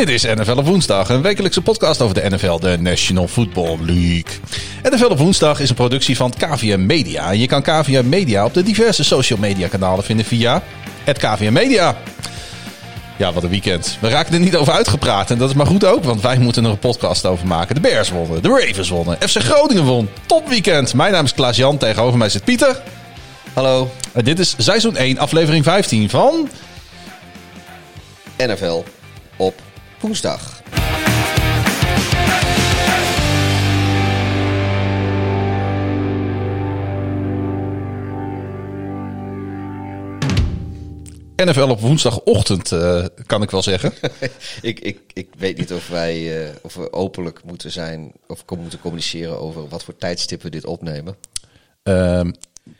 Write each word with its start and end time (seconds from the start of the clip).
Dit 0.00 0.08
is 0.08 0.22
NFL 0.22 0.56
op 0.56 0.66
woensdag, 0.66 1.08
een 1.08 1.22
wekelijkse 1.22 1.60
podcast 1.60 2.00
over 2.00 2.14
de 2.14 2.30
NFL, 2.30 2.58
de 2.58 2.76
National 2.78 3.28
Football 3.28 3.78
League. 3.80 4.24
NFL 4.82 5.06
op 5.06 5.18
woensdag 5.18 5.60
is 5.60 5.68
een 5.68 5.74
productie 5.74 6.16
van 6.16 6.32
KVM 6.38 6.86
Media. 6.86 7.30
Je 7.30 7.46
kan 7.46 7.62
KVM 7.62 8.08
Media 8.08 8.44
op 8.44 8.54
de 8.54 8.62
diverse 8.62 9.04
social 9.04 9.38
media 9.38 9.68
kanalen 9.68 10.04
vinden 10.04 10.26
via 10.26 10.62
het 11.04 11.18
KVM 11.18 11.52
Media. 11.52 11.96
Ja, 13.16 13.32
wat 13.32 13.42
een 13.42 13.50
weekend. 13.50 13.98
We 14.00 14.08
raken 14.08 14.34
er 14.34 14.40
niet 14.40 14.56
over 14.56 14.72
uitgepraat. 14.72 15.30
En 15.30 15.38
dat 15.38 15.48
is 15.48 15.54
maar 15.54 15.66
goed 15.66 15.84
ook, 15.84 16.04
want 16.04 16.20
wij 16.20 16.38
moeten 16.38 16.64
er 16.64 16.70
een 16.70 16.78
podcast 16.78 17.26
over 17.26 17.46
maken. 17.46 17.74
De 17.74 17.80
Bears 17.80 18.10
wonnen, 18.10 18.42
de 18.42 18.48
Ravens 18.48 18.88
wonnen, 18.88 19.16
FC 19.20 19.38
Groningen 19.38 19.84
won. 19.84 20.08
Top 20.26 20.48
weekend. 20.48 20.94
Mijn 20.94 21.12
naam 21.12 21.24
is 21.24 21.34
Klaas 21.34 21.56
Jan, 21.56 21.78
tegenover 21.78 22.18
mij 22.18 22.28
zit 22.28 22.44
Pieter. 22.44 22.82
Hallo. 23.52 23.90
En 24.12 24.24
dit 24.24 24.38
is 24.38 24.54
seizoen 24.58 24.96
1, 24.96 25.18
aflevering 25.18 25.64
15 25.64 26.10
van... 26.10 26.48
NFL 28.36 28.84
op 29.36 29.54
woensdag. 30.00 30.62
NFL 41.44 41.70
op 41.70 41.80
woensdagochtend, 41.80 42.72
eh, 42.72 43.04
kan 43.26 43.42
ik 43.42 43.50
wel 43.50 43.62
zeggen. 43.62 43.92
ik, 44.62 44.80
ik, 44.80 45.00
ik 45.12 45.28
weet 45.38 45.58
niet 45.58 45.72
of 45.72 45.88
wij 45.88 46.44
eh, 46.44 46.54
of 46.62 46.74
we 46.74 46.92
openlijk 46.92 47.44
moeten 47.44 47.70
zijn 47.70 48.12
of 48.26 48.44
moeten 48.58 48.80
communiceren 48.80 49.40
over 49.40 49.68
wat 49.68 49.84
voor 49.84 49.96
tijdstip 49.96 50.42
we 50.42 50.50
dit 50.50 50.64
opnemen. 50.64 51.16
Ehm, 51.82 52.32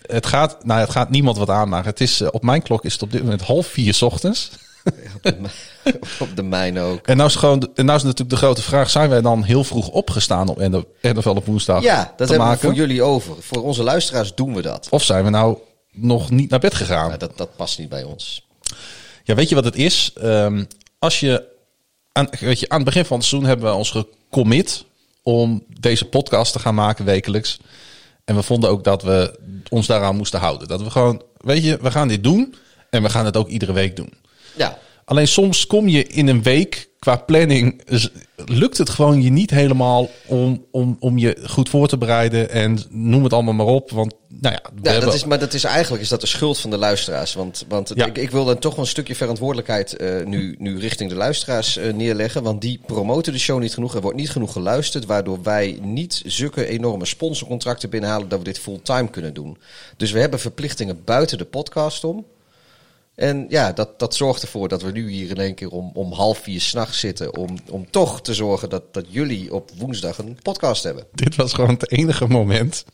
het, 0.02 0.26
gaat, 0.26 0.64
nou, 0.64 0.80
het 0.80 0.90
gaat 0.90 1.10
niemand 1.10 1.36
wat 1.36 1.50
aanmaken. 1.50 1.90
Het 1.90 2.00
is, 2.00 2.20
eh, 2.20 2.28
op 2.30 2.42
mijn 2.42 2.62
klok 2.62 2.84
is 2.84 2.92
het 2.92 3.02
op 3.02 3.12
dit 3.12 3.22
moment 3.22 3.42
half 3.42 3.66
vier 3.66 3.94
's 3.94 4.02
ochtends. 4.02 4.50
op, 5.16 5.22
de, 5.22 5.36
mi- 5.40 5.92
op 6.24 6.36
de 6.36 6.42
mijne 6.42 6.80
ook. 6.80 7.06
En 7.06 7.16
nou 7.16 7.28
is, 7.28 7.36
gewoon, 7.36 7.70
en 7.74 7.84
nou 7.84 7.98
is 7.98 8.02
natuurlijk 8.04 8.30
de 8.30 8.36
grote 8.36 8.62
vraag: 8.62 8.90
zijn 8.90 9.08
wij 9.08 9.20
dan 9.20 9.42
heel 9.42 9.64
vroeg 9.64 9.88
opgestaan 9.88 10.48
op 10.48 10.58
NFL 11.02 11.28
op 11.28 11.46
woensdag? 11.46 11.82
Ja, 11.82 12.14
dat 12.16 12.28
hebben 12.28 12.46
maken? 12.46 12.60
we 12.60 12.66
voor 12.66 12.74
jullie 12.74 13.02
over. 13.02 13.34
Voor 13.38 13.62
onze 13.62 13.82
luisteraars 13.82 14.34
doen 14.34 14.54
we 14.54 14.62
dat. 14.62 14.86
Of 14.90 15.02
zijn 15.04 15.24
we 15.24 15.30
nou 15.30 15.58
nog 15.92 16.30
niet 16.30 16.50
naar 16.50 16.58
bed 16.58 16.74
gegaan? 16.74 17.18
Dat, 17.18 17.36
dat 17.36 17.56
past 17.56 17.78
niet 17.78 17.88
bij 17.88 18.02
ons. 18.02 18.46
Ja, 19.24 19.34
weet 19.34 19.48
je 19.48 19.54
wat 19.54 19.64
het 19.64 19.76
is? 19.76 20.12
Ehm, 20.20 20.64
als 20.98 21.20
je 21.20 21.44
aan, 22.12 22.28
weet 22.40 22.60
je, 22.60 22.68
aan 22.68 22.76
het 22.76 22.86
begin 22.86 23.04
van 23.04 23.16
het 23.18 23.26
seizoen 23.26 23.48
hebben 23.48 23.70
we 23.70 23.76
ons 23.76 23.90
gecommit 23.90 24.84
om 25.22 25.64
deze 25.80 26.04
podcast 26.04 26.52
te 26.52 26.58
gaan 26.58 26.74
maken 26.74 27.04
wekelijks. 27.04 27.58
En 28.24 28.34
we 28.36 28.42
vonden 28.42 28.70
ook 28.70 28.84
dat 28.84 29.02
we 29.02 29.38
ons 29.68 29.86
daaraan 29.86 30.16
moesten 30.16 30.40
houden. 30.40 30.68
Dat 30.68 30.82
we 30.82 30.90
gewoon, 30.90 31.22
weet 31.36 31.64
je, 31.64 31.78
we 31.80 31.90
gaan 31.90 32.08
dit 32.08 32.22
doen 32.22 32.54
en 32.90 33.02
we 33.02 33.10
gaan 33.10 33.24
het 33.24 33.36
ook 33.36 33.48
iedere 33.48 33.72
week 33.72 33.96
doen. 33.96 34.12
Ja, 34.60 34.78
Alleen 35.04 35.28
soms 35.28 35.66
kom 35.66 35.88
je 35.88 36.06
in 36.06 36.28
een 36.28 36.42
week 36.42 36.88
qua 36.98 37.16
planning, 37.16 37.82
lukt 38.46 38.78
het 38.78 38.88
gewoon 38.90 39.22
je 39.22 39.30
niet 39.30 39.50
helemaal 39.50 40.08
om, 40.26 40.64
om, 40.70 40.96
om 41.00 41.18
je 41.18 41.36
goed 41.46 41.68
voor 41.68 41.88
te 41.88 41.98
bereiden 41.98 42.50
en 42.50 42.78
noem 42.90 43.22
het 43.24 43.32
allemaal 43.32 43.54
maar 43.54 43.66
op. 43.66 43.90
Want 43.90 44.14
nou 44.28 44.54
ja, 44.54 44.60
we 44.74 44.78
Ja, 44.82 44.90
hebben- 44.90 45.04
dat 45.08 45.14
is, 45.14 45.24
maar 45.24 45.38
dat 45.38 45.54
is 45.54 45.64
eigenlijk 45.64 46.02
is 46.02 46.08
dat 46.08 46.20
de 46.20 46.26
schuld 46.26 46.58
van 46.58 46.70
de 46.70 46.76
luisteraars. 46.76 47.34
Want, 47.34 47.64
want 47.68 47.92
Ja. 47.94 48.06
ik, 48.06 48.18
ik 48.18 48.30
wil 48.30 48.44
dan 48.44 48.58
toch 48.58 48.74
wel 48.74 48.84
een 48.84 48.90
stukje 48.90 49.14
verantwoordelijkheid 49.14 49.96
eh, 49.96 50.24
nu, 50.24 50.54
nu 50.58 50.78
richting 50.78 51.10
de 51.10 51.16
luisteraars 51.16 51.76
eh, 51.76 51.92
neerleggen. 51.92 52.42
Want 52.42 52.60
die 52.60 52.80
promoten 52.86 53.32
de 53.32 53.38
show 53.38 53.60
niet 53.60 53.74
genoeg. 53.74 53.94
Er 53.94 54.00
wordt 54.00 54.16
niet 54.16 54.30
genoeg 54.30 54.52
geluisterd. 54.52 55.06
Waardoor 55.06 55.38
wij 55.42 55.78
niet 55.82 56.22
zulke 56.26 56.66
enorme 56.66 57.04
sponsorcontracten 57.06 57.90
binnenhalen 57.90 58.28
dat 58.28 58.38
we 58.38 58.44
dit 58.44 58.58
fulltime 58.58 59.08
kunnen 59.10 59.34
doen. 59.34 59.58
Dus 59.96 60.10
we 60.10 60.20
hebben 60.20 60.40
verplichtingen 60.40 61.04
buiten 61.04 61.38
de 61.38 61.44
podcast 61.44 62.04
om. 62.04 62.24
En 63.20 63.46
ja, 63.48 63.72
dat, 63.72 63.98
dat 63.98 64.14
zorgt 64.14 64.42
ervoor 64.42 64.68
dat 64.68 64.82
we 64.82 64.90
nu 64.92 65.10
hier 65.10 65.30
in 65.30 65.36
één 65.36 65.54
keer 65.54 65.68
om, 65.70 65.90
om 65.94 66.12
half 66.12 66.38
vier 66.38 66.60
s'nachts 66.60 67.00
zitten. 67.00 67.36
Om, 67.36 67.58
om 67.70 67.90
toch 67.90 68.22
te 68.22 68.34
zorgen 68.34 68.68
dat, 68.70 68.82
dat 68.94 69.04
jullie 69.08 69.54
op 69.54 69.70
woensdag 69.78 70.18
een 70.18 70.38
podcast 70.42 70.82
hebben. 70.82 71.04
dit 71.14 71.36
was 71.36 71.52
gewoon 71.52 71.70
het 71.70 71.90
enige 71.90 72.26
moment 72.26 72.84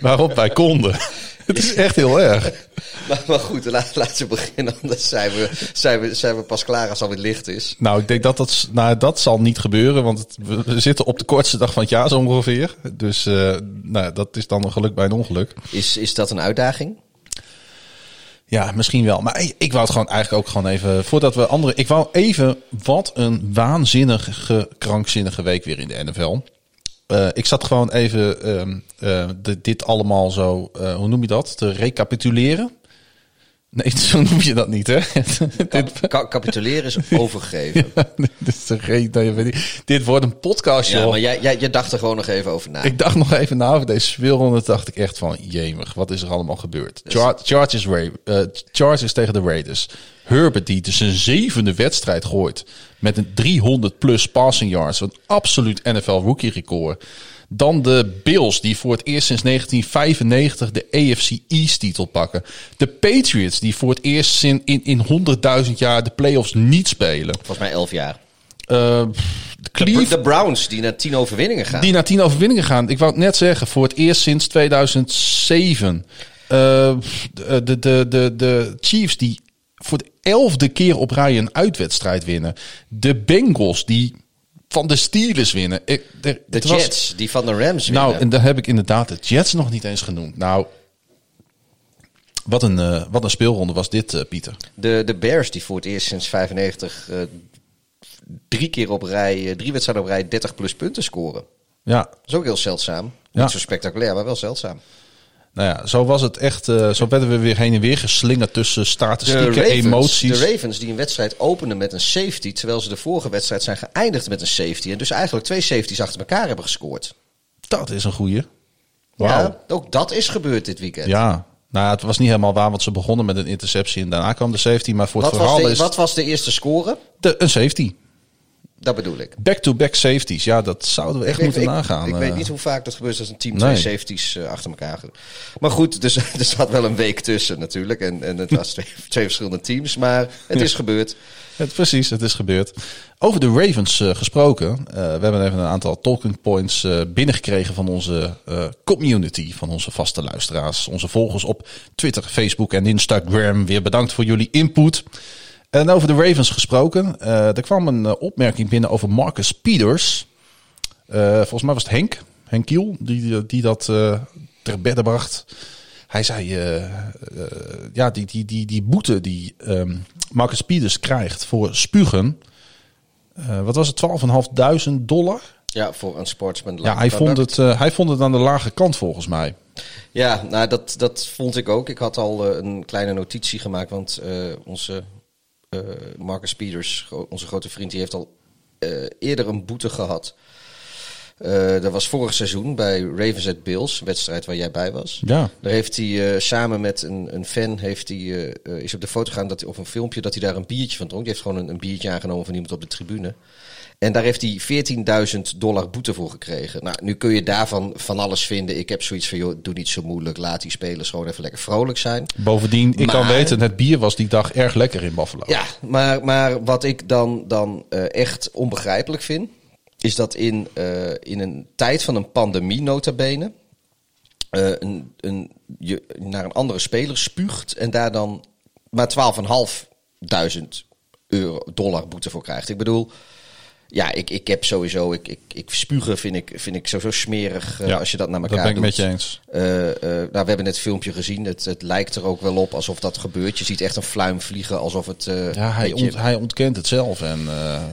waarop 0.00 0.34
wij 0.34 0.48
konden. 0.48 0.96
Het 1.50 1.58
is 1.58 1.74
echt 1.74 1.96
heel 1.96 2.20
erg. 2.20 2.50
Maar, 3.08 3.22
maar 3.26 3.38
goed, 3.38 3.64
laat, 3.64 3.96
laten 3.96 4.28
we 4.28 4.34
beginnen. 4.34 4.74
Anders 4.82 5.08
zijn 5.08 5.30
we, 5.30 5.50
zijn, 5.72 6.00
we, 6.00 6.14
zijn 6.14 6.36
we 6.36 6.42
pas 6.42 6.64
klaar 6.64 6.88
als 6.88 7.00
het 7.00 7.08
alweer 7.08 7.22
licht 7.24 7.48
is. 7.48 7.74
Nou, 7.78 8.00
ik 8.00 8.08
denk 8.08 8.22
dat 8.22 8.36
dat, 8.36 8.68
nou, 8.72 8.96
dat 8.96 9.20
zal 9.20 9.40
niet 9.40 9.58
gebeuren, 9.58 10.02
want 10.04 10.18
het- 10.18 10.36
we- 10.42 10.62
we 10.62 10.80
zitten 10.80 11.04
op 11.06 11.18
de 11.18 11.24
kortste 11.24 11.58
dag 11.58 11.72
van 11.72 11.82
het 11.82 11.90
jaar 11.90 12.08
zo 12.08 12.18
ongeveer. 12.18 12.74
Dus 12.92 13.26
eh, 13.26 13.56
nou, 13.82 14.12
dat 14.12 14.36
is 14.36 14.46
dan 14.46 14.64
een 14.64 14.72
geluk 14.72 14.94
bij 14.94 15.04
een 15.04 15.12
ongeluk. 15.12 15.54
Is, 15.70 15.96
is 15.96 16.14
dat 16.14 16.30
een 16.30 16.40
uitdaging? 16.40 16.96
Ja, 18.50 18.72
misschien 18.74 19.04
wel. 19.04 19.20
Maar 19.20 19.40
ik, 19.40 19.54
ik 19.58 19.72
wou 19.72 19.84
het 19.84 19.92
gewoon 19.92 20.08
eigenlijk 20.08 20.42
ook 20.42 20.52
gewoon 20.52 20.70
even, 20.70 21.04
voordat 21.04 21.34
we 21.34 21.46
andere... 21.46 21.74
Ik 21.74 21.88
wou 21.88 22.08
even, 22.12 22.56
wat 22.84 23.10
een 23.14 23.50
waanzinnige, 23.52 24.68
krankzinnige 24.78 25.42
week 25.42 25.64
weer 25.64 25.78
in 25.78 25.88
de 25.88 26.02
NFL. 26.04 26.38
Eh, 27.06 27.28
ik 27.32 27.46
zat 27.46 27.64
gewoon 27.64 27.90
even 27.90 28.42
ehm, 28.42 28.78
eh, 28.98 29.28
dit 29.58 29.84
allemaal 29.84 30.30
zo, 30.30 30.70
eh, 30.80 30.94
hoe 30.94 31.08
noem 31.08 31.20
je 31.20 31.26
dat, 31.26 31.56
te 31.56 31.72
recapituleren. 31.72 32.70
Nee, 33.70 33.98
zo 34.10 34.22
noem 34.22 34.40
je 34.40 34.54
dat 34.54 34.68
niet, 34.68 34.86
hè? 34.86 34.98
dit, 35.68 36.08
Ka- 36.08 36.28
capituleren 36.28 36.84
is 36.84 36.96
overgeven. 37.18 37.92
dit, 38.38 38.54
is 38.54 38.66
weet 39.34 39.46
ik. 39.46 39.80
dit 39.84 40.04
wordt 40.04 40.24
een 40.24 40.38
podcast, 40.40 40.90
joh. 40.90 41.00
Ja, 41.00 41.08
maar 41.08 41.20
jij, 41.20 41.40
jij, 41.40 41.56
jij 41.56 41.70
dacht 41.70 41.92
er 41.92 41.98
gewoon 41.98 42.16
nog 42.16 42.26
even 42.26 42.50
over 42.50 42.70
na. 42.70 42.82
Ik 42.82 42.98
dacht 42.98 43.14
nog 43.14 43.32
even 43.32 43.56
na 43.56 43.74
over 43.74 43.86
deze 43.86 44.06
speelronde. 44.06 44.62
dacht 44.64 44.88
ik 44.88 44.96
echt 44.96 45.18
van, 45.18 45.36
jemig, 45.40 45.94
wat 45.94 46.10
is 46.10 46.22
er 46.22 46.28
allemaal 46.28 46.56
gebeurd? 46.56 47.00
Char 47.04 47.38
Chargers, 47.42 47.86
Ra 47.86 48.08
eh, 48.24 48.40
Chargers 48.72 49.12
tegen 49.12 49.32
de 49.32 49.40
Raiders. 49.40 49.88
Herbert 50.22 50.66
die 50.66 50.80
dus 50.80 50.96
zijn 50.96 51.12
zevende 51.12 51.74
wedstrijd 51.74 52.24
gooit. 52.24 52.64
Met 52.98 53.16
een 53.16 53.30
300 53.34 53.98
plus 53.98 54.26
passing 54.26 54.70
yards. 54.70 55.00
Een 55.00 55.14
absoluut 55.26 55.82
NFL 55.84 56.10
rookie 56.10 56.50
record. 56.50 57.04
Dan 57.52 57.82
de 57.82 58.20
Bills 58.24 58.60
die 58.60 58.76
voor 58.76 58.92
het 58.92 59.06
eerst 59.06 59.26
sinds 59.26 59.42
1995 59.42 60.70
de 60.70 60.86
AFC 60.90 61.30
East 61.48 61.80
titel 61.80 62.04
pakken. 62.04 62.42
De 62.76 62.86
Patriots 62.86 63.60
die 63.60 63.76
voor 63.76 63.90
het 63.90 64.02
eerst 64.02 64.44
in, 64.44 64.62
in, 64.64 64.84
in 64.84 65.26
100.000 65.66 65.72
jaar 65.74 66.02
de 66.02 66.10
playoffs 66.10 66.54
niet 66.54 66.88
spelen. 66.88 67.34
Volgens 67.34 67.58
mij 67.58 67.70
elf 67.70 67.90
jaar. 67.90 68.18
Eh, 68.64 69.02
Cleveland, 69.72 70.08
De 70.08 70.20
Browns 70.20 70.68
die 70.68 70.80
naar 70.80 70.96
tien 70.96 71.16
overwinningen 71.16 71.66
gaan. 71.66 71.80
die 71.80 71.92
naar 71.92 72.04
tien 72.04 72.20
overwinningen 72.20 72.64
gaan. 72.64 72.88
Ik 72.88 72.98
wou 72.98 73.10
het 73.10 73.20
net 73.20 73.36
zeggen, 73.36 73.66
voor 73.66 73.82
het 73.82 73.96
eerst 73.96 74.20
sinds 74.20 74.46
2007. 74.46 76.06
Eh, 76.48 76.96
de, 77.32 77.62
de, 77.64 77.78
de, 77.78 78.06
de, 78.08 78.32
de 78.36 78.76
Chiefs 78.80 79.16
die 79.16 79.40
voor 79.74 79.98
de 79.98 80.10
elfde 80.20 80.68
keer 80.68 80.96
op 80.96 81.10
rij 81.10 81.38
een 81.38 81.54
uitwedstrijd 81.54 82.24
winnen. 82.24 82.54
De 82.88 83.14
Bengals 83.14 83.84
die 83.84 84.14
van 84.72 84.86
de 84.86 84.96
Steelers 84.96 85.52
winnen. 85.52 85.80
Ik, 85.84 86.02
de 86.20 86.40
was- 86.50 86.62
Jets 86.70 87.14
die 87.16 87.30
van 87.30 87.46
de 87.46 87.52
Rams 87.52 87.88
winnen. 87.88 88.08
nou, 88.08 88.20
en 88.22 88.28
daar 88.28 88.42
heb 88.42 88.58
ik 88.58 88.66
inderdaad 88.66 89.08
de 89.08 89.16
Jets 89.20 89.52
nog 89.52 89.70
niet 89.70 89.84
eens 89.84 90.00
genoemd. 90.02 90.36
Nou, 90.36 90.66
wat 92.44 92.62
een, 92.62 92.78
eh, 92.78 93.04
wat 93.10 93.24
een 93.24 93.30
speelronde 93.30 93.72
was 93.72 93.90
dit, 93.90 94.14
eh, 94.14 94.20
Pieter. 94.28 94.56
de, 94.74 95.02
de 95.06 95.14
Bears 95.14 95.50
die 95.50 95.62
voor 95.64 95.76
het 95.76 95.84
eerst 95.84 96.06
sinds 96.06 96.28
95 96.28 97.08
eh, 97.10 97.18
drie 98.48 98.68
keer 98.68 98.90
op 98.90 99.02
rij, 99.02 99.54
drie 99.56 99.72
wedstrijden 99.72 100.04
op 100.04 100.08
rij 100.10 100.28
30 100.28 100.54
plus 100.54 100.74
punten 100.74 101.02
scoren. 101.02 101.44
Ja, 101.82 102.02
Dat 102.02 102.18
is 102.26 102.34
ook 102.34 102.44
heel 102.44 102.56
zeldzaam. 102.56 103.12
Ja. 103.30 103.42
Niet 103.42 103.50
zo 103.50 103.58
spectaculair, 103.58 104.14
maar 104.14 104.24
wel 104.24 104.36
zeldzaam. 104.36 104.80
Nou 105.52 105.68
ja, 105.68 105.86
zo 105.86 106.04
was 106.04 106.22
het 106.22 106.36
echt. 106.36 106.68
eh, 106.68 106.90
zo 106.90 107.08
werden 107.08 107.28
we 107.28 107.38
weer 107.38 107.56
heen 107.56 107.74
en 107.74 107.80
weer 107.80 107.98
geslingerd 107.98 108.52
tussen 108.52 108.86
statistieken, 108.86 109.54
Ravens, 109.54 109.84
emoties. 109.84 110.38
de 110.38 110.50
Ravens 110.52 110.78
die 110.78 110.90
een 110.90 110.96
wedstrijd 110.96 111.40
openen 111.40 111.76
met 111.76 111.92
een 111.92 112.00
safety, 112.00 112.52
terwijl 112.52 112.80
ze 112.80 112.88
de 112.88 112.96
vorige 112.96 113.28
wedstrijd 113.28 113.62
zijn 113.62 113.76
geëindigd 113.76 114.28
met 114.28 114.40
een 114.40 114.46
safety. 114.46 114.92
En 114.92 114.98
dus 114.98 115.10
eigenlijk 115.10 115.44
twee 115.44 115.60
safeties 115.60 116.00
achter 116.00 116.18
elkaar 116.20 116.46
hebben 116.46 116.64
gescoord. 116.64 117.14
Dat 117.68 117.90
is 117.90 118.04
een 118.04 118.12
goeie. 118.12 118.42
Wauw. 119.16 119.40
Ja, 119.42 119.58
ook 119.68 119.92
dat 119.92 120.12
is 120.12 120.28
gebeurd 120.28 120.64
dit 120.64 120.78
weekend. 120.78 121.06
Ja, 121.06 121.46
nou 121.70 121.90
het 121.90 122.02
was 122.02 122.18
niet 122.18 122.28
helemaal 122.28 122.54
waar, 122.54 122.70
want 122.70 122.82
ze 122.82 122.90
begonnen 122.90 123.26
met 123.26 123.36
een 123.36 123.46
interceptie 123.46 124.02
en 124.02 124.10
daarna 124.10 124.32
kwam 124.32 124.52
de 124.52 124.58
safety. 124.58 124.92
Maar 124.92 125.08
voor 125.08 125.22
wat, 125.22 125.30
het 125.30 125.40
was 125.40 125.48
verhaal 125.48 125.66
de, 125.66 125.72
is 125.72 125.78
wat 125.78 125.96
was 125.96 126.14
de 126.14 126.24
eerste 126.24 126.52
score? 126.52 126.98
de, 127.20 127.34
een 127.38 127.50
safety. 127.50 127.94
Dat 128.82 128.94
bedoel 128.94 129.18
ik. 129.18 129.34
Back-to-back 129.38 129.94
safeties, 129.94 130.44
ja, 130.44 130.62
dat 130.62 130.86
zouden 130.86 131.20
we 131.22 131.26
echt 131.28 131.38
ik, 131.38 131.44
moeten 131.44 131.62
ik, 131.62 131.68
nagaan. 131.68 132.08
Ik, 132.08 132.12
eh. 132.14 132.18
weet 132.18 132.36
niet 132.36 132.48
hoe 132.48 132.58
vaak 132.58 132.84
dat 132.84 132.94
gebeurt 132.94 133.18
als 133.18 133.28
een 133.28 133.36
team 133.36 133.56
Nee. 133.56 133.74
twee 133.74 133.92
safeties 133.92 134.36
eh, 134.36 134.44
achter 134.50 134.70
elkaar. 134.70 135.00
Maar 135.60 135.70
goed, 135.70 136.00
dus 136.00 136.16
er 136.38 136.44
zat 136.44 136.70
wel 136.70 136.84
een 136.84 136.96
week 136.96 137.20
tussen 137.20 137.58
natuurlijk. 137.58 138.00
En, 138.00 138.22
en 138.22 138.36
het 138.36 138.50
was 138.50 138.72
twee, 138.74 138.86
twee 139.08 139.24
verschillende 139.24 139.60
teams, 139.60 139.96
maar 139.96 140.28
het 140.46 140.60
is 140.60 140.74
gebeurd. 140.74 141.16
Het, 141.56 141.72
precies, 141.72 142.10
het 142.10 142.22
is 142.22 142.34
gebeurd. 142.34 142.72
Over 143.18 143.40
de 143.40 143.52
Ravens 143.52 144.00
eh, 144.00 144.14
gesproken. 144.14 144.68
eh, 144.86 144.94
we 144.94 145.00
hebben 145.00 145.44
even 145.46 145.58
een 145.58 145.64
aantal 145.66 146.00
talking 146.00 146.40
points 146.40 146.84
eh, 146.84 147.00
binnengekregen 147.08 147.74
van 147.74 147.88
onze 147.88 148.36
eh, 148.46 148.64
community, 148.84 149.52
van 149.52 149.68
onze 149.68 149.90
vaste 149.90 150.22
luisteraars, 150.22 150.88
onze 150.88 151.08
volgers 151.08 151.44
op 151.44 151.68
Twitter, 151.94 152.22
Facebook 152.22 152.72
en 152.72 152.86
Instagram. 152.86 153.66
Weer 153.66 153.82
bedankt 153.82 154.12
voor 154.12 154.24
jullie 154.24 154.48
input. 154.50 155.02
En 155.70 155.90
over 155.90 156.08
de 156.08 156.14
Ravens 156.14 156.50
gesproken. 156.50 157.20
eh, 157.20 157.56
er 157.56 157.62
kwam 157.62 157.88
een 157.88 158.06
eh, 158.06 158.12
opmerking 158.18 158.68
binnen 158.68 158.90
over 158.90 159.08
Marcus 159.08 159.52
Peters. 159.52 160.26
Eh, 161.06 161.36
volgens 161.36 161.62
mij 161.62 161.74
was 161.74 161.82
het 161.82 161.92
Henk, 161.92 162.22
Henk 162.44 162.66
Kiel, 162.66 162.96
die, 162.98 163.46
die 163.46 163.62
dat 163.62 163.88
eh, 163.88 164.20
ter 164.62 164.80
bedde 164.80 165.02
bracht. 165.02 165.44
Hij 166.06 166.22
zei, 166.22 166.48
ja, 167.92 168.10
die, 168.10 168.26
die, 168.26 168.44
die, 168.44 168.66
die 168.66 168.82
boete 168.82 169.20
die 169.20 169.54
ehm, 169.58 169.96
Marcus 170.32 170.60
Peters 170.60 171.00
krijgt 171.00 171.44
voor 171.44 171.74
spugen, 171.74 172.40
wat 173.64 173.74
was 173.74 173.88
het, 173.88 174.02
12.500 174.88 174.94
dollar? 175.00 175.40
Ja, 175.66 175.92
voor 175.92 176.18
een 176.18 176.26
sportsman. 176.26 176.78
Ja, 176.82 176.96
hij 176.96 177.10
vond, 177.10 177.36
het, 177.36 177.56
uh, 177.56 177.78
hij 177.78 177.92
vond 177.92 178.08
het 178.08 178.20
aan 178.20 178.32
de 178.32 178.38
lage 178.38 178.70
kant 178.70 178.96
volgens 178.96 179.26
mij. 179.26 179.54
Ja, 180.10 180.42
nou 180.48 180.66
dat, 180.66 180.94
dat 180.96 181.26
vond 181.26 181.56
ik 181.56 181.68
ook. 181.68 181.88
Ik 181.88 181.98
had 181.98 182.16
al 182.16 182.50
uh, 182.50 182.56
een 182.56 182.84
kleine 182.84 183.12
notitie 183.12 183.58
gemaakt, 183.58 183.90
want 183.90 184.20
uh, 184.24 184.44
onze 184.64 185.02
Marcus 186.18 186.54
Peters, 186.54 187.08
onze 187.28 187.46
grote 187.46 187.68
vriend, 187.68 187.90
die 187.90 188.00
heeft 188.00 188.14
al 188.14 188.36
eerder 189.18 189.48
een 189.48 189.64
boete 189.64 189.88
gehad. 189.88 190.34
dat 191.80 191.92
was 191.92 192.08
vorig 192.08 192.34
seizoen 192.34 192.74
bij 192.74 193.00
Ravens 193.00 193.48
at 193.48 193.62
Bills, 193.62 194.00
wedstrijd 194.00 194.44
waar 194.44 194.56
jij 194.56 194.70
bij 194.70 194.92
was. 194.92 195.22
Ja. 195.26 195.50
Daar 195.60 195.72
heeft 195.72 195.96
hij 195.96 196.40
samen 196.40 196.80
met 196.80 197.02
een, 197.02 197.34
een 197.34 197.44
fan, 197.44 197.78
heeft 197.78 198.08
hij, 198.08 198.16
is 198.62 198.94
op 198.94 199.00
de 199.00 199.06
foto 199.06 199.32
gaan 199.32 199.48
dat 199.48 199.60
hij, 199.60 199.68
of 199.68 199.78
een 199.78 199.86
filmpje, 199.86 200.20
dat 200.20 200.34
hij 200.34 200.42
daar 200.42 200.56
een 200.56 200.66
biertje 200.66 200.96
van 200.96 201.08
dronk. 201.08 201.24
Die 201.24 201.32
heeft 201.32 201.44
gewoon 201.44 201.62
een, 201.62 201.68
een 201.68 201.78
biertje 201.78 202.10
aangenomen 202.10 202.44
van 202.44 202.54
iemand 202.54 202.72
op 202.72 202.80
de 202.80 202.86
tribune. 202.86 203.34
En 204.00 204.12
daar 204.12 204.22
heeft 204.22 204.42
hij 204.42 204.60
14.000 205.34 205.40
dollar 205.56 205.90
boete 205.90 206.14
voor 206.14 206.30
gekregen. 206.30 206.84
Nou, 206.84 206.96
nu 207.02 207.14
kun 207.14 207.30
je 207.30 207.42
daarvan 207.42 207.92
van 207.96 208.18
alles 208.18 208.46
vinden. 208.46 208.78
Ik 208.78 208.88
heb 208.88 209.02
zoiets 209.02 209.28
van, 209.28 209.38
joh, 209.38 209.54
doe 209.62 209.74
niet 209.74 209.88
zo 209.88 210.02
moeilijk. 210.02 210.36
Laat 210.36 210.62
die 210.62 210.70
spelers 210.70 211.10
gewoon 211.10 211.26
even 211.26 211.42
lekker 211.42 211.60
vrolijk 211.60 211.98
zijn. 211.98 212.26
Bovendien, 212.36 212.92
ik 212.92 213.06
Maar- 213.06 213.14
kan 213.14 213.26
weten, 213.26 213.60
het 213.60 213.76
bier 213.76 213.98
was 213.98 214.16
die 214.16 214.28
dag 214.28 214.52
erg 214.52 214.74
lekker 214.74 215.02
in 215.02 215.14
Buffalo. 215.14 215.42
Ja, 215.46 215.64
maar, 215.80 216.24
maar 216.24 216.64
wat 216.64 216.84
ik 216.84 217.08
dan, 217.08 217.44
dan 217.48 217.84
eh, 217.88 218.14
echt 218.14 218.50
onbegrijpelijk 218.50 219.22
vind... 219.22 219.50
is 219.98 220.14
dat 220.14 220.34
in, 220.34 220.68
eh, 220.72 221.10
in 221.20 221.40
een 221.40 221.66
tijd 221.76 222.02
van 222.02 222.14
een 222.16 222.32
pandemie 222.32 222.82
nota 222.82 223.12
bene... 223.12 223.52
eh, 224.50 224.70
een, 224.78 225.12
een, 225.16 225.50
je 225.78 226.02
naar 226.18 226.44
een 226.44 226.52
andere 226.52 226.78
speler 226.78 227.18
spuugt... 227.18 227.72
en 227.72 227.90
daar 227.90 228.12
dan 228.12 228.44
maar 228.90 229.34
12.500 230.58 230.60
euro, 231.26 231.60
dollar 231.74 232.08
boete 232.08 232.30
voor 232.30 232.42
krijgt. 232.42 232.68
Ik 232.68 232.78
bedoel... 232.78 233.10
Ja, 233.92 234.12
ik, 234.12 234.30
ik 234.30 234.46
heb 234.46 234.64
sowieso... 234.64 235.12
Ik, 235.12 235.28
ik, 235.28 235.38
ik 235.52 235.70
spugen 235.70 236.18
vind 236.18 236.36
ik, 236.36 236.52
vind 236.54 236.76
ik 236.76 236.86
sowieso 236.86 237.10
smerig 237.20 237.80
eh, 237.80 237.88
Ja, 237.88 237.96
als 237.98 238.10
je 238.10 238.16
dat 238.16 238.28
naar 238.28 238.40
Dat 238.40 238.50
elkaar 238.50 238.64
ben 238.66 238.74
ik 238.74 238.80
doet. 238.80 238.84
met 238.86 238.96
je 238.96 239.12
eens. 239.12 239.40
Eh, 239.52 239.88
eh, 239.90 239.94
nou, 240.02 240.28
we 240.30 240.38
hebben 240.38 240.56
net 240.56 240.66
het 240.66 240.78
filmpje 240.78 241.12
gezien. 241.12 241.44
Het, 241.44 241.64
het 241.64 241.82
lijkt 241.82 242.14
er 242.14 242.24
ook 242.24 242.40
wel 242.40 242.56
op 242.56 242.74
alsof 242.74 243.00
dat 243.00 243.18
gebeurt. 243.18 243.58
Je 243.58 243.64
ziet 243.64 243.80
echt 243.80 243.96
een 243.96 244.02
fluim 244.02 244.40
vliegen 244.40 244.78
alsof 244.80 245.06
het. 245.06 245.24
Ja, 245.54 245.70
hij, 245.70 245.92
je- 245.94 246.12
hij 246.18 246.34
ontkent 246.34 246.76
het 246.76 246.86
zelf. 246.86 247.22
En, 247.22 247.48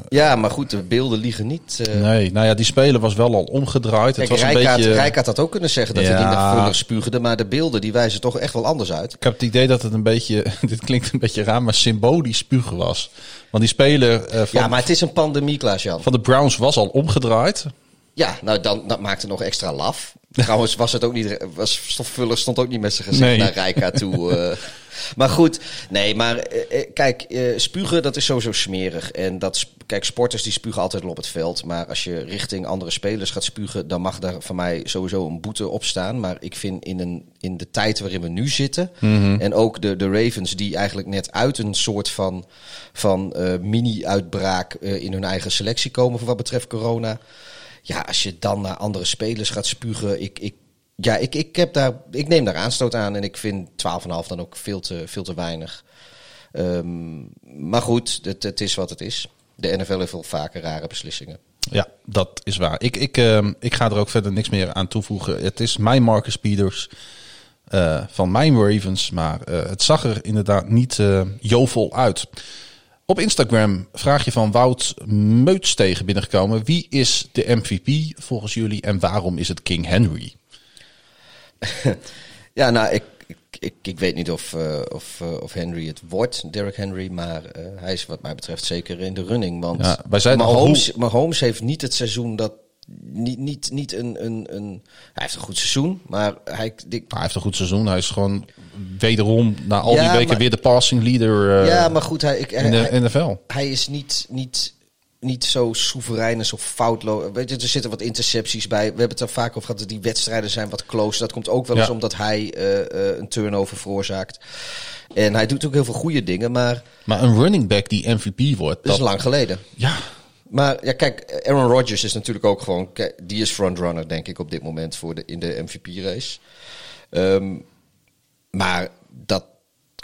ja, 0.10 0.36
maar 0.36 0.52
goed, 0.52 0.70
de 0.70 0.78
beelden 0.82 1.20
liegen 1.20 1.48
niet. 1.48 1.82
nee, 2.02 2.32
nou 2.32 2.46
ja, 2.46 2.54
die 2.54 2.66
speler 2.66 3.00
was 3.02 3.16
wel 3.16 3.34
al 3.36 3.44
omgedraaid. 3.44 4.16
Kijk, 4.16 4.30
het 4.30 4.40
was 4.40 4.48
een 4.48 4.54
Rijkaard, 4.56 4.78
beetje... 4.78 4.94
Rijkaard 4.94 5.26
had 5.26 5.40
ook 5.40 5.52
kunnen 5.52 5.70
zeggen 5.70 5.96
dat 5.96 6.04
hij 6.04 6.14
niet 6.18 6.24
naar 6.24 6.58
vullig 6.58 6.76
spuugde. 6.76 7.20
Maar 7.20 7.38
de 7.38 7.46
beelden 7.46 7.82
die 7.82 7.92
wijzen 7.92 8.22
toch 8.22 8.40
echt 8.40 8.54
wel 8.54 8.66
anders 8.66 8.92
uit. 8.92 9.14
Ik 9.14 9.24
heb 9.24 9.34
het 9.34 9.42
idee 9.42 9.68
dat 9.68 9.82
het 9.82 9.94
een 9.94 10.04
beetje, 10.04 10.46
dit 10.62 10.80
klinkt 10.86 11.14
een 11.14 11.20
beetje 11.20 11.44
raar, 11.44 11.64
maar 11.64 11.74
symbolisch 11.74 12.38
spugen 12.38 12.78
was. 12.78 13.10
Want 13.50 13.64
die 13.64 13.74
speler 13.74 14.26
eh, 14.26 14.38
van, 14.38 14.62
Ja, 14.62 14.68
maar 14.68 14.80
het 14.80 14.90
is 14.90 15.02
een 15.02 15.14
pandemie, 15.14 15.58
Klaas-Jan. 15.58 16.04
van 16.04 16.12
de 16.12 16.20
Browns 16.20 16.58
was 16.58 16.78
al 16.78 16.88
omgedraaid. 16.88 17.66
Ja, 18.14 18.38
nou, 18.42 18.60
dan, 18.60 18.84
dat 18.88 19.00
maakt 19.00 19.22
het 19.22 19.32
nog 19.32 19.42
extra 19.42 19.74
laf. 19.74 20.14
Trouwens, 20.32 20.76
was 20.76 20.92
het 20.92 21.04
ook 21.04 21.14
niet. 21.14 21.46
Was 21.56 21.82
Stofvuller 21.88 22.38
stond 22.38 22.60
ook 22.60 22.68
niet 22.68 22.82
met 22.82 22.94
zijn 22.94 23.08
gezicht 23.08 23.28
Nee. 23.30 23.38
naar 23.38 23.54
Rijka 23.54 23.92
toe. 23.92 24.32
eh. 24.36 24.58
Maar 25.16 25.30
goed, 25.30 25.60
nee, 25.90 26.16
maar 26.16 26.38
eh, 26.38 26.80
eh, 26.80 26.90
kijk, 26.94 27.22
eh, 27.22 27.58
spugen 27.58 28.04
dat 28.04 28.16
is 28.16 28.26
sowieso 28.26 28.52
smerig. 28.52 29.12
En 29.12 29.40
dat, 29.40 29.66
kijk, 29.86 30.04
sporters 30.04 30.44
die 30.44 30.52
spugen 30.52 30.82
altijd 30.82 31.02
wel 31.02 31.12
op 31.12 31.18
het 31.18 31.28
veld. 31.28 31.66
Maar 31.66 31.86
als 31.86 32.04
je 32.04 32.20
richting 32.20 32.66
andere 32.66 32.92
spelers 32.92 33.32
gaat 33.32 33.44
spugen, 33.44 33.88
dan 33.88 34.02
mag 34.02 34.20
daar 34.20 34.36
van 34.40 34.56
mij 34.56 34.82
sowieso 34.84 35.28
een 35.28 35.42
boete 35.42 35.68
op 35.68 35.84
staan. 35.84 36.20
Maar 36.20 36.38
ik 36.40 36.56
vind 36.56 36.86
in, 36.86 37.00
een, 37.00 37.26
in 37.40 37.58
de 37.58 37.72
tijd 37.72 38.00
waarin 38.00 38.22
we 38.22 38.30
nu 38.30 38.50
zitten. 38.50 38.92
En 39.40 39.54
ook 39.54 39.82
de, 39.82 39.96
de 39.96 40.10
Ravens, 40.10 40.52
die 40.52 40.76
eigenlijk 40.76 41.08
net 41.08 41.32
uit 41.32 41.58
een 41.58 41.74
soort 41.74 42.10
van, 42.10 42.46
van 42.94 43.36
mini-uitbraak 43.62 44.74
in 44.74 45.14
hun 45.14 45.24
eigen 45.24 45.52
selectie 45.52 45.92
komen 45.92 46.18
voor 46.18 46.28
wat 46.28 46.38
betreft 46.38 46.68
corona. 46.68 47.20
Ja, 47.82 48.02
als 48.02 48.24
je 48.24 48.36
dan 48.40 48.62
naar 48.62 48.78
andere 48.78 49.06
spelers 49.06 49.50
gaat 49.50 49.66
spugen, 49.66 50.22
ik, 50.22 50.40
ik, 50.40 50.54
ja, 51.02 51.18
ik, 51.18 51.36
ik, 51.36 51.56
heb 51.56 51.74
daar, 51.74 51.94
ik 52.12 52.28
neem 52.28 52.46
daar 52.46 52.56
aanstoot 52.56 52.96
aan 52.96 53.16
en 53.16 53.24
ik 53.24 53.38
vind 53.38 53.70
12,5 53.70 54.28
dan 54.28 54.40
ook 54.40 54.56
veel 54.56 54.80
te, 54.80 55.04
veel 55.06 55.24
te 55.24 55.34
weinig. 55.34 55.84
Ehm, 56.52 57.20
maar 57.70 57.82
goed, 57.82 58.20
het, 58.24 58.44
het 58.44 58.62
is 58.62 58.76
wat 58.76 58.90
het 58.90 59.02
is. 59.02 59.28
De 59.56 59.78
NFL 59.78 60.00
heeft 60.00 60.12
wel 60.12 60.24
vaker 60.24 60.62
rare 60.62 60.88
beslissingen. 60.88 61.40
Ja, 61.72 61.88
dat 62.06 62.42
is 62.44 62.58
waar. 62.58 62.82
Ik, 62.82 62.98
ik, 62.98 63.18
ehm, 63.18 63.54
ik 63.60 63.74
ga 63.74 63.86
er 63.86 63.98
ook 63.98 64.10
verder 64.10 64.32
niks 64.32 64.50
meer 64.50 64.74
aan 64.74 64.88
toevoegen. 64.88 65.44
Het 65.44 65.60
is 65.60 65.78
mijn 65.78 66.04
Marcus 66.04 66.36
Peters 66.36 66.90
eh, 67.68 68.04
van 68.08 68.32
mijn 68.32 68.62
Ravens, 68.62 69.12
maar 69.12 69.42
eh, 69.42 69.70
het 69.70 69.82
zag 69.82 70.04
er 70.04 70.26
inderdaad 70.26 70.70
niet 70.70 71.00
eh, 71.00 71.22
jovel 71.40 71.94
uit. 71.94 72.28
Op 73.06 73.20
Instagram 73.20 73.88
vraag 73.94 74.26
je 74.26 74.32
van 74.32 74.52
Wout 74.52 74.94
Meuts 75.06 75.76
tegen 75.76 76.06
binnengekomen. 76.06 76.64
Wie 76.64 76.88
is 76.90 77.28
de 77.32 77.56
MVP 77.56 78.20
volgens 78.22 78.54
jullie 78.54 78.82
en 78.82 79.00
waarom 79.00 79.38
is 79.38 79.48
het 79.48 79.62
King 79.62 79.86
Henry? 79.86 80.34
Ja, 82.54 82.70
nou, 82.70 82.94
ik, 82.94 83.04
ik, 83.60 83.74
ik, 83.82 84.00
weet 84.00 84.16
niet 84.16 84.32
of, 84.32 84.54
eh, 84.54 84.82
of, 84.94 85.22
eh, 85.22 85.42
of 85.42 85.54
Henry 85.54 85.88
het 85.88 86.02
wordt, 86.10 86.54
Derrick 86.54 86.76
Henry, 86.76 87.12
maar 87.12 87.46
eh, 87.46 87.64
hij 87.76 87.94
is 87.94 88.06
wat 88.06 88.22
mij 88.22 88.36
betreft 88.36 88.64
zeker 88.64 89.00
in 89.00 89.14
de 89.14 89.24
running. 89.24 89.64
Want 89.64 89.86
Ja, 89.86 90.20
zeiden 90.20 90.46
al 90.46 90.76
Mahomes, 90.96 91.40
heeft 91.40 91.62
niet 91.62 91.82
het 91.82 91.94
seizoen 91.94 92.36
dat. 92.36 92.52
Niet, 93.02 93.38
niet, 93.38 93.70
niet 93.72 93.94
een, 93.94 94.26
een, 94.26 94.48
een. 94.50 94.82
Hij 95.14 95.24
heeft 95.24 95.36
een 95.36 95.42
goed 95.42 95.58
seizoen, 95.58 96.02
maar 96.06 96.34
hij. 96.44 96.74
Hij 96.90 97.04
heeft 97.22 97.36
een 97.36 97.42
goed 97.42 97.56
seizoen. 97.56 97.86
Hij 97.88 97.98
is 97.98 98.10
gewoon 98.10 98.46
wederom 99.00 99.56
na 99.66 99.80
al 99.80 99.94
Ja, 99.94 100.02
die 100.02 100.12
weken 100.12 100.28
maar- 100.28 100.38
weer 100.38 100.50
de 100.50 100.58
passing 100.58 101.04
leader 101.04 101.66
ja, 101.66 101.90
maar 101.90 102.02
goed, 102.02 102.22
hij, 102.22 102.38
ik, 102.40 102.52
in 102.52 102.72
de 102.72 102.78
hij, 102.78 103.00
NFL. 103.00 103.36
hij 103.48 103.70
is 103.70 103.88
niet, 103.88 104.26
niet, 104.30 104.74
niet 105.28 105.46
zo 105.46 105.74
soeverein 105.74 106.38
en 106.40 106.46
zo 106.46 106.58
foutloos. 106.58 107.24
Weet 107.34 107.50
je, 107.50 107.56
er 107.56 107.68
zitten 107.68 107.90
wat 107.92 108.02
intercepties 108.02 108.68
bij. 108.68 108.80
We 108.80 108.86
hebben 109.00 109.10
het 109.10 109.20
er 109.20 109.30
vaak 109.30 109.50
over 109.50 109.62
gehad 109.62 109.80
dat 109.80 109.90
die 109.90 110.00
wedstrijden 110.00 110.50
zijn 110.50 110.70
wat 110.70 110.86
close. 110.86 111.20
Dat 111.20 111.32
komt 111.32 111.50
ook 111.50 111.68
wel 111.68 111.78
eens 111.78 111.86
Ja. 111.88 111.92
omdat 111.94 112.16
hij 112.16 112.54
eh, 112.54 112.80
eh, 112.80 113.18
een 113.18 113.28
turnover 113.28 113.78
veroorzaakt. 113.78 114.40
En 115.14 115.34
hij 115.34 115.46
doet 115.46 115.66
ook 115.66 115.74
heel 115.74 115.86
veel 115.86 115.94
goede 115.94 116.24
dingen, 116.24 116.52
maar 116.52 116.84
Maar 117.04 117.24
een 117.24 117.36
running 117.36 117.68
back 117.68 117.90
die 117.90 118.10
MVP 118.10 118.58
wordt, 118.58 118.84
dat 118.84 118.94
is 118.94 119.00
lang 119.00 119.22
geleden. 119.22 119.60
ja, 119.76 119.98
Maar 120.50 120.86
ja, 120.86 120.94
kijk, 120.94 121.42
Aaron 121.48 121.72
Rodgers 121.72 122.04
is 122.04 122.14
natuurlijk 122.14 122.46
ook 122.46 122.62
gewoon... 122.62 122.90
Die 123.24 123.42
is 123.42 123.52
frontrunner, 123.52 124.08
denk 124.08 124.28
ik, 124.28 124.40
op 124.40 124.52
dit 124.52 124.64
moment 124.64 124.96
voor 124.96 125.16
de, 125.16 125.24
in 125.26 125.40
de 125.40 125.64
MVP-race. 125.66 126.38
Ehm, 127.10 127.56
maar 128.50 128.90
dat... 129.26 129.46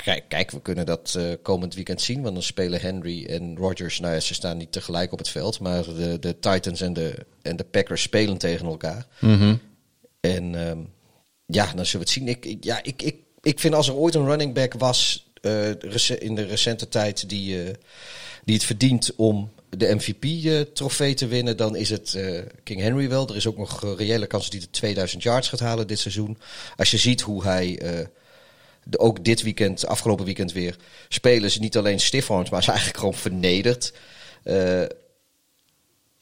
Kijk, 0.03 0.23
kijk, 0.27 0.51
we 0.51 0.61
kunnen 0.61 0.85
dat 0.85 1.15
eh, 1.17 1.25
komend 1.41 1.73
weekend 1.75 2.01
zien. 2.01 2.21
Want 2.21 2.33
dan 2.33 2.43
spelen 2.43 2.81
Henry 2.81 3.25
en 3.25 3.57
Rodgers... 3.57 3.99
Nou 3.99 4.13
ja, 4.13 4.19
ze 4.19 4.33
staan 4.33 4.57
niet 4.57 4.71
tegelijk 4.71 5.11
op 5.11 5.17
het 5.17 5.29
veld. 5.29 5.59
Maar 5.59 5.83
de, 5.83 6.17
de 6.19 6.39
Titans 6.39 6.81
en 6.81 6.93
de, 6.93 7.15
en 7.41 7.55
de 7.55 7.63
Packers 7.63 8.01
spelen 8.01 8.37
tegen 8.37 8.65
elkaar. 8.65 9.07
En 10.19 10.67
ehm, 10.67 10.77
ja, 11.45 11.65
dan 11.75 11.85
zullen 11.85 11.91
we 11.91 11.97
het 11.97 12.09
zien. 12.09 12.27
Ik, 12.27 12.45
ik- 12.45 12.63
ja, 12.63 12.83
ik, 12.83 13.01
ik, 13.01 13.15
ik 13.41 13.59
vind 13.59 13.73
als 13.73 13.87
er 13.87 13.95
ooit 13.95 14.15
een 14.15 14.25
running 14.25 14.53
back 14.53 14.73
was 14.73 15.31
eh, 15.41 15.69
in 16.19 16.35
de 16.35 16.45
recente 16.45 16.87
tijd 16.89 17.29
die, 17.29 17.63
eh, 17.63 17.73
die 18.45 18.55
het 18.55 18.63
verdient 18.63 19.15
om 19.15 19.51
de 19.69 19.95
MVP-trofee 19.95 21.13
te 21.13 21.27
winnen, 21.27 21.57
dan 21.57 21.75
is 21.75 21.89
het 21.89 22.17
King 22.63 22.79
Henry 22.81 23.09
wel. 23.09 23.27
Er 23.29 23.35
is 23.35 23.47
ook 23.47 23.57
nog 23.57 23.81
een 23.81 23.95
reële 23.95 24.27
kans 24.27 24.43
dat 24.43 24.51
hij 24.53 24.61
de 24.61 24.69
2000 24.69 25.23
yards 25.23 25.49
gaat 25.49 25.59
halen 25.59 25.87
dit 25.87 25.99
seizoen. 25.99 26.37
Als 26.75 26.91
je 26.91 26.97
ziet 26.97 27.21
hoe 27.21 27.43
hij 27.43 27.79
de, 28.83 28.99
ook 28.99 29.23
dit 29.23 29.41
weekend, 29.41 29.87
afgelopen 29.87 30.25
weekend 30.25 30.51
weer, 30.51 30.75
spelen 31.09 31.51
ze 31.51 31.59
niet 31.59 31.77
alleen 31.77 31.99
stiff-armed, 31.99 32.49
maar 32.51 32.63
ze 32.63 32.69
eigenlijk 32.69 32.99
gewoon 32.99 33.13
vernederd. 33.13 33.93
Eh, 34.43 34.83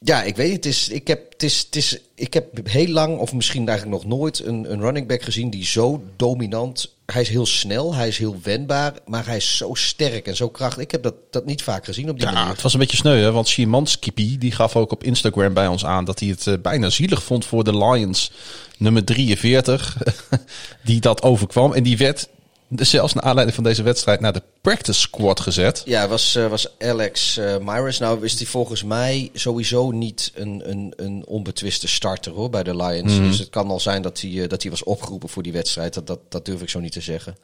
ja, 0.04 0.22
ik 0.22 0.36
weet. 0.36 0.52
Het 0.52 0.66
is, 0.66 0.88
ik, 0.88 1.06
heb, 1.06 1.32
het 1.32 1.42
is, 1.42 1.58
het 1.58 1.76
is, 1.76 1.98
ik 2.14 2.34
heb 2.34 2.68
heel 2.68 2.86
lang, 2.88 3.18
of 3.18 3.32
misschien 3.32 3.68
eigenlijk 3.68 4.02
nog 4.02 4.18
nooit, 4.18 4.44
een, 4.44 4.72
een 4.72 4.80
running 4.80 5.06
back 5.06 5.22
gezien 5.22 5.50
die 5.50 5.64
zo 5.64 6.02
dominant. 6.16 6.94
Hij 7.06 7.22
is 7.22 7.28
heel 7.28 7.46
snel, 7.46 7.94
hij 7.94 8.08
is 8.08 8.18
heel 8.18 8.36
wendbaar, 8.42 8.92
maar 9.06 9.26
hij 9.26 9.36
is 9.36 9.56
zo 9.56 9.74
sterk 9.74 10.26
en 10.26 10.36
zo 10.36 10.48
krachtig. 10.48 10.82
Ik 10.82 10.90
heb 10.90 11.02
dat, 11.02 11.14
dat 11.30 11.44
niet 11.46 11.62
vaak 11.62 11.84
gezien 11.84 12.10
op 12.10 12.18
die 12.18 12.26
Ja, 12.26 12.32
manier. 12.32 12.52
het 12.52 12.62
was 12.62 12.72
een 12.72 12.78
beetje 12.78 12.96
sneu, 12.96 13.18
hè? 13.20 13.32
want 13.32 13.48
Szymanski 13.48 14.38
die 14.38 14.52
gaf 14.52 14.76
ook 14.76 14.92
op 14.92 15.04
Instagram 15.04 15.54
bij 15.54 15.66
ons 15.66 15.84
aan 15.84 16.04
dat 16.04 16.20
hij 16.20 16.28
het 16.28 16.46
eh, 16.46 16.54
bijna 16.62 16.90
zielig 16.90 17.22
vond 17.22 17.44
voor 17.44 17.64
de 17.64 17.76
Lions 17.78 18.32
nummer 18.78 19.04
43, 19.04 19.96
die 20.84 21.00
dat 21.00 21.22
overkwam. 21.22 21.72
En 21.72 21.82
die 21.82 21.96
werd 21.96 22.28
zelfs 22.74 23.12
naar 23.12 23.22
aanleiding 23.22 23.54
van 23.54 23.64
deze 23.64 23.82
wedstrijd 23.82 24.20
naar 24.20 24.32
de 24.32 24.42
practice 24.60 25.00
squad 25.00 25.40
gezet. 25.40 25.82
Ja, 25.84 26.08
was, 26.08 26.34
eh, 26.34 26.46
was 26.46 26.78
Alex 26.78 27.36
eh 27.36 27.56
Myers. 27.58 27.98
Nou 27.98 28.24
is 28.24 28.34
hij 28.34 28.46
volgens 28.46 28.82
mij 28.82 29.30
sowieso 29.34 29.90
niet 29.90 30.32
een, 30.34 30.62
een, 30.70 30.92
een 30.96 31.24
onbetwiste 31.26 31.88
starter 31.88 32.32
hoor, 32.32 32.50
bij 32.50 32.62
de 32.62 32.76
Lions. 32.76 33.16
Dus 33.16 33.38
het 33.38 33.50
kan 33.50 33.70
al 33.70 33.80
zijn 33.80 34.02
dat 34.02 34.20
hij, 34.20 34.42
eh, 34.42 34.48
dat 34.48 34.62
hij 34.62 34.70
was 34.70 34.84
opgeroepen 34.84 35.28
voor 35.28 35.42
die 35.42 35.52
wedstrijd. 35.52 35.94
Dat, 35.94 36.06
dat, 36.06 36.20
dat 36.28 36.44
durf 36.44 36.62
ik 36.62 36.68
zo 36.68 36.80
niet 36.80 36.92
te 36.92 37.00
zeggen. 37.00 37.36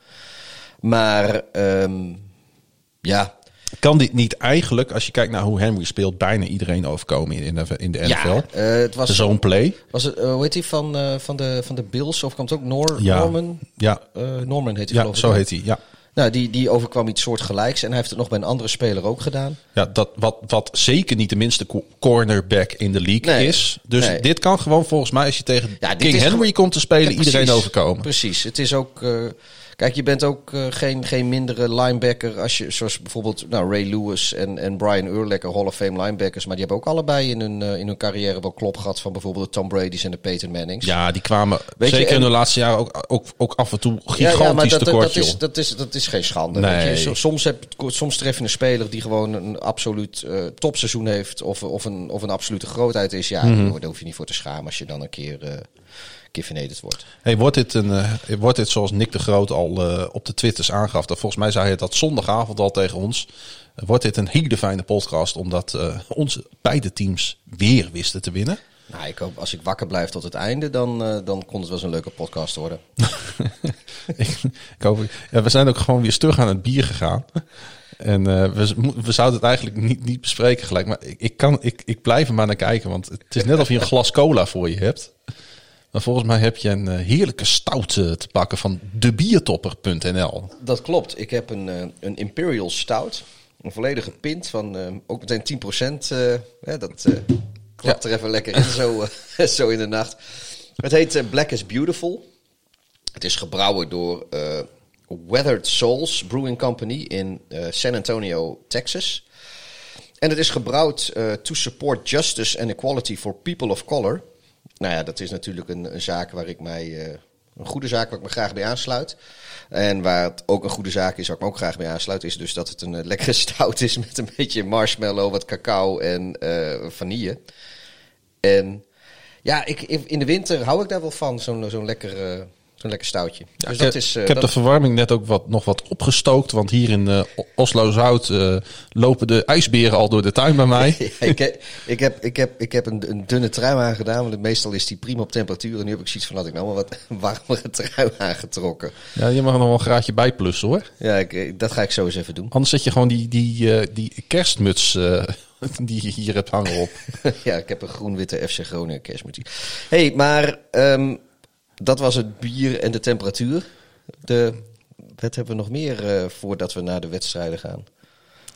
Maar 0.81 1.43
ehm, 1.53 2.13
ja, 3.01 3.38
Kan 3.79 3.99
dit 3.99 4.13
niet 4.13 4.37
eigenlijk, 4.37 4.93
als 4.93 5.07
je 5.07 5.13
kijkt 5.13 5.33
naar 5.33 5.43
hoe 5.43 5.61
Henry 5.61 5.85
speelt, 5.85 6.19
bijna 6.19 6.45
iedereen 6.45 6.87
overkomen 6.87 7.37
in 7.37 7.55
de, 7.55 7.65
in 7.77 7.91
de 7.93 7.99
NFL? 7.99 8.09
ja 8.29 8.45
eh, 8.53 8.65
het 8.81 8.95
was 8.95 9.15
Zo'n 9.15 9.39
play. 9.39 9.75
Was 9.91 10.03
het, 10.03 10.15
eh, 10.17 10.33
hoe 10.33 10.43
heet 10.43 10.55
hij 10.55 10.63
van, 10.63 10.97
eh, 10.97 11.19
van, 11.19 11.37
de, 11.37 11.61
van 11.65 11.75
de 11.77 11.83
Bills? 11.83 12.23
Of 12.23 12.35
komt 12.35 12.51
het 12.51 12.59
ook 12.59 12.65
Nor 12.65 12.97
Ja. 13.03 13.19
Norman? 13.19 13.59
Ja, 13.77 14.01
Norman 14.45 14.77
heet 14.77 14.89
hij 14.89 14.95
ja 14.95 15.01
geloof 15.01 15.15
ik. 15.17 15.21
zo 15.23 15.33
heet 15.33 15.51
hij. 15.51 15.61
Ja. 15.65 15.79
Nou, 16.15 16.31
die, 16.31 16.51
die 16.51 16.71
overkwam 16.71 17.09
iets 17.09 17.23
soortgelijks. 17.23 17.83
En 17.83 17.89
hij 17.89 17.97
heeft 17.97 18.11
het 18.11 18.19
nog 18.19 18.29
bij 18.29 18.39
een 18.39 18.45
andere 18.45 18.69
speler 18.69 19.05
ook 19.05 19.21
gedaan. 19.21 19.57
Ja, 19.75 19.91
dat, 19.93 20.09
wat, 20.17 20.37
wat 20.47 20.69
zeker 20.73 21.17
niet 21.17 21.29
de 21.31 21.37
minste 21.37 21.67
co- 21.67 21.85
cornerback 21.99 22.73
in 22.73 22.93
de 22.93 23.01
league 23.01 23.35
Nee. 23.35 23.47
is. 23.47 23.79
Dus 23.89 24.07
Nee. 24.07 24.21
dit 24.21 24.39
kan 24.39 24.59
gewoon 24.61 24.85
volgens 24.85 25.11
mij, 25.11 25.27
als 25.27 25.37
je 25.37 25.43
tegen 25.43 25.77
Ja, 25.81 25.95
King 25.95 26.19
Henry 26.19 26.53
komt 26.53 26.73
te 26.73 26.81
spelen, 26.81 27.13
Ja, 27.13 27.19
iedereen 27.19 27.51
overkomen. 27.51 28.03
Precies. 28.03 28.43
Het 28.43 28.59
is 28.59 28.75
ook. 28.75 29.03
Kijk, 29.79 29.95
je 29.95 30.03
bent 30.03 30.25
ook 30.25 30.53
eh, 30.53 30.67
geen, 30.71 31.05
geen 31.05 31.29
mindere 31.29 31.75
linebacker 31.75 32.41
als 32.41 32.59
je, 32.59 32.71
zoals 32.71 32.99
bijvoorbeeld 32.99 33.51
nou, 33.51 33.71
Ray 33.71 33.85
Lewis 33.91 34.35
en, 34.35 34.59
en 34.59 34.77
Brian 34.77 35.07
Urlacher, 35.07 35.53
Hall 35.55 35.65
of 35.67 35.75
Fame 35.75 36.03
linebackers. 36.03 36.47
Maar 36.47 36.57
die 36.57 36.65
hebben 36.67 36.85
ook 36.85 36.93
allebei 36.93 37.31
in 37.31 37.41
hun, 37.41 37.63
eh, 37.63 37.79
in 37.79 37.87
hun 37.87 37.97
carrière 37.97 38.41
wel 38.41 38.53
klop 38.53 38.77
gehad 38.77 39.01
van 39.01 39.13
bijvoorbeeld 39.13 39.45
de 39.45 39.51
Tom 39.51 39.69
Brady's 39.69 40.05
en 40.05 40.11
de 40.11 40.17
Peyton 40.17 40.51
Mannings. 40.51 40.87
Ja, 40.87 41.11
die 41.11 41.23
kwamen 41.23 41.59
Weet 41.77 41.91
je, 41.91 41.97
zeker 41.97 42.11
in 42.11 42.17
en- 42.17 42.23
de 42.23 42.29
laatste 42.29 42.61
jaren 42.61 42.79
ook, 42.79 43.05
ook, 43.09 43.25
ook 43.37 43.53
af 43.55 43.73
en 43.73 43.81
toe 43.81 43.93
Ja, 43.93 44.01
gigantisch 44.13 44.39
ja, 44.47 44.53
maar 44.53 44.69
dat, 44.69 44.85
tekort, 44.85 45.15
dat, 45.15 45.25
is, 45.25 45.39
dat, 45.39 45.57
is, 45.57 45.77
dat 45.77 45.95
is 45.95 46.07
geen 46.07 46.25
schande. 46.25 46.61
Nee. 46.61 46.85
Weet 46.85 46.97
je. 46.97 47.03
So- 47.03 47.15
Soms, 47.15 47.45
heb, 47.45 47.65
soms 47.87 48.17
tref 48.17 48.37
je 48.37 48.43
een 48.43 48.51
speler 48.51 48.91
die 48.91 49.01
gewoon 49.01 49.33
een 49.33 49.59
absoluut 49.59 50.23
eh, 50.23 50.47
topseizoen 50.47 51.07
heeft. 51.07 51.43
Of, 51.43 51.63
of, 51.63 51.85
een, 51.85 52.11
of 52.11 52.23
een 52.23 52.31
absolute 52.31 52.67
grootheid 52.67 53.13
is. 53.13 53.29
Ja, 53.29 53.45
Mhm. 53.45 53.73
daar 53.73 53.85
hoef 53.85 53.99
je 53.99 54.05
niet 54.05 54.15
voor 54.15 54.27
te 54.27 54.35
schamen 54.35 54.65
als 54.65 54.79
je 54.79 54.85
dan 54.85 55.01
een 55.03 55.09
keer, 55.11 55.39
keer 56.31 56.45
vernederd 56.45 56.81
wordt. 56.81 57.07
Hey, 57.23 57.37
wordt, 57.37 57.55
dit 57.55 57.75
een, 57.75 57.91
eh, 57.91 58.13
wordt 58.39 58.57
dit 58.57 58.69
zoals 58.69 58.91
Nick 58.91 59.13
de 59.13 59.19
Groot 59.19 59.51
al 59.51 59.89
eh, 59.89 60.07
op 60.13 60.25
de 60.27 60.35
Twitters 60.35 60.73
aangaf? 60.73 61.07
Dat 61.07 61.19
volgens 61.19 61.41
mij 61.43 61.51
zei 61.51 61.67
hij 61.67 61.77
dat 61.77 61.95
zondagavond 61.95 62.61
al 62.61 62.71
tegen 62.71 62.99
ons. 62.99 63.29
eh, 63.75 63.85
wordt 63.87 64.03
dit 64.03 64.17
een 64.17 64.29
hele 64.29 64.57
fijne 64.57 64.83
podcast, 64.83 65.37
omdat 65.37 65.75
eh, 65.75 65.99
onze 66.09 66.45
beide 66.63 66.93
teams 66.93 67.39
weer 67.57 67.89
wisten 67.93 68.23
te 68.23 68.31
winnen. 68.31 68.59
Nou, 68.87 69.07
ik 69.09 69.19
hoop 69.19 69.39
als 69.39 69.55
ik 69.55 69.63
wakker 69.63 69.87
blijf 69.87 70.11
tot 70.11 70.23
het 70.23 70.35
einde, 70.35 70.71
dan, 70.71 70.99
dan 71.25 71.45
kon 71.47 71.61
het 71.61 71.69
wel 71.69 71.73
eens 71.73 71.83
een 71.83 71.91
leuke 71.91 72.11
podcast 72.11 72.55
worden. 72.55 72.81
ik, 74.17 74.29
ik 74.79 74.83
hoop, 74.83 74.99
ja, 75.31 75.43
we 75.43 75.49
zijn 75.49 75.69
ook 75.69 75.79
gewoon 75.79 76.03
weer 76.03 76.19
terug 76.19 76.39
aan 76.39 76.49
het 76.49 76.63
bier 76.63 76.85
gegaan. 76.85 77.25
En 77.97 78.25
we, 78.55 78.75
we 79.03 79.13
zouden 79.13 79.37
het 79.39 79.49
eigenlijk 79.49 79.77
niet, 79.77 80.05
niet 80.05 80.21
bespreken 80.21 80.67
gelijk. 80.67 80.87
Maar 80.87 80.99
ik, 81.01 81.21
ik, 81.21 81.37
kan, 81.37 81.59
ik, 81.61 81.83
ik 81.85 82.03
blijf 82.03 82.29
er 82.29 82.35
maar 82.35 82.47
naar 82.47 82.57
kijken. 82.57 82.91
Want 82.91 83.09
het 83.09 83.37
is 83.37 83.45
net 83.45 83.59
of 83.59 83.69
je 83.69 83.75
een 83.75 83.87
glas 83.87 84.11
cola 84.11 84.47
voor 84.47 84.71
je 84.71 84.77
hebt. 84.77 85.13
Maar 85.91 86.03
volgens 86.03 86.27
mij 86.27 86.39
heb 86.39 86.57
je 86.57 86.69
een 86.69 86.89
eh, 86.89 86.99
heerlijke 86.99 87.45
stout 87.45 87.97
eh, 87.97 88.13
te 88.13 88.29
pakken 88.29 88.59
van 88.59 88.81
debiertopper.nl. 88.93 90.51
Dat 90.61 90.83
klopt. 90.83 91.19
Ik 91.19 91.31
heb 91.31 91.51
een, 91.51 91.69
eh, 91.69 91.87
een 92.01 92.17
Imperial 92.17 92.71
Stout. 92.71 93.23
Een 93.61 93.73
volledige 93.73 94.11
pint 94.11 94.49
van 94.49 95.03
ook 95.07 95.21
meteen 95.21 95.43
10%. 95.43 96.11
eh 96.11 96.35
hè, 96.61 96.79
dat 96.79 97.05
eh 97.05 97.37
klapt 97.77 98.05
er 98.05 98.13
even 98.13 98.31
lekker 98.31 98.57
in 98.57 98.65
zo, 98.81 99.07
zo 99.47 99.69
in 99.69 99.79
de 99.79 99.87
nacht. 99.87 100.17
Het 100.77 100.93
heet 100.93 101.31
Black 101.31 101.51
is 101.51 101.67
Beautiful. 101.67 102.33
Het 103.13 103.25
is 103.25 103.37
gebrouwen 103.37 103.89
door 103.89 104.27
Weathered 105.29 105.67
Souls 105.67 106.25
Brewing 106.25 106.59
Company 106.59 107.03
in 107.03 107.41
San 107.71 107.95
Antonio, 107.95 108.65
Texas. 108.69 109.27
En 110.19 110.31
het 110.31 110.39
is 110.39 110.51
gebrouwd 110.51 111.13
to 111.43 111.55
support 111.55 112.11
justice 112.11 112.61
and 112.61 112.71
equality 112.71 113.17
for 113.17 113.35
people 113.35 113.69
of 113.69 113.85
color. 113.85 114.23
Nou 114.79 114.95
ja, 114.95 115.03
dat 115.03 115.21
is 115.21 115.31
natuurlijk 115.31 115.69
een, 115.69 115.95
een 115.95 116.03
zaak 116.03 116.31
waar 116.31 116.47
ik 116.47 116.61
mij. 116.61 117.07
eh, 117.07 117.19
een 117.59 117.67
goede 117.67 117.89
zaak 117.89 118.11
waar 118.11 118.19
ik 118.19 118.25
me 118.25 118.31
graag 118.31 118.55
bij 118.55 118.65
aansluit. 118.65 119.17
En 119.69 120.03
waar 120.03 120.25
het 120.25 120.43
ook 120.47 120.65
een 120.65 120.71
goede 120.71 120.91
zaak 120.91 121.17
is, 121.17 121.27
waar 121.27 121.37
ik 121.37 121.43
me 121.43 121.49
ook 121.49 121.57
graag 121.57 121.77
bij 121.77 121.89
aansluit, 121.89 122.25
is 122.25 122.37
dus 122.37 122.55
dat 122.55 122.69
het 122.69 122.83
een 122.83 122.95
eh, 122.95 123.05
lekkere 123.05 123.33
stout 123.45 123.81
is 123.81 123.99
met 123.99 124.19
een 124.19 124.29
beetje 124.37 124.65
marshmallow, 124.65 125.31
wat 125.31 125.45
cacao 125.45 125.99
en 125.99 126.33
eh, 126.41 126.91
vanille. 126.91 127.41
En 128.41 128.85
ja, 129.43 129.65
ik, 129.65 129.83
in 129.83 130.19
de 130.19 130.25
winter 130.25 130.65
hou 130.65 130.83
ik 130.83 130.89
daar 130.89 131.01
wel 131.01 131.11
van, 131.11 131.41
zo'n 131.41 131.71
zo'n 131.71 131.85
lekker, 131.85 132.47
zo'n 132.79 132.91
lekker 132.91 133.09
stoutje. 133.09 133.45
dus 133.57 133.73
ik, 133.73 133.79
dat 133.79 133.95
is, 133.95 134.15
eh, 134.17 134.23
ik 134.23 134.29
heb 134.29 134.37
dat- 134.37 134.47
de 134.47 134.53
verwarming 134.53 134.95
net 134.95 135.13
ook 135.13 135.27
wat, 135.27 135.49
nog 135.49 135.65
wat 135.65 135.83
opgestookt. 135.89 136.53
Want 136.53 136.71
hier 136.71 136.91
in 136.91 137.09
eh, 137.09 137.23
Oslo-Zout 137.55 138.29
eh, 138.31 138.57
lopen 138.91 139.27
de 139.27 139.45
ijsberen 139.45 139.99
al 139.99 140.09
door 140.09 140.23
de 140.23 140.33
tuin 140.33 140.57
bij 140.57 140.67
mij. 140.67 140.97
Ja, 141.21 141.27
ik, 141.27 141.39
heb, 141.39 141.63
ik, 141.87 142.01
heb, 142.01 142.25
ik, 142.25 142.37
heb, 142.37 142.61
ik 142.61 142.73
heb 142.73 142.87
een, 142.87 143.11
een 143.11 143.27
dunne 143.27 143.49
trui 143.49 143.77
aangedaan, 143.77 144.29
want 144.31 144.41
meestal 144.43 144.73
is 144.73 144.87
die 144.87 144.97
prima 144.97 145.21
op 145.21 145.33
temperatuur. 145.33 145.79
En 145.79 145.85
nu 145.85 145.91
heb 145.91 146.01
ik 146.01 146.09
zoiets 146.09 146.27
van, 146.27 146.37
had 146.37 146.47
ik 146.47 146.53
nou 146.53 146.67
maar 146.67 146.75
wat 146.75 146.99
warmere 147.47 147.71
trui 147.71 148.11
aangetrokken. 148.19 148.91
Ja, 149.13 149.29
je 149.29 149.43
mag 149.43 149.53
nog 149.53 149.63
wel 149.63 149.73
een 149.73 149.81
graadje 149.81 150.13
bij 150.13 150.35
plussen 150.35 150.69
hoor. 150.69 150.83
Ja, 150.99 151.17
ik, 151.17 151.59
dat 151.59 151.73
ga 151.73 151.83
ik 151.83 151.91
zo 151.91 152.05
eens 152.05 152.17
even 152.17 152.35
doen. 152.35 152.47
Anders 152.51 152.71
zet 152.71 152.85
je 152.85 152.91
gewoon 152.91 153.09
die, 153.09 153.29
die, 153.29 153.93
die 153.93 154.13
kerstmuts 154.27 154.93
die 155.83 156.03
je 156.03 156.11
hier 156.11 156.35
hebt 156.35 156.51
hangen 156.51 156.81
op. 156.81 156.91
ja, 157.45 157.57
ik 157.57 157.69
heb 157.69 157.83
een 157.83 157.89
groen-witte 157.89 158.49
FC 158.49 158.61
Groningen 158.67 159.01
kerstmuziek. 159.03 159.49
hey, 159.89 160.13
maar 160.17 160.59
ehm, 160.71 161.15
dat 161.83 161.99
was 161.99 162.15
het 162.15 162.41
bier 162.41 162.81
en 162.81 162.91
de 162.91 163.01
temperatuur. 163.01 163.67
De, 164.25 164.55
wat 165.17 165.35
hebben 165.35 165.57
we 165.57 165.63
nog 165.63 165.71
meer 165.71 166.07
eh, 166.07 166.29
voordat 166.29 166.73
we 166.73 166.81
naar 166.81 167.01
de 167.01 167.09
wedstrijden 167.09 167.59
gaan? 167.59 167.85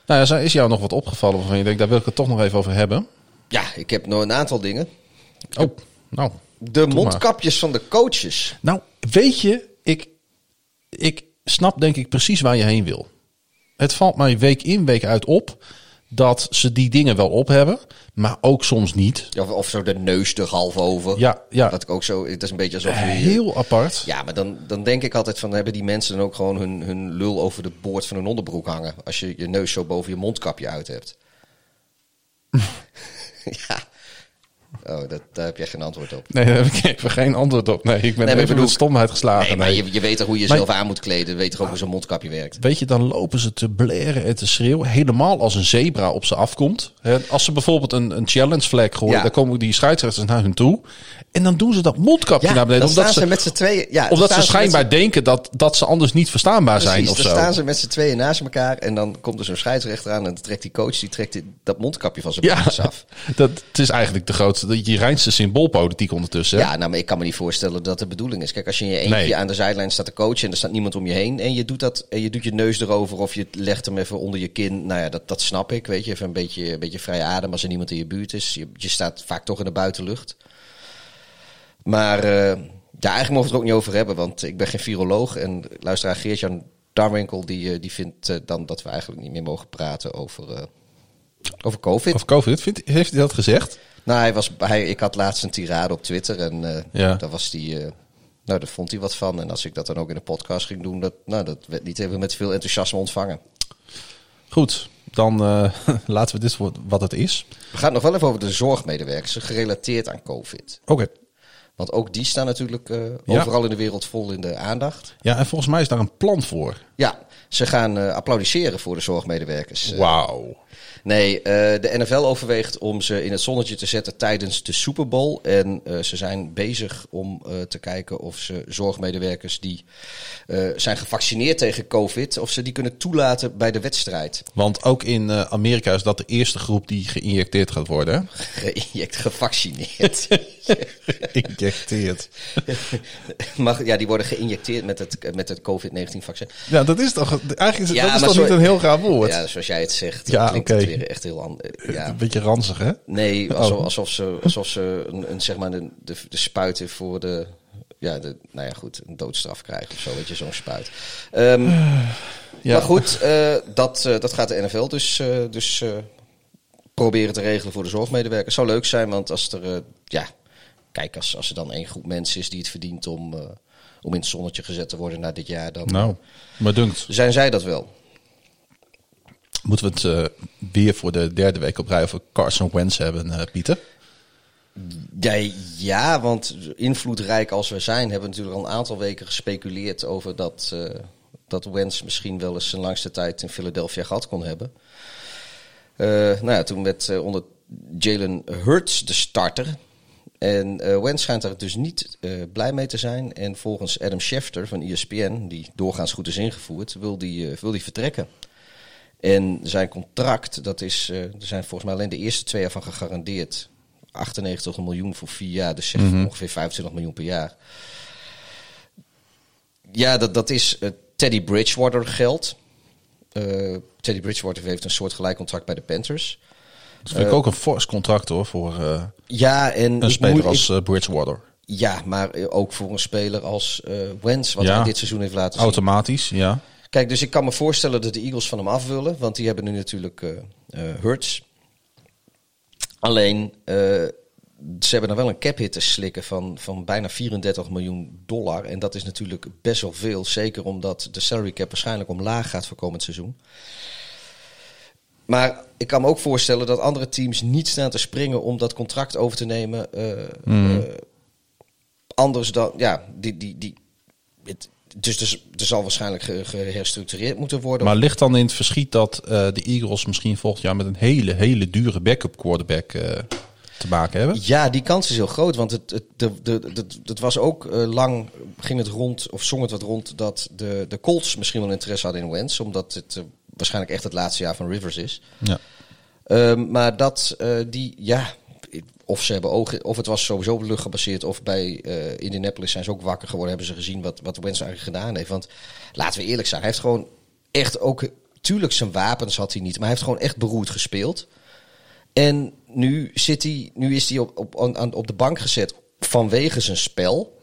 Nou 0.06 0.26
ja, 0.26 0.36
is 0.38 0.52
jou 0.52 0.68
nog 0.68 0.80
wat 0.80 0.92
opgevallen 0.92 1.38
waarvan 1.38 1.58
je 1.58 1.64
denkt, 1.64 1.78
daar 1.78 1.88
wil 1.88 1.98
ik 1.98 2.04
het 2.04 2.14
toch 2.14 2.28
nog 2.28 2.40
even 2.40 2.58
over 2.58 2.72
hebben. 2.72 3.06
Ja, 3.48 3.74
ik 3.74 3.90
heb 3.90 4.06
nog 4.06 4.22
een 4.22 4.32
aantal 4.32 4.60
dingen. 4.60 4.88
Oh, 5.58 5.76
nou. 6.08 6.30
De 6.58 6.86
mondkapjes 6.86 7.58
van 7.58 7.72
de 7.72 7.88
coaches. 7.88 8.56
Nou, 8.60 8.80
weet 9.10 9.40
je, 9.40 9.68
ik, 9.82 10.08
ik 10.88 11.24
snap 11.44 11.80
denk 11.80 11.96
ik 11.96 12.08
precies 12.08 12.40
waar 12.40 12.56
je 12.56 12.62
heen 12.62 12.84
wil. 12.84 13.08
Het 13.76 13.92
valt 13.92 14.16
mij 14.16 14.38
week 14.38 14.62
in, 14.62 14.84
week 14.84 15.04
uit 15.04 15.24
op 15.24 15.64
dat 16.14 16.46
ze 16.50 16.72
die 16.72 16.90
dingen 16.90 17.16
wel 17.16 17.28
op 17.28 17.48
hebben, 17.48 17.78
maar 18.14 18.36
ook 18.40 18.64
soms 18.64 18.94
niet. 18.94 19.28
Of, 19.38 19.50
of 19.50 19.68
zo 19.68 19.82
de 19.82 19.94
neus 19.94 20.34
er 20.34 20.48
half 20.48 20.76
over. 20.76 21.18
Ja, 21.18 21.42
ja. 21.50 21.68
Dat 21.68 21.82
ik 21.82 21.90
ook 21.90 22.02
zo, 22.02 22.26
het 22.26 22.42
is 22.42 22.50
een 22.50 22.56
beetje 22.56 22.76
alsof 22.76 22.98
je... 22.98 23.04
Heel 23.04 23.56
apart. 23.56 24.02
Ja, 24.06 24.22
maar 24.22 24.34
dan, 24.34 24.58
dan 24.66 24.82
denk 24.82 25.02
ik 25.02 25.14
altijd 25.14 25.38
van, 25.38 25.52
hebben 25.52 25.72
die 25.72 25.84
mensen 25.84 26.16
dan 26.16 26.26
ook 26.26 26.34
gewoon 26.34 26.56
hun, 26.56 26.82
hun 26.82 27.12
lul 27.12 27.40
over 27.40 27.62
de 27.62 27.72
boord 27.80 28.06
van 28.06 28.16
hun 28.16 28.26
onderbroek 28.26 28.66
hangen? 28.66 28.94
Als 29.04 29.20
je 29.20 29.34
je 29.36 29.48
neus 29.48 29.72
zo 29.72 29.84
boven 29.84 30.10
je 30.10 30.16
mondkapje 30.16 30.68
uit 30.68 30.86
hebt. 30.86 31.16
ja. 33.68 33.90
Oh, 34.86 35.08
dat, 35.08 35.20
daar 35.32 35.44
heb 35.46 35.56
jij 35.56 35.66
geen 35.66 35.82
antwoord 35.82 36.12
op. 36.12 36.24
Nee, 36.32 36.44
daar 36.44 36.54
heb 36.54 36.66
ik 36.66 36.84
even 36.84 37.10
geen 37.10 37.34
antwoord 37.34 37.68
op. 37.68 37.84
Nee, 37.84 38.00
ik 38.00 38.16
ben 38.16 38.38
even 38.38 38.68
stomheid 38.68 39.10
geslagen. 39.10 39.48
Nee, 39.48 39.56
maar 39.56 39.66
Nee. 39.66 39.76
je, 39.84 39.92
je 39.92 40.00
weet 40.00 40.16
toch 40.16 40.26
hoe 40.26 40.38
je 40.38 40.48
Maar- 40.48 40.58
jezelf 40.58 40.76
aan 40.76 40.86
moet 40.86 41.00
kleden? 41.00 41.36
Weet 41.36 41.50
toch 41.50 41.60
ook 41.60 41.68
hoe 41.68 41.76
zo'n 41.76 41.88
mondkapje 41.88 42.28
werkt? 42.28 42.56
Weet 42.60 42.78
je, 42.78 42.84
dan 42.86 43.02
lopen 43.02 43.38
ze 43.38 43.52
te 43.52 43.68
blaren 43.68 44.24
en 44.24 44.34
te 44.36 44.46
schreeuwen. 44.46 44.88
Helemaal 44.88 45.40
als 45.40 45.54
een 45.54 45.64
zebra 45.64 46.10
op 46.10 46.24
ze 46.24 46.34
afkomt. 46.34 46.92
Als 47.28 47.44
ze 47.44 47.52
bijvoorbeeld 47.52 47.92
een, 47.92 48.10
een 48.16 48.28
challenge 48.28 48.60
flag 48.62 48.88
gooien, 48.90 49.14
Ja. 49.16 49.22
dan 49.22 49.30
komen 49.30 49.58
die 49.58 49.72
scheidsrechters 49.72 50.26
naar 50.26 50.42
hun 50.42 50.54
toe. 50.54 50.80
En 51.32 51.42
dan 51.42 51.56
doen 51.56 51.72
ze 51.74 51.82
dat 51.82 51.96
mondkapje 51.96 52.52
naar 52.54 52.66
beneden. 52.66 52.88
Omdat 52.88 53.12
ze 53.12 53.20
ze, 53.20 53.26
met 53.26 53.42
z'n 53.42 53.50
tweeën... 53.50 53.86
Ja, 53.90 54.08
omdat 54.08 54.32
ze 54.32 54.42
schijnbaar 54.42 54.90
denken 54.90 55.24
dat, 55.24 55.48
dat 55.56 55.76
ze 55.76 55.86
anders 55.86 56.12
niet 56.12 56.30
verstaanbaar 56.30 56.80
zijn 56.80 57.08
of 57.08 57.16
dan 57.16 57.24
zo. 57.24 57.30
staan 57.30 57.54
ze 57.54 57.64
met 57.64 57.78
z'n 57.78 57.86
tweeën 57.88 58.16
naast 58.16 58.40
elkaar 58.40 58.76
en 58.78 58.94
dan 58.94 59.16
komt 59.20 59.38
er 59.38 59.44
zo'n 59.44 59.56
scheidsrechter 59.56 60.10
aan 60.12 60.18
en 60.18 60.24
dan 60.24 60.34
trekt 60.42 60.62
die 60.62 60.70
coach 60.70 60.98
die 60.98 61.08
trekt 61.08 61.32
die- 61.32 61.52
dat 61.62 61.78
mondkapje 61.78 62.22
van 62.22 62.32
zijn 62.32 62.46
Ja, 62.46 62.54
af. 62.84 63.04
dat, 63.36 63.50
het 63.68 63.78
is 63.78 63.88
eigenlijk 63.88 64.26
de 64.26 64.32
grootste, 64.32 64.61
je 64.68 64.98
reinste 64.98 65.30
symboolpolitiek 65.30 66.12
ondertussen. 66.12 66.58
hè? 66.58 66.64
Ja, 66.64 66.76
nou, 66.76 66.90
maar 66.90 66.98
ik 66.98 67.06
kan 67.06 67.18
me 67.18 67.24
niet 67.24 67.34
voorstellen 67.34 67.82
dat 67.82 67.98
de 67.98 68.06
bedoeling 68.06 68.42
is. 68.42 68.52
Kijk, 68.52 68.66
als 68.66 68.78
je 68.78 68.84
in 68.84 68.90
je 68.90 68.98
eentje 68.98 69.14
Nee. 69.16 69.36
aan 69.36 69.46
de 69.46 69.54
zijlijn 69.54 69.90
staat 69.90 70.06
te 70.06 70.12
coachen 70.12 70.44
en 70.44 70.50
er 70.50 70.56
staat 70.56 70.72
niemand 70.72 70.94
om 70.94 71.06
je 71.06 71.12
heen 71.12 71.40
en 71.40 71.54
je 71.54 71.64
doet 71.64 71.80
dat 71.80 72.06
en 72.08 72.20
je 72.20 72.30
doet 72.30 72.44
je 72.44 72.52
neus 72.54 72.80
erover 72.80 73.18
of 73.18 73.34
je 73.34 73.46
legt 73.52 73.84
hem 73.86 73.98
even 73.98 74.18
onder 74.18 74.40
je 74.40 74.48
kin, 74.48 74.86
nou 74.86 75.00
ja, 75.00 75.08
dat, 75.08 75.28
dat 75.28 75.40
snap 75.40 75.72
ik, 75.72 75.86
weet 75.86 76.04
je, 76.04 76.10
even 76.10 76.26
een 76.26 76.32
beetje, 76.32 76.72
een 76.72 76.78
beetje 76.78 76.98
vrije 76.98 77.22
adem 77.22 77.52
als 77.52 77.62
er 77.62 77.68
niemand 77.68 77.90
in 77.90 77.96
je 77.96 78.06
buurt 78.06 78.32
is. 78.32 78.54
Je, 78.54 78.68
je 78.74 78.88
staat 78.88 79.22
vaak 79.26 79.44
toch 79.44 79.58
in 79.58 79.64
de 79.64 79.72
buitenlucht. 79.72 80.36
Maar 81.82 82.18
eh, 82.24 82.58
ja, 83.00 83.10
eigenlijk 83.10 83.30
mogen 83.30 83.34
we 83.34 83.40
het 83.40 83.50
er 83.50 83.56
ook 83.56 83.64
niet 83.64 83.72
over 83.72 83.94
hebben, 83.94 84.14
want 84.16 84.42
ik 84.42 84.56
ben 84.56 84.66
geen 84.66 84.80
viroloog 84.80 85.36
en 85.36 85.62
luisteraar 85.80 86.16
Geert-Jan 86.16 86.62
Darwinkel 86.92 87.46
die, 87.46 87.72
eh, 87.72 87.80
die 87.80 87.92
vindt 87.92 88.28
eh, 88.28 88.36
dan 88.44 88.66
dat 88.66 88.82
we 88.82 88.88
eigenlijk 88.88 89.20
niet 89.20 89.32
meer 89.32 89.42
mogen 89.42 89.68
praten 89.68 90.14
over, 90.14 90.66
over 91.64 91.80
COVID. 91.80 92.14
Of 92.14 92.24
COVID, 92.24 92.60
vindt, 92.60 92.80
heeft 92.84 93.10
hij 93.10 93.20
dat 93.20 93.32
gezegd? 93.32 93.78
Nou, 94.04 94.18
hij 94.18 94.32
was, 94.34 94.50
hij, 94.58 94.84
ik 94.88 95.00
had 95.00 95.14
laatst 95.14 95.42
een 95.44 95.50
tirade 95.50 95.92
op 95.94 96.02
Twitter 96.02 96.38
en 96.40 96.76
eh, 96.76 96.82
Ja. 96.92 97.14
daar 97.14 97.30
was 97.30 97.50
die, 97.50 97.78
eh, 97.78 97.90
nou, 98.44 98.58
daar 98.58 98.68
vond 98.68 98.90
hij 98.90 99.00
wat 99.00 99.14
van. 99.16 99.40
En 99.40 99.50
als 99.50 99.64
ik 99.64 99.74
dat 99.74 99.86
dan 99.86 99.96
ook 99.96 100.08
in 100.08 100.14
de 100.14 100.20
podcast 100.20 100.66
ging 100.66 100.82
doen, 100.82 101.00
dat, 101.00 101.14
nou, 101.24 101.44
dat 101.44 101.58
werd 101.68 101.84
niet 101.84 101.98
even 101.98 102.18
met 102.18 102.34
veel 102.34 102.52
enthousiasme 102.52 102.98
ontvangen. 102.98 103.40
Goed, 104.48 104.88
dan 105.04 105.42
eh, 105.44 105.72
laten 106.06 106.34
we 106.34 106.40
dit 106.40 106.54
voor 106.54 106.72
wat 106.88 107.00
het 107.00 107.12
is. 107.12 107.46
We 107.70 107.76
gaan 107.78 107.84
het 107.84 107.92
nog 107.92 108.02
wel 108.02 108.14
even 108.14 108.26
over 108.28 108.40
de 108.40 108.50
zorgmedewerkers, 108.50 109.36
gerelateerd 109.40 110.08
aan 110.08 110.22
COVID. 110.22 110.80
Oké. 110.84 111.06
Want 111.76 111.92
ook 111.92 112.12
die 112.12 112.24
staan 112.24 112.46
natuurlijk 112.46 112.88
Ja. 112.88 113.40
overal 113.40 113.64
in 113.64 113.70
de 113.70 113.76
wereld 113.76 114.04
vol 114.04 114.32
in 114.32 114.40
de 114.40 114.56
aandacht. 114.56 115.14
Ja, 115.20 115.36
en 115.38 115.46
volgens 115.46 115.70
mij 115.70 115.80
is 115.80 115.88
daar 115.88 115.98
een 115.98 116.16
plan 116.16 116.42
voor. 116.42 116.76
Ja, 116.96 117.18
ze 117.52 117.66
gaan 117.66 117.98
eh, 117.98 118.14
applaudisseren 118.14 118.78
voor 118.78 118.94
de 118.94 119.00
zorgmedewerkers. 119.00 119.92
Eh, 119.92 119.98
Wauw. 119.98 120.56
Nee, 121.02 121.42
eh, 121.42 121.80
de 121.80 121.98
NFL 121.98 122.14
overweegt 122.14 122.78
om 122.78 123.00
ze 123.00 123.24
in 123.24 123.30
het 123.30 123.40
zonnetje 123.40 123.74
te 123.74 123.86
zetten 123.86 124.16
tijdens 124.16 124.62
de 124.62 124.72
Super 124.72 125.08
Bowl. 125.08 125.38
En 125.42 125.82
ze 126.00 126.16
zijn 126.16 126.52
bezig 126.52 127.06
om 127.10 127.42
te 127.68 127.78
kijken 127.78 128.18
of 128.18 128.38
ze 128.38 128.64
zorgmedewerkers 128.68 129.60
die 129.60 129.84
zijn 130.76 130.96
gevaccineerd 130.96 131.58
tegen 131.58 131.86
COVID, 131.86 132.38
of 132.38 132.50
ze 132.50 132.62
die 132.62 132.72
kunnen 132.72 132.96
toelaten 132.96 133.56
bij 133.56 133.70
de 133.70 133.80
wedstrijd. 133.80 134.42
Want 134.54 134.82
ook 134.84 135.02
in 135.02 135.30
Amerika 135.30 135.94
is 135.94 136.02
dat 136.02 136.18
de 136.18 136.24
eerste 136.26 136.58
groep 136.58 136.88
die 136.88 137.08
geïnjecteerd 137.08 137.70
gaat 137.70 137.86
worden. 137.86 138.14
hè? 138.30 138.70
Geïnject, 138.70 139.16
gevaccineerd. 139.16 140.28
Geïnjecteerd. 141.32 142.28
Mag, 143.56 143.84
ja, 143.84 143.96
die 143.96 144.06
worden 144.06 144.26
geïnjecteerd 144.26 144.84
met 144.84 144.98
het, 144.98 145.34
met 145.34 145.48
het 145.48 145.60
COVID-19 145.60 146.18
vaccin. 146.18 146.48
Ja, 146.70 146.84
dat 146.84 146.98
is 147.00 147.12
toch... 147.12 147.40
Eigenlijk 147.54 147.90
is, 147.90 147.96
Ja, 147.96 148.06
dat 148.06 148.14
is 148.14 148.20
toch 148.22 148.32
zo- 148.34 148.40
niet 148.42 148.50
een 148.50 148.58
heel 148.60 148.78
gaaf 148.78 149.00
woord? 149.00 149.30
Ja, 149.30 149.46
zoals 149.46 149.66
jij 149.66 149.80
het 149.80 149.92
zegt, 149.92 150.30
Ja, 150.30 150.48
klinkt 150.48 150.68
het 150.68 150.84
weer 150.84 151.06
echt 151.10 151.22
heel 151.22 151.42
anders. 151.42 151.70
Ja. 151.86 152.08
Een 152.08 152.16
beetje 152.16 152.40
ranzig, 152.40 152.78
hè? 152.78 152.90
Nee, 153.06 153.52
alsof, 153.52 153.78
Oh. 153.78 153.84
alsof 153.84 154.08
ze, 154.08 154.38
alsof 154.42 154.66
ze 154.66 155.04
een, 155.08 155.30
een, 155.30 155.40
zeg 155.40 155.56
maar 155.56 155.72
een, 155.72 155.92
de, 156.04 156.14
de 156.28 156.36
spuiten 156.36 156.88
voor 156.88 157.20
de, 157.20 157.46
ja, 157.98 158.18
de, 158.18 158.36
nou 158.50 158.66
ja, 158.68 158.72
goed, 158.74 159.00
een 159.06 159.16
doodstraf 159.16 159.62
krijgen 159.62 159.88
of 159.94 159.98
zo, 160.00 160.14
weet 160.14 160.28
je, 160.28 160.34
zo'n 160.34 160.52
spuit. 160.52 160.90
Ehm, 161.30 161.70
Ja. 162.60 162.72
Maar 162.72 162.82
goed, 162.82 163.18
eh, 163.20 163.54
dat, 163.74 164.04
eh, 164.04 164.18
dat 164.18 164.32
gaat 164.32 164.48
de 164.48 164.62
NFL 164.62 164.86
dus, 164.86 165.18
eh, 165.18 165.26
dus 165.50 165.80
eh, 165.80 165.90
proberen 166.94 167.34
te 167.34 167.40
regelen 167.40 167.72
voor 167.72 167.82
de 167.82 167.88
zorgmedewerkers. 167.88 168.54
Zou 168.54 168.66
leuk 168.66 168.84
zijn, 168.84 169.08
want 169.10 169.30
als 169.30 169.52
er, 169.52 169.62
eh, 169.74 169.78
ja, 170.04 170.26
kijk, 170.92 171.16
als, 171.16 171.36
als 171.36 171.48
er 171.48 171.54
dan 171.54 171.72
één 171.72 171.86
groep 171.86 172.06
mensen 172.06 172.40
is 172.40 172.50
die 172.50 172.58
het 172.58 172.68
verdient 172.68 173.06
om, 173.06 173.34
eh, 173.34 173.40
om 174.02 174.14
in 174.14 174.20
het 174.20 174.28
zonnetje 174.28 174.62
gezet 174.62 174.88
te 174.88 174.96
worden 174.96 175.20
na 175.20 175.32
dit 175.32 175.46
jaar, 175.46 175.72
dan 175.72 175.86
Nou, 175.86 176.14
maar 176.58 176.74
dunkt. 176.74 177.06
zijn 177.08 177.32
zij 177.32 177.50
dat 177.50 177.62
wel. 177.62 177.92
Moeten 179.62 179.86
we 179.86 179.92
het 179.92 180.04
eh, 180.04 180.46
weer 180.72 180.94
voor 180.94 181.12
de 181.12 181.32
derde 181.32 181.58
week 181.58 181.78
op 181.78 181.88
rij 181.88 182.02
over 182.02 182.20
Carson 182.32 182.70
Wentz 182.72 182.98
hebben, 182.98 183.30
eh, 183.30 183.42
Pieter? 183.52 183.78
Ja, 185.20 185.50
ja, 185.76 186.20
want 186.20 186.56
invloedrijk 186.76 187.50
als 187.50 187.68
we 187.68 187.78
zijn, 187.78 188.10
hebben 188.10 188.30
we 188.30 188.36
natuurlijk 188.36 188.56
al 188.56 188.70
een 188.70 188.76
aantal 188.76 188.98
weken 188.98 189.26
gespeculeerd 189.26 190.04
over 190.04 190.36
dat, 190.36 190.70
eh 190.74 191.00
dat 191.52 191.64
Wentz 191.64 192.02
misschien 192.02 192.38
wel 192.38 192.54
eens 192.54 192.68
zijn 192.68 192.82
langste 192.82 193.10
tijd 193.10 193.42
in 193.42 193.48
Philadelphia 193.48 194.04
gehad 194.04 194.28
kon 194.28 194.44
hebben. 194.44 194.72
Eh, 195.96 196.06
nou 196.40 196.50
ja, 196.50 196.62
toen 196.62 196.82
werd 196.82 197.08
eh, 197.08 197.24
onder 197.24 197.42
Jalen 197.98 198.42
Hurts 198.64 199.04
de 199.04 199.12
starter. 199.12 199.66
En 200.42 201.02
Wentz 201.02 201.22
schijnt 201.22 201.42
daar 201.42 201.56
dus 201.56 201.74
niet 201.74 202.16
eh, 202.20 202.30
blij 202.52 202.72
mee 202.72 202.86
te 202.86 202.96
zijn. 202.96 203.32
En 203.32 203.56
volgens 203.56 204.00
Adam 204.00 204.20
Schefter 204.20 204.68
van 204.68 204.82
ESPN, 204.82 205.46
die 205.48 205.70
doorgaans 205.74 206.12
goed 206.12 206.26
is 206.26 206.36
ingevoerd, 206.36 206.94
wil 206.94 207.18
die, 207.18 207.50
eh, 207.50 207.56
wil 207.56 207.70
die 207.70 207.82
vertrekken. 207.82 208.28
En 209.20 209.60
zijn 209.62 209.88
contract, 209.88 210.64
dat 210.64 210.80
is, 210.80 211.08
er 211.08 211.30
zijn 211.38 211.64
volgens 211.64 211.84
mij 211.84 211.94
alleen 211.94 212.08
de 212.08 212.16
eerste 212.16 212.44
twee 212.44 212.62
jaar 212.62 212.70
van 212.70 212.82
gegarandeerd. 212.82 213.68
98 214.10 214.76
miljoen 214.78 215.14
voor 215.14 215.28
vier 215.28 215.50
jaar, 215.50 215.74
dus 215.74 215.88
zeg 215.88 216.00
ongeveer 216.00 216.48
25 216.48 216.94
miljoen 216.94 217.12
per 217.12 217.24
jaar. 217.24 217.56
Ja, 219.92 220.18
dat, 220.18 220.34
dat 220.34 220.50
is 220.50 220.78
Teddy 221.16 221.40
Bridgewater 221.40 222.06
geld. 222.06 222.56
Teddy 224.00 224.20
Bridgewater 224.20 224.62
heeft 224.62 224.84
een 224.84 224.90
soort 224.90 225.12
gelijk 225.12 225.36
contract 225.36 225.64
bij 225.64 225.74
de 225.74 225.80
Panthers. 225.80 226.38
Dat 227.02 227.12
vind 227.12 227.26
ik 227.26 227.32
ook 227.32 227.46
een 227.46 227.52
fors 227.52 227.86
contract 227.86 228.28
hoor, 228.28 228.46
voor 228.46 228.78
eh, 228.80 229.02
Ja, 229.26 229.72
en 229.72 229.92
een 229.92 230.02
ik 230.02 230.10
speler 230.10 230.34
moet- 230.36 230.44
als 230.44 230.68
eh, 230.68 230.78
Bridgewater. 230.80 231.34
ik- 231.34 231.78
ja, 231.78 232.02
maar 232.04 232.30
eh, 232.30 232.44
ook 232.48 232.72
voor 232.72 232.90
een 232.90 232.98
speler 232.98 233.40
als 233.44 233.80
eh 233.84 233.94
Wentz, 234.20 234.54
wat 234.54 234.64
Ja. 234.64 234.74
hij 234.74 234.84
dit 234.84 234.96
seizoen 234.96 235.20
heeft 235.20 235.34
laten 235.34 235.52
zien. 235.52 235.62
Automatisch, 235.62 236.28
ja. 236.28 236.58
Kijk, 236.90 237.08
dus 237.08 237.22
ik 237.22 237.30
kan 237.30 237.44
me 237.44 237.52
voorstellen 237.52 238.00
dat 238.00 238.12
de 238.14 238.20
Eagles 238.20 238.48
van 238.48 238.58
hem 238.58 238.68
af 238.68 238.86
willen. 238.88 239.16
Want 239.18 239.36
die 239.36 239.46
hebben 239.46 239.64
nu 239.64 239.70
natuurlijk 239.70 240.22
eh 240.22 240.30
eh, 240.90 240.94
Hurts. 241.00 241.42
Alleen, 242.98 243.54
eh, 243.64 243.74
ze 243.74 244.88
hebben 244.90 245.08
dan 245.08 245.16
wel 245.16 245.28
een 245.28 245.38
cap 245.38 245.58
hit 245.58 245.72
te 245.72 245.80
slikken 245.80 246.22
van, 246.22 246.58
van 246.60 246.84
bijna 246.84 247.08
34 247.08 247.70
miljoen 247.70 248.22
dollar. 248.26 248.64
En 248.64 248.78
dat 248.78 248.94
is 248.94 249.04
natuurlijk 249.04 249.46
best 249.62 249.80
wel 249.80 249.92
veel. 249.92 250.24
Zeker 250.24 250.64
omdat 250.64 251.08
de 251.10 251.20
salary 251.20 251.52
cap 251.52 251.68
waarschijnlijk 251.70 252.08
omlaag 252.10 252.50
gaat 252.50 252.66
voor 252.66 252.76
komend 252.76 253.02
seizoen. 253.02 253.36
Maar 255.32 255.64
ik 255.76 255.86
kan 255.86 256.00
me 256.00 256.06
ook 256.06 256.18
voorstellen 256.18 256.66
dat 256.66 256.78
andere 256.78 257.08
teams 257.08 257.42
niet 257.42 257.68
staan 257.68 257.90
te 257.90 257.98
springen 257.98 258.42
om 258.42 258.58
dat 258.58 258.72
contract 258.72 259.16
over 259.16 259.36
te 259.36 259.44
nemen. 259.44 259.92
eh, 259.92 260.22
eh, 260.44 260.78
anders 262.14 262.52
dan, 262.52 262.72
ja, 262.76 263.04
die, 263.14 263.36
die, 263.36 263.58
die, 263.58 263.74
het, 264.44 264.68
dus 264.96 265.20
er, 265.20 265.40
er 265.60 265.64
zal 265.66 265.82
waarschijnlijk 265.82 266.22
ge- 266.22 266.44
geherstructureerd 266.44 267.38
moeten 267.38 267.60
worden. 267.60 267.86
Maar 267.86 267.96
ligt 267.96 268.18
dan 268.18 268.36
in 268.36 268.44
het 268.44 268.52
verschiet 268.52 268.92
dat 268.92 269.18
eh, 269.18 269.28
de 269.30 269.62
Eagles 269.62 270.06
misschien 270.06 270.36
volgend 270.36 270.62
jaar 270.62 270.76
met 270.76 270.86
een 270.86 270.96
hele, 270.96 271.32
hele 271.32 271.70
dure 271.70 272.00
backup 272.00 272.36
quarterback 272.36 272.88
te 273.78 273.88
maken 273.88 274.18
hebben? 274.18 274.38
Ja, 274.42 274.68
die 274.70 274.82
kans 274.82 275.10
is 275.10 275.16
heel 275.16 275.26
groot. 275.26 275.56
Want 275.56 275.70
het, 275.70 275.90
het, 275.90 276.04
de, 276.16 276.30
de, 276.42 276.72
de, 276.72 276.84
het 277.04 277.18
was 277.20 277.38
ook 277.38 277.64
lang, 277.72 278.28
ging 278.60 278.78
het 278.78 278.88
rond, 278.88 279.30
of 279.30 279.42
zong 279.42 279.62
het 279.62 279.70
wat 279.70 279.82
rond, 279.82 280.18
dat 280.18 280.48
de, 280.56 280.84
de 280.88 281.00
Colts 281.00 281.36
misschien 281.36 281.60
wel 281.60 281.70
interesse 281.70 282.06
hadden 282.06 282.24
in 282.24 282.30
Wentz. 282.30 282.60
Omdat 282.60 282.94
het 282.94 283.22
waarschijnlijk 283.56 283.94
echt 283.94 284.04
het 284.04 284.12
laatste 284.12 284.42
jaar 284.42 284.56
van 284.56 284.68
Rivers 284.68 284.96
is. 284.96 285.20
Ja. 285.38 285.58
Ehm, 286.24 286.70
maar 286.70 286.96
dat 286.96 287.34
eh, 287.38 287.58
die, 287.68 287.94
ja, 287.98 288.34
of 289.04 289.22
ze 289.22 289.32
hebben 289.32 289.50
ogen, 289.50 289.84
of 289.84 289.96
het 289.96 290.06
was 290.06 290.24
sowieso 290.24 290.54
op 290.54 290.62
lucht 290.62 290.82
gebaseerd, 290.82 291.24
of 291.24 291.42
bij 291.42 291.80
eh 291.80 292.18
Indianapolis 292.18 292.70
zijn 292.70 292.84
ze 292.84 292.90
ook 292.90 293.02
wakker 293.02 293.28
geworden, 293.28 293.56
hebben 293.56 293.74
ze 293.74 293.82
gezien 293.82 294.02
wat, 294.02 294.20
wat 294.22 294.36
Wentz 294.36 294.60
eigenlijk 294.60 294.96
gedaan 294.96 295.16
heeft. 295.16 295.28
Want 295.28 295.48
laten 295.92 296.20
we 296.20 296.26
eerlijk 296.26 296.48
zijn, 296.48 296.60
hij 296.60 296.70
heeft 296.70 296.82
gewoon 296.82 297.08
echt 297.50 297.80
ook, 297.80 298.08
tuurlijk 298.40 298.72
zijn 298.72 298.92
wapens 298.92 299.36
had 299.36 299.52
hij 299.52 299.62
niet, 299.62 299.72
maar 299.72 299.80
hij 299.80 299.90
heeft 299.90 300.02
gewoon 300.02 300.18
echt 300.18 300.36
beroerd 300.36 300.70
gespeeld. 300.70 301.26
En 302.12 302.52
nu, 302.66 303.10
zit 303.14 303.42
hij, 303.42 303.70
nu 303.74 303.94
is 303.94 304.08
hij 304.08 304.18
op, 304.18 304.38
op, 304.38 304.76
aan, 304.76 304.94
op 304.94 305.06
de 305.06 305.12
bank 305.12 305.38
gezet 305.38 305.74
vanwege 306.00 306.60
zijn 306.60 306.76
spel. 306.76 307.40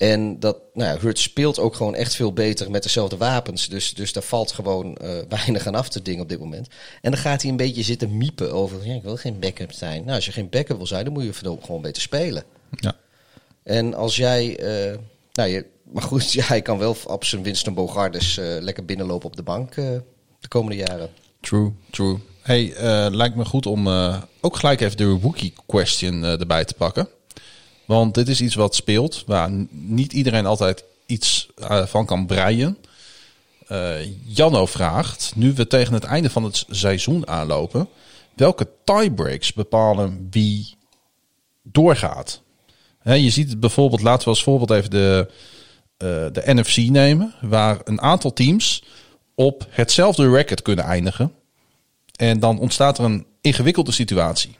En 0.00 0.40
dat, 0.40 0.58
nou 0.74 0.94
ja, 0.94 1.00
Hurts 1.00 1.22
speelt 1.22 1.58
ook 1.58 1.74
gewoon 1.74 1.94
echt 1.94 2.14
veel 2.14 2.32
beter 2.32 2.70
met 2.70 2.82
dezelfde 2.82 3.16
wapens. 3.16 3.68
Dus, 3.68 3.94
dus 3.94 4.12
daar 4.12 4.22
valt 4.22 4.52
gewoon 4.52 4.96
eh, 4.96 5.18
weinig 5.38 5.66
aan 5.66 5.74
af 5.74 5.88
te 5.88 6.02
dingen 6.02 6.22
op 6.22 6.28
dit 6.28 6.38
moment. 6.38 6.68
En 7.00 7.10
dan 7.10 7.20
gaat 7.20 7.42
hij 7.42 7.50
een 7.50 7.56
beetje 7.56 7.82
zitten 7.82 8.16
miepen 8.16 8.52
over, 8.52 8.86
ja, 8.86 8.94
ik 8.94 9.02
wil 9.02 9.16
geen 9.16 9.38
backup 9.38 9.72
zijn. 9.72 10.02
Nou, 10.02 10.14
als 10.14 10.26
je 10.26 10.32
geen 10.32 10.48
backup 10.48 10.76
wil 10.76 10.86
zijn, 10.86 11.04
dan 11.04 11.12
moet 11.12 11.22
je 11.24 11.32
gewoon 11.60 11.82
beter 11.82 12.02
spelen. 12.02 12.44
Ja. 12.70 12.96
En 13.62 13.94
als 13.94 14.16
jij, 14.16 14.56
eh, 14.58 14.98
nou 15.32 15.50
je, 15.50 15.66
maar 15.92 16.02
goed, 16.02 16.32
ja, 16.38 16.44
hij 16.44 16.62
kan 16.62 16.78
wel 16.78 16.96
op 17.06 17.24
zijn 17.24 17.42
Winston 17.42 17.74
Bogardes 17.74 18.38
eh 18.38 18.56
lekker 18.60 18.84
binnenlopen 18.84 19.26
op 19.26 19.36
de 19.36 19.42
bank 19.42 19.74
de 19.74 20.48
komende 20.48 20.76
jaren. 20.76 21.10
True, 21.40 21.72
true. 21.90 22.18
Hey, 22.42 22.72
lijkt 23.10 23.36
me 23.36 23.44
goed 23.44 23.66
om 23.66 23.88
ook 24.40 24.56
gelijk 24.56 24.80
even 24.80 24.96
de 24.96 25.18
rookie 25.22 25.52
question 25.66 26.24
erbij 26.24 26.64
te 26.64 26.74
pakken. 26.74 27.08
Want 27.90 28.14
dit 28.14 28.28
is 28.28 28.40
iets 28.40 28.54
wat 28.54 28.74
speelt, 28.74 29.22
waar 29.26 29.50
niet 29.70 30.12
iedereen 30.12 30.46
altijd 30.46 30.84
iets 31.06 31.48
eh, 31.54 31.86
van 31.86 32.06
kan 32.06 32.26
breien. 32.26 32.76
Eh 33.66 33.94
Janno 34.24 34.66
vraagt, 34.66 35.32
nu 35.36 35.52
we 35.52 35.66
tegen 35.66 35.94
het 35.94 36.04
einde 36.04 36.30
van 36.30 36.44
het 36.44 36.64
seizoen 36.68 37.28
aanlopen, 37.28 37.88
welke 38.34 38.68
tiebreaks 38.84 39.52
bepalen 39.52 40.28
wie 40.30 40.74
doorgaat? 41.62 42.40
Je 43.02 43.30
ziet 43.30 43.48
het 43.48 43.60
bijvoorbeeld, 43.60 44.02
laten 44.02 44.24
we 44.24 44.30
als 44.30 44.42
voorbeeld 44.42 44.70
even 44.70 44.90
de, 44.90 45.30
eh, 45.96 46.06
de 46.08 46.42
NFC 46.44 46.76
nemen, 46.76 47.34
waar 47.40 47.80
een 47.84 48.00
aantal 48.00 48.32
teams 48.32 48.82
op 49.34 49.66
hetzelfde 49.70 50.30
record 50.30 50.62
kunnen 50.62 50.84
eindigen. 50.84 51.32
En 52.16 52.40
dan 52.40 52.58
ontstaat 52.58 52.98
er 52.98 53.04
een 53.04 53.26
ingewikkelde 53.40 53.92
situatie. 53.92 54.58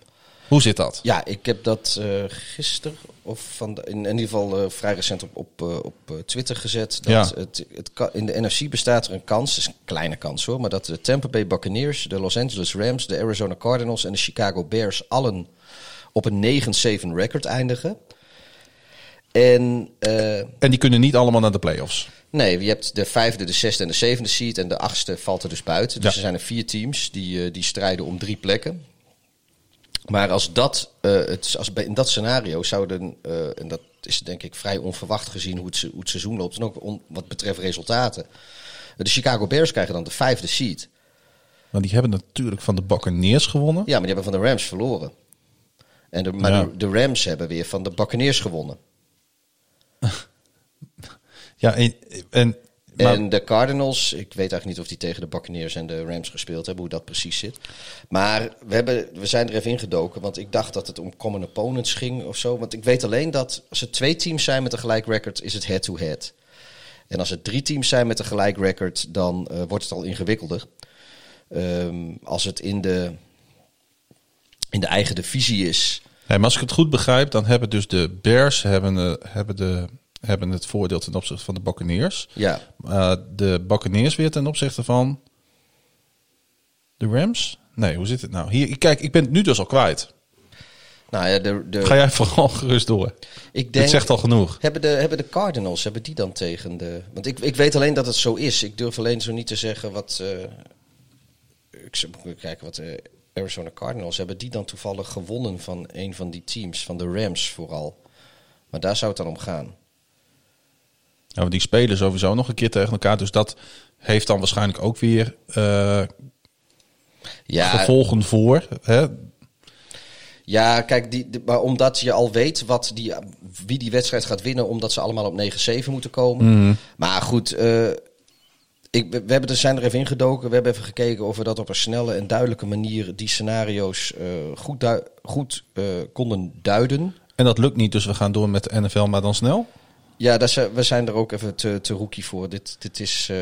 Hoe 0.50 0.62
zit 0.62 0.76
dat? 0.76 1.00
Ja, 1.02 1.24
ik 1.24 1.46
heb 1.46 1.64
dat 1.64 1.98
eh 2.00 2.24
gisteren, 2.28 2.96
of 3.22 3.40
van 3.56 3.74
de- 3.74 3.82
in, 3.86 3.96
in 4.06 4.18
ieder 4.18 4.20
geval 4.28 4.62
eh, 4.64 4.70
vrij 4.70 4.94
recent 4.94 5.22
op, 5.22 5.30
op, 5.36 5.48
eh, 5.70 5.76
op 5.82 6.22
Twitter 6.26 6.56
gezet. 6.56 6.98
Dat 7.02 7.12
Ja. 7.12 7.40
het, 7.40 7.64
het, 7.74 7.92
kan- 7.92 8.10
in 8.12 8.26
de 8.26 8.40
NFC 8.40 8.68
bestaat 8.70 9.06
er 9.06 9.12
een 9.12 9.24
kans, 9.24 9.58
is 9.58 9.66
een 9.66 9.74
kleine 9.84 10.16
kans 10.16 10.44
hoor, 10.44 10.60
maar 10.60 10.70
dat 10.70 10.84
de 10.86 11.00
Tampa 11.00 11.28
Bay 11.28 11.46
Buccaneers, 11.46 12.02
de 12.08 12.20
Los 12.20 12.36
Angeles 12.36 12.74
Rams, 12.74 13.06
de 13.06 13.18
Arizona 13.18 13.56
Cardinals 13.58 14.04
en 14.04 14.12
de 14.12 14.18
Chicago 14.18 14.64
Bears 14.64 15.08
allen 15.08 15.46
op 16.12 16.24
een 16.24 16.40
9-7 16.40 17.14
record 17.14 17.44
eindigen. 17.44 17.96
En 19.32 19.88
En 20.58 20.70
die 20.70 20.78
kunnen 20.78 21.00
niet 21.00 21.16
allemaal 21.16 21.40
naar 21.40 21.52
de 21.52 21.58
playoffs. 21.58 22.08
Nee, 22.30 22.60
je 22.60 22.68
hebt 22.68 22.94
de 22.94 23.04
vijfde, 23.04 23.44
de 23.44 23.52
zesde 23.52 23.82
en 23.82 23.88
de 23.88 23.94
zevende 23.94 24.28
seed. 24.28 24.58
En 24.58 24.68
de 24.68 24.78
achtste 24.78 25.16
valt 25.18 25.42
er 25.42 25.48
dus 25.48 25.62
buiten. 25.62 26.00
Dus 26.00 26.10
Ja. 26.10 26.14
er 26.16 26.22
zijn 26.22 26.34
er 26.34 26.40
vier 26.40 26.66
teams 26.66 27.10
die, 27.10 27.50
die 27.50 27.62
strijden 27.62 28.04
om 28.04 28.18
drie 28.18 28.36
plekken. 28.36 28.84
Maar 30.10 30.30
als 30.30 30.52
dat, 30.52 30.90
eh, 31.00 31.10
het, 31.12 31.54
als 31.58 31.70
in 31.74 31.94
dat 31.94 32.08
scenario 32.08 32.62
zouden, 32.62 33.16
eh, 33.22 33.58
en 33.60 33.68
dat 33.68 33.80
is 34.02 34.18
denk 34.18 34.42
ik 34.42 34.54
vrij 34.54 34.76
onverwacht 34.76 35.28
gezien 35.28 35.56
hoe 35.56 35.66
het, 35.66 35.76
se- 35.76 35.88
hoe 35.90 36.00
het 36.00 36.08
seizoen 36.08 36.36
loopt. 36.36 36.56
En 36.56 36.62
ook 36.62 36.82
on- 36.82 37.02
wat 37.06 37.28
betreft 37.28 37.58
resultaten. 37.58 38.26
De 38.96 39.08
Chicago 39.10 39.46
Bears 39.46 39.72
krijgen 39.72 39.94
dan 39.94 40.04
de 40.04 40.10
vijfde 40.10 40.46
seed. 40.46 40.88
Maar 41.70 41.80
die 41.82 41.90
hebben 41.90 42.10
natuurlijk 42.10 42.60
van 42.60 42.74
de 42.74 42.82
Buccaneers 42.82 43.46
gewonnen. 43.46 43.82
Ja, 43.86 43.98
maar 43.98 44.06
die 44.06 44.14
hebben 44.14 44.32
van 44.32 44.42
de 44.42 44.48
Rams 44.48 44.62
verloren. 44.64 45.12
En 46.10 46.22
de, 46.24 46.32
maar 46.32 46.50
Ja. 46.52 46.64
de, 46.64 46.76
de 46.76 46.88
Rams 47.00 47.24
hebben 47.24 47.48
weer 47.48 47.64
van 47.64 47.82
de 47.82 47.90
Buccaneers 47.90 48.40
gewonnen. 48.40 48.78
Ja, 51.56 51.74
en, 51.74 51.94
en, 52.30 52.56
maar, 53.02 53.14
En 53.14 53.28
de 53.28 53.44
Cardinals, 53.44 54.12
ik 54.12 54.34
weet 54.34 54.52
eigenlijk 54.52 54.64
niet 54.64 54.80
of 54.80 54.86
die 54.86 54.96
tegen 54.96 55.20
de 55.20 55.26
Buccaneers 55.26 55.74
en 55.74 55.86
de 55.86 56.04
Rams 56.04 56.28
gespeeld 56.28 56.66
hebben, 56.66 56.84
hoe 56.84 56.94
dat 56.94 57.04
precies 57.04 57.38
zit. 57.38 57.56
Maar 58.08 58.48
we, 58.66 58.74
hebben, 58.74 59.08
we 59.14 59.26
zijn 59.26 59.48
er 59.48 59.54
even 59.54 59.70
ingedoken, 59.70 60.20
want 60.20 60.38
ik 60.38 60.52
dacht 60.52 60.74
dat 60.74 60.86
het 60.86 60.98
om 60.98 61.16
common 61.16 61.44
opponents 61.44 61.94
ging 61.94 62.24
of 62.24 62.36
zo. 62.36 62.58
Want 62.58 62.72
ik 62.72 62.84
weet 62.84 63.04
alleen 63.04 63.30
dat 63.30 63.62
als 63.68 63.80
er 63.80 63.90
twee 63.90 64.16
teams 64.16 64.44
zijn 64.44 64.62
met 64.62 64.72
een 64.72 64.78
gelijk 64.78 65.06
record, 65.06 65.42
is 65.42 65.52
het 65.52 65.66
head-to-head. 65.66 66.32
En 67.06 67.18
als 67.18 67.30
er 67.30 67.42
drie 67.42 67.62
teams 67.62 67.88
zijn 67.88 68.06
met 68.06 68.18
een 68.18 68.24
gelijk 68.24 68.56
record, 68.56 69.14
dan 69.14 69.46
eh, 69.46 69.62
wordt 69.68 69.84
het 69.84 69.92
al 69.92 70.02
ingewikkelder. 70.02 70.66
Ehm, 71.48 72.14
als 72.22 72.44
het 72.44 72.60
in 72.60 72.80
de, 72.80 73.12
in 74.70 74.80
de 74.80 74.86
eigen 74.86 75.14
divisie 75.14 75.68
is, 75.68 76.02
nee, 76.26 76.38
maar 76.38 76.46
als 76.46 76.54
ik 76.54 76.60
het 76.60 76.72
goed 76.72 76.90
begrijp, 76.90 77.30
dan 77.30 77.44
hebben 77.44 77.70
dus 77.70 77.88
de 77.88 78.18
Bears 78.22 78.62
hebben, 78.62 78.98
eh, 78.98 79.32
hebben 79.32 79.56
de 79.56 79.86
hebben 80.20 80.50
het 80.50 80.66
voordeel 80.66 80.98
ten 80.98 81.14
opzichte 81.14 81.44
van 81.44 81.54
de 81.54 81.60
Buccaneers. 81.60 82.28
Ja, 82.34 82.60
Uh, 82.84 83.14
de 83.36 83.64
Buccaneers 83.66 84.16
weer 84.16 84.30
ten 84.30 84.46
opzichte 84.46 84.84
van 84.84 85.20
de 86.96 87.06
Rams? 87.06 87.58
Nee, 87.74 87.96
hoe 87.96 88.06
zit 88.06 88.20
het 88.20 88.30
nou? 88.30 88.50
Hier, 88.50 88.78
kijk, 88.78 89.00
ik 89.00 89.12
ben 89.12 89.22
het 89.22 89.30
nu 89.30 89.42
dus 89.42 89.58
al 89.58 89.66
kwijt. 89.66 90.12
nou 91.10 91.28
ja, 91.28 91.38
de, 91.38 91.68
de, 91.68 91.86
Ga 91.86 91.94
jij 91.94 92.10
vooral 92.10 92.48
gerust 92.58 92.86
door. 92.86 93.14
ik 93.52 93.72
denk... 93.72 93.88
zegt 93.88 94.10
al 94.10 94.16
genoeg. 94.18 94.56
Hebben 94.60 94.80
de, 94.82 94.88
hebben 94.88 95.18
de 95.18 95.28
Cardinals, 95.28 95.84
hebben 95.84 96.02
die 96.02 96.14
dan 96.14 96.32
tegen 96.32 96.76
de... 96.76 97.02
Want 97.12 97.26
ik, 97.26 97.38
ik 97.38 97.56
weet 97.56 97.74
alleen 97.74 97.94
dat 97.94 98.06
het 98.06 98.14
zo 98.14 98.34
is. 98.34 98.62
Ik 98.62 98.78
durf 98.78 98.98
alleen 98.98 99.20
zo 99.20 99.32
niet 99.32 99.46
te 99.46 99.56
zeggen 99.56 99.92
wat... 99.92 100.20
eh, 100.22 100.42
ik 101.84 101.96
zou 101.96 102.12
moeten 102.12 102.36
kijken 102.36 102.64
wat 102.64 102.74
de 102.74 103.02
Arizona 103.34 103.70
Cardinals... 103.74 104.16
Hebben 104.16 104.38
die 104.38 104.50
dan 104.50 104.64
toevallig 104.64 105.08
gewonnen 105.08 105.58
van 105.58 105.88
een 105.92 106.14
van 106.14 106.30
die 106.30 106.44
teams? 106.44 106.84
Van 106.84 106.96
de 106.96 107.04
Rams 107.12 107.50
vooral. 107.50 108.02
Maar 108.70 108.80
daar 108.80 108.96
zou 108.96 109.10
het 109.10 109.20
dan 109.20 109.30
om 109.30 109.38
gaan. 109.38 109.74
Nou, 111.34 111.48
die 111.50 111.60
spelen 111.60 111.96
sowieso 111.96 112.34
nog 112.34 112.48
een 112.48 112.54
keer 112.54 112.70
tegen 112.70 112.90
elkaar. 112.90 113.16
Dus 113.16 113.30
dat 113.30 113.56
heeft 113.96 114.26
dan 114.26 114.38
waarschijnlijk 114.38 114.82
ook 114.82 114.98
weer 114.98 115.36
eh, 115.46 116.02
Ja, 117.46 117.68
gevolgen 117.68 118.22
voor. 118.22 118.66
Hè? 118.82 119.06
ja 120.44 120.80
kijk, 120.80 121.10
die, 121.10 121.30
de- 121.30 121.42
maar 121.46 121.60
omdat 121.60 122.00
je 122.00 122.12
al 122.12 122.30
weet 122.30 122.64
wat 122.64 122.90
die, 122.94 123.12
wie 123.66 123.78
die 123.78 123.90
wedstrijd 123.90 124.24
gaat 124.24 124.42
winnen... 124.42 124.68
omdat 124.68 124.92
ze 124.92 125.00
allemaal 125.00 125.24
op 125.24 125.40
9-7 125.84 125.84
moeten 125.86 126.10
komen. 126.10 126.78
Maar 126.96 127.22
goed... 127.22 127.52
eh, 127.52 127.88
ik, 128.90 129.10
we 129.10 129.22
hebben 129.26 129.48
er, 129.50 129.56
zijn 129.56 129.76
er 129.76 129.82
even 129.82 129.98
ingedoken. 129.98 130.48
We 130.48 130.54
hebben 130.54 130.72
even 130.72 130.84
gekeken 130.84 131.24
of 131.26 131.36
we 131.36 131.44
dat 131.44 131.58
op 131.58 131.68
een 131.68 131.74
snelle 131.74 132.14
en 132.14 132.26
duidelijke 132.26 132.66
manier 132.66 133.16
die 133.16 133.28
scenario's 133.28 134.12
eh, 134.14 134.24
goed, 134.54 134.84
goed 135.22 135.64
konden 136.12 136.52
duiden. 136.62 137.16
En 137.36 137.44
dat 137.44 137.58
lukt 137.58 137.76
niet, 137.76 137.92
dus 137.92 138.04
we 138.06 138.14
gaan 138.14 138.32
door 138.32 138.48
met 138.48 138.64
de 138.64 138.80
NFL, 138.80 139.04
maar 139.04 139.20
dan 139.22 139.34
snel. 139.34 139.66
Ja, 140.20 140.38
dat 140.38 140.50
zijn, 140.50 140.72
we 140.72 140.82
zijn 140.82 141.06
er 141.06 141.14
ook 141.14 141.32
even 141.32 141.54
te, 141.54 141.78
te 141.82 141.94
rookie 141.94 142.24
voor. 142.24 142.48
Dit, 142.48 142.76
dit 142.78 143.00
is 143.00 143.28
eh, 143.30 143.36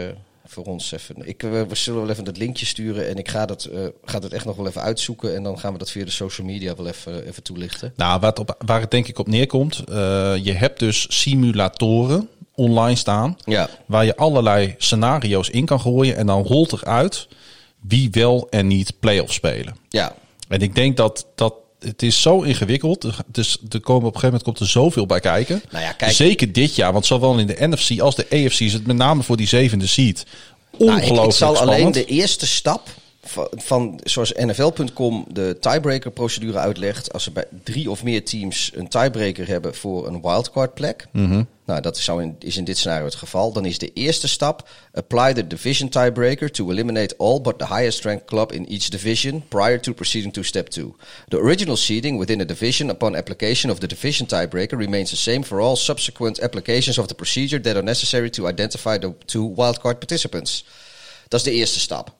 voor 0.46 0.64
ons 0.64 0.92
even. 0.92 1.28
Ik, 1.28 1.42
we, 1.42 1.66
we 1.66 1.74
zullen 1.74 2.00
wel 2.00 2.10
even 2.10 2.24
het 2.24 2.36
linkje 2.36 2.66
sturen 2.66 3.08
en 3.08 3.16
ik 3.16 3.28
ga 3.30 3.46
dat, 3.46 3.64
eh, 3.64 3.80
ga 4.04 4.18
dat 4.18 4.32
echt 4.32 4.44
nog 4.44 4.56
wel 4.56 4.66
even 4.66 4.82
uitzoeken. 4.82 5.34
En 5.34 5.42
dan 5.42 5.58
gaan 5.58 5.72
we 5.72 5.78
dat 5.78 5.90
via 5.90 6.04
de 6.04 6.10
social 6.10 6.46
media 6.46 6.74
wel 6.76 6.86
even, 6.86 7.26
even 7.26 7.42
toelichten. 7.42 7.92
Nou, 7.96 8.20
waar 8.20 8.30
het, 8.30 8.38
op, 8.38 8.56
waar 8.66 8.80
het 8.80 8.90
denk 8.90 9.06
ik 9.08 9.18
op 9.18 9.26
neerkomt, 9.26 9.78
eh, 9.88 9.94
je 10.36 10.52
hebt 10.52 10.78
dus 10.78 11.20
simulatoren 11.20 12.28
online 12.54 12.96
staan, 12.96 13.36
Ja, 13.44 13.68
waar 13.86 14.04
je 14.04 14.16
allerlei 14.16 14.74
scenario's 14.78 15.48
in 15.48 15.64
kan 15.64 15.80
gooien 15.80 16.16
en 16.16 16.26
dan 16.26 16.42
rolt 16.42 16.72
eruit 16.72 17.28
wie 17.80 18.08
wel 18.10 18.46
en 18.50 18.66
niet 18.66 18.92
play-off 19.00 19.32
spelen. 19.32 19.76
ja, 19.88 20.14
En 20.48 20.60
ik 20.60 20.74
denk 20.74 20.96
dat, 20.96 21.26
dat 21.34 21.54
het 21.80 22.02
is 22.02 22.22
zo 22.22 22.40
ingewikkeld. 22.42 23.06
Dus 23.26 23.58
er 23.70 23.80
komen 23.80 24.08
op 24.08 24.14
een 24.14 24.20
gegeven 24.20 24.26
moment 24.26 24.42
komt 24.42 24.58
er 24.60 24.66
zoveel 24.68 25.06
bij 25.06 25.20
kijken. 25.20 25.62
Nou 25.70 25.84
ja, 25.84 25.92
kijk- 25.92 26.12
Zeker 26.12 26.52
dit 26.52 26.74
jaar, 26.74 26.92
want 26.92 27.06
zowel 27.06 27.38
in 27.38 27.46
de 27.46 27.56
NFC 27.68 28.00
als 28.00 28.14
de 28.16 28.26
AFC 28.30 28.60
is 28.60 28.72
het 28.72 28.86
met 28.86 28.96
name 28.96 29.22
voor 29.22 29.36
die 29.36 29.46
zevende 29.48 29.86
seed 29.86 30.24
Nou, 30.78 30.90
ongelooflijk 30.92 31.22
ik, 31.24 31.30
ik 31.30 31.36
zal 31.36 31.54
spannend. 31.54 31.78
alleen 31.80 31.92
de 31.92 32.04
eerste 32.04 32.46
stap 32.46 32.88
van, 33.28 33.48
van 33.56 34.00
zoals 34.04 34.32
NFL.com 34.32 35.24
de 35.28 35.56
tiebreaker 35.60 36.10
procedure 36.10 36.58
uitlegt. 36.58 37.12
Als 37.12 37.26
er 37.26 37.32
bij 37.32 37.44
drie 37.64 37.90
of 37.90 38.02
meer 38.02 38.24
teams 38.24 38.70
een 38.74 38.88
tiebreaker 38.88 39.48
hebben 39.48 39.74
voor 39.74 40.06
een 40.06 40.20
wildcard 40.20 40.74
plek. 40.74 41.06
Mhm. 41.12 41.42
Nou, 41.64 41.80
dat 41.80 41.98
zou 41.98 42.22
in, 42.22 42.36
is 42.38 42.56
in 42.56 42.64
dit 42.64 42.78
scenario 42.78 43.04
het 43.04 43.14
geval. 43.14 43.52
Dan 43.52 43.64
is 43.64 43.78
de 43.78 43.92
eerste 43.92 44.28
stap 44.28 44.68
apply 44.92 45.32
the 45.32 45.46
division 45.46 45.88
tiebreaker 45.88 46.50
to 46.50 46.70
eliminate 46.70 47.16
all 47.16 47.40
but 47.40 47.58
the 47.58 47.66
highest 47.66 48.04
ranked 48.04 48.26
club 48.26 48.52
in 48.52 48.66
each 48.66 48.88
division 48.88 49.44
prior 49.48 49.80
to 49.80 49.92
proceeding 49.92 50.32
to 50.32 50.42
step 50.42 50.68
2. 50.68 50.94
The 51.28 51.36
original 51.36 51.76
seeding 51.76 52.18
within 52.18 52.40
a 52.40 52.44
division 52.44 52.90
upon 52.90 53.16
application 53.16 53.70
of 53.70 53.78
the 53.78 53.86
division 53.86 54.26
tiebreaker 54.26 54.78
remains 54.78 55.10
the 55.10 55.16
same 55.16 55.44
for 55.44 55.60
all 55.60 55.76
subsequent 55.76 56.40
applications 56.40 56.98
of 56.98 57.06
the 57.06 57.14
procedure 57.14 57.60
that 57.60 57.74
are 57.76 57.84
necessary 57.84 58.30
to 58.30 58.48
identify 58.48 58.98
the 58.98 59.14
two 59.24 59.54
wildcard 59.56 59.98
participants. 59.98 60.64
Dat 61.28 61.40
is 61.40 61.46
de 61.46 61.52
eerste 61.52 61.80
stap. 61.80 62.17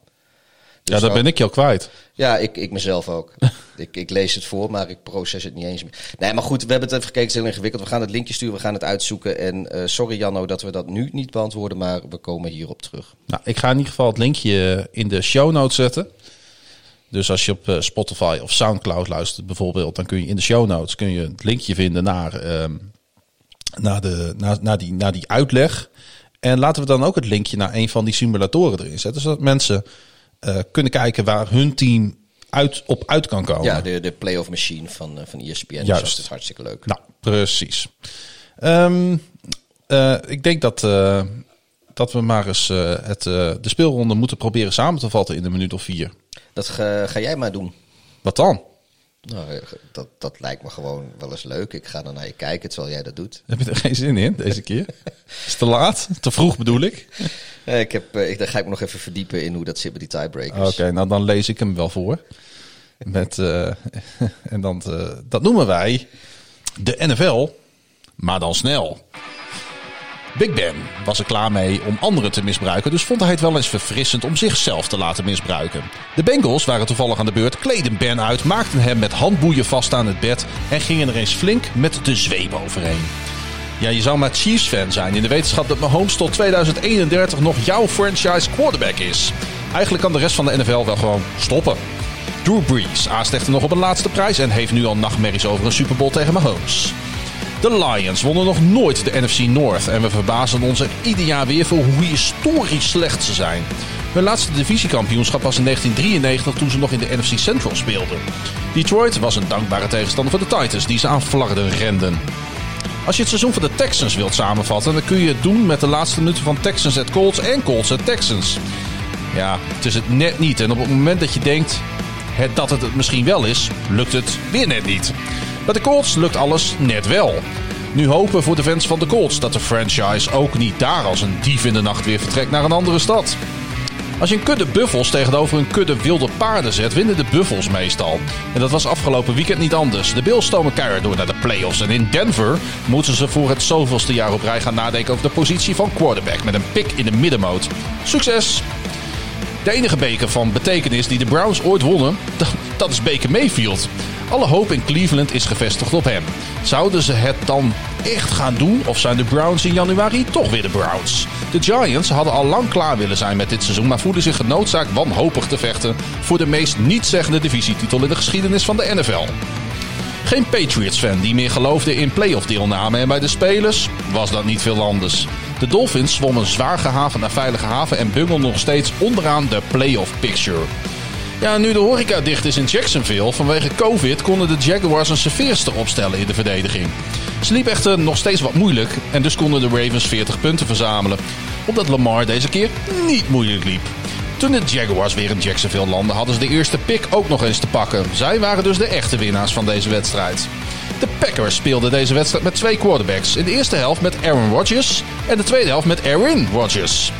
Ja, 0.88 0.94
Dus 0.94 1.02
dat 1.02 1.12
ben 1.12 1.26
ik 1.26 1.38
je 1.38 1.44
al 1.44 1.50
kwijt. 1.50 1.90
ja, 2.12 2.36
ik, 2.36 2.56
ik 2.56 2.70
mezelf 2.70 3.08
ook. 3.08 3.34
ik, 3.76 3.96
ik 3.96 4.10
lees 4.10 4.34
het 4.34 4.44
voor, 4.44 4.70
maar 4.70 4.90
ik 4.90 5.02
proces 5.02 5.44
het 5.44 5.54
niet 5.54 5.64
eens 5.64 5.82
meer. 5.82 5.94
Nee, 6.18 6.34
maar 6.34 6.42
goed, 6.42 6.62
we 6.62 6.70
hebben 6.70 6.88
het 6.88 6.98
even 6.98 7.06
gekeken. 7.06 7.20
Het 7.20 7.30
is 7.30 7.36
heel 7.36 7.46
ingewikkeld. 7.50 7.82
We 7.82 7.88
gaan 7.88 8.00
het 8.00 8.10
linkje 8.10 8.34
sturen, 8.34 8.54
we 8.54 8.60
gaan 8.60 8.74
het 8.74 8.84
uitzoeken. 8.84 9.38
En 9.38 9.70
eh, 9.70 9.82
sorry 9.86 10.16
Janno 10.16 10.46
dat 10.46 10.62
we 10.62 10.70
dat 10.70 10.86
nu 10.86 11.08
niet 11.12 11.30
beantwoorden, 11.30 11.78
maar 11.78 12.00
we 12.08 12.16
komen 12.16 12.50
hierop 12.50 12.82
terug. 12.82 13.14
Nou, 13.26 13.42
ik 13.44 13.56
ga 13.56 13.70
in 13.70 13.76
ieder 13.76 13.90
geval 13.90 14.06
het 14.06 14.18
linkje 14.18 14.88
in 14.90 15.08
de 15.08 15.22
show 15.22 15.52
notes 15.52 15.76
zetten. 15.76 16.10
Dus 17.08 17.30
als 17.30 17.44
je 17.44 17.52
op 17.52 17.68
eh, 17.68 17.80
Spotify 17.80 18.38
of 18.42 18.52
Soundcloud 18.52 19.08
luistert 19.08 19.46
bijvoorbeeld, 19.46 19.96
dan 19.96 20.06
kun 20.06 20.20
je 20.20 20.26
in 20.26 20.36
de 20.36 20.42
show 20.42 20.66
notes 20.66 20.94
kun 20.94 21.10
je 21.10 21.20
het 21.20 21.44
linkje 21.44 21.74
vinden 21.74 22.04
naar, 22.04 22.34
ehm, 22.34 22.76
naar, 23.76 24.00
de, 24.00 24.34
naar, 24.36 24.58
naar, 24.60 24.78
die, 24.78 24.92
naar 24.92 25.12
die 25.12 25.28
uitleg. 25.28 25.90
En 26.40 26.58
laten 26.58 26.82
we 26.82 26.88
dan 26.88 27.04
ook 27.04 27.14
het 27.14 27.26
linkje 27.26 27.56
naar 27.56 27.74
een 27.74 27.88
van 27.88 28.04
die 28.04 28.14
simulatoren 28.14 28.80
erin 28.80 28.98
zetten, 28.98 29.22
zodat 29.22 29.40
mensen 29.40 29.84
eh, 30.38 30.58
kunnen 30.70 30.92
kijken 30.92 31.24
waar 31.24 31.50
hun 31.50 31.74
team 31.74 32.16
uit, 32.50 32.82
op 32.86 33.02
uit 33.06 33.26
kan 33.26 33.44
komen. 33.44 33.64
Ja, 33.64 33.80
de, 33.80 34.00
de 34.00 34.12
playoff 34.12 34.48
machine 34.48 34.88
van, 34.88 35.18
eh, 35.18 35.26
van 35.26 35.40
ESPN. 35.40 35.74
Dus 35.74 35.86
Juist. 35.86 36.02
dat 36.02 36.18
is 36.18 36.26
hartstikke 36.26 36.62
leuk. 36.62 36.86
Nou, 36.86 37.00
precies. 37.20 37.88
Ehm, 38.56 39.16
eh, 39.86 40.16
ik 40.26 40.42
denk 40.42 40.60
dat, 40.60 40.80
dat 41.94 42.12
we 42.12 42.20
maar 42.20 42.46
eens 42.46 42.68
het, 42.68 43.22
de 43.22 43.58
speelronde 43.62 44.14
moeten 44.14 44.36
proberen 44.36 44.72
samen 44.72 45.00
te 45.00 45.10
vatten 45.10 45.36
in 45.36 45.44
een 45.44 45.52
minuut 45.52 45.72
of 45.72 45.82
vier. 45.82 46.12
Dat 46.52 46.68
ga, 46.68 47.06
ga 47.06 47.20
jij 47.20 47.36
maar 47.36 47.52
doen. 47.52 47.74
Wat 48.20 48.36
dan? 48.36 48.62
Nou, 49.32 49.50
eh, 49.50 49.62
dat, 49.92 50.08
dat 50.18 50.40
lijkt 50.40 50.62
me 50.62 50.70
gewoon 50.70 51.12
wel 51.18 51.30
eens 51.30 51.42
leuk. 51.42 51.72
Ik 51.72 51.86
ga 51.86 52.02
dan 52.02 52.14
naar 52.14 52.26
je 52.26 52.32
kijken 52.32 52.68
terwijl 52.68 52.92
jij 52.92 53.02
dat 53.02 53.16
doet. 53.16 53.42
Heb 53.46 53.58
je 53.58 53.70
er 53.70 53.76
geen 53.76 53.94
zin 53.94 54.16
in 54.16 54.34
deze 54.36 54.62
keer? 54.62 54.86
Is 55.46 55.54
te 55.54 55.66
laat? 55.66 56.08
Te 56.20 56.30
vroeg 56.30 56.56
bedoel 56.56 56.80
ik? 56.80 57.06
Eh, 57.64 57.80
ik 57.80 57.92
heb, 57.92 58.14
eh, 58.14 58.30
ik, 58.30 58.38
dan 58.38 58.48
ga 58.48 58.58
ik 58.58 58.64
me 58.64 58.70
nog 58.70 58.80
even 58.80 58.98
verdiepen 58.98 59.44
in 59.44 59.54
hoe 59.54 59.64
dat 59.64 59.78
zit 59.78 59.92
bij 59.92 60.00
die 60.00 60.08
tiebreakers. 60.08 60.72
Oké, 60.72 60.92
nou 60.92 61.08
dan 61.08 61.22
lees 61.22 61.48
ik 61.48 61.58
hem 61.58 61.74
wel 61.74 61.88
voor. 61.88 62.22
Met, 62.98 63.38
en 64.54 64.60
dan, 64.60 64.82
dat 65.28 65.42
noemen 65.42 65.66
wij 65.66 66.08
de 66.80 66.94
NFL, 66.98 67.48
maar 68.14 68.40
dan 68.40 68.54
snel. 68.54 69.08
Big 70.36 70.52
Ben 70.52 70.74
was 71.04 71.18
er 71.18 71.24
klaar 71.24 71.52
mee 71.52 71.80
om 71.84 71.96
anderen 72.00 72.30
te 72.30 72.44
misbruiken, 72.44 72.90
dus 72.90 73.04
vond 73.04 73.20
hij 73.20 73.30
het 73.30 73.40
wel 73.40 73.56
eens 73.56 73.68
verfrissend 73.68 74.24
om 74.24 74.36
zichzelf 74.36 74.88
te 74.88 74.98
laten 74.98 75.24
misbruiken. 75.24 75.82
De 76.14 76.22
Bengals 76.22 76.64
waren 76.64 76.86
toevallig 76.86 77.18
aan 77.18 77.26
de 77.26 77.32
beurt, 77.32 77.58
kleden 77.58 77.96
Ben 77.96 78.20
uit, 78.20 78.44
maakten 78.44 78.80
hem 78.80 78.98
met 78.98 79.12
handboeien 79.12 79.64
vast 79.64 79.94
aan 79.94 80.06
het 80.06 80.20
bed 80.20 80.46
en 80.68 80.80
gingen 80.80 81.08
er 81.08 81.16
eens 81.16 81.34
flink 81.34 81.64
met 81.72 82.00
de 82.02 82.16
zweep 82.16 82.54
overheen. 82.64 83.00
Ja, 83.78 83.88
je 83.88 84.00
zou 84.00 84.18
maar 84.18 84.34
Chiefs-fan 84.34 84.92
zijn 84.92 85.14
in 85.14 85.22
de 85.22 85.28
wetenschap 85.28 85.68
dat 85.68 85.78
Mahomes 85.78 86.16
tot 86.16 86.32
2031 86.32 87.40
nog 87.40 87.56
jouw 87.64 87.88
franchise 87.88 88.50
quarterback 88.50 88.98
is. 88.98 89.32
Eigenlijk 89.72 90.02
kan 90.02 90.12
de 90.12 90.18
rest 90.18 90.34
van 90.34 90.44
de 90.44 90.56
NFL 90.56 90.84
wel 90.84 90.96
gewoon 90.96 91.22
stoppen. 91.38 91.76
Drew 92.42 92.64
Brees 92.64 93.08
aast 93.08 93.32
echter 93.32 93.52
nog 93.52 93.62
op 93.62 93.70
een 93.70 93.78
laatste 93.78 94.08
prijs 94.08 94.38
en 94.38 94.50
heeft 94.50 94.72
nu 94.72 94.84
al 94.84 94.96
nachtmerries 94.96 95.46
over 95.46 95.66
een 95.66 95.72
Super 95.72 95.96
Bowl 95.96 96.10
tegen 96.10 96.32
Mahomes. 96.32 96.92
De 97.60 97.86
Lions 97.86 98.22
wonnen 98.22 98.44
nog 98.44 98.60
nooit 98.60 99.04
de 99.04 99.20
NFC 99.20 99.38
North 99.38 99.88
en 99.88 100.02
we 100.02 100.10
verbazen 100.10 100.62
ons 100.62 100.80
er 100.80 100.88
ieder 101.02 101.24
jaar 101.24 101.46
weer 101.46 101.64
voor 101.66 101.84
hoe 101.84 102.04
historisch 102.04 102.90
slecht 102.90 103.22
ze 103.22 103.34
zijn. 103.34 103.62
Hun 104.12 104.22
laatste 104.22 104.52
divisiekampioenschap 104.52 105.42
was 105.42 105.58
in 105.58 105.64
1993 105.64 106.54
toen 106.54 106.70
ze 106.70 106.78
nog 106.78 106.90
in 106.90 106.98
de 106.98 107.16
NFC 107.16 107.38
Central 107.38 107.76
speelden. 107.76 108.18
Detroit 108.74 109.18
was 109.18 109.36
een 109.36 109.48
dankbare 109.48 109.86
tegenstander 109.86 110.30
voor 110.30 110.48
de 110.48 110.56
Titans 110.56 110.86
die 110.86 110.98
ze 110.98 111.08
aan 111.08 111.22
flarden 111.22 111.70
renden. 111.70 112.20
Als 113.06 113.16
je 113.16 113.22
het 113.22 113.30
seizoen 113.30 113.52
van 113.52 113.62
de 113.62 113.74
Texans 113.74 114.14
wilt 114.14 114.34
samenvatten, 114.34 114.92
dan 114.92 115.04
kun 115.04 115.18
je 115.18 115.28
het 115.28 115.42
doen 115.42 115.66
met 115.66 115.80
de 115.80 115.86
laatste 115.86 116.18
minuten 116.18 116.42
van 116.42 116.60
Texans 116.60 116.98
at 116.98 117.10
Colts 117.10 117.38
en 117.38 117.62
Colts 117.62 117.92
at 117.92 118.04
Texans. 118.04 118.58
Ja, 119.34 119.58
het 119.74 119.84
is 119.84 119.94
het 119.94 120.08
net 120.08 120.38
niet. 120.38 120.60
En 120.60 120.70
op 120.70 120.78
het 120.78 120.88
moment 120.88 121.20
dat 121.20 121.34
je 121.34 121.40
denkt 121.40 121.80
dat 122.54 122.70
het 122.70 122.82
het 122.82 122.94
misschien 122.94 123.24
wel 123.24 123.44
is, 123.44 123.68
lukt 123.90 124.12
het 124.12 124.38
weer 124.50 124.66
net 124.66 124.86
niet. 124.86 125.12
Bij 125.68 125.76
de 125.76 125.88
Colts 125.88 126.14
lukt 126.14 126.36
alles 126.36 126.74
net 126.78 127.06
wel. 127.06 127.34
Nu 127.92 128.06
hopen 128.06 128.42
voor 128.42 128.56
de 128.56 128.62
fans 128.62 128.86
van 128.86 128.98
de 128.98 129.06
Colts 129.06 129.40
dat 129.40 129.52
de 129.52 129.60
franchise 129.60 130.30
ook 130.30 130.58
niet 130.58 130.78
daar 130.78 131.04
als 131.04 131.20
een 131.20 131.38
dief 131.42 131.64
in 131.64 131.72
de 131.72 131.80
nacht 131.80 132.04
weer 132.04 132.18
vertrekt 132.18 132.50
naar 132.50 132.64
een 132.64 132.72
andere 132.72 132.98
stad. 132.98 133.36
Als 134.18 134.30
je 134.30 134.36
een 134.36 134.42
kudde 134.42 134.66
buffels 134.66 135.10
tegenover 135.10 135.58
een 135.58 135.66
kudde 135.66 136.02
wilde 136.02 136.28
paarden 136.36 136.72
zet, 136.72 136.94
winnen 136.94 137.16
de 137.16 137.24
buffels 137.30 137.68
meestal. 137.68 138.20
En 138.54 138.60
dat 138.60 138.70
was 138.70 138.86
afgelopen 138.86 139.34
weekend 139.34 139.58
niet 139.58 139.74
anders. 139.74 140.14
De 140.14 140.22
Bills 140.22 140.46
stomen 140.46 140.72
keihard 140.72 141.02
door 141.02 141.16
naar 141.16 141.26
de 141.26 141.38
playoffs. 141.40 141.80
En 141.80 141.90
in 141.90 142.08
Denver 142.10 142.58
moeten 142.84 143.14
ze 143.14 143.28
voor 143.28 143.48
het 143.48 143.62
zoveelste 143.62 144.14
jaar 144.14 144.32
op 144.32 144.42
rij 144.42 144.60
gaan 144.60 144.74
nadenken 144.74 145.12
over 145.12 145.28
de 145.28 145.34
positie 145.34 145.74
van 145.74 145.90
quarterback 145.94 146.44
met 146.44 146.54
een 146.54 146.72
pick 146.72 146.92
in 146.92 147.04
de 147.04 147.12
middenmoot. 147.12 147.68
Succes! 148.04 148.62
De 149.62 149.70
enige 149.72 149.96
beker 149.96 150.28
van 150.28 150.52
betekenis 150.52 151.06
die 151.06 151.18
de 151.18 151.24
Browns 151.24 151.62
ooit 151.62 151.82
wonnen, 151.82 152.18
dat, 152.76 152.90
is 152.90 153.02
Baker 153.02 153.30
Mayfield. 153.30 153.88
Alle 154.30 154.46
hoop 154.46 154.72
in 154.72 154.84
Cleveland 154.84 155.34
is 155.34 155.44
gevestigd 155.44 155.94
op 155.94 156.04
hem. 156.04 156.24
Zouden 156.62 157.02
ze 157.02 157.12
het 157.12 157.36
dan 157.44 157.72
echt 158.04 158.30
gaan 158.30 158.54
doen 158.54 158.82
of 158.86 158.98
zijn 158.98 159.16
de 159.16 159.24
Browns 159.24 159.64
in 159.64 159.72
januari 159.72 160.24
toch 160.24 160.50
weer 160.50 160.62
de 160.62 160.68
Browns? 160.68 161.26
De 161.50 161.62
Giants 161.62 162.10
hadden 162.10 162.32
al 162.32 162.44
lang 162.44 162.68
klaar 162.68 162.96
willen 162.96 163.16
zijn 163.16 163.36
met 163.36 163.48
dit 163.48 163.62
seizoen, 163.62 163.86
maar 163.86 163.98
voelen 163.98 164.22
zich 164.22 164.36
genoodzaakt 164.36 164.92
wanhopig 164.92 165.46
te 165.46 165.58
vechten 165.58 165.96
voor 166.20 166.38
de 166.38 166.46
meest 166.46 166.78
nietszeggende 166.78 167.38
divisietitel 167.38 168.02
in 168.02 168.08
de 168.08 168.14
geschiedenis 168.14 168.64
van 168.64 168.76
de 168.76 168.90
NFL. 168.94 169.26
Geen 170.24 170.44
Patriots-fan 170.50 171.20
die 171.20 171.34
meer 171.34 171.50
geloofde 171.50 171.94
in 171.94 172.12
playoff 172.12 172.46
deelname 172.46 172.98
en 172.98 173.08
bij 173.08 173.20
de 173.20 173.28
spelers 173.28 173.88
was 174.12 174.30
dat 174.30 174.44
niet 174.44 174.62
veel 174.62 174.82
anders. 174.82 175.26
De 175.58 175.66
Dolphins 175.66 176.14
zwommen 176.14 176.46
zwaar 176.46 176.78
gehavend 176.78 177.20
naar 177.20 177.30
veilige 177.30 177.66
haven 177.66 177.98
en 177.98 178.12
bungelden 178.12 178.40
nog 178.40 178.58
steeds 178.58 178.92
onderaan 178.98 179.48
de 179.48 179.60
playoff 179.70 180.20
picture. 180.20 180.64
Ja, 181.40 181.58
nu 181.58 181.72
de 181.72 181.78
horeca 181.78 182.20
dicht 182.20 182.44
is 182.44 182.56
in 182.56 182.64
Jacksonville 182.64 183.32
vanwege 183.32 183.68
COVID 183.76 184.22
konden 184.22 184.48
de 184.48 184.56
Jaguars 184.58 185.08
een 185.08 185.16
serveerster 185.16 185.74
opstellen 185.74 186.18
in 186.18 186.26
de 186.26 186.34
verdediging. 186.34 186.88
Ze 187.42 187.52
liep 187.52 187.66
echter 187.66 187.98
nog 187.98 188.16
steeds 188.16 188.40
wat 188.40 188.54
moeilijk 188.54 188.90
en 189.10 189.22
dus 189.22 189.36
konden 189.36 189.60
de 189.60 189.82
Ravens 189.82 190.06
40 190.06 190.40
punten 190.40 190.66
verzamelen. 190.66 191.18
Omdat 191.64 191.88
Lamar 191.88 192.26
deze 192.26 192.48
keer 192.48 192.68
niet 193.06 193.28
moeilijk 193.28 193.64
liep. 193.64 193.80
Toen 194.36 194.52
de 194.52 194.60
Jaguars 194.66 195.14
weer 195.14 195.30
in 195.30 195.38
Jacksonville 195.38 195.86
landden, 195.86 196.16
hadden 196.16 196.34
ze 196.34 196.40
de 196.40 196.48
eerste 196.48 196.78
pick 196.78 197.06
ook 197.10 197.28
nog 197.28 197.44
eens 197.44 197.58
te 197.58 197.66
pakken. 197.66 198.04
Zij 198.12 198.40
waren 198.40 198.64
dus 198.64 198.78
de 198.78 198.86
echte 198.86 199.16
winnaars 199.16 199.52
van 199.52 199.64
deze 199.64 199.88
wedstrijd. 199.88 200.48
De 201.00 201.08
Packers 201.18 201.54
speelden 201.54 201.90
deze 201.90 202.14
wedstrijd 202.14 202.44
met 202.44 202.54
twee 202.54 202.76
quarterbacks. 202.76 203.36
In 203.36 203.44
de 203.44 203.50
eerste 203.50 203.76
helft 203.76 204.00
met 204.00 204.16
Aaron 204.24 204.50
Rodgers 204.50 205.02
en 205.28 205.36
de 205.36 205.44
tweede 205.44 205.68
helft 205.68 205.86
met 205.86 206.06
Aaron 206.06 206.48
Rodgers. 206.52 207.12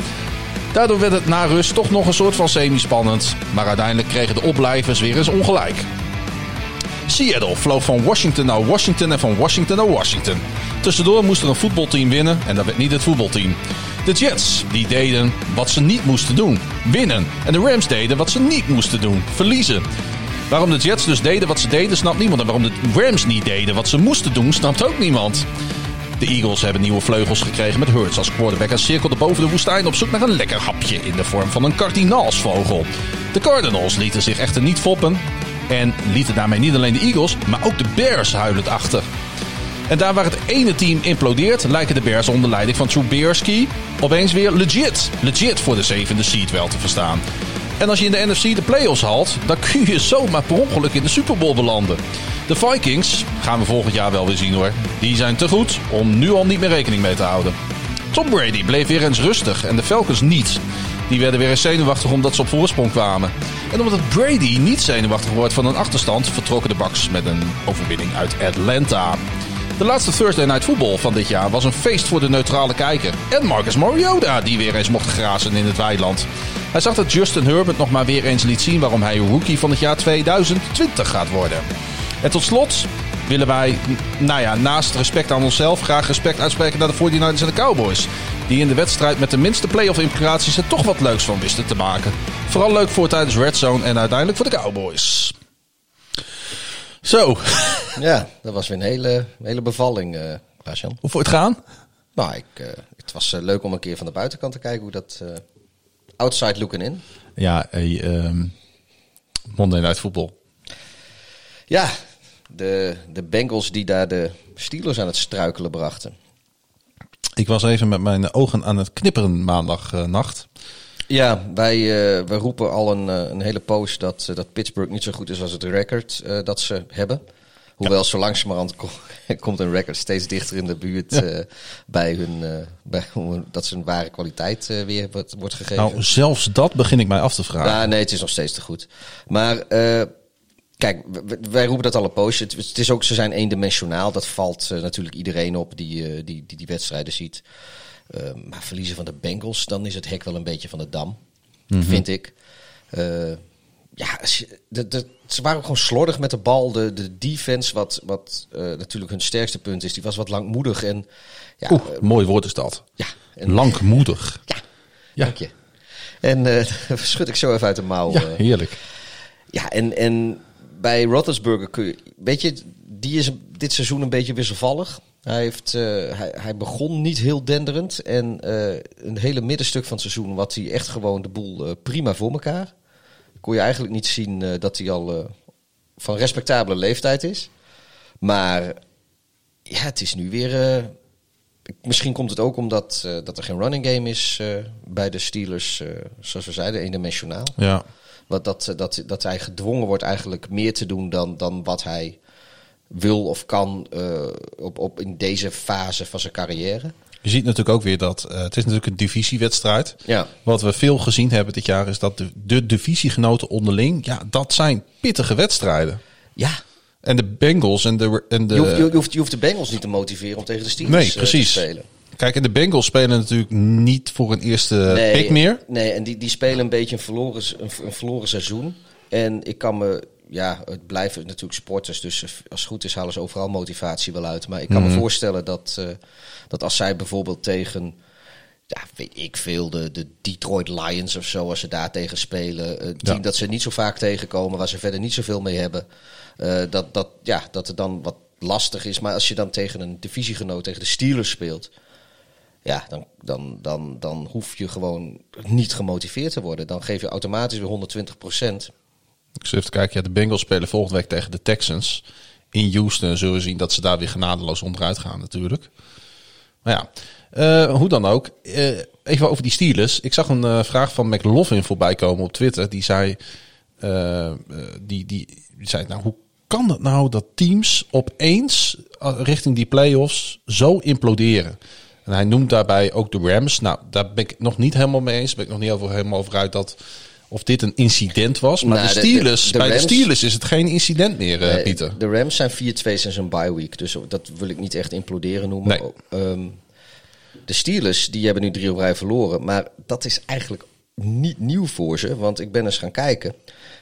Daardoor 0.72 1.00
werd 1.00 1.12
het 1.12 1.26
na 1.26 1.44
rust 1.44 1.74
toch 1.74 1.90
nog 1.90 2.06
een 2.06 2.14
soort 2.14 2.34
van 2.34 2.48
semi-spannend. 2.48 3.36
Maar 3.54 3.66
uiteindelijk 3.66 4.08
kregen 4.08 4.34
de 4.34 4.42
opblijvers 4.42 5.00
weer 5.00 5.16
eens 5.16 5.28
ongelijk. 5.28 5.84
Seattle 7.06 7.56
vloog 7.56 7.84
van 7.84 8.04
Washington 8.04 8.46
naar 8.46 8.66
Washington 8.66 9.12
en 9.12 9.18
van 9.18 9.36
Washington 9.36 9.76
naar 9.76 9.90
Washington. 9.90 10.38
Tussendoor 10.80 11.24
moest 11.24 11.42
er 11.42 11.48
een 11.48 11.54
voetbalteam 11.54 12.08
winnen 12.08 12.38
en 12.46 12.54
dat 12.54 12.64
werd 12.64 12.78
niet 12.78 12.92
het 12.92 13.02
voetbalteam. 13.02 13.54
De 14.04 14.12
Jets 14.12 14.64
die 14.72 14.86
deden 14.86 15.32
wat 15.54 15.70
ze 15.70 15.80
niet 15.80 16.04
moesten 16.04 16.36
doen: 16.36 16.58
winnen. 16.90 17.26
En 17.44 17.52
de 17.52 17.58
Rams 17.58 17.86
deden 17.86 18.16
wat 18.16 18.30
ze 18.30 18.40
niet 18.40 18.68
moesten 18.68 19.00
doen: 19.00 19.22
verliezen. 19.34 19.82
Waarom 20.48 20.70
de 20.70 20.76
Jets 20.76 21.04
dus 21.04 21.20
deden 21.20 21.48
wat 21.48 21.60
ze 21.60 21.68
deden, 21.68 21.96
snapt 21.96 22.18
niemand. 22.18 22.40
En 22.40 22.46
waarom 22.46 22.62
de 22.62 22.72
Rams 22.94 23.26
niet 23.26 23.44
deden 23.44 23.74
wat 23.74 23.88
ze 23.88 23.98
moesten 23.98 24.32
doen, 24.32 24.52
snapt 24.52 24.84
ook 24.84 24.98
niemand. 24.98 25.46
De 26.18 26.26
Eagles 26.26 26.60
hebben 26.60 26.82
nieuwe 26.82 27.00
vleugels 27.00 27.42
gekregen 27.42 27.78
met 27.78 27.90
Hurts 27.90 28.18
als 28.18 28.32
quarterback 28.32 28.70
en 28.70 28.78
cirkelden 28.78 29.18
boven 29.18 29.44
de 29.44 29.50
woestijn 29.50 29.86
op 29.86 29.94
zoek 29.94 30.10
naar 30.10 30.22
een 30.22 30.36
lekker 30.36 30.60
hapje 30.60 30.96
in 30.96 31.16
de 31.16 31.24
vorm 31.24 31.50
van 31.50 31.64
een 31.64 31.74
kardinaalsvogel. 31.74 32.86
De 33.32 33.40
Cardinals 33.40 33.96
lieten 33.96 34.22
zich 34.22 34.38
echter 34.38 34.62
niet 34.62 34.78
foppen 34.78 35.18
en 35.68 35.94
lieten 36.12 36.34
daarmee 36.34 36.58
niet 36.58 36.74
alleen 36.74 36.92
de 36.92 37.00
Eagles, 37.00 37.36
maar 37.46 37.64
ook 37.64 37.78
de 37.78 37.84
Bears 37.94 38.32
huilend 38.32 38.68
achter. 38.68 39.02
En 39.88 39.98
daar 39.98 40.14
waar 40.14 40.24
het 40.24 40.38
ene 40.46 40.74
team 40.74 40.98
implodeert, 41.02 41.64
lijken 41.64 41.94
de 41.94 42.00
Bears 42.00 42.28
onder 42.28 42.50
leiding 42.50 42.76
van 42.76 42.86
Trubisky 42.86 43.66
opeens 44.00 44.32
weer 44.32 44.52
legit, 44.52 45.10
legit 45.20 45.60
voor 45.60 45.74
de 45.74 45.82
zevende 45.82 46.22
seed 46.22 46.50
wel 46.50 46.68
te 46.68 46.78
verstaan. 46.78 47.20
En 47.78 47.88
als 47.88 47.98
je 47.98 48.04
in 48.04 48.12
de 48.12 48.26
NFC 48.26 48.42
de 48.54 48.62
playoffs 48.62 49.02
haalt, 49.02 49.36
dan 49.46 49.56
kun 49.72 49.86
je 49.86 50.00
zomaar 50.00 50.42
per 50.42 50.56
ongeluk 50.56 50.92
in 50.92 51.02
de 51.02 51.08
Super 51.08 51.38
Bowl 51.38 51.54
belanden. 51.54 51.96
De 52.48 52.54
Vikings, 52.54 53.24
gaan 53.40 53.58
we 53.58 53.64
volgend 53.64 53.94
jaar 53.94 54.10
wel 54.10 54.26
weer 54.26 54.36
zien 54.36 54.54
hoor, 54.54 54.72
die 54.98 55.16
zijn 55.16 55.36
te 55.36 55.48
goed 55.48 55.78
om 55.90 56.18
nu 56.18 56.30
al 56.30 56.46
niet 56.46 56.60
meer 56.60 56.68
rekening 56.68 57.02
mee 57.02 57.14
te 57.14 57.22
houden. 57.22 57.54
Tom 58.10 58.30
Brady 58.30 58.64
bleef 58.64 58.86
weer 58.86 59.02
eens 59.02 59.20
rustig 59.20 59.64
en 59.64 59.76
de 59.76 59.82
Falcons 59.82 60.20
niet. 60.20 60.60
Die 61.08 61.20
werden 61.20 61.40
weer 61.40 61.50
eens 61.50 61.60
zenuwachtig 61.60 62.10
omdat 62.10 62.34
ze 62.34 62.40
op 62.40 62.48
voorsprong 62.48 62.90
kwamen. 62.90 63.32
En 63.72 63.80
omdat 63.80 64.08
Brady 64.08 64.58
niet 64.58 64.82
zenuwachtig 64.82 65.30
wordt 65.30 65.52
van 65.52 65.66
een 65.66 65.76
achterstand, 65.76 66.28
vertrokken 66.28 66.68
de 66.68 66.76
Bucks 66.76 67.08
met 67.08 67.26
een 67.26 67.42
overwinning 67.66 68.14
uit 68.14 68.36
Atlanta. 68.42 69.14
De 69.78 69.84
laatste 69.84 70.10
Thursday 70.10 70.44
Night 70.44 70.64
Football 70.64 70.96
van 70.96 71.14
dit 71.14 71.28
jaar 71.28 71.50
was 71.50 71.64
een 71.64 71.72
feest 71.72 72.08
voor 72.08 72.20
de 72.20 72.28
neutrale 72.28 72.74
kijker. 72.74 73.14
En 73.30 73.46
Marcus 73.46 73.76
Mariota, 73.76 74.40
die 74.40 74.58
weer 74.58 74.74
eens 74.74 74.90
mocht 74.90 75.08
grazen 75.08 75.52
in 75.52 75.66
het 75.66 75.76
weiland. 75.76 76.26
Hij 76.70 76.80
zag 76.80 76.94
dat 76.94 77.12
Justin 77.12 77.46
Herbert 77.46 77.78
nog 77.78 77.90
maar 77.90 78.04
weer 78.04 78.24
eens 78.24 78.42
liet 78.42 78.60
zien 78.60 78.80
waarom 78.80 79.02
hij 79.02 79.16
rookie 79.16 79.58
van 79.58 79.70
het 79.70 79.78
jaar 79.78 79.96
2020 79.96 81.08
gaat 81.08 81.30
worden. 81.30 81.58
En 82.22 82.30
tot 82.30 82.42
slot 82.42 82.86
willen 83.28 83.46
wij, 83.46 83.78
nou 84.18 84.40
ja, 84.40 84.54
naast 84.54 84.94
respect 84.94 85.30
aan 85.30 85.42
onszelf, 85.42 85.80
graag 85.80 86.06
respect 86.06 86.40
uitspreken 86.40 86.78
naar 86.78 86.88
de 86.88 86.94
49ers 86.94 87.40
en 87.40 87.46
de 87.46 87.52
Cowboys. 87.52 88.06
Die 88.48 88.60
in 88.60 88.68
de 88.68 88.74
wedstrijd 88.74 89.18
met 89.18 89.30
de 89.30 89.36
minste 89.36 89.66
playoff 89.66 89.98
implicaties 89.98 90.56
er 90.56 90.66
toch 90.66 90.82
wat 90.82 91.00
leuks 91.00 91.24
van 91.24 91.40
wisten 91.40 91.66
te 91.66 91.74
maken. 91.74 92.12
Vooral 92.48 92.72
leuk 92.72 92.88
voor 92.88 93.08
tijdens 93.08 93.36
Red 93.36 93.56
Zone 93.56 93.84
en 93.84 93.98
uiteindelijk 93.98 94.38
voor 94.38 94.50
de 94.50 94.56
Cowboys. 94.56 95.32
Zo. 97.02 97.36
Ja, 98.00 98.28
dat 98.42 98.54
was 98.54 98.68
weer 98.68 98.76
een 98.76 98.82
hele, 98.82 99.24
hele 99.42 99.62
bevalling, 99.62 100.14
uh, 100.14 100.34
Klaas-Jan. 100.62 100.96
Hoe 101.00 101.10
voor 101.10 101.20
het 101.20 101.30
gaan? 101.30 101.64
Nou, 102.14 102.34
ik, 102.34 102.44
uh, 102.60 102.66
het 102.96 103.12
was 103.12 103.32
uh, 103.32 103.40
leuk 103.40 103.62
om 103.62 103.72
een 103.72 103.78
keer 103.78 103.96
van 103.96 104.06
de 104.06 104.12
buitenkant 104.12 104.52
te 104.52 104.58
kijken 104.58 104.82
hoe 104.82 104.90
dat 104.90 105.22
outside 106.16 106.58
looking 106.58 106.82
in. 106.82 107.02
Ja, 107.34 107.66
hey, 107.70 108.04
um, 108.04 108.54
Monday 109.56 109.80
Night 109.80 109.98
Football. 109.98 110.30
Ja, 111.66 111.90
de, 112.56 112.96
de 113.12 113.22
Bengals 113.22 113.72
die 113.72 113.84
daar 113.84 114.08
de 114.08 114.30
Steelers 114.54 115.00
aan 115.00 115.06
het 115.06 115.16
struikelen 115.16 115.70
brachten. 115.70 116.16
Ik 117.34 117.46
was 117.46 117.62
even 117.62 117.88
met 117.88 118.00
mijn 118.00 118.34
ogen 118.34 118.64
aan 118.64 118.76
het 118.76 118.92
knipperen 118.92 119.44
maandagnacht. 119.44 120.48
Ja, 121.06 121.42
wij, 121.54 121.76
uh, 121.76 122.26
wij 122.26 122.38
roepen 122.38 122.72
al 122.72 122.92
een, 122.92 123.08
een 123.08 123.40
hele 123.40 123.60
poos 123.60 123.98
dat, 123.98 124.26
uh, 124.30 124.36
dat 124.36 124.52
Pittsburgh 124.52 124.90
niet 124.90 125.02
zo 125.02 125.12
goed 125.12 125.30
is 125.30 125.42
als 125.42 125.52
het 125.52 125.62
record 125.62 126.22
uh, 126.26 126.38
dat 126.44 126.60
ze 126.60 126.84
hebben. 126.88 127.20
Hoewel 127.74 127.98
ja. 127.98 128.04
zo 128.04 128.18
langzamerhand 128.18 128.76
kom, 128.76 128.88
komt 129.40 129.60
een 129.60 129.70
record 129.70 129.96
steeds 129.96 130.26
dichter 130.26 130.56
in 130.56 130.66
de 130.66 130.76
buurt 130.76 131.14
ja. 131.14 131.44
bij 131.86 132.14
hun, 132.14 132.66
bij, 132.82 133.04
dat 133.50 133.66
zijn 133.66 133.84
ware 133.84 134.10
kwaliteit 134.10 134.66
weer 134.66 135.08
wordt, 135.12 135.34
wordt 135.38 135.54
gegeven. 135.54 135.84
Nou, 135.84 136.02
zelfs 136.02 136.48
dat 136.52 136.74
begin 136.74 137.00
ik 137.00 137.08
mij 137.08 137.20
af 137.20 137.34
te 137.34 137.44
vragen. 137.44 137.70
Ja, 137.70 137.86
nee, 137.86 138.00
het 138.00 138.12
is 138.12 138.20
nog 138.20 138.30
steeds 138.30 138.52
te 138.52 138.60
goed. 138.60 138.88
Maar 139.26 139.56
Kijk, 140.78 141.04
wij 141.50 141.66
roepen 141.66 141.82
dat 141.82 141.94
al 141.94 142.04
een 142.04 142.12
poosje. 142.12 142.44
Het 142.44 142.78
is 142.78 142.90
ook, 142.90 143.04
ze 143.04 143.14
zijn 143.14 143.32
eendimensionaal. 143.32 144.12
Dat 144.12 144.26
valt 144.26 144.70
uh, 144.72 144.82
natuurlijk 144.82 145.14
iedereen 145.14 145.56
op 145.56 145.76
die, 145.76 146.02
uh, 146.02 146.22
die, 146.24 146.44
die 146.46 146.56
die 146.56 146.66
wedstrijden 146.66 147.12
ziet. 147.12 147.42
Uh, 148.10 148.30
maar 148.44 148.62
verliezen 148.62 148.96
van 148.96 149.04
de 149.04 149.12
Bengals, 149.12 149.64
dan 149.64 149.86
is 149.86 149.94
het 149.94 150.08
hek 150.08 150.24
wel 150.24 150.34
een 150.34 150.44
beetje 150.44 150.68
van 150.68 150.78
de 150.78 150.88
dam. 150.88 151.08
Mm 151.08 151.80
-hmm. 151.80 151.82
Vind 151.82 152.08
ik. 152.08 152.34
ja, 153.94 154.20
de, 154.68 154.88
de, 154.88 155.06
ze 155.26 155.42
waren 155.42 155.56
ook 155.56 155.62
gewoon 155.62 155.76
slordig 155.76 156.18
met 156.18 156.30
de 156.30 156.36
bal. 156.36 156.72
De, 156.72 156.92
de 156.92 157.18
defense, 157.18 157.74
wat, 157.74 158.00
wat 158.04 158.46
natuurlijk 158.50 159.10
hun 159.10 159.20
sterkste 159.20 159.58
punt 159.58 159.84
is, 159.84 159.92
die 159.92 160.02
was 160.02 160.16
wat 160.16 160.28
langmoedig. 160.28 160.82
En, 160.82 161.06
ja, 161.56 161.68
Oeh, 161.70 162.00
mooi 162.00 162.26
woord 162.26 162.44
is 162.44 162.54
dat. 162.54 162.84
Ja. 162.94 163.06
En, 163.34 163.52
langmoedig. 163.52 164.40
Ja, 164.44 164.56
ja. 165.14 165.24
dank 165.24 165.36
je. 165.36 165.48
En 166.20 166.66
schud 166.98 167.28
ik 167.28 167.36
zo 167.36 167.54
even 167.54 167.66
uit 167.66 167.76
de 167.76 167.82
mouw. 167.82 168.12
Ja, 168.12 168.26
heerlijk. 168.36 168.78
Ja, 169.50 169.70
en, 169.70 169.96
en 169.96 170.42
bij 170.80 171.04
Roethlisberger 171.04 171.70
kun 171.70 171.84
je, 171.84 171.96
weet 172.16 172.40
je, 172.40 172.62
die 172.84 173.18
is 173.18 173.30
dit 173.58 173.72
seizoen 173.72 174.02
een 174.02 174.08
beetje 174.08 174.32
wisselvallig. 174.32 175.00
Hij, 175.22 175.42
heeft, 175.42 175.74
uh, 175.74 175.82
hij, 176.18 176.34
hij, 176.36 176.56
begon 176.56 177.00
niet 177.00 177.18
heel 177.18 177.44
denderend. 177.44 177.98
En 178.02 178.40
uh, 178.44 178.74
een 178.96 179.18
hele 179.18 179.40
middenstuk 179.40 179.84
van 179.84 179.92
het 179.92 180.00
seizoen 180.00 180.34
wat 180.34 180.54
hij 180.54 180.70
echt 180.70 180.88
gewoon 180.88 181.22
de 181.22 181.28
boel 181.28 181.66
uh, 181.66 181.72
prima 181.82 182.14
voor 182.14 182.32
elkaar. 182.32 182.74
Kon 183.40 183.54
je 183.54 183.60
eigenlijk 183.60 183.92
niet 183.92 184.06
zien 184.06 184.58
dat 184.58 184.78
hij 184.78 184.90
al 184.90 185.30
van 185.96 186.16
respectabele 186.16 186.76
leeftijd 186.76 187.22
is. 187.24 187.50
Maar 188.18 188.62
ja, 189.62 189.78
het 189.78 190.00
is 190.00 190.14
nu 190.14 190.30
weer... 190.30 190.82
misschien 191.82 192.12
komt 192.12 192.30
het 192.30 192.40
ook 192.40 192.56
omdat 192.56 193.08
dat 193.24 193.38
er 193.38 193.44
geen 193.44 193.58
running 193.58 193.86
game 193.86 194.08
is 194.08 194.40
bij 194.84 195.10
de 195.10 195.18
Steelers. 195.18 195.82
zoals 196.20 196.46
we 196.46 196.52
zeiden, 196.52 196.80
eendimensionaal. 196.80 197.46
Ja. 197.56 197.84
Wat 198.28 198.44
dat, 198.44 198.72
dat, 198.76 199.02
dat 199.06 199.22
hij 199.22 199.38
gedwongen 199.38 199.86
wordt 199.86 200.02
eigenlijk 200.02 200.50
meer 200.50 200.74
te 200.74 200.86
doen 200.86 201.10
dan, 201.10 201.36
dan 201.36 201.64
wat 201.64 201.82
hij 201.82 202.18
wil 202.86 203.24
of 203.24 203.46
kan 203.46 203.86
uh, 203.94 204.26
op, 204.58 204.78
op 204.78 205.00
in 205.00 205.16
deze 205.16 205.50
fase 205.50 206.06
van 206.06 206.20
zijn 206.20 206.32
carrière. 206.32 206.92
Je 207.22 207.30
ziet 207.30 207.44
natuurlijk 207.44 207.76
ook 207.76 207.82
weer 207.82 207.98
dat 207.98 208.26
uh, 208.30 208.42
het 208.42 208.56
is 208.56 208.64
natuurlijk 208.64 208.86
een 208.86 208.96
divisiewedstrijd. 208.96 209.96
Ja. 210.06 210.26
Wat 210.42 210.62
we 210.62 210.72
veel 210.72 210.98
gezien 210.98 211.30
hebben 211.30 211.54
dit 211.54 211.66
jaar 211.66 211.88
is 211.88 211.98
dat 211.98 212.18
de, 212.18 212.30
de 212.34 212.66
divisiegenoten 212.66 213.48
onderling, 213.48 214.06
ja, 214.06 214.22
dat 214.30 214.52
zijn 214.52 214.84
pittige 215.00 215.34
wedstrijden. 215.34 216.00
Ja. 216.34 216.50
En 217.00 217.16
de 217.16 217.24
Bengals 217.24 217.84
en 217.84 217.96
de. 217.96 218.24
En 218.28 218.46
de... 218.46 218.54
Je, 218.54 218.60
hoeft, 218.60 218.76
je, 218.76 218.90
hoeft, 218.90 219.12
je 219.12 219.18
hoeft 219.18 219.30
de 219.30 219.36
Bengals 219.36 219.70
niet 219.70 219.80
te 219.80 219.88
motiveren 219.88 220.38
om 220.38 220.44
tegen 220.44 220.64
de 220.64 220.70
Steelers 220.70 221.04
nee, 221.04 221.12
precies. 221.16 221.52
te 221.52 221.58
spelen. 221.60 221.82
Kijk, 222.18 222.36
en 222.36 222.42
de 222.42 222.50
Bengals 222.50 222.86
spelen 222.86 223.18
natuurlijk 223.18 223.50
niet 223.50 224.10
voor 224.10 224.32
een 224.32 224.40
eerste 224.40 224.74
nee, 224.74 225.12
pick 225.12 225.30
meer. 225.30 225.58
Nee, 225.66 225.92
en 225.92 226.04
die, 226.04 226.16
die 226.16 226.28
spelen 226.28 226.58
een 226.58 226.68
beetje 226.68 226.96
een 226.96 227.02
verloren, 227.02 227.42
een, 227.58 227.70
een 227.84 227.92
verloren 227.92 228.28
seizoen. 228.28 228.74
En 229.08 229.42
ik 229.42 229.58
kan 229.58 229.78
me, 229.78 230.02
ja, 230.28 230.62
het 230.64 230.86
blijven 230.86 231.26
natuurlijk 231.26 231.52
sporters, 231.52 232.00
dus 232.00 232.22
als 232.22 232.60
het 232.60 232.68
goed 232.68 232.84
is 232.84 232.94
halen 232.94 233.12
ze 233.12 233.20
overal 233.20 233.48
motivatie 233.48 234.12
wel 234.12 234.24
uit. 234.24 234.48
Maar 234.48 234.60
ik 234.60 234.68
kan 234.68 234.76
Mhm. 234.76 234.86
mm 234.86 234.94
me 234.94 235.00
voorstellen 235.00 235.44
dat, 235.44 235.76
uh, 235.78 235.86
dat 236.48 236.62
als 236.62 236.76
zij 236.76 236.96
bijvoorbeeld 236.96 237.42
tegen, 237.42 237.94
ja, 238.66 238.80
weet 238.94 239.18
ik 239.18 239.36
veel, 239.36 239.70
de, 239.70 239.90
de 239.90 240.06
Detroit 240.20 240.68
Lions 240.68 241.16
of 241.16 241.24
zo, 241.24 241.48
als 241.48 241.60
ze 241.60 241.68
daar 241.68 241.90
tegen 241.90 242.16
spelen, 242.18 242.86
een 242.86 242.96
team 242.96 243.16
ja. 243.16 243.22
dat 243.22 243.36
ze 243.36 243.46
niet 243.46 243.62
zo 243.62 243.70
vaak 243.70 243.98
tegenkomen, 243.98 244.58
waar 244.58 244.68
ze 244.68 244.78
verder 244.78 245.00
niet 245.00 245.14
zoveel 245.14 245.40
mee 245.40 245.56
hebben, 245.56 245.86
uh, 246.38 246.62
dat, 246.70 246.94
dat, 246.94 247.08
ja, 247.22 247.42
dat 247.50 247.66
het 247.66 247.76
dan 247.76 248.02
wat 248.02 248.16
lastig 248.38 248.84
is. 248.84 249.00
Maar 249.00 249.14
als 249.14 249.28
je 249.28 249.34
dan 249.34 249.50
tegen 249.50 249.80
een 249.80 250.00
divisiegenoot, 250.00 250.64
tegen 250.64 250.80
de 250.80 250.86
Steelers 250.86 251.30
speelt, 251.30 251.70
ja, 252.62 252.84
dan, 252.88 253.06
dan, 253.22 253.58
dan, 253.62 253.96
dan 254.00 254.28
hoef 254.30 254.56
je 254.56 254.68
gewoon 254.68 255.20
niet 255.46 255.74
gemotiveerd 255.74 256.32
te 256.32 256.40
worden. 256.40 256.66
Dan 256.66 256.82
geef 256.82 257.00
je 257.00 257.08
automatisch 257.08 257.58
weer 257.58 257.68
120 257.68 258.18
procent. 258.18 258.70
Ik 259.32 259.46
zit 259.46 259.58
even 259.58 259.70
kijken. 259.70 259.96
Ja, 259.96 260.02
de 260.02 260.10
Bengals 260.10 260.40
spelen 260.40 260.68
volgende 260.68 260.98
week 260.98 261.08
tegen 261.08 261.30
de 261.30 261.42
Texans. 261.42 262.04
in 262.50 262.72
Houston 262.74 263.16
zullen 263.16 263.34
we 263.34 263.40
zien 263.40 263.56
dat 263.56 263.72
ze 263.72 263.80
daar 263.80 263.98
weer 263.98 264.08
genadeloos 264.08 264.62
onderuit 264.62 264.98
gaan 264.98 265.20
natuurlijk. 265.20 265.70
Maar 266.62 266.72
ja, 266.72 266.90
eh, 267.30 267.74
hoe 267.76 267.88
dan 267.88 268.04
ook. 268.04 268.30
Eh, 268.42 268.78
even 269.02 269.30
over 269.30 269.42
die 269.42 269.52
Steelers. 269.52 270.00
Ik 270.00 270.14
zag 270.14 270.28
een 270.28 270.44
eh, 270.44 270.62
vraag 270.62 270.92
van 270.92 271.08
McLaughlin 271.08 271.64
voorbij 271.64 271.94
komen 271.94 272.24
op 272.24 272.32
Twitter. 272.32 272.68
Die 272.68 272.82
zei, 272.82 273.16
die, 274.80 275.06
die, 275.06 275.26
die 275.56 275.68
zei, 275.68 275.84
nou 275.88 276.02
hoe 276.02 276.14
kan 276.46 276.70
het 276.70 276.82
nou 276.82 277.08
dat 277.08 277.24
teams 277.34 277.86
opeens 277.90 278.76
richting 279.00 279.56
die 279.56 279.66
playoffs 279.66 280.40
zo 280.46 280.78
imploderen? 280.78 281.58
En 282.08 282.14
hij 282.14 282.24
noemt 282.24 282.50
daarbij 282.50 282.92
ook 282.92 283.12
de 283.12 283.18
Rams. 283.18 283.60
Nou, 283.60 283.78
daar 283.90 284.12
ben 284.12 284.24
ik 284.24 284.34
nog 284.38 284.58
niet 284.58 284.74
helemaal 284.74 285.00
mee 285.00 285.20
eens. 285.20 285.34
Ben 285.34 285.44
ik 285.44 285.50
nog 285.50 285.60
niet 285.60 285.70
over, 285.70 285.90
helemaal 285.90 286.18
over 286.18 286.36
uit 286.36 286.52
dat 286.52 286.76
of 287.28 287.42
dit 287.42 287.62
een 287.62 287.72
incident 287.74 288.40
was. 288.40 288.64
Maar 288.64 288.76
Nou, 288.76 288.88
de 288.88 288.94
de- 288.94 289.00
de- 289.00 289.06
Steelers, 289.06 289.52
de 289.52 289.58
bij 289.58 289.68
Rams- 289.68 289.82
de 289.82 289.88
Steelers 289.94 290.22
is 290.22 290.32
het 290.32 290.44
geen 290.44 290.66
incident 290.68 291.18
meer, 291.18 291.42
eh, 291.42 291.54
Nee, 291.54 291.62
Pieter. 291.62 291.92
De 291.98 292.06
Rams 292.10 292.36
zijn 292.36 292.50
4-2 292.50 292.96
sinds 292.96 293.16
een 293.16 293.28
bye 293.28 293.54
week. 293.54 293.78
Dus 293.78 293.96
dat 294.08 294.30
wil 294.38 294.48
ik 294.48 294.58
niet 294.58 294.74
echt 294.74 294.92
imploderen 294.92 295.48
noemen. 295.48 295.68
Nee. 295.68 295.82
Oh, 295.82 295.94
ehm, 296.08 296.40
de 297.44 297.52
Steelers 297.52 298.06
die 298.10 298.24
hebben 298.24 298.42
nu 298.42 298.50
drie 298.50 298.70
op 298.72 298.78
rij 298.78 298.94
verloren. 298.94 299.44
Maar 299.44 299.66
dat 299.86 300.04
is 300.04 300.20
eigenlijk 300.26 300.64
niet 300.94 301.38
nieuw 301.38 301.66
voor 301.66 301.98
ze. 301.98 302.16
Want 302.16 302.40
ik 302.40 302.52
ben 302.52 302.64
eens 302.64 302.78
gaan 302.78 302.90
kijken. 302.90 303.34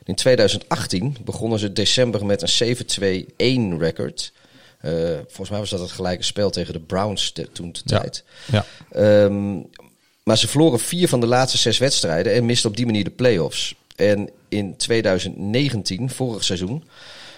In 0.04 0.14
2018 0.14 1.16
begonnen 1.24 1.58
ze 1.58 1.72
december 1.72 2.26
met 2.26 2.42
een 2.42 2.48
7-2-1 2.48 3.78
record. 3.78 4.32
Eh, 4.80 4.92
volgens 5.26 5.50
mij 5.50 5.58
was 5.58 5.70
dat 5.70 5.80
het 5.80 5.90
gelijke 5.90 6.22
spel 6.22 6.50
tegen 6.50 6.72
de 6.72 6.80
Browns 6.80 7.32
de, 7.32 7.52
toen 7.52 7.72
de 7.72 7.80
Ja. 7.84 7.98
tijd. 8.00 8.24
Ja. 8.52 8.64
Ehm, 8.92 9.54
maar 10.22 10.38
ze 10.38 10.48
verloren 10.48 10.80
vier 10.80 11.08
van 11.08 11.20
de 11.20 11.26
laatste 11.26 11.58
zes 11.58 11.78
wedstrijden 11.78 12.32
en 12.34 12.44
misten 12.46 12.70
op 12.70 12.76
die 12.76 12.86
manier 12.86 13.04
de 13.04 13.10
play-offs. 13.10 13.74
En 13.96 14.30
in 14.48 14.76
2019, 14.76 16.10
vorig 16.10 16.44
seizoen, 16.44 16.84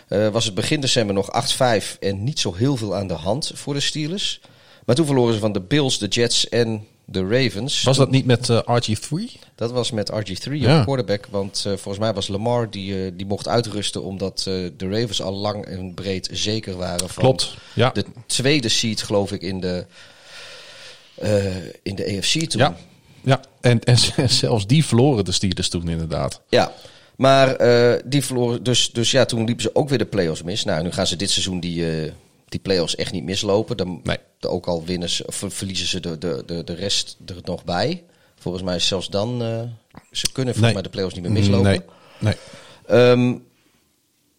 eh, 0.09 0.29
was 0.29 0.45
het 0.45 0.55
begin 0.55 0.81
december 0.81 1.15
nog 1.15 1.31
8-5 1.33 1.97
en 2.01 2.25
niet 2.25 2.39
zo 2.41 2.55
heel 2.55 2.77
veel 2.77 2.97
aan 2.97 3.07
de 3.07 3.15
hand 3.15 3.51
voor 3.55 3.75
de 3.75 3.81
Steelers. 3.81 4.41
Maar 4.85 4.95
toen 4.97 5.07
verloren 5.07 5.35
ze 5.35 5.41
van 5.41 5.53
de 5.53 5.61
Bills, 5.61 5.99
de 5.99 6.07
Jets 6.07 6.49
en 6.49 6.87
de 7.11 7.29
Ravens. 7.29 7.83
Was 7.83 7.97
dat 7.97 8.11
niet 8.11 8.25
met 8.25 8.49
eh, 8.49 8.59
RG3? 8.59 9.39
Dat 9.55 9.71
was 9.71 9.91
met 9.91 10.13
RG3 10.13 10.53
Ja. 10.53 10.79
op 10.79 10.85
quarterback. 10.85 11.27
Want 11.31 11.57
eh, 11.67 11.73
volgens 11.73 11.99
mij 11.99 12.13
was 12.15 12.29
Lamar 12.29 12.71
die, 12.71 13.05
eh, 13.05 13.11
die 13.15 13.27
mocht 13.27 13.49
uitrusten 13.49 14.03
omdat 14.03 14.43
de 14.43 14.73
Ravens 14.79 15.23
al 15.23 15.33
lang 15.33 15.65
en 15.65 15.95
breed 15.95 16.29
zeker 16.33 16.77
waren 16.77 17.09
van 17.09 17.23
Klopt, 17.23 17.55
ja. 17.75 17.91
de 17.91 18.05
tweede 18.27 18.69
seed, 18.69 19.03
geloof 19.03 19.33
ik, 19.33 19.43
in 19.43 19.61
de, 19.61 19.87
in 21.83 21.95
de 21.95 22.17
AFC 22.17 22.49
toen. 22.49 22.61
Ja, 22.61 22.77
ja. 23.25 23.41
En, 23.61 23.81
en 23.85 23.99
zelfs 24.29 24.67
die 24.67 24.85
verloren 24.85 25.25
de 25.25 25.33
Steelers 25.33 25.69
toen 25.69 25.89
inderdaad. 25.89 26.41
Ja, 26.49 26.73
maar 27.17 27.57
die 28.05 28.25
verloren. 28.25 28.63
Dus, 28.63 28.91
dus 28.93 29.11
ja, 29.11 29.25
toen 29.25 29.45
liepen 29.45 29.63
ze 29.63 29.75
ook 29.75 29.89
weer 29.89 29.99
de 29.99 30.07
play-offs 30.07 30.43
mis. 30.43 30.65
Nou, 30.65 30.83
nu 30.83 30.93
gaan 30.93 31.07
ze 31.07 31.17
dit 31.17 31.31
seizoen 31.31 31.61
die, 31.61 31.85
die 32.49 32.61
play-offs 32.61 32.97
echt 32.97 33.13
niet 33.13 33.25
mislopen. 33.25 33.77
Dan, 33.77 34.01
Nee. 34.05 34.17
Ook 34.41 34.67
al 34.67 34.85
winnen 34.85 35.09
ze, 35.11 35.27
of 35.27 35.45
verliezen 35.49 35.87
ze 35.87 36.01
de, 36.01 36.19
de, 36.19 36.43
de, 36.47 36.65
de 36.65 36.75
rest 36.75 37.17
er 37.27 37.37
nog 37.45 37.65
bij. 37.65 38.05
Volgens 38.39 38.65
mij 38.65 38.77
is 38.77 38.87
zelfs 38.87 39.09
dan. 39.09 39.43
eh, 39.43 39.63
ze 40.13 40.33
kunnen 40.33 40.55
volgens 40.55 40.61
Nee. 40.61 40.73
mij 40.73 40.83
de 40.83 40.89
play-offs 40.89 41.15
niet 41.15 41.23
meer 41.25 41.33
mislopen. 41.33 41.71
Nee, 41.71 41.81
nee. 42.19 42.35
Ehm, 42.87 43.37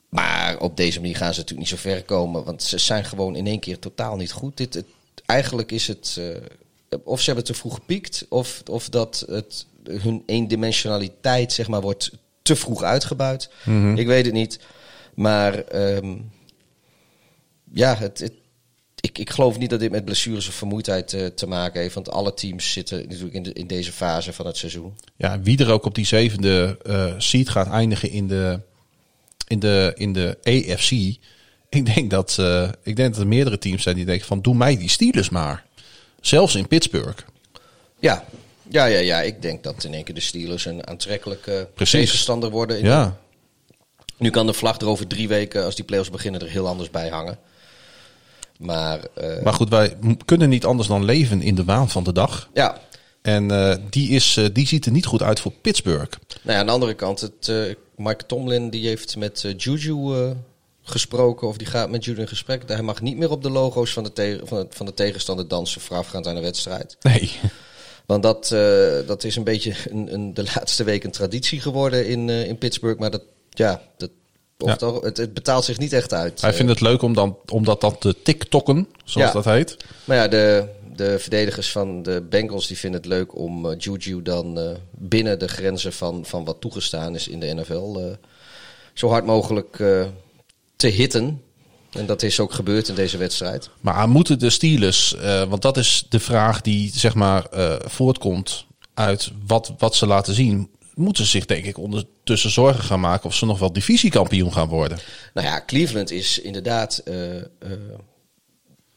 maar 0.10 0.58
op 0.60 0.78
deze 0.78 1.00
manier 1.00 1.16
gaan 1.16 1.34
ze 1.34 1.40
natuurlijk 1.40 1.70
niet 1.70 1.80
zo 1.80 1.90
ver 1.90 2.04
komen. 2.04 2.44
Want 2.44 2.64
ze 2.64 2.78
zijn 2.78 3.06
gewoon 3.06 3.36
in 3.36 3.48
één 3.48 3.60
keer 3.60 3.80
totaal 3.80 4.16
niet 4.16 4.32
goed. 4.32 4.58
Dit, 4.58 4.74
het, 4.74 4.86
eigenlijk 5.26 5.72
is 5.72 5.88
het. 5.88 6.16
eh, 6.20 6.98
of 7.04 7.20
ze 7.20 7.26
hebben 7.26 7.44
te 7.46 7.54
vroeg 7.54 7.74
gepiekt. 7.74 8.26
Of, 8.30 8.62
of 8.70 8.90
dat 8.90 9.26
het, 9.30 9.66
hun 9.84 10.24
eendimensionaliteit 10.26 11.54
zeg 11.54 11.68
maar, 11.68 11.82
wordt 11.82 12.12
te 12.42 12.56
vroeg 12.56 12.84
uitgebuit. 12.84 13.50
Ik 13.96 14.08
weet 14.08 14.26
het 14.26 14.34
niet. 14.34 14.60
Maar 15.14 15.64
ehm, 15.64 16.16
ja, 17.74 17.96
het, 17.96 18.20
het- 18.20 18.34
ik, 19.02 19.18
ik 19.18 19.30
geloof 19.30 19.58
niet 19.58 19.70
dat 19.70 19.80
dit 19.80 19.92
met 19.92 20.06
blessures 20.06 20.48
of 20.48 20.54
vermoeidheid 20.54 21.14
eh, 21.14 21.26
te 21.26 21.48
maken 21.48 21.82
heeft. 21.82 21.94
Want 21.94 22.10
alle 22.12 22.34
teams 22.34 22.72
zitten 22.72 23.08
natuurlijk 23.08 23.34
in, 23.34 23.44
de, 23.44 23.54
in 23.54 23.68
deze 23.68 23.92
fase 23.92 24.34
van 24.34 24.46
het 24.46 24.58
seizoen. 24.58 24.94
Ja, 25.16 25.42
wie 25.42 25.58
er 25.58 25.72
ook 25.72 25.86
op 25.86 25.96
die 25.96 26.06
zevende 26.06 26.78
eh 26.84 27.14
seed 27.18 27.50
gaat 27.50 27.68
eindigen 27.70 28.10
in 28.10 28.28
de, 28.28 28.60
in 29.48 29.60
de, 29.60 29.92
in 29.96 30.14
de 30.14 30.38
AFC. 30.44 30.92
Ik 31.70 31.94
denk, 31.96 32.10
dat, 32.10 32.36
eh, 32.40 32.70
ik 32.84 32.96
denk 32.96 33.14
dat 33.14 33.22
er 33.22 33.28
meerdere 33.28 33.58
teams 33.58 33.84
zijn 33.84 33.96
die 33.96 34.06
denken 34.06 34.28
van 34.28 34.42
doe 34.42 34.56
mij 34.56 34.78
die 34.78 34.90
Steelers 34.90 35.30
maar. 35.30 35.66
Zelfs 36.22 36.56
in 36.56 36.68
Pittsburgh. 36.68 37.24
Ja. 38.00 38.26
Ja, 38.72 38.86
ja, 38.86 39.00
ja, 39.00 39.22
ik 39.22 39.42
denk 39.42 39.64
dat 39.64 39.84
in 39.84 39.94
één 39.94 40.04
keer 40.04 40.16
de 40.16 40.22
Steelers 40.22 40.66
een 40.66 40.88
aantrekkelijke 40.88 41.68
Precies. 41.74 42.00
tegenstander 42.06 42.50
worden. 42.50 42.78
In 42.80 42.86
Ja, 42.86 43.18
Nu 44.18 44.30
kan 44.30 44.46
de 44.48 44.54
vlag 44.54 44.80
er 44.80 44.88
over 44.88 45.08
drie 45.08 45.28
weken, 45.28 45.64
als 45.66 45.76
die 45.76 45.86
playoffs 45.86 46.10
beginnen, 46.12 46.42
er 46.42 46.48
heel 46.50 46.68
anders 46.68 46.90
bij 46.90 47.10
hangen. 47.10 47.38
Maar 48.60 49.00
eh, 49.14 49.44
maar 49.44 49.54
goed, 49.54 49.70
wij 49.70 49.98
kunnen 50.26 50.50
niet 50.50 50.66
anders 50.66 50.88
dan 50.88 51.04
leven 51.06 51.42
in 51.42 51.56
de 51.56 51.64
waan 51.64 51.90
van 51.90 52.04
de 52.04 52.12
dag. 52.14 52.50
ja, 52.54 52.78
En 53.22 53.52
eh, 53.52 53.76
die, 53.90 54.10
is, 54.10 54.38
eh, 54.38 54.46
die 54.54 54.68
ziet 54.68 54.86
er 54.86 54.92
niet 54.92 55.06
goed 55.06 55.22
uit 55.22 55.40
voor 55.40 55.52
Pittsburgh. 55.52 56.12
nou 56.42 56.54
ja, 56.54 56.60
aan 56.60 56.66
de 56.66 56.72
andere 56.72 56.94
kant, 56.94 57.22
het, 57.22 57.52
Mike 57.96 58.26
Tomlin 58.26 58.70
die 58.70 58.88
heeft 58.88 59.18
met 59.18 59.54
Juju 59.58 60.34
gesproken, 60.82 61.48
of 61.48 61.58
die 61.58 61.68
gaat 61.68 61.90
met 61.90 62.06
Juju 62.06 62.20
in 62.22 62.28
gesprek. 62.28 62.64
Hij 62.68 62.82
mag 62.82 63.02
niet 63.02 63.18
meer 63.18 63.32
op 63.32 63.44
de 63.44 63.50
logo's 63.50 63.94
van 63.94 64.04
de, 64.04 64.14
te- 64.14 64.42
van, 64.44 64.58
het- 64.58 64.76
van 64.76 64.86
de 64.86 64.94
tegenstander 64.94 65.48
dansen 65.48 65.82
voorafgaand 65.82 66.28
aan 66.28 66.36
de 66.36 66.42
wedstrijd. 66.42 66.98
Nee. 67.02 67.32
Want 68.06 68.24
dat, 68.24 68.48
dat 69.08 69.24
is 69.24 69.36
een 69.36 69.44
beetje 69.44 69.74
een, 69.90 70.14
een, 70.14 70.34
de 70.34 70.44
laatste 70.56 70.84
week 70.84 71.04
een 71.04 71.12
traditie 71.12 71.62
geworden 71.62 72.08
in, 72.08 72.30
in 72.30 72.58
Pittsburgh. 72.58 73.00
Maar 73.00 73.12
dat, 73.12 73.24
ja, 73.50 73.82
dat, 73.98 74.10
Ja. 74.66 75.00
het, 75.02 75.18
het 75.18 75.34
betaalt 75.34 75.66
zich 75.66 75.78
niet 75.78 75.94
echt 75.94 76.14
uit. 76.14 76.42
Hij 76.42 76.54
vindt 76.54 76.72
het 76.72 76.82
leuk 76.82 77.02
om, 77.02 77.14
dan, 77.14 77.38
om 77.52 77.64
dat 77.64 77.82
dan 77.82 77.98
te 77.98 78.16
tiktokken, 78.24 78.88
zoals 79.04 79.28
Ja. 79.28 79.34
dat 79.34 79.46
heet. 79.46 79.78
Maar 80.06 80.18
ja, 80.18 80.28
de, 80.28 80.68
de 80.96 81.20
verdedigers 81.20 81.72
van 81.72 82.04
de 82.04 82.26
Bengals 82.30 82.68
die 82.68 82.78
vinden 82.78 83.00
het 83.02 83.10
leuk 83.10 83.38
om 83.38 83.66
eh, 83.70 83.78
Juju 83.78 84.22
dan 84.22 84.60
eh, 84.60 84.70
binnen 84.92 85.40
de 85.40 85.48
grenzen 85.48 85.94
van, 85.94 86.26
van 86.26 86.46
wat 86.46 86.62
toegestaan 86.62 87.16
is 87.16 87.28
in 87.28 87.40
de 87.40 87.54
NFL 87.54 87.98
eh, 88.00 88.06
zo 88.94 89.10
hard 89.10 89.26
mogelijk 89.26 89.76
te 90.76 90.88
hitten. 90.88 91.42
En 91.92 92.06
dat 92.06 92.24
is 92.24 92.40
ook 92.40 92.54
gebeurd 92.54 92.88
in 92.88 92.96
deze 92.96 93.18
wedstrijd. 93.18 93.70
Maar 93.82 94.10
moeten 94.10 94.40
de 94.40 94.50
Steelers, 94.50 95.16
want 95.50 95.62
dat 95.62 95.78
is 95.78 96.06
de 96.10 96.20
vraag 96.20 96.62
die 96.62 96.92
zeg 96.94 97.14
maar 97.16 97.48
voortkomt 97.86 98.66
uit 98.94 99.32
wat, 99.48 99.74
wat 99.78 99.96
ze 99.96 100.06
laten 100.08 100.34
zien, 100.34 100.70
moeten 101.00 101.24
ze 101.24 101.30
zich 101.30 101.46
denk 101.46 101.66
ik 101.66 101.78
ondertussen 101.78 102.50
zorgen 102.50 102.84
gaan 102.84 103.00
maken 103.00 103.26
of 103.26 103.36
ze 103.36 103.46
nog 103.46 103.60
wel 103.60 103.74
divisiekampioen 103.74 104.54
gaan 104.54 104.68
worden. 104.68 105.00
Nou 105.34 105.48
ja, 105.48 105.64
Cleveland 105.66 106.12
is 106.12 106.40
inderdaad, 106.40 106.98
eh, 106.98 107.38
eh, 107.38 107.46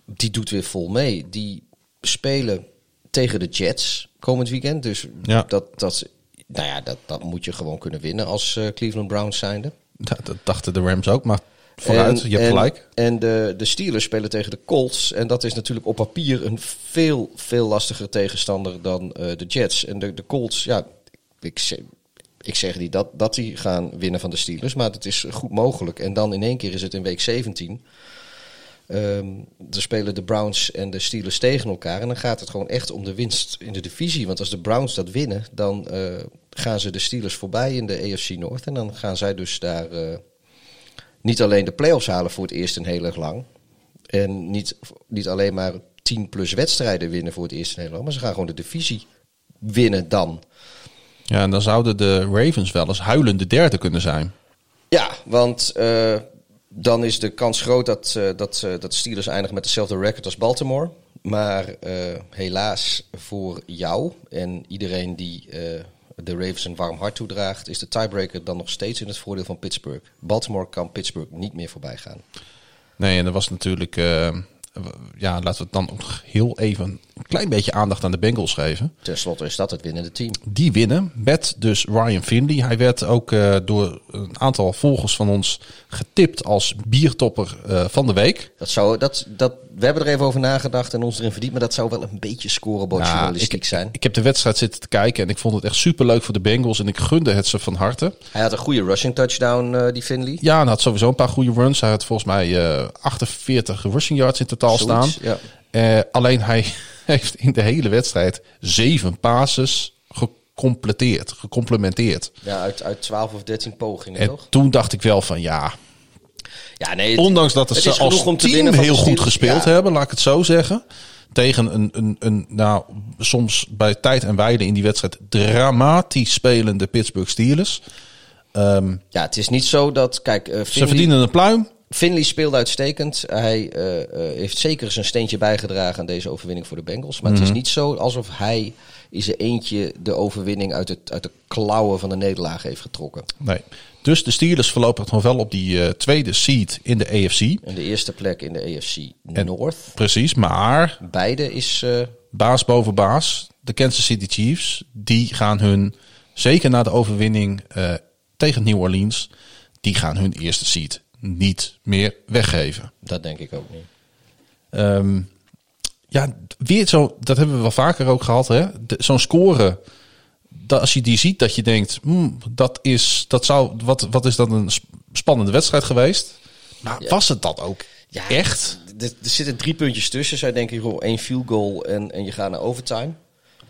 die 0.06 0.30
doet 0.30 0.50
weer 0.50 0.62
vol 0.62 0.88
mee. 0.88 1.26
Die 1.30 1.62
spelen 2.00 2.66
tegen 3.10 3.40
de 3.40 3.46
Jets 3.46 4.08
komend 4.18 4.48
weekend. 4.48 4.82
Dus 4.82 5.06
Ja. 5.22 5.44
dat, 5.48 5.78
dat, 5.78 6.08
nou 6.46 6.66
ja, 6.66 6.80
dat, 6.80 6.96
dat 7.06 7.22
moet 7.22 7.44
je 7.44 7.52
gewoon 7.52 7.78
kunnen 7.78 8.00
winnen 8.00 8.26
als 8.26 8.56
eh, 8.56 8.66
Cleveland 8.74 9.08
Browns 9.08 9.38
zijnde. 9.38 9.72
Dat, 9.96 10.18
dat 10.22 10.36
dachten 10.42 10.72
de 10.72 10.80
Rams 10.80 11.08
ook, 11.08 11.24
maar 11.24 11.40
vooruit, 11.76 12.22
je 12.22 12.28
hebt 12.28 12.42
en, 12.42 12.48
gelijk. 12.48 12.88
En 12.94 13.18
de, 13.18 13.54
de 13.56 13.64
Steelers 13.64 14.04
spelen 14.04 14.30
tegen 14.30 14.50
de 14.50 14.58
Colts. 14.64 15.12
En 15.12 15.26
dat 15.26 15.44
is 15.44 15.54
natuurlijk 15.54 15.86
op 15.86 15.96
papier 15.96 16.46
een 16.46 16.58
veel, 16.90 17.30
veel 17.34 17.68
lastiger 17.68 18.08
tegenstander 18.08 18.82
dan 18.82 19.08
de 19.08 19.44
Jets. 19.48 19.84
En 19.84 19.98
de, 19.98 20.14
de 20.14 20.26
Colts, 20.26 20.64
ja, 20.64 20.86
ik 21.44 21.58
zeg, 21.58 21.78
ik 22.40 22.54
zeg 22.54 22.78
niet 22.78 22.92
dat, 22.92 23.08
dat 23.12 23.34
die 23.34 23.56
gaan 23.56 23.98
winnen 23.98 24.20
van 24.20 24.30
de 24.30 24.36
Steelers. 24.36 24.74
Maar 24.74 24.90
het 24.90 25.06
is 25.06 25.26
goed 25.30 25.50
mogelijk. 25.50 25.98
En 25.98 26.12
dan 26.12 26.34
in 26.34 26.42
één 26.42 26.56
keer 26.56 26.72
is 26.72 26.82
het 26.82 26.94
in 26.94 27.02
week 27.02 27.20
17. 27.20 27.84
Ehm 28.86 29.26
er 29.70 29.82
spelen 29.82 30.14
de 30.14 30.22
Browns 30.22 30.70
en 30.70 30.90
de 30.90 30.98
Steelers 30.98 31.38
tegen 31.38 31.70
elkaar. 31.70 32.00
En 32.00 32.06
dan 32.06 32.16
gaat 32.16 32.40
het 32.40 32.50
gewoon 32.50 32.68
echt 32.68 32.90
om 32.90 33.04
de 33.04 33.14
winst 33.14 33.56
in 33.60 33.72
de 33.72 33.80
divisie. 33.80 34.26
Want 34.26 34.38
als 34.38 34.50
de 34.50 34.60
Browns 34.60 34.94
dat 34.94 35.10
winnen, 35.10 35.44
dan 35.52 35.88
eh, 35.88 36.24
gaan 36.50 36.80
ze 36.80 36.90
de 36.90 36.98
Steelers 36.98 37.34
voorbij 37.34 37.74
in 37.76 37.86
de 37.86 38.12
AFC 38.12 38.28
North. 38.28 38.66
En 38.66 38.74
dan 38.74 38.94
gaan 38.94 39.16
zij 39.16 39.34
dus 39.34 39.58
daar 39.58 39.90
eh, 39.90 40.18
niet 41.20 41.42
alleen 41.42 41.64
de 41.64 41.72
playoffs 41.72 42.06
halen 42.06 42.30
voor 42.30 42.44
het 42.44 42.52
eerst 42.52 42.76
en 42.76 42.84
heel 42.84 43.12
lang. 43.16 43.44
En 44.06 44.50
niet, 44.50 44.78
niet 45.06 45.28
alleen 45.28 45.54
maar 45.54 45.72
10 46.02 46.28
plus 46.28 46.52
wedstrijden 46.52 47.10
winnen 47.10 47.32
voor 47.32 47.42
het 47.42 47.52
eerst 47.52 47.76
en 47.76 47.82
heel 47.82 47.90
lang. 47.90 48.04
Maar 48.04 48.12
ze 48.12 48.18
gaan 48.18 48.32
gewoon 48.32 48.46
de 48.46 48.54
divisie 48.54 49.06
winnen 49.58 50.08
dan. 50.08 50.42
Ja, 51.32 51.42
en 51.42 51.50
dan 51.50 51.62
zouden 51.62 51.96
de 51.96 52.24
Ravens 52.32 52.72
wel 52.72 52.88
eens 52.88 53.00
huilende 53.00 53.46
derde 53.46 53.78
kunnen 53.78 54.00
zijn. 54.00 54.32
Ja, 54.88 55.10
want 55.24 55.72
eh, 55.72 56.16
dan 56.68 57.04
is 57.04 57.18
de 57.18 57.30
kans 57.30 57.60
groot 57.60 57.86
dat, 57.86 58.14
eh 58.16 58.30
dat, 58.36 58.62
eh, 58.64 58.80
dat 58.80 58.94
Steelers 58.94 59.26
eindigen 59.26 59.54
met 59.54 59.64
dezelfde 59.64 59.98
record 59.98 60.24
als 60.24 60.36
Baltimore. 60.36 60.90
Maar 61.22 61.74
helaas 62.30 63.08
voor 63.12 63.60
jou 63.66 64.12
en 64.30 64.64
iedereen 64.68 65.16
die 65.16 65.48
de 66.16 66.32
Ravens 66.32 66.64
een 66.64 66.76
warm 66.76 66.98
hart 66.98 67.14
toedraagt, 67.14 67.68
is 67.68 67.78
de 67.78 67.88
tiebreaker 67.88 68.44
dan 68.44 68.56
nog 68.56 68.70
steeds 68.70 69.00
in 69.00 69.06
het 69.06 69.18
voordeel 69.18 69.44
van 69.44 69.58
Pittsburgh. 69.58 70.04
Baltimore 70.18 70.68
kan 70.68 70.92
Pittsburgh 70.92 71.30
niet 71.30 71.54
meer 71.54 71.68
voorbij 71.68 71.96
gaan. 71.96 72.20
Nee, 72.96 73.18
en 73.18 73.26
er 73.26 73.32
was 73.32 73.48
natuurlijk, 73.48 73.96
ja, 75.16 75.40
laten 75.40 75.42
we 75.42 75.62
het 75.62 75.72
dan 75.72 75.90
ook 75.90 75.98
nog 75.98 76.22
heel 76.26 76.58
even 76.58 77.00
een 77.22 77.28
klein 77.28 77.48
beetje 77.48 77.72
aandacht 77.72 78.04
aan 78.04 78.10
de 78.10 78.18
Bengals 78.18 78.54
geven. 78.54 78.92
Ten 79.02 79.18
slotte 79.18 79.44
is 79.44 79.56
dat 79.56 79.70
het 79.70 79.82
winnende 79.82 80.12
team. 80.12 80.30
Die 80.44 80.72
winnen 80.72 81.12
met 81.14 81.54
dus 81.58 81.84
Ryan 81.84 82.22
Finley. 82.22 82.56
Hij 82.56 82.78
werd 82.78 83.04
ook 83.04 83.32
uh, 83.32 83.56
door 83.64 84.00
een 84.10 84.40
aantal 84.40 84.72
volgers 84.72 85.16
van 85.16 85.28
ons 85.28 85.60
getipt 85.88 86.44
als 86.44 86.74
biertopper 86.86 87.56
uh, 87.68 87.84
van 87.88 88.06
de 88.06 88.12
week. 88.12 88.50
Dat 88.58 88.68
zou, 88.68 88.98
dat, 88.98 89.26
dat, 89.28 89.52
we 89.76 89.84
hebben 89.84 90.06
er 90.06 90.12
even 90.12 90.24
over 90.24 90.40
nagedacht 90.40 90.94
en 90.94 91.02
ons 91.02 91.18
erin 91.18 91.30
verdiept. 91.30 91.52
Maar 91.52 91.62
dat 91.62 91.74
zou 91.74 91.90
wel 91.90 92.02
een 92.02 92.18
beetje 92.20 92.48
scorebordjournalistiek 92.48 93.52
ik, 93.52 93.64
zijn. 93.64 93.88
Ik, 93.92 94.02
heb 94.02 94.14
de 94.14 94.22
wedstrijd 94.22 94.58
zitten 94.58 94.80
te 94.80 94.88
kijken 94.88 95.24
en 95.24 95.30
ik 95.30 95.38
vond 95.38 95.54
het 95.54 95.64
echt 95.64 95.74
super 95.74 96.06
leuk 96.06 96.22
voor 96.22 96.34
de 96.34 96.40
Bengals. 96.40 96.78
En 96.78 96.88
ik 96.88 96.98
gunde 96.98 97.32
het 97.32 97.46
ze 97.46 97.58
van 97.58 97.74
harte. 97.74 98.12
Hij 98.30 98.42
had 98.42 98.52
een 98.52 98.58
goede 98.58 98.84
rushing 98.84 99.14
touchdown, 99.14 99.74
uh, 99.74 99.92
die 99.92 100.02
Finley. 100.02 100.38
Ja, 100.40 100.58
hij 100.58 100.66
had 100.66 100.80
sowieso 100.80 101.08
een 101.08 101.14
paar 101.14 101.28
goede 101.28 101.52
runs. 101.52 101.80
Hij 101.80 101.90
had 101.90 102.04
volgens 102.04 102.28
mij 102.28 102.58
48 103.00 103.82
rushing 103.82 104.18
yards 104.18 104.40
in 104.40 104.46
totaal 104.46 104.78
Zoiets, 104.78 105.12
staan. 105.12 105.38
Ja. 105.72 105.96
Uh, 105.96 106.00
alleen 106.12 106.42
hij 106.42 106.64
heeft 107.04 107.34
in 107.34 107.52
de 107.52 107.62
hele 107.62 107.88
wedstrijd 107.88 108.42
zeven 108.60 109.18
passes 109.20 110.00
gecompleteerd, 110.08 111.32
gecomplementeerd. 111.32 112.32
Ja, 112.42 112.60
uit, 112.60 112.82
uit 112.82 113.02
12 113.02 113.32
of 113.32 113.42
13 113.42 113.76
pogingen, 113.76 114.20
en 114.20 114.26
toch? 114.26 114.46
toen 114.50 114.70
dacht 114.70 114.92
ik 114.92 115.02
wel 115.02 115.22
van 115.22 115.40
ja. 115.40 115.72
Ja, 116.76 116.94
nee, 116.94 117.10
het, 117.10 117.18
Ondanks 117.18 117.52
dat 117.52 117.76
ze 117.76 117.90
als 117.98 118.24
om 118.24 118.36
te 118.36 118.44
team 118.44 118.54
winnen 118.54 118.74
van 118.74 118.84
heel 118.84 118.94
goed 118.96 119.20
gespeeld 119.20 119.64
Ja. 119.64 119.70
hebben, 119.70 119.92
laat 119.92 120.02
ik 120.02 120.10
het 120.10 120.20
zo 120.20 120.42
zeggen. 120.42 120.84
Tegen 121.32 121.74
een, 121.74 121.88
een, 121.92 122.16
een, 122.18 122.46
nou, 122.48 122.84
soms 123.18 123.66
bij 123.70 123.94
tijd 123.94 124.24
en 124.24 124.36
wijle 124.36 124.64
in 124.66 124.74
die 124.74 124.82
wedstrijd 124.82 125.18
dramatisch 125.28 126.32
spelende 126.32 126.86
Pittsburgh 126.86 127.30
Steelers. 127.30 127.82
Ehm, 128.52 128.96
Ja, 129.08 129.22
het 129.22 129.36
is 129.36 129.48
niet 129.48 129.64
zo 129.64 129.92
dat, 129.92 130.22
kijk, 130.22 130.48
eh 130.48 130.64
ze 130.64 130.86
verdienen 130.86 131.18
een 131.18 131.30
pluim. 131.30 131.68
Finley 131.92 132.22
speelde 132.22 132.56
uitstekend. 132.56 133.24
Hij 133.26 133.70
eh, 133.70 134.02
eh, 134.02 134.08
heeft 134.36 134.58
zeker 134.58 134.92
zijn 134.92 135.04
steentje 135.04 135.38
bijgedragen 135.38 136.00
aan 136.00 136.06
deze 136.06 136.30
overwinning 136.30 136.66
voor 136.66 136.76
de 136.76 136.82
Bengals. 136.82 137.20
Maar 137.20 137.30
Mhm. 137.32 137.40
het 137.40 137.48
is 137.50 137.54
niet 137.56 137.68
zo 137.68 137.94
alsof 137.94 138.28
hij 138.32 138.72
in 139.10 139.22
zijn 139.22 139.36
eentje 139.36 139.94
de 140.02 140.14
overwinning 140.14 140.72
uit, 140.74 140.88
het, 140.88 141.12
uit 141.12 141.22
de 141.22 141.30
klauwen 141.48 141.98
van 141.98 142.08
de 142.08 142.16
nederlaag 142.16 142.62
heeft 142.62 142.80
getrokken. 142.80 143.22
Nee. 143.36 143.60
Dus 144.02 144.24
de 144.24 144.30
Steelers 144.30 144.70
voorlopig 144.70 145.10
nog 145.10 145.22
wel 145.22 145.36
op 145.38 145.50
die 145.50 145.82
eh, 145.84 145.88
tweede 145.90 146.32
seed 146.32 146.78
in 146.82 146.98
de 146.98 147.08
AFC. 147.08 147.40
En 147.40 147.74
de 147.74 147.82
eerste 147.82 148.12
plek 148.12 148.42
in 148.42 148.52
de 148.52 148.76
AFC 148.76 148.96
En- 149.32 149.46
North. 149.46 149.76
Precies, 149.94 150.34
maar 150.34 150.98
Beide 151.10 151.52
is... 151.52 151.84
baas 152.30 152.64
boven 152.64 152.94
baas, 152.94 153.48
de 153.60 153.72
Kansas 153.72 154.04
City 154.04 154.26
Chiefs, 154.28 154.84
die 154.92 155.34
gaan 155.34 155.60
hun, 155.60 155.94
zeker 156.34 156.70
na 156.70 156.82
de 156.82 156.90
overwinning 156.90 157.60
tegen 158.36 158.62
New 158.62 158.80
Orleans, 158.80 159.30
die 159.80 159.94
gaan 159.94 160.16
hun 160.16 160.32
eerste 160.32 160.64
seed 160.64 161.00
niet 161.22 161.78
meer 161.82 162.14
weggeven. 162.26 162.92
dat 163.00 163.22
denk 163.22 163.38
ik 163.38 163.52
ook 163.52 163.70
niet. 163.70 163.84
Ehm, 164.70 165.20
ja, 166.08 166.36
weer 166.58 166.88
zo, 166.88 167.16
dat 167.20 167.36
hebben 167.36 167.56
we 167.56 167.62
wel 167.62 167.70
vaker 167.70 168.06
ook 168.06 168.22
gehad, 168.22 168.48
hè? 168.48 168.66
De- 168.86 168.96
Zo'n 168.98 169.18
score, 169.18 169.80
dat 170.48 170.80
als 170.80 170.92
je 170.94 171.00
die 171.00 171.18
ziet, 171.18 171.38
dat 171.38 171.54
je 171.54 171.62
denkt, 171.62 171.98
hmm, 172.02 172.38
dat 172.50 172.78
is, 172.82 173.24
dat 173.28 173.44
zou, 173.44 173.72
wat, 173.84 174.06
wat 174.10 174.26
is 174.26 174.36
dat 174.36 174.50
een 174.50 174.70
sp- 174.70 174.84
spannende 175.12 175.52
wedstrijd 175.52 175.84
geweest? 175.84 176.38
Maar 176.80 177.04
was 177.08 177.28
het 177.28 177.42
dat 177.42 177.60
ook 177.60 177.80
Ja, 178.08 178.28
echt? 178.28 178.78
Er, 178.98 179.12
er 179.22 179.28
zitten 179.30 179.56
drie 179.56 179.74
puntjes 179.74 180.08
tussen. 180.08 180.38
Zij 180.38 180.52
denken, 180.52 180.76
joh, 180.76 180.98
één 181.02 181.18
field 181.18 181.48
goal 181.48 181.84
en, 181.84 182.10
en 182.12 182.24
je 182.24 182.32
gaat 182.32 182.50
naar 182.50 182.60
overtime. 182.60 183.12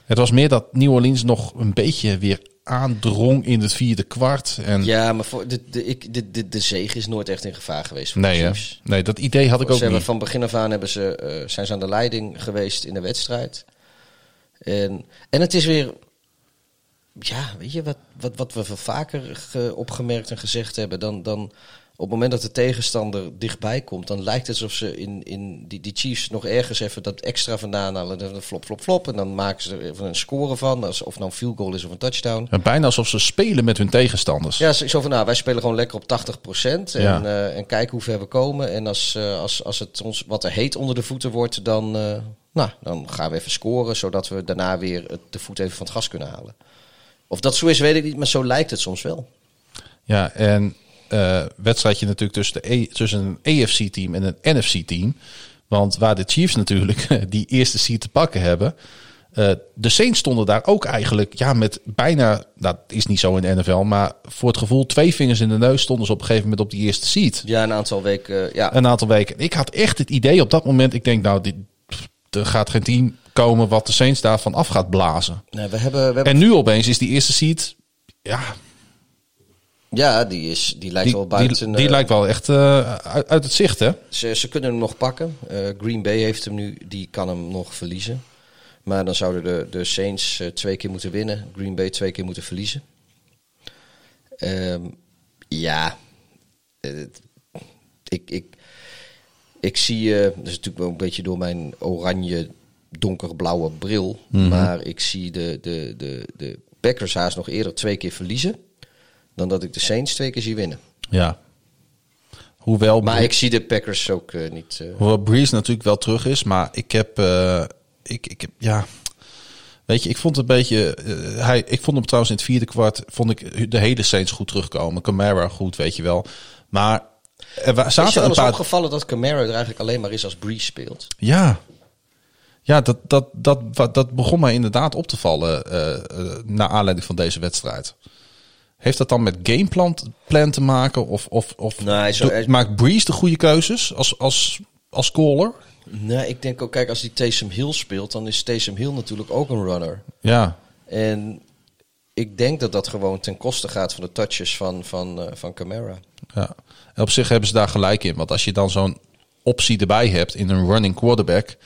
Het 0.05 0.19
was 0.19 0.31
meer 0.31 0.49
dat 0.49 0.73
New 0.75 0.93
Orleans 0.93 1.23
nog 1.25 1.55
een 1.55 1.73
beetje 1.73 2.19
weer 2.19 2.41
aandrong 2.65 3.47
in 3.47 3.61
het 3.61 3.73
vierde 3.73 4.03
kwart. 4.03 4.59
En 4.65 4.85
Ja, 4.85 5.13
maar 5.13 5.25
voor 5.25 5.47
de, 5.49 5.61
de, 5.71 5.85
ik, 5.85 6.15
de, 6.15 6.31
de, 6.31 6.49
de 6.49 6.61
zege 6.61 6.99
is 6.99 7.07
nooit 7.07 7.29
echt 7.29 7.45
in 7.45 7.55
gevaar 7.55 7.85
geweest 7.85 8.13
voor 8.13 8.21
nee, 8.23 8.43
de 8.53 8.77
nee, 8.83 9.03
dat 9.03 9.19
idee 9.19 9.49
had 9.51 9.61
ik 9.61 9.67
Ze 9.67 9.73
ook 9.73 9.79
hebben 9.79 9.97
niet. 9.99 10.07
van 10.07 10.19
begin 10.19 10.43
af 10.43 10.55
aan 10.55 10.71
hebben 10.71 10.89
ze, 10.89 11.17
eh, 11.17 11.49
zijn 11.49 11.67
ze 11.67 11.73
aan 11.73 11.81
de 11.81 11.89
leiding 11.89 12.43
geweest 12.43 12.85
in 12.85 12.95
de 12.95 13.01
wedstrijd. 13.01 13.65
En, 14.59 15.05
en 15.31 15.41
het 15.41 15.55
is 15.55 15.65
weer, 15.65 15.95
ja, 17.21 17.51
weet 17.59 17.73
je, 17.73 17.83
wat, 17.83 17.97
wat, 18.21 18.37
wat 18.37 18.53
we 18.53 18.65
veel 18.65 18.77
vaker 18.77 19.37
ge- 19.37 19.73
opgemerkt 19.77 20.31
en 20.31 20.39
gezegd 20.39 20.77
hebben, 20.77 21.01
dan, 21.01 21.23
dan 21.23 21.53
het 22.11 22.11
moment 22.11 22.31
dat 22.31 22.43
de 22.43 22.51
tegenstander 22.53 23.39
dichtbij 23.39 23.81
komt, 23.81 24.07
dan 24.07 24.23
lijkt 24.23 24.47
het 24.47 24.57
alsof 24.57 24.73
ze 24.73 24.97
in, 24.97 25.23
in 25.23 25.65
die, 25.69 25.81
die 25.81 25.93
Chiefs 25.95 26.31
nog 26.31 26.47
ergens 26.47 26.81
even 26.81 27.03
dat 27.03 27.21
extra 27.21 27.59
vandaan 27.59 27.95
halen. 27.95 28.19
Dan 28.19 28.43
flop, 28.43 28.65
flop, 28.65 28.81
flop. 28.81 29.09
En 29.09 29.17
dan 29.17 29.35
maken 29.35 29.63
ze 29.63 29.77
er 29.77 29.83
even 29.91 30.07
een 30.07 30.15
score 30.15 30.57
van, 30.57 30.85
als- 30.85 31.03
of 31.03 31.15
nou 31.19 31.27
een 31.31 31.37
field 31.37 31.57
goal 31.57 31.75
is 31.75 31.85
of 31.85 31.91
een 31.91 31.99
touchdown. 31.99 32.47
Ja, 32.51 32.59
Bijna 32.59 32.85
alsof 32.87 33.09
ze 33.09 33.19
spelen 33.19 33.65
met 33.65 33.79
hun 33.79 33.89
tegenstanders. 33.91 34.59
Ja, 34.59 34.73
zo 34.73 35.01
van, 35.01 35.11
nou, 35.11 35.25
wij 35.25 35.35
spelen 35.35 35.61
gewoon 35.61 35.77
lekker 35.77 35.97
op 35.97 36.07
80% 36.07 36.95
en, 36.95 37.03
Ja. 37.03 37.23
eh, 37.25 37.57
en 37.57 37.67
kijken 37.67 37.91
hoe 37.91 38.01
ver 38.03 38.19
we 38.19 38.25
komen. 38.27 38.73
En 38.73 38.87
als, 38.87 39.15
eh, 39.15 39.41
als, 39.41 39.65
als 39.65 39.79
het 39.79 40.03
ons 40.03 40.25
wat 40.27 40.45
er 40.45 40.51
heet 40.51 40.77
onder 40.77 40.95
de 40.95 41.03
voeten 41.03 41.31
wordt, 41.31 41.65
dan, 41.65 41.97
eh, 41.97 42.17
nou, 42.53 42.71
dan 42.81 43.11
gaan 43.11 43.31
we 43.31 43.37
even 43.37 43.51
scoren, 43.51 43.97
zodat 43.97 44.29
we 44.29 44.45
daarna 44.45 44.79
weer 44.79 45.05
het- 45.07 45.21
de 45.31 45.39
voet 45.39 45.59
even 45.59 45.77
van 45.77 45.87
het 45.87 45.95
gas 45.95 46.09
kunnen 46.09 46.29
halen. 46.29 46.55
Of 47.27 47.41
dat 47.41 47.57
zo 47.57 47.67
is, 47.67 47.79
weet 47.79 47.95
ik 47.97 48.05
niet, 48.05 48.17
maar 48.17 48.27
zo 48.27 48.45
lijkt 48.45 48.71
het 48.71 48.81
soms 48.81 49.03
wel. 49.03 49.29
Ja, 50.05 50.33
en 50.33 50.75
eh 51.13 51.45
wedstrijdje 51.57 52.07
natuurlijk 52.07 52.33
tussen, 52.33 52.63
de 52.63 52.73
E- 52.75 52.87
tussen 52.87 53.39
een 53.43 53.63
AFC-team 53.63 54.15
en 54.15 54.23
een 54.43 54.57
NFC-team. 54.57 55.17
Want 55.69 55.97
waar 55.97 56.15
de 56.15 56.25
Chiefs 56.27 56.55
natuurlijk 56.57 57.07
die 57.33 57.47
eerste 57.47 57.79
seed 57.79 58.01
te 58.01 58.09
pakken 58.09 58.41
hebben. 58.41 58.75
eh, 59.33 59.51
de 59.75 59.89
Saints 59.89 60.19
stonden 60.19 60.47
daar 60.47 60.67
ook 60.67 60.85
eigenlijk 60.85 61.35
ja, 61.39 61.53
met 61.53 61.81
bijna, 61.85 62.43
dat 62.57 62.79
is 62.89 63.07
niet 63.07 63.21
zo 63.21 63.37
in 63.37 63.43
de 63.43 63.55
NFL, 63.55 63.77
maar 63.83 64.13
voor 64.23 64.49
het 64.49 64.59
gevoel 64.59 64.87
twee 64.87 65.15
vingers 65.15 65.41
in 65.41 65.49
de 65.49 65.59
neus 65.59 65.83
stonden 65.83 66.07
ze 66.07 66.13
op 66.13 66.21
een 66.21 66.27
gegeven 66.27 66.49
moment 66.49 66.67
op 66.67 66.71
die 66.71 66.81
eerste 66.87 67.07
seed. 67.07 67.43
Ja, 67.47 67.63
een 67.63 67.73
aantal 67.73 68.03
weken, 68.03 68.49
eh, 68.49 68.55
ja. 68.55 68.75
Een 68.77 68.87
aantal 68.87 69.09
weken. 69.09 69.39
Ik 69.39 69.53
had 69.53 69.71
echt 69.71 69.99
het 69.99 70.11
idee 70.11 70.41
op 70.41 70.51
dat 70.51 70.65
moment, 70.65 70.95
ik 70.95 71.05
denk 71.05 71.23
nou, 71.23 71.41
dit, 71.41 71.55
er 72.31 72.47
gaat 72.47 72.71
geen 72.71 72.83
team 72.83 73.17
komen 73.33 73.69
wat 73.69 73.87
de 73.87 73.93
Saints 73.93 74.21
daarvan 74.21 74.55
af 74.55 74.69
gaat 74.69 74.91
blazen. 74.91 75.45
Nee, 75.51 75.69
we 75.69 75.77
hebben, 75.77 76.01
we 76.01 76.05
hebben, 76.15 76.25
En 76.25 76.39
nu 76.39 76.53
opeens 76.55 76.87
is 76.87 76.99
die 76.99 77.09
eerste 77.09 77.33
seed, 77.33 77.77
ja, 78.23 78.41
ja, 79.95 80.25
die, 80.25 80.51
is, 80.51 80.75
die 80.79 80.93
lijkt 80.93 81.09
die, 81.09 81.17
wel 81.17 81.27
buiten. 81.27 81.67
die, 81.67 81.77
die 81.77 81.85
eh, 81.85 81.91
lijkt 81.91 82.09
wel 82.09 82.29
echt 82.29 82.49
eh, 82.49 82.95
uit, 82.95 83.29
uit 83.29 83.45
het 83.45 83.53
zicht, 83.53 83.79
hè? 83.79 83.91
Ze, 84.09 84.35
ze 84.35 84.49
kunnen 84.49 84.71
hem 84.71 84.79
nog 84.79 84.97
pakken. 84.97 85.37
Eh, 85.49 85.69
Green 85.79 86.03
Bay 86.03 86.19
heeft 86.19 86.45
hem 86.45 86.55
nu, 86.55 86.79
die 86.87 87.09
kan 87.11 87.29
hem 87.29 87.49
nog 87.49 87.75
verliezen. 87.75 88.23
Maar 88.83 89.05
dan 89.05 89.15
zouden 89.15 89.45
de, 89.45 89.67
de 89.71 89.85
Saints 89.85 90.43
twee 90.55 90.77
keer 90.77 90.91
moeten 90.91 91.11
winnen. 91.11 91.51
Green 91.57 91.75
Bay 91.75 91.91
twee 91.91 92.11
keer 92.11 92.25
moeten 92.25 92.43
verliezen. 92.43 92.83
Ehm, 94.37 94.81
ja, 95.49 95.99
ik, 98.09 98.31
ik, 98.31 98.45
ik 99.61 99.77
zie, 99.77 100.11
dat 100.15 100.33
is 100.37 100.51
natuurlijk 100.51 100.79
wel 100.79 100.89
een 100.89 100.97
beetje 100.97 101.23
door 101.23 101.39
mijn 101.39 101.75
oranje 101.79 102.49
donkerblauwe 102.91 103.71
bril. 103.71 104.21
Maar 104.29 104.83
ik 104.83 105.01
zie 105.01 105.31
de, 105.31 105.59
de, 105.61 105.95
de, 105.97 106.29
de 106.37 106.59
Packers 106.81 107.15
haast 107.15 107.37
nog 107.37 107.49
eerder 107.49 107.75
twee 107.75 107.97
keer 107.97 108.13
verliezen. 108.13 108.57
Dan 109.35 109.49
dat 109.49 109.63
ik 109.63 109.73
de 109.73 109.81
Saints 109.81 110.15
twee 110.15 110.31
keer 110.31 110.43
zie 110.43 110.55
winnen. 110.55 110.79
Ja. 111.11 111.39
Hoewel, 112.57 113.01
Maar 113.01 113.15
Bre- 113.17 113.25
ik 113.25 113.33
zie 113.33 113.51
de 113.51 113.61
Packers 113.63 114.11
ook 114.11 114.33
eh, 114.33 114.51
niet... 114.51 114.79
eh, 114.81 114.87
hoewel 114.97 115.17
Breeze 115.19 115.55
natuurlijk 115.55 115.83
wel 115.85 115.99
terug 115.99 116.27
is, 116.27 116.43
maar 116.43 116.69
ik 116.73 116.93
heb, 116.93 117.19
eh, 117.19 117.65
ik, 118.03 118.27
ik 118.27 118.41
heb, 118.41 118.51
ja, 118.59 118.87
weet 119.85 120.03
je, 120.03 120.09
ik 120.09 120.17
vond 120.17 120.37
het 120.37 120.49
een 120.51 120.57
beetje, 120.57 120.97
hij, 121.37 121.59
ik 121.67 121.81
vond 121.83 121.97
hem 121.97 122.07
trouwens 122.07 122.33
in 122.33 122.37
het 122.39 122.47
vierde 122.47 122.65
kwart, 122.67 123.03
vond 123.07 123.31
ik 123.31 123.71
de 123.71 123.79
hele 123.79 124.03
Saints 124.03 124.31
goed 124.31 124.49
terugkomen. 124.49 125.03
Camara 125.03 125.49
goed, 125.49 125.77
weet 125.77 125.97
je 125.97 126.03
wel. 126.03 126.25
Maar 126.69 127.03
er 127.65 127.75
wa- 127.75 127.87
Is 127.87 127.95
je 127.95 128.01
zaten 128.03 128.21
wel 128.21 128.29
een 128.31 128.35
paar, 128.37 128.49
opgevallen 128.49 128.91
dat 128.91 129.05
Camara 129.05 129.39
er 129.41 129.49
eigenlijk 129.51 129.81
alleen 129.81 130.01
maar 130.01 130.13
is 130.13 130.25
als 130.25 130.37
Breeze 130.37 130.65
speelt? 130.65 131.07
ja, 131.19 131.61
ja, 132.65 132.81
dat, 132.81 132.99
dat, 133.07 133.29
dat, 133.33 133.95
dat 133.95 134.11
begon 134.13 134.41
mij 134.41 134.55
inderdaad 134.55 134.95
op 134.95 135.07
te 135.07 135.17
vallen 135.17 135.65
eh, 135.65 136.39
naar 136.45 136.69
aanleiding 136.69 137.07
van 137.07 137.17
deze 137.17 137.41
wedstrijd. 137.41 137.95
Heeft 138.83 138.99
dat 138.99 139.09
dan 139.09 139.23
met 139.23 139.37
gameplan 139.43 139.97
plan 140.27 140.51
te 140.51 140.61
maken? 140.61 141.07
Of, 141.07 141.27
of, 141.27 141.55
of 141.57 141.85
Nee, 141.85 142.13
zo- 142.13 142.29
doet- 142.29 142.47
maakt 142.47 142.77
Breeze 142.77 143.05
de 143.05 143.13
goede 143.13 143.37
keuzes 143.37 143.95
als, 143.95 144.19
als, 144.19 144.61
als 144.91 145.11
caller? 145.11 145.53
Nee, 145.85 146.29
ik 146.29 146.43
denk 146.43 146.63
ook, 146.63 146.73
kijk, 146.73 146.89
als 146.89 147.01
die 147.01 147.13
Taysom 147.13 147.51
Hill 147.51 147.73
speelt, 147.73 148.13
dan 148.13 148.27
is 148.27 148.43
Taysom 148.43 148.77
Hill 148.77 148.91
natuurlijk 148.93 149.31
ook 149.31 149.51
een 149.51 149.65
runner. 149.65 150.03
Ja, 150.21 150.59
En 150.87 151.43
ik 152.15 152.39
denk 152.39 152.61
dat 152.61 152.73
dat 152.73 152.89
gewoon 152.89 153.21
ten 153.21 153.37
koste 153.37 153.69
gaat 153.69 153.95
van 153.95 154.05
de 154.05 154.13
touches 154.13 154.57
van, 154.57 154.85
van, 154.85 155.21
eh, 155.23 155.27
van 155.35 155.55
Camara. 155.55 155.99
Ja, 156.35 156.55
en 156.95 157.03
op 157.03 157.11
zich 157.11 157.29
hebben 157.29 157.49
ze 157.49 157.55
daar 157.55 157.69
gelijk 157.69 158.05
in. 158.05 158.15
Want 158.15 158.31
als 158.31 158.45
je 158.45 158.53
dan 158.53 158.71
zo'n 158.71 158.97
optie 159.43 159.79
erbij 159.79 160.09
hebt 160.09 160.35
in 160.35 160.49
een 160.49 160.67
running 160.67 160.95
quarterback, 160.95 161.57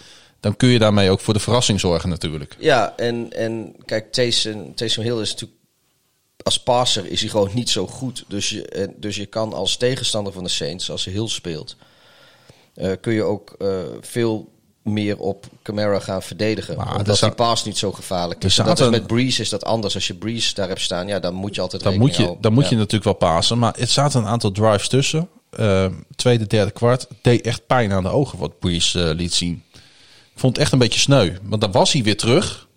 dan 0.41 0.57
kun 0.57 0.69
je 0.69 0.79
daarmee 0.79 1.11
ook 1.11 1.21
voor 1.21 1.35
de 1.35 1.41
verrassing 1.41 1.81
zorgen 1.81 2.09
natuurlijk. 2.09 2.57
Ja, 2.59 2.93
en, 2.97 3.33
en 3.33 3.75
kijk, 3.85 4.13
Taysom, 4.13 4.75
Taysom 4.75 5.05
Hill 5.05 5.21
is 5.21 5.31
natuurlijk... 5.31 5.56
Als 6.47 6.61
passer 6.63 7.07
is 7.07 7.21
hij 7.21 7.31
gewoon 7.31 7.51
niet 7.55 7.71
zo 7.71 7.87
goed. 7.87 8.25
Dus 8.29 8.49
je, 8.49 8.67
en- 8.69 8.95
dus 8.97 9.17
je 9.17 9.27
kan 9.27 9.53
als 9.53 9.77
tegenstander 9.77 10.33
van 10.33 10.43
de 10.45 10.49
Saints, 10.51 10.91
als 10.91 11.05
Hill 11.05 11.29
speelt... 11.29 11.77
eh, 12.75 12.93
kun 13.01 13.13
je 13.13 13.23
ook 13.23 13.55
eh, 13.59 13.69
veel 14.01 14.53
meer 14.83 15.19
op 15.19 15.47
Camara 15.63 15.99
gaan 16.01 16.23
verdedigen. 16.23 16.77
Maar 16.77 16.97
omdat 16.97 17.19
die 17.19 17.31
pass 17.31 17.65
niet 17.65 17.79
zo 17.79 17.93
gevaarlijk 17.93 18.45
is. 18.45 18.55
Dat 18.55 18.81
is 18.81 18.89
met 18.89 19.07
Breeze 19.07 19.43
is 19.43 19.49
dat 19.49 19.65
anders. 19.65 19.95
Als 19.95 20.07
je 20.07 20.15
Breeze 20.15 20.55
daar 20.55 20.69
hebt 20.69 20.81
staan, 20.81 21.07
ja, 21.07 21.19
dan 21.19 21.35
moet 21.35 21.55
je 21.55 21.61
altijd 21.61 21.83
Dan 21.83 21.99
moet 21.99 22.17
je, 22.17 22.23
houden. 22.23 22.43
dan 22.43 22.53
moet 22.53 22.65
Ja. 22.65 22.71
je 22.71 22.77
natuurlijk 22.77 23.05
wel 23.05 23.31
pasen. 23.31 23.59
Maar 23.59 23.75
het 23.79 23.91
zaten 23.91 24.21
een 24.21 24.27
aantal 24.27 24.51
drives 24.53 24.89
tussen. 24.89 25.29
Eh, 25.51 25.87
tweede, 26.17 26.47
derde 26.47 26.71
kwart. 26.71 27.07
Deed 27.23 27.41
echt 27.47 27.67
pijn 27.67 27.93
aan 27.93 28.03
de 28.03 28.09
ogen 28.09 28.39
wat 28.39 28.59
Breeze 28.59 29.03
eh, 29.09 29.15
liet 29.15 29.35
zien. 29.35 29.63
Ik 30.35 30.43
vond 30.43 30.53
het 30.53 30.63
echt 30.63 30.73
een 30.73 30.79
beetje 30.79 31.01
sneu. 31.01 31.33
Want 31.43 31.61
dan 31.61 31.73
was 31.73 31.93
hij 31.93 32.03
weer 32.03 32.17
terug. 32.17 32.69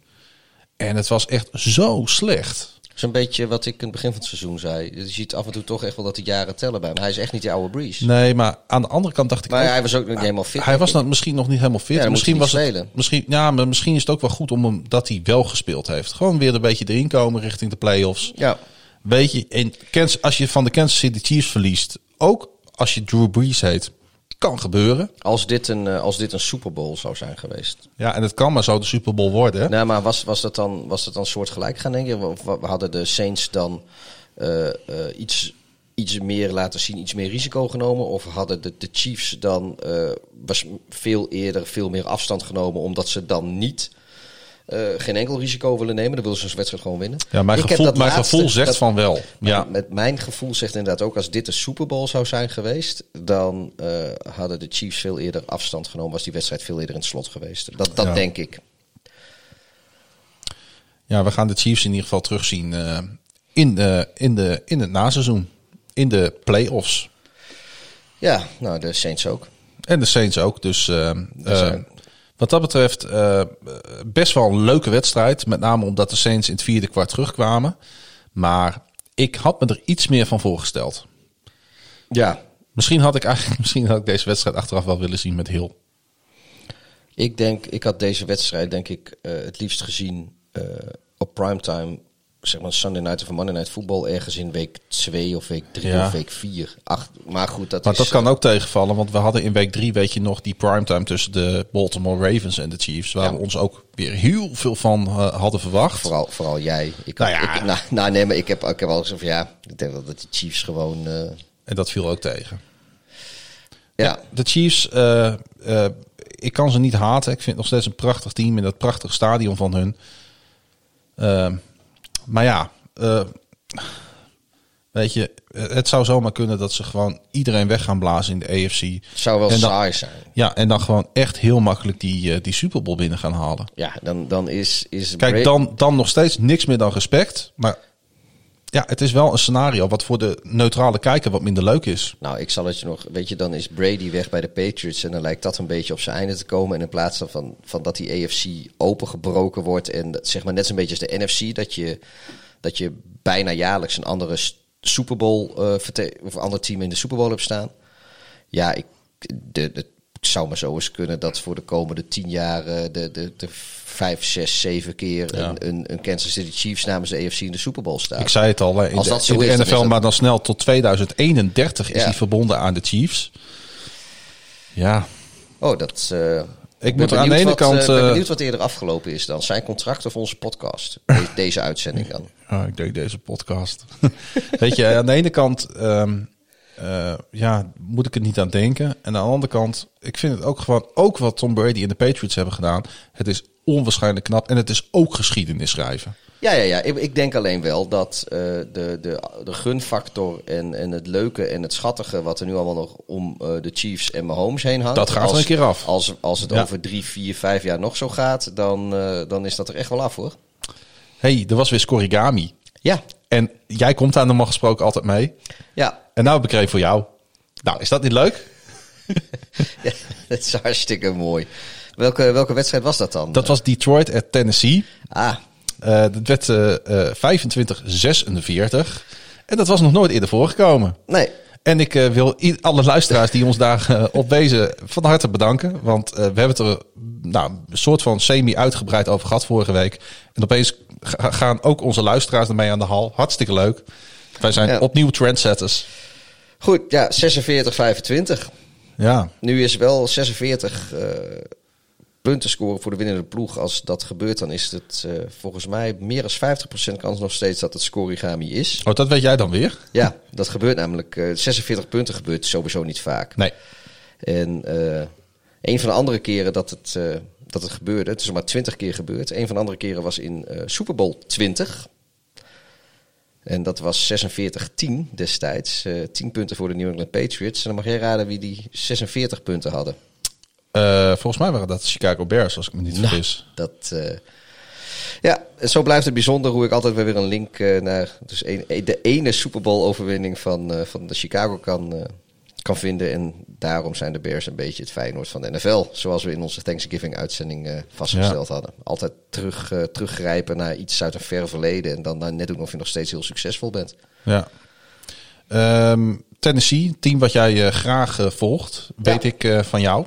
En 0.78 0.96
het 0.96 1.08
was 1.08 1.26
echt 1.26 1.50
zo 1.54 2.02
slecht. 2.06 2.79
Is 3.00 3.06
een 3.06 3.12
beetje 3.12 3.48
wat 3.48 3.66
ik 3.66 3.74
in 3.74 3.80
het 3.84 3.92
begin 3.92 4.10
van 4.12 4.20
het 4.20 4.28
seizoen 4.30 4.60
zei. 4.60 4.92
Je 4.96 5.08
ziet 5.08 5.36
af 5.36 5.46
en 5.46 5.52
toe 5.52 5.64
toch 5.64 5.84
echt 5.84 5.96
wel 5.96 6.06
dat 6.06 6.16
die 6.16 6.24
jaren 6.26 6.56
tellen 6.56 6.80
bij 6.82 6.90
hem. 6.90 7.00
Hij 7.00 7.10
is 7.10 7.18
echt 7.18 7.32
niet 7.32 7.42
die 7.42 7.52
oude 7.52 7.70
Breeze. 7.70 8.06
Nee, 8.06 8.36
maar 8.36 8.58
aan 8.68 8.82
de 8.82 8.88
andere 8.88 9.14
kant 9.14 9.30
dacht 9.30 9.46
ik 9.46 9.52
Maar 9.52 9.64
ook- 9.64 9.70
hij 9.70 9.82
was 9.82 9.96
ook 9.96 10.08
niet 10.08 10.20
helemaal 10.20 10.44
fit. 10.44 10.64
Hij 10.64 10.78
was 10.78 10.92
dan 10.92 11.08
misschien 11.08 11.36
nog 11.36 11.48
niet 11.48 11.58
helemaal 11.58 11.80
fit. 11.80 11.98
Ja, 12.04 12.10
misschien 12.10 12.38
was 12.38 12.52
het, 12.52 12.86
misschien, 12.96 13.24
ja, 13.28 13.52
maar 13.52 13.68
misschien 13.68 13.94
is 13.96 14.00
het 14.02 14.10
ook 14.10 14.22
wel 14.22 14.30
goed 14.30 14.52
om 14.52 14.66
hem 14.66 14.84
dat 14.88 15.08
hij 15.08 15.20
wel 15.24 15.44
gespeeld 15.44 15.88
heeft. 15.88 16.14
Gewoon 16.14 16.38
weer 16.38 16.56
een 16.56 16.62
beetje 16.62 16.86
erin 16.86 17.08
komen 17.08 17.42
richting 17.42 17.70
de 17.72 17.78
playoffs. 17.78 18.32
Ja. 18.36 18.60
Weet 19.02 19.32
je, 19.32 19.72
Kansas, 19.92 20.22
als 20.22 20.38
je 20.38 20.48
van 20.48 20.64
de 20.64 20.70
Kansas 20.70 21.00
City 21.00 21.20
Chiefs 21.22 21.48
verliest, 21.52 22.00
ook 22.18 22.50
als 22.76 22.94
je 22.94 23.04
Drew 23.04 23.30
Brees 23.30 23.62
heet, 23.62 23.92
kan 24.40 24.60
gebeuren. 24.60 25.12
Als 25.18 25.48
dit, 25.48 25.68
een, 25.68 25.88
eh, 25.88 26.02
als 26.02 26.18
dit 26.18 26.34
een 26.34 26.40
Super 26.40 26.74
Bowl 26.74 26.96
zou 26.96 27.16
zijn 27.16 27.38
geweest. 27.38 27.90
Ja, 27.96 28.16
en 28.16 28.22
het 28.22 28.34
kan 28.34 28.54
maar 28.54 28.64
zo 28.64 28.80
de 28.80 28.86
Super 28.86 29.14
Bowl 29.14 29.32
worden. 29.32 29.72
Nou, 29.72 29.86
maar 29.86 30.02
was, 30.02 30.24
was, 30.24 30.42
dat 30.42 30.56
dan, 30.56 30.88
was 30.88 31.06
dat 31.06 31.14
dan 31.14 31.26
soortgelijk 31.26 31.78
gaan, 31.78 31.92
denk 31.92 32.08
je? 32.08 32.18
Of 32.18 32.42
hadden 32.62 32.92
de 32.92 33.06
Saints 33.06 33.52
dan 33.52 33.82
eh, 34.34 34.68
eh, 34.68 34.74
iets, 35.18 35.54
iets 35.94 36.20
meer 36.20 36.52
laten 36.52 36.80
zien, 36.80 36.98
iets 36.98 37.14
meer 37.14 37.30
risico 37.30 37.68
genomen? 37.68 38.06
Of 38.06 38.24
hadden 38.24 38.62
de, 38.62 38.74
de 38.78 38.90
Chiefs 38.92 39.40
dan 39.40 39.78
was 40.46 40.66
veel 40.90 41.28
eerder 41.30 41.66
veel 41.66 41.90
meer 41.90 42.08
afstand 42.08 42.44
genomen, 42.44 42.82
omdat 42.82 43.08
ze 43.08 43.26
dan 43.26 43.58
niet 43.58 43.92
eh, 44.70 44.80
geen 44.98 45.16
enkel 45.16 45.40
risico 45.40 45.78
willen 45.78 45.96
nemen? 45.96 46.12
Dan 46.14 46.24
willen 46.24 46.38
ze 46.40 46.46
een 46.50 46.56
wedstrijd 46.56 46.84
gewoon 46.84 47.00
winnen. 47.00 47.20
Ja, 47.32 47.44
mijn, 47.44 47.58
Ik 47.58 47.64
heb 47.64 47.72
gevoel, 47.72 47.86
dat 47.86 47.98
mijn 47.98 48.10
laatste- 48.16 48.36
gevoel 48.36 48.50
zegt 48.50 48.68
dat- 48.68 48.78
van 48.78 48.96
wel. 48.96 49.22
Ja, 49.40 49.64
Met 49.64 49.90
mijn 49.94 50.18
gevoel 50.18 50.56
zegt 50.56 50.76
inderdaad 50.76 51.02
ook, 51.08 51.16
als 51.16 51.30
dit 51.32 51.48
een 51.48 51.54
Super 51.54 51.86
Bowl 51.86 52.08
zou 52.08 52.26
zijn 52.26 52.50
geweest, 52.50 53.04
dan 53.12 53.72
eh, 53.78 53.88
hadden 54.36 54.60
de 54.60 54.66
Chiefs 54.70 55.00
veel 55.00 55.20
eerder 55.20 55.44
afstand 55.46 55.88
genomen, 55.88 56.12
was 56.12 56.24
die 56.24 56.34
wedstrijd 56.34 56.64
veel 56.64 56.80
eerder 56.80 56.96
in 56.96 57.02
het 57.02 57.10
slot 57.10 57.28
geweest. 57.28 57.78
Dat, 57.78 57.92
dat 57.96 58.06
Ja. 58.06 58.14
denk 58.14 58.38
ik. 58.38 58.60
ja, 61.06 61.24
we 61.24 61.32
gaan 61.32 61.48
de 61.48 61.56
Chiefs 61.56 61.84
in 61.84 61.90
ieder 61.90 62.04
geval 62.04 62.22
terugzien 62.22 62.74
eh, 62.74 62.98
in, 63.54 63.76
de, 63.76 64.08
in, 64.14 64.36
de, 64.36 64.62
in 64.66 64.80
het 64.80 64.92
naseizoen. 64.92 65.50
In 65.94 66.08
de 66.10 66.34
playoffs. 66.44 67.10
Ja, 68.18 68.48
nou, 68.60 68.80
de 68.80 68.94
Saints 68.94 69.28
ook. 69.28 69.48
En 69.84 70.00
de 70.00 70.06
Saints 70.06 70.38
ook. 70.38 70.62
Dus 70.62 70.88
eh, 70.88 71.12
wat 72.40 72.50
dat 72.50 72.62
betreft 72.62 73.04
eh, 73.04 73.42
best 74.06 74.34
wel 74.34 74.50
een 74.50 74.62
leuke 74.62 74.90
wedstrijd. 74.90 75.46
Met 75.46 75.60
name 75.60 75.86
omdat 75.86 76.10
de 76.10 76.16
Saints 76.16 76.48
in 76.48 76.54
het 76.54 76.64
vierde 76.64 76.88
kwart 76.88 77.10
terugkwamen. 77.10 77.78
Maar 78.32 78.82
ik 79.16 79.36
had 79.36 79.60
me 79.60 79.66
er 79.66 79.82
iets 79.86 80.08
meer 80.08 80.26
van 80.26 80.40
voorgesteld. 80.40 81.06
Ja, 82.10 82.42
Misschien 82.80 83.00
had 83.00 83.16
ik 83.16 83.24
eigenlijk 83.24 83.60
misschien 83.64 83.88
had 83.88 83.98
ik 83.98 84.06
deze 84.06 84.26
wedstrijd 84.26 84.56
achteraf 84.56 84.86
wel 84.86 85.00
willen 85.00 85.20
zien 85.20 85.36
met 85.36 85.48
Hill. 85.48 85.72
Ik 87.16 87.38
denk, 87.38 87.66
ik 87.66 87.84
had 87.84 88.00
deze 88.00 88.26
wedstrijd 88.26 88.72
denk 88.72 88.88
ik 88.88 89.18
eh, 89.22 89.32
het 89.32 89.60
liefst 89.60 89.82
gezien 89.82 90.36
eh, 90.52 90.64
op 91.18 91.34
primetime, 91.34 92.00
zeg 92.42 92.62
maar 92.62 92.74
Sunday 92.74 93.02
night 93.02 93.22
of 93.22 93.30
Monday 93.30 93.54
night 93.56 93.70
voetbal 93.70 94.08
ergens 94.10 94.38
in 94.38 94.52
week 94.52 94.78
2 94.88 95.36
of 95.36 95.48
week 95.48 95.64
3 95.72 95.88
Ja. 95.88 96.06
of 96.06 96.12
week 96.12 96.32
4. 96.32 96.76
Ach, 96.84 97.10
maar 97.26 97.48
goed, 97.48 97.70
dat 97.70 97.84
Maar 97.84 97.94
is 97.94 98.00
dat 98.00 98.08
kan 98.08 98.28
ook 98.28 98.42
tegenvallen, 98.42 98.96
want 98.96 99.12
we 99.12 99.18
hadden 99.18 99.44
in 99.44 99.54
week 99.54 99.72
drie, 99.72 99.94
weet 99.94 100.14
je 100.14 100.22
nog, 100.22 100.42
die 100.42 100.54
primetime 100.54 101.04
tussen 101.04 101.32
de 101.32 101.66
Baltimore 101.72 102.32
Ravens 102.34 102.58
en 102.58 102.70
de 102.70 102.76
Chiefs. 102.78 103.12
Waar 103.14 103.24
Ja. 103.24 103.32
we 103.34 103.38
ons 103.40 103.58
ook 103.58 103.86
weer 103.94 104.12
heel 104.12 104.50
veel 104.54 104.76
van 104.76 105.08
eh, 105.08 105.28
hadden 105.36 105.60
verwacht. 105.60 106.00
vooral, 106.00 106.28
vooral 106.30 106.60
jij. 106.60 106.94
Ik, 107.06 107.18
Nou 107.18 107.32
ja. 107.32 107.56
ik, 107.56 107.64
nou, 107.64 107.80
nou, 107.90 108.12
nee, 108.12 108.26
maar 108.26 108.36
ik 108.36 108.48
heb, 108.48 108.64
ik 108.64 108.80
heb 108.80 108.90
al 108.90 109.02
gezegd 109.02 109.20
van 109.20 109.30
ja, 109.30 109.56
ik 109.70 109.78
denk 109.78 109.92
wel 109.92 110.04
dat 110.04 110.20
die 110.20 110.28
Chiefs 110.32 110.64
gewoon, 110.64 111.08
eh, 111.08 111.22
En 111.64 111.76
dat 111.76 111.90
viel 111.92 112.10
ook 112.10 112.20
tegen. 112.22 112.60
ja, 113.96 114.20
De 114.30 114.44
Chiefs, 114.44 114.90
eh, 114.90 115.34
eh, 115.64 115.86
ik 116.36 116.54
kan 116.54 116.72
ze 116.72 116.80
niet 116.80 116.94
haten. 116.94 117.32
Ik 117.32 117.38
vind 117.42 117.48
het 117.48 117.56
nog 117.56 117.66
steeds 117.66 117.86
een 117.86 117.96
prachtig 117.96 118.32
team 118.34 118.58
in 118.58 118.64
dat 118.64 118.78
prachtige 118.78 119.14
stadion 119.14 119.56
van 119.56 119.74
hun. 119.74 119.96
Maar 122.30 122.44
ja, 122.44 122.72
eh, 122.94 123.22
weet 124.92 125.14
je, 125.14 125.32
het 125.54 125.88
zou 125.88 126.06
zomaar 126.06 126.32
kunnen 126.32 126.58
dat 126.58 126.74
ze 126.74 126.84
gewoon 126.84 127.20
iedereen 127.32 127.68
weg 127.68 127.84
gaan 127.84 128.00
blazen 128.00 128.34
in 128.34 128.40
de 128.40 128.48
AFC. 128.66 128.82
het 128.82 129.20
zou 129.20 129.40
wel 129.40 129.50
dan- 129.50 129.58
saai 129.58 129.94
zijn. 129.94 130.12
Ja, 130.34 130.56
en 130.56 130.68
dan 130.68 130.82
gewoon 130.82 131.08
echt 131.14 131.38
heel 131.40 131.60
makkelijk 131.60 132.00
die, 132.00 132.34
eh, 132.34 132.42
die 132.42 132.54
Super 132.54 132.82
Bowl 132.82 132.98
binnen 132.98 133.18
gaan 133.18 133.34
halen. 133.34 133.72
Ja, 133.76 133.94
dan, 134.02 134.28
dan 134.28 134.50
is, 134.50 134.86
is 134.90 135.16
Kijk, 135.16 135.44
dan, 135.44 135.72
dan 135.76 135.96
nog 135.96 136.08
steeds 136.08 136.38
niks 136.38 136.66
meer 136.66 136.78
dan 136.78 136.92
respect. 136.92 137.52
Maar 137.56 137.78
ja, 138.70 138.84
het 138.88 139.02
is 139.02 139.12
wel 139.12 139.32
een 139.32 139.38
scenario 139.38 139.88
wat 139.88 140.04
voor 140.04 140.18
de 140.18 140.40
neutrale 140.44 141.00
kijker 141.00 141.32
wat 141.32 141.42
minder 141.42 141.64
leuk 141.64 141.86
is. 141.86 142.16
Nou, 142.20 142.40
ik 142.40 142.50
zal 142.50 142.66
het 142.66 142.80
je 142.80 142.86
nog. 142.86 143.06
Weet 143.12 143.30
je, 143.30 143.36
dan 143.36 143.54
is 143.54 143.68
Brady 143.68 144.12
weg 144.12 144.30
bij 144.30 144.42
de 144.42 144.48
Patriots. 144.48 145.04
En 145.04 145.12
dan 145.12 145.22
lijkt 145.22 145.42
dat 145.42 145.58
een 145.58 145.68
beetje 145.68 145.94
op 145.94 146.00
zijn 146.00 146.16
einde 146.16 146.36
te 146.36 146.46
komen. 146.46 146.76
En 146.76 146.82
in 146.82 146.90
plaats 146.90 147.22
van, 147.26 147.56
van 147.62 147.82
dat 147.82 147.96
die 147.96 148.26
AFC 148.26 148.46
opengebroken 148.78 149.64
wordt. 149.64 149.90
En 149.90 150.20
zeg 150.22 150.44
maar 150.44 150.54
net 150.54 150.66
zo'n 150.66 150.76
beetje 150.76 150.98
als 151.00 151.08
de 151.08 151.18
NFC. 151.18 151.56
Dat 151.56 151.74
je, 151.76 152.00
dat 152.60 152.78
je 152.78 152.92
bijna 153.22 153.52
jaarlijks 153.52 153.98
een 153.98 154.04
andere 154.04 154.38
Super 154.82 155.18
Bowl. 155.18 155.52
verte- 155.80 156.14
of 156.24 156.38
ander 156.38 156.60
team 156.60 156.82
in 156.82 156.90
de 156.90 156.96
Super 156.96 157.18
Bowl 157.18 157.30
hebt 157.30 157.42
staan. 157.42 157.72
Ja, 158.48 158.74
ik. 158.74 158.86
De, 159.52 159.72
de, 159.72 159.86
het 160.20 160.28
zou 160.30 160.48
maar 160.48 160.58
zo 160.58 160.74
eens 160.74 160.92
kunnen 160.92 161.20
dat 161.20 161.40
voor 161.40 161.56
de 161.56 161.62
komende 161.62 162.08
tien 162.08 162.30
jaar 162.30 162.66
eh, 162.66 162.82
de, 162.92 163.12
de, 163.12 163.34
de 163.38 163.48
vijf, 163.84 164.24
zes, 164.26 164.60
zeven 164.62 164.96
keer 164.96 165.36
Ja. 165.38 165.48
een, 165.50 165.68
een, 165.68 165.84
een 165.92 166.02
Kansas 166.02 166.32
City 166.32 166.52
Chiefs 166.52 166.86
namens 166.86 167.10
de 167.10 167.26
AFC 167.26 167.40
in 167.40 167.52
de 167.52 167.58
Super 167.58 167.82
Bowl 167.84 167.98
staat. 168.00 168.20
Ik 168.20 168.28
zei 168.30 168.48
het 168.48 168.62
al, 168.62 168.84
in 168.84 168.98
Als 168.98 169.04
de, 169.08 169.14
dat 169.14 169.26
zo 169.26 169.34
in 169.40 169.40
de 169.58 169.64
NFL, 169.64 169.70
dat- 169.76 169.86
maar 169.86 170.02
dan 170.02 170.12
snel 170.12 170.42
tot 170.42 170.60
2031 170.60 171.92
is 171.92 172.04
Ja. 172.04 172.14
verbonden 172.14 172.58
aan 172.60 172.74
de 172.74 172.80
Chiefs. 172.84 173.32
Ja, 174.74 175.08
Oh, 175.60 175.78
dat. 175.78 176.10
eh, 176.14 176.38
ik 176.38 176.46
ben 176.80 176.96
moet 176.98 177.14
aan 177.14 177.30
de 177.30 177.36
ene 177.36 177.44
wat, 177.44 177.56
kant... 177.56 177.80
eh, 177.80 177.86
ben 177.88 178.08
benieuwd 178.08 178.28
wat 178.28 178.40
eerder 178.40 178.60
afgelopen 178.60 179.12
is 179.12 179.26
dan. 179.26 179.44
Zijn 179.44 179.64
contract 179.64 180.06
of 180.06 180.16
onze 180.16 180.36
podcast? 180.36 181.00
De- 181.06 181.26
deze 181.36 181.62
uitzending 181.62 182.08
dan. 182.08 182.30
Ah, 182.48 182.68
ik 182.68 182.78
deed 182.78 182.94
deze 182.94 183.18
podcast. 183.18 183.86
Weet 184.60 184.76
je, 184.76 184.88
aan 184.88 185.06
de 185.06 185.12
ene 185.14 185.30
kant 185.30 185.66
ehm, 185.76 186.20
eh, 186.82 187.14
ja, 187.32 187.72
moet 187.80 188.06
ik 188.06 188.16
er 188.16 188.22
niet 188.22 188.40
aan 188.40 188.50
denken. 188.50 188.86
En 188.86 188.96
aan 189.02 189.14
de 189.14 189.20
andere 189.20 189.52
kant, 189.52 189.88
ik 190.00 190.18
vind 190.18 190.36
het 190.36 190.44
ook 190.44 190.60
gewoon, 190.60 190.88
ook 190.94 191.18
wat 191.18 191.38
Tom 191.38 191.54
Brady 191.54 191.82
en 191.82 191.88
de 191.88 191.96
Patriots 191.96 192.36
hebben 192.36 192.54
gedaan. 192.54 192.82
Het 193.12 193.28
is 193.28 193.44
onwaarschijnlijk 193.66 194.26
knap 194.26 194.50
en 194.50 194.58
het 194.58 194.70
is 194.70 194.88
ook 194.92 195.16
geschiedenis 195.16 195.70
schrijven. 195.72 196.16
Ja, 196.40 196.52
ja, 196.52 196.62
ja. 196.64 196.82
Ik, 196.82 196.96
ik 196.96 197.16
denk 197.16 197.36
alleen 197.36 197.62
wel 197.62 197.88
dat 197.88 198.24
eh, 198.28 198.38
de, 198.38 198.98
de, 199.02 199.22
de 199.44 199.54
gunfactor 199.54 200.42
en, 200.46 200.74
en 200.74 200.92
het 200.92 201.08
leuke 201.08 201.46
en 201.46 201.62
het 201.62 201.74
schattige... 201.74 202.22
wat 202.22 202.40
er 202.40 202.46
nu 202.46 202.56
allemaal 202.56 202.74
nog 202.74 202.96
om 203.08 203.36
eh, 203.42 203.48
de 203.62 203.70
Chiefs 203.74 204.12
en 204.12 204.26
Mahomes 204.26 204.64
heen 204.64 204.82
hangt... 204.82 204.96
Dat 204.96 205.10
gaat 205.10 205.24
er 205.24 205.30
als- 205.30 205.38
een 205.40 205.46
keer 205.46 205.62
af. 205.62 205.86
Als, 205.88 206.14
als 206.20 206.40
het 206.42 206.52
Ja. 206.52 206.62
over 206.62 206.80
drie, 206.80 207.04
vier, 207.06 207.36
vijf 207.36 207.64
jaar 207.64 207.80
nog 207.80 207.98
zo 207.98 208.10
gaat... 208.10 208.56
dan, 208.56 208.90
dan 209.28 209.46
is 209.46 209.56
dat 209.56 209.70
er 209.70 209.76
echt 209.76 209.90
wel 209.90 210.02
af, 210.02 210.16
hoor. 210.16 210.34
hey, 211.18 211.46
er 211.50 211.56
was 211.56 211.70
weer 211.70 211.80
Scorigami. 211.80 212.54
Ja, 212.82 213.02
En 213.28 213.52
jij 213.68 213.94
komt 213.94 214.14
daar 214.14 214.26
normaal 214.26 214.46
gesproken 214.46 214.86
altijd 214.86 215.06
mee. 215.06 215.34
ja. 215.74 216.08
En 216.20 216.26
nou 216.26 216.42
heb 216.42 216.46
ik 216.52 216.56
er 216.58 216.62
een 216.62 216.70
voor 216.70 216.80
jou. 216.80 217.04
Nou, 217.64 217.80
is 217.82 217.90
dat 217.90 218.02
niet 218.04 218.12
leuk? 218.12 218.46
ja 219.84 219.92
dat 220.28 220.40
is 220.40 220.54
hartstikke 220.54 221.12
mooi. 221.12 221.48
Welke, 221.96 222.32
welke 222.32 222.54
wedstrijd 222.54 222.84
was 222.84 222.98
dat 222.98 223.12
dan? 223.12 223.32
Dat 223.32 223.48
was 223.48 223.64
Detroit 223.64 224.14
at 224.14 224.32
Tennessee. 224.32 224.86
Ah, 225.10 225.36
Eh 225.80 226.02
dat 226.12 226.28
werd 226.28 226.50
eh, 226.50 227.08
eh, 227.08 227.16
25-46. 227.16 229.04
En 229.46 229.58
dat 229.58 229.68
was 229.68 229.82
nog 229.82 229.92
nooit 229.92 230.12
eerder 230.12 230.30
voorgekomen. 230.30 230.96
nee. 231.08 231.30
En 231.64 231.80
ik 231.80 231.96
eh, 231.96 232.08
wil 232.08 232.36
alle 232.62 232.84
luisteraars 232.84 233.32
die 233.32 233.46
ons 233.46 233.58
daar 233.58 233.86
eh, 233.90 234.04
op 234.12 234.30
wezen 234.30 234.74
van 234.86 235.06
harte 235.06 235.30
bedanken. 235.30 235.80
Want 235.84 236.10
eh, 236.12 236.16
we 236.18 236.22
hebben 236.24 236.48
het 236.50 236.60
er 236.60 236.78
nou, 237.22 237.52
een 237.70 237.78
soort 237.78 238.02
van 238.02 238.20
semi-uitgebreid 238.20 239.08
over 239.08 239.28
gehad 239.28 239.46
vorige 239.46 239.72
week. 239.72 240.00
En 240.34 240.44
opeens 240.44 240.74
ga- 241.02 241.32
gaan 241.32 241.64
ook 241.64 241.82
onze 241.82 242.02
luisteraars 242.02 242.48
ermee 242.50 242.72
aan 242.72 242.80
de 242.80 242.86
hal. 242.86 243.12
Hartstikke 243.16 243.54
leuk. 243.54 243.84
Wij 244.40 244.52
zijn 244.52 244.70
Ja. 244.70 244.80
opnieuw 244.80 245.10
trendsetters. 245.10 245.86
Goed, 246.62 246.82
ja, 246.90 247.12
46, 247.12 247.76
25. 247.76 248.50
Ja, 248.98 249.30
Nu 249.40 249.64
is 249.64 249.76
wel 249.76 250.08
46 250.08 250.94
eh, 250.94 251.02
punten 252.22 252.50
scoren 252.50 252.82
voor 252.82 252.92
de 252.92 252.98
winnende 252.98 253.24
ploeg. 253.24 253.58
Als 253.58 253.82
dat 253.82 254.04
gebeurt, 254.04 254.38
dan 254.38 254.52
is 254.52 254.72
het 254.72 255.04
eh, 255.08 255.12
volgens 255.40 255.68
mij 255.68 255.96
meer 256.00 256.22
dan 256.40 256.58
50% 256.94 256.98
kans 256.98 257.20
nog 257.20 257.32
steeds 257.32 257.60
dat 257.60 257.74
het 257.74 257.82
scorigami 257.82 258.52
is. 258.54 258.82
oh, 258.84 258.94
dat 258.94 259.08
weet 259.08 259.22
jij 259.22 259.36
dan 259.36 259.50
weer? 259.50 259.78
Ja, 259.92 260.16
dat 260.32 260.48
gebeurt 260.48 260.78
namelijk. 260.78 261.16
eh 261.16 261.30
46 261.34 261.88
punten 261.90 262.14
gebeurt 262.14 262.46
sowieso 262.46 262.84
niet 262.84 263.02
vaak. 263.02 263.36
Nee. 263.36 263.52
En 264.20 264.66
eh, 264.66 265.06
een 265.62 265.80
van 265.80 265.90
de 265.90 265.96
andere 265.96 266.20
keren 266.20 266.54
dat 266.54 266.70
het, 266.70 266.94
eh, 266.98 267.16
dat 267.48 267.62
het 267.62 267.72
gebeurde, 267.72 268.12
het 268.12 268.22
is 268.22 268.32
maar 268.32 268.46
20 268.46 268.76
keer 268.76 268.94
gebeurd. 268.94 269.32
Een 269.32 269.46
van 269.48 269.56
de 269.56 269.60
andere 269.62 269.78
keren 269.78 270.04
was 270.04 270.20
in 270.20 270.46
eh 270.46 270.62
Super 270.66 270.96
Bowl 270.96 271.18
20. 271.28 271.88
En 273.50 273.64
dat 273.64 273.80
was 273.80 274.14
46-10 274.80 275.10
destijds. 275.12 275.86
eh 275.86 275.94
10 276.12 276.32
punten 276.32 276.56
voor 276.56 276.68
de 276.68 276.76
New 276.76 276.90
England 276.90 277.12
Patriots. 277.12 277.60
En 277.60 277.66
dan 277.66 277.76
mag 277.76 277.86
jij 277.86 277.98
raden 277.98 278.28
wie 278.28 278.40
die 278.40 278.68
46 278.72 279.44
punten 279.44 279.72
hadden. 279.72 279.96
Eh, 280.72 281.08
volgens 281.08 281.38
mij 281.38 281.52
waren 281.52 281.68
dat 281.68 281.82
de 281.82 281.88
Chicago 281.88 282.26
Bears, 282.26 282.58
als 282.58 282.68
ik 282.68 282.74
me 282.74 282.82
niet 282.82 282.94
Nou, 282.94 283.08
vergis. 283.08 283.46
Dat, 283.56 283.92
eh, 283.94 284.18
ja, 285.22 285.44
zo 285.64 285.84
blijft 285.84 286.06
het 286.06 286.14
bijzonder 286.14 286.52
hoe 286.52 286.66
ik 286.66 286.72
altijd 286.72 286.96
weer 286.96 287.16
een 287.16 287.28
link 287.28 287.60
naar 287.60 288.18
dus 288.26 288.46
een, 288.46 288.66
de 288.68 289.02
ene 289.02 289.32
Super 289.32 289.62
Bowl 289.62 289.86
overwinning 289.86 290.40
van, 290.40 290.86
van 290.86 291.08
de 291.08 291.14
Chicago 291.14 291.58
kan, 291.58 292.08
kan 292.70 292.78
vinden. 292.78 293.12
En 293.12 293.34
daarom 293.48 293.96
zijn 293.96 294.14
de 294.14 294.20
Bears 294.20 294.46
een 294.46 294.56
beetje 294.56 294.84
het 294.84 294.92
Feyenoord 294.92 295.28
van 295.28 295.42
de 295.42 295.52
NFL. 295.52 295.86
Zoals 295.92 296.24
we 296.24 296.32
in 296.32 296.42
onze 296.42 296.62
Thanksgiving-uitzending 296.62 297.68
eh, 297.68 297.82
vastgesteld 297.88 298.48
hadden. 298.48 298.72
Altijd 298.84 299.12
terug, 299.30 299.72
eh, 299.72 299.84
teruggrijpen 299.84 300.58
naar 300.58 300.76
iets 300.76 301.04
uit 301.04 301.14
een 301.14 301.20
ver 301.20 301.50
verleden. 301.50 301.96
En 301.96 302.02
dan, 302.02 302.36
net 302.36 302.48
doen 302.48 302.60
of 302.60 302.72
je 302.72 302.78
nog 302.78 302.88
steeds 302.88 303.12
heel 303.12 303.24
succesvol 303.24 303.70
bent. 303.70 303.96
Ja. 304.24 304.48
Ehm, 305.48 306.16
Tennessee, 306.40 306.96
team 307.00 307.20
wat 307.20 307.32
jij 307.32 307.66
eh, 307.66 307.72
graag 307.72 308.20
volgt, 308.36 308.90
weet 308.96 309.24
ik 309.24 309.48
van 309.62 309.82
jou. 309.82 310.06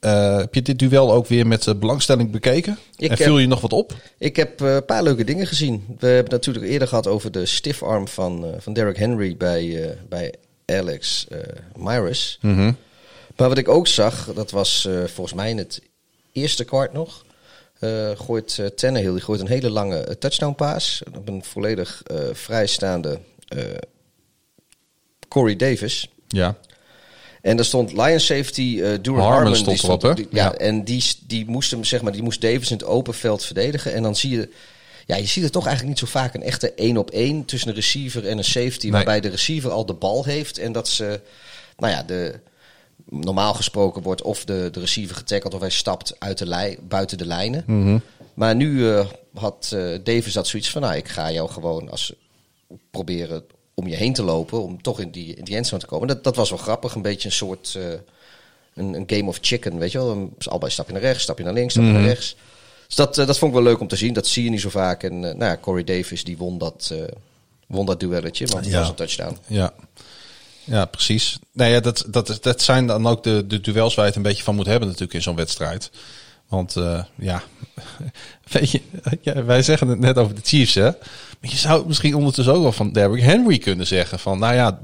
Heb 0.00 0.54
je 0.54 0.62
dit 0.62 0.78
duel 0.78 1.12
ook 1.12 1.26
weer 1.26 1.46
met 1.46 1.80
belangstelling 1.80 2.30
bekeken? 2.30 2.78
Ik 2.96 3.10
en 3.10 3.16
heb- 3.16 3.26
viel 3.26 3.38
je 3.38 3.46
nog 3.46 3.60
wat 3.60 3.72
op? 3.72 3.94
Ik 4.18 4.36
heb 4.36 4.60
een 4.60 4.84
paar 4.84 5.02
leuke 5.02 5.24
dingen 5.24 5.46
gezien. 5.46 5.84
We 5.86 6.06
hebben 6.06 6.22
het 6.22 6.30
natuurlijk 6.46 6.64
eerder 6.64 6.88
gehad 6.88 7.06
over 7.06 7.32
de 7.32 7.46
stiffarm 7.46 8.08
van, 8.08 8.54
van 8.58 8.72
Derrick 8.72 8.96
Henry 8.96 9.36
bij, 9.36 9.96
bij 10.08 10.34
Alex 10.78 11.26
Myers. 11.76 12.38
Mhm. 12.40 12.72
Maar 13.36 13.48
wat 13.48 13.58
ik 13.58 13.68
ook 13.68 13.86
zag, 13.86 14.32
dat 14.34 14.50
was 14.50 14.84
eh, 14.86 15.04
volgens 15.04 15.32
mij 15.36 15.50
in 15.50 15.58
het 15.58 15.80
eerste 16.32 16.64
kwart 16.64 16.92
nog. 16.92 17.24
eh, 17.78 18.10
gooit 18.14 18.56
uh, 18.60 18.66
Tannehill, 18.66 19.12
die 19.12 19.20
gooit 19.20 19.40
een 19.40 19.46
hele 19.48 19.70
lange 19.70 20.18
touchdown 20.18 20.54
paas. 20.54 21.02
Op 21.16 21.28
een 21.28 21.44
volledig 21.44 22.02
vrijstaande 22.32 23.20
Corey 25.28 25.56
Davis. 25.56 26.08
Ja. 26.28 26.56
En 27.42 27.56
daar 27.56 27.64
stond 27.64 27.92
Lion 27.92 28.20
safety 28.20 28.80
eh 28.82 28.98
Duran 29.02 29.20
Harmon 29.20 29.32
Harmon. 29.32 29.54
stond 29.56 29.80
die 29.80 29.88
erop, 29.88 30.02
hè? 30.02 30.14
die- 30.14 30.26
ja, 30.30 30.44
Ja. 30.44 30.54
en 30.54 30.84
die, 30.84 31.04
die 31.26 31.46
moest 31.46 31.70
hem, 31.70 31.84
zeg 31.84 32.02
maar, 32.02 32.12
die 32.12 32.22
moest 32.22 32.40
Davis 32.40 32.70
in 32.70 32.76
het 32.76 32.86
open 32.86 33.14
veld 33.14 33.44
verdedigen. 33.44 33.92
En 33.92 34.02
dan 34.02 34.16
zie 34.16 34.30
je, 34.30 34.48
ja, 35.10 35.16
je 35.16 35.26
ziet 35.26 35.44
er 35.44 35.50
toch 35.50 35.66
eigenlijk 35.66 36.00
niet 36.00 36.08
zo 36.10 36.18
vaak 36.18 36.34
een 36.34 36.42
echte 36.42 36.72
één 36.74 36.96
op 36.96 37.10
één 37.10 37.44
tussen 37.44 37.68
een 37.68 37.74
receiver 37.74 38.26
en 38.28 38.38
een 38.38 38.44
safety, 38.44 38.82
Nee. 38.82 38.90
waarbij 38.92 39.20
de 39.20 39.28
receiver 39.28 39.70
al 39.70 39.86
de 39.86 39.92
bal 39.94 40.24
heeft 40.24 40.58
en 40.58 40.72
dat 40.72 40.88
ze, 40.88 41.20
nou 41.76 41.92
ja, 41.92 42.02
de 42.02 42.40
normaal 43.08 43.54
gesproken 43.54 44.02
wordt 44.02 44.22
of 44.22 44.44
de, 44.44 44.68
de 44.72 44.80
receiver 44.80 45.16
getackeld 45.16 45.54
of 45.54 45.60
hij 45.60 45.70
stapt 45.70 46.14
uit 46.18 46.38
de 46.38 46.46
lijn, 46.46 46.76
buiten 46.88 47.18
de 47.18 47.26
lijnen. 47.26 47.62
Mhm. 47.66 47.98
Maar 48.34 48.54
nu 48.56 48.88
eh, 48.90 49.06
had 49.34 49.70
eh, 49.74 49.98
Davis 50.04 50.32
dat 50.32 50.46
zoiets 50.46 50.70
van, 50.70 50.82
nou, 50.82 50.94
ik 50.96 51.08
ga 51.08 51.32
jou 51.32 51.50
gewoon 51.50 51.90
als 51.90 52.12
proberen 52.90 53.44
om 53.74 53.86
je 53.86 53.96
heen 53.96 54.12
te 54.12 54.22
lopen, 54.22 54.62
om 54.62 54.82
toch 54.82 55.00
in 55.00 55.10
die, 55.10 55.34
in 55.34 55.44
die 55.44 55.56
endzone 55.56 55.80
te 55.80 55.86
komen. 55.86 56.08
Dat, 56.08 56.24
dat 56.24 56.36
was 56.36 56.48
wel 56.50 56.58
grappig, 56.58 56.94
een 56.94 57.02
beetje 57.02 57.28
een 57.28 57.34
soort 57.34 57.74
eh, 57.76 57.82
een, 58.74 58.94
een 58.94 59.04
game 59.06 59.28
of 59.28 59.38
chicken, 59.40 59.78
weet 59.78 59.92
je 59.92 59.98
wel. 59.98 60.10
Een- 60.10 60.32
Allebei 60.44 60.70
stap 60.72 60.86
je 60.86 60.92
naar 60.92 61.02
rechts, 61.02 61.22
stap 61.22 61.38
je 61.38 61.44
naar 61.44 61.52
links, 61.52 61.72
stap 61.72 61.84
je 61.84 61.90
naar 61.92 62.02
rechts. 62.04 62.36
Dus 62.90 62.98
dat, 62.98 63.18
eh, 63.18 63.26
dat 63.26 63.38
vond 63.38 63.54
ik 63.54 63.58
wel 63.62 63.66
leuk 63.70 63.80
om 63.80 63.88
te 63.88 63.96
zien. 63.96 64.12
Dat 64.12 64.26
zie 64.26 64.44
je 64.44 64.50
niet 64.50 64.60
zo 64.60 64.68
vaak. 64.68 65.02
En 65.02 65.12
eh, 65.12 65.20
nou 65.20 65.44
ja, 65.44 65.56
Corey 65.56 65.84
Davis 65.84 66.24
die 66.24 66.36
won 66.36 66.58
dat, 66.58 66.90
eh, 66.92 66.98
won 67.66 67.86
dat 67.86 68.00
duelletje, 68.00 68.46
want 68.46 68.64
het 68.64 68.72
Ja. 68.74 68.80
was 68.80 68.88
een 68.88 68.94
touchdown. 68.94 69.36
Ja. 69.46 69.72
Ja, 70.64 70.84
precies. 70.84 71.38
Nou 71.52 71.70
ja, 71.70 71.80
dat, 71.80 72.04
dat, 72.08 72.38
dat 72.40 72.62
zijn 72.62 72.86
dan 72.86 73.06
ook 73.06 73.22
de, 73.22 73.46
de 73.46 73.60
duels 73.60 73.94
waar 73.94 74.04
je 74.04 74.10
het 74.10 74.16
een 74.20 74.26
beetje 74.28 74.42
van 74.42 74.54
moet 74.54 74.66
hebben 74.66 74.86
natuurlijk 74.88 75.14
in 75.14 75.22
zo'n 75.22 75.36
wedstrijd. 75.36 75.90
Want 76.48 76.74
ja, 77.14 77.42
weet 78.52 78.70
je, 78.70 78.80
ja, 79.20 79.44
wij 79.44 79.62
zeggen 79.62 79.88
het 79.88 79.98
net 79.98 80.16
over 80.18 80.34
de 80.34 80.40
Chiefs, 80.44 80.74
hè. 80.74 80.82
Maar 81.40 81.50
je 81.50 81.56
zou 81.56 81.78
het 81.78 81.86
misschien 81.86 82.14
ondertussen 82.14 82.54
ook 82.54 82.62
wel 82.62 82.72
van 82.72 82.92
Derrick 82.92 83.22
Henry 83.22 83.58
kunnen 83.58 83.86
zeggen. 83.86 84.18
Van, 84.18 84.38
nou 84.38 84.54
ja, 84.54 84.80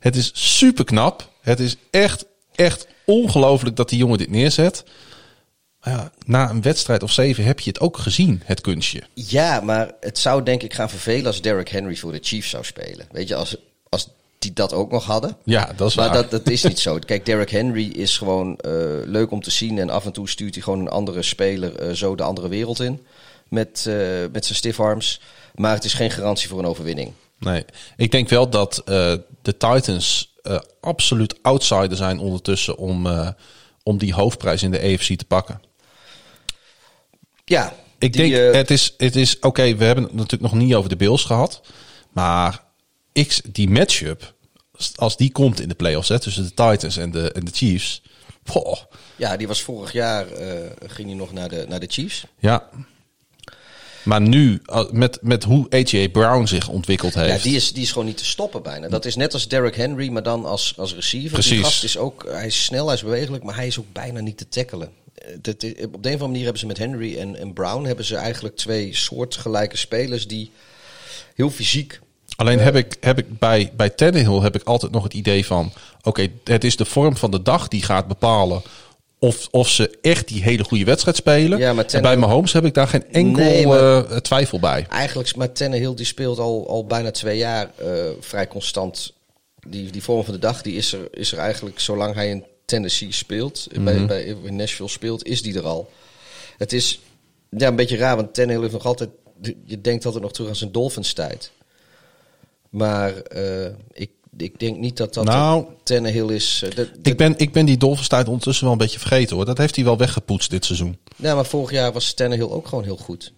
het 0.00 0.16
is 0.16 0.30
super 0.34 0.84
knap. 0.84 1.30
Het 1.40 1.60
is 1.60 1.76
echt, 1.90 2.24
echt 2.54 2.86
ongelooflijk 3.04 3.76
dat 3.76 3.88
die 3.88 3.98
jongen 3.98 4.18
dit 4.18 4.30
neerzet. 4.30 4.84
Maar 5.84 5.94
ja, 5.94 6.10
na 6.26 6.50
een 6.50 6.62
wedstrijd 6.62 7.02
of 7.02 7.12
zeven 7.12 7.44
heb 7.44 7.60
je 7.60 7.70
het 7.70 7.80
ook 7.80 7.98
gezien, 7.98 8.42
het 8.44 8.60
kunstje. 8.60 9.02
Ja, 9.14 9.60
maar 9.60 9.92
het 10.00 10.18
zou 10.18 10.42
denk 10.42 10.62
ik 10.62 10.74
gaan 10.74 10.90
vervelen 10.90 11.26
als 11.26 11.42
Derrick 11.42 11.68
Henry 11.68 11.96
voor 11.96 12.12
de 12.12 12.18
Chiefs 12.22 12.50
zou 12.50 12.64
spelen. 12.64 13.06
Weet 13.10 13.28
je, 13.28 13.34
als, 13.34 13.56
als 13.88 14.08
die 14.44 14.52
dat 14.52 14.72
ook 14.72 14.90
nog 14.90 15.04
hadden. 15.04 15.36
Ja, 15.44 15.72
dat 15.76 15.88
is 15.88 15.94
Maar 15.94 16.08
waar. 16.08 16.16
dat, 16.16 16.30
dat 16.30 16.48
is 16.48 16.62
niet 16.62 16.78
zo. 16.78 16.98
Kijk, 17.06 17.26
Derrick 17.26 17.50
Henry 17.50 17.88
is 17.88 18.18
gewoon 18.18 18.56
eh, 18.56 18.72
leuk 19.04 19.30
om 19.30 19.42
te 19.42 19.50
zien. 19.50 19.78
En 19.78 19.90
af 19.90 20.04
en 20.04 20.12
toe 20.12 20.28
stuurt 20.28 20.54
hij 20.54 20.62
gewoon 20.62 20.80
een 20.80 20.88
andere 20.88 21.22
speler 21.22 21.76
eh, 21.76 21.92
zo 21.94 22.14
de 22.14 22.22
andere 22.22 22.48
wereld 22.48 22.80
in. 22.80 23.06
Met, 23.48 23.86
eh, 23.88 23.94
met 24.32 24.44
zijn 24.44 24.56
stiff 24.58 24.80
arms. 24.80 25.20
Maar 25.54 25.74
het 25.74 25.84
is 25.84 25.94
geen 25.94 26.10
garantie 26.10 26.48
voor 26.48 26.58
een 26.58 26.66
overwinning. 26.66 27.12
Nee, 27.38 27.64
ik 27.96 28.10
denk 28.10 28.28
wel 28.28 28.50
dat 28.50 28.82
de 28.84 29.56
Titans 29.58 30.34
absoluut 30.80 31.42
outsider 31.42 31.96
zijn 31.96 32.18
ondertussen 32.18 32.76
om, 32.76 33.08
om 33.82 33.98
die 33.98 34.14
hoofdprijs 34.14 34.62
in 34.62 34.70
de 34.70 34.78
EFC 34.78 35.16
te 35.16 35.24
pakken. 35.24 35.60
Ja, 37.44 37.74
Ik 37.98 38.12
die, 38.12 38.30
denk, 38.30 38.34
eh, 38.34 38.58
het 38.58 38.70
is, 38.70 38.94
het 38.96 39.16
is 39.16 39.38
oké, 39.38 39.76
we 39.76 39.84
hebben 39.84 40.04
het 40.04 40.14
natuurlijk 40.14 40.52
nog 40.52 40.62
niet 40.62 40.74
over 40.74 40.88
de 40.88 40.96
Bills 40.96 41.24
gehad. 41.24 41.60
Maar 42.12 42.62
ik, 43.12 43.40
die 43.54 43.70
matchup, 43.70 44.34
als 44.96 45.16
die 45.16 45.32
komt 45.32 45.60
in 45.60 45.68
de 45.68 45.74
playoffs 45.74 46.08
hè, 46.08 46.20
tussen 46.20 46.42
de 46.42 46.54
Titans 46.54 46.96
en 46.96 47.10
de, 47.10 47.32
en 47.32 47.44
de 47.44 47.50
Chiefs. 47.54 48.02
Ja, 49.16 49.36
die 49.36 49.46
was 49.46 49.62
vorig 49.62 49.92
jaar, 49.92 50.32
eh, 50.32 50.70
ging 50.86 51.08
hij 51.08 51.16
nog 51.16 51.32
naar 51.32 51.48
de, 51.48 51.64
naar 51.68 51.80
de 51.80 51.88
Chiefs. 51.90 52.24
ja. 52.38 52.68
Maar 54.04 54.20
nu, 54.20 54.60
eh, 54.64 54.90
met, 54.90 55.18
met 55.22 55.44
hoe 55.44 55.74
A.J. 55.74 56.08
Brown 56.08 56.46
zich 56.46 56.68
ontwikkeld 56.68 57.14
heeft. 57.14 57.36
Ja, 57.36 57.42
die 57.42 57.56
is, 57.56 57.72
die 57.72 57.82
is 57.82 57.92
gewoon 57.92 58.06
niet 58.06 58.16
te 58.16 58.24
stoppen 58.24 58.62
bijna. 58.62 58.88
Dat 58.88 59.04
is 59.04 59.16
net 59.16 59.32
als 59.32 59.48
Derrick 59.48 59.74
Henry, 59.74 60.08
maar 60.08 60.22
dan 60.22 60.44
als, 60.44 60.74
als 60.76 60.94
receiver. 60.94 61.32
Precies. 61.32 61.50
Die 61.50 61.62
gast 61.64 61.84
is 61.84 61.96
ook, 61.96 62.24
hij 62.28 62.46
is 62.46 62.64
snel, 62.64 62.86
hij 62.86 62.94
is 62.94 63.02
bewegelijk, 63.02 63.44
maar 63.44 63.54
hij 63.54 63.66
is 63.66 63.78
ook 63.78 63.92
bijna 63.92 64.20
niet 64.20 64.36
te 64.36 64.48
tackelen. 64.48 64.92
Eh, 65.26 65.34
dat 65.40 65.54
op 65.54 65.62
de 65.62 65.68
een 65.82 65.86
of 65.88 66.04
andere 66.04 66.26
manier 66.26 66.42
hebben 66.42 66.60
ze 66.60 66.66
met 66.66 66.78
Henry 66.78 67.18
en, 67.18 67.36
en 67.38 67.52
Brown 67.52 67.84
hebben 67.84 68.04
ze 68.04 68.16
eigenlijk 68.16 68.56
twee 68.56 68.94
soortgelijke 68.94 69.76
spelers 69.76 70.26
die 70.26 70.50
heel 71.34 71.50
fysiek. 71.50 72.00
Alleen 72.36 72.58
heb 72.58 72.76
ik, 72.76 72.96
heb 73.00 73.18
ik 73.18 73.38
bij, 73.38 73.72
bij 73.76 73.90
Tannehill 73.90 74.40
heb 74.40 74.54
ik 74.54 74.62
altijd 74.62 74.92
nog 74.92 75.02
het 75.02 75.14
idee 75.14 75.46
van... 75.46 75.72
Oké, 76.02 76.28
het 76.44 76.64
is 76.64 76.76
de 76.76 76.84
vorm 76.84 77.16
van 77.16 77.30
de 77.30 77.42
dag 77.42 77.68
die 77.68 77.82
gaat 77.82 78.08
bepalen... 78.08 78.62
Of, 79.18 79.48
of 79.50 79.68
ze 79.68 79.98
echt 80.02 80.28
die 80.28 80.42
hele 80.42 80.64
goede 80.64 80.84
wedstrijd 80.84 81.16
spelen. 81.16 81.58
Ja, 81.58 81.72
maar 81.72 81.84
en 81.84 81.90
bij 81.90 82.00
Tannehill- 82.00 82.18
Mahomes 82.18 82.52
heb 82.52 82.64
ik 82.64 82.74
daar 82.74 82.88
geen 82.88 83.04
enkel 83.12 83.44
Nee, 83.44 83.66
maar- 83.66 84.04
eh, 84.04 84.16
twijfel 84.16 84.58
bij. 84.60 84.86
Eigenlijk, 84.88 85.36
maar 85.36 85.52
Tannehill 85.52 85.94
die 85.94 86.06
speelt 86.06 86.38
al, 86.38 86.68
al 86.68 86.86
bijna 86.86 87.10
twee 87.10 87.36
jaar 87.38 87.70
eh, 87.76 87.88
vrij 88.20 88.48
constant. 88.48 89.12
Die, 89.68 89.90
die 89.90 90.02
vorm 90.02 90.24
van 90.24 90.34
de 90.34 90.40
dag 90.40 90.62
die 90.62 90.76
is, 90.76 90.92
er, 90.92 91.08
is 91.10 91.32
er 91.32 91.38
eigenlijk 91.38 91.80
zolang 91.80 92.14
hij 92.14 92.28
in 92.30 92.44
Tennessee 92.64 93.12
speelt. 93.12 93.66
bij, 93.80 94.06
bij, 94.06 94.24
in 94.42 94.56
Nashville 94.56 94.88
speelt, 94.88 95.24
is 95.26 95.42
die 95.42 95.54
er 95.56 95.64
al. 95.66 95.90
Het 96.58 96.72
is 96.72 97.00
ja, 97.50 97.68
een 97.68 97.76
beetje 97.76 97.96
raar, 97.96 98.16
want 98.16 98.34
Tannehill 98.34 98.60
heeft 98.62 98.72
nog 98.72 98.86
altijd... 98.86 99.10
Je 99.64 99.80
denkt 99.80 100.04
altijd 100.04 100.22
nog 100.22 100.32
terug 100.32 100.48
aan 100.48 100.56
zijn 100.56 100.72
Dolphins 100.72 101.12
tijd. 101.12 101.50
Maar 102.70 103.16
eh, 103.16 103.72
ik, 103.92 104.10
ik 104.36 104.58
denk 104.58 104.76
niet 104.78 104.96
dat 104.96 105.14
dat 105.14 105.24
Nou, 105.24 105.64
Tannehill 105.82 106.28
is. 106.34 106.62
eh, 106.64 106.74
dat- 106.74 106.88
Ik 107.02 107.16
ben, 107.16 107.34
ik 107.38 107.52
ben 107.52 107.66
die 107.66 107.76
Dolphins 107.76 108.08
tijd 108.08 108.26
ondertussen 108.28 108.64
wel 108.64 108.72
een 108.72 108.78
beetje 108.78 108.98
vergeten 108.98 109.36
hoor. 109.36 109.44
Dat 109.44 109.58
heeft 109.58 109.74
hij 109.76 109.84
wel 109.84 109.96
weggepoetst 109.98 110.50
dit 110.50 110.64
seizoen. 110.64 110.98
Ja, 111.16 111.34
maar 111.34 111.46
vorig 111.46 111.70
jaar 111.70 111.92
was 111.92 112.12
Tannehill 112.14 112.48
ook 112.48 112.66
gewoon 112.68 112.84
heel 112.84 112.96
goed. 112.96 113.32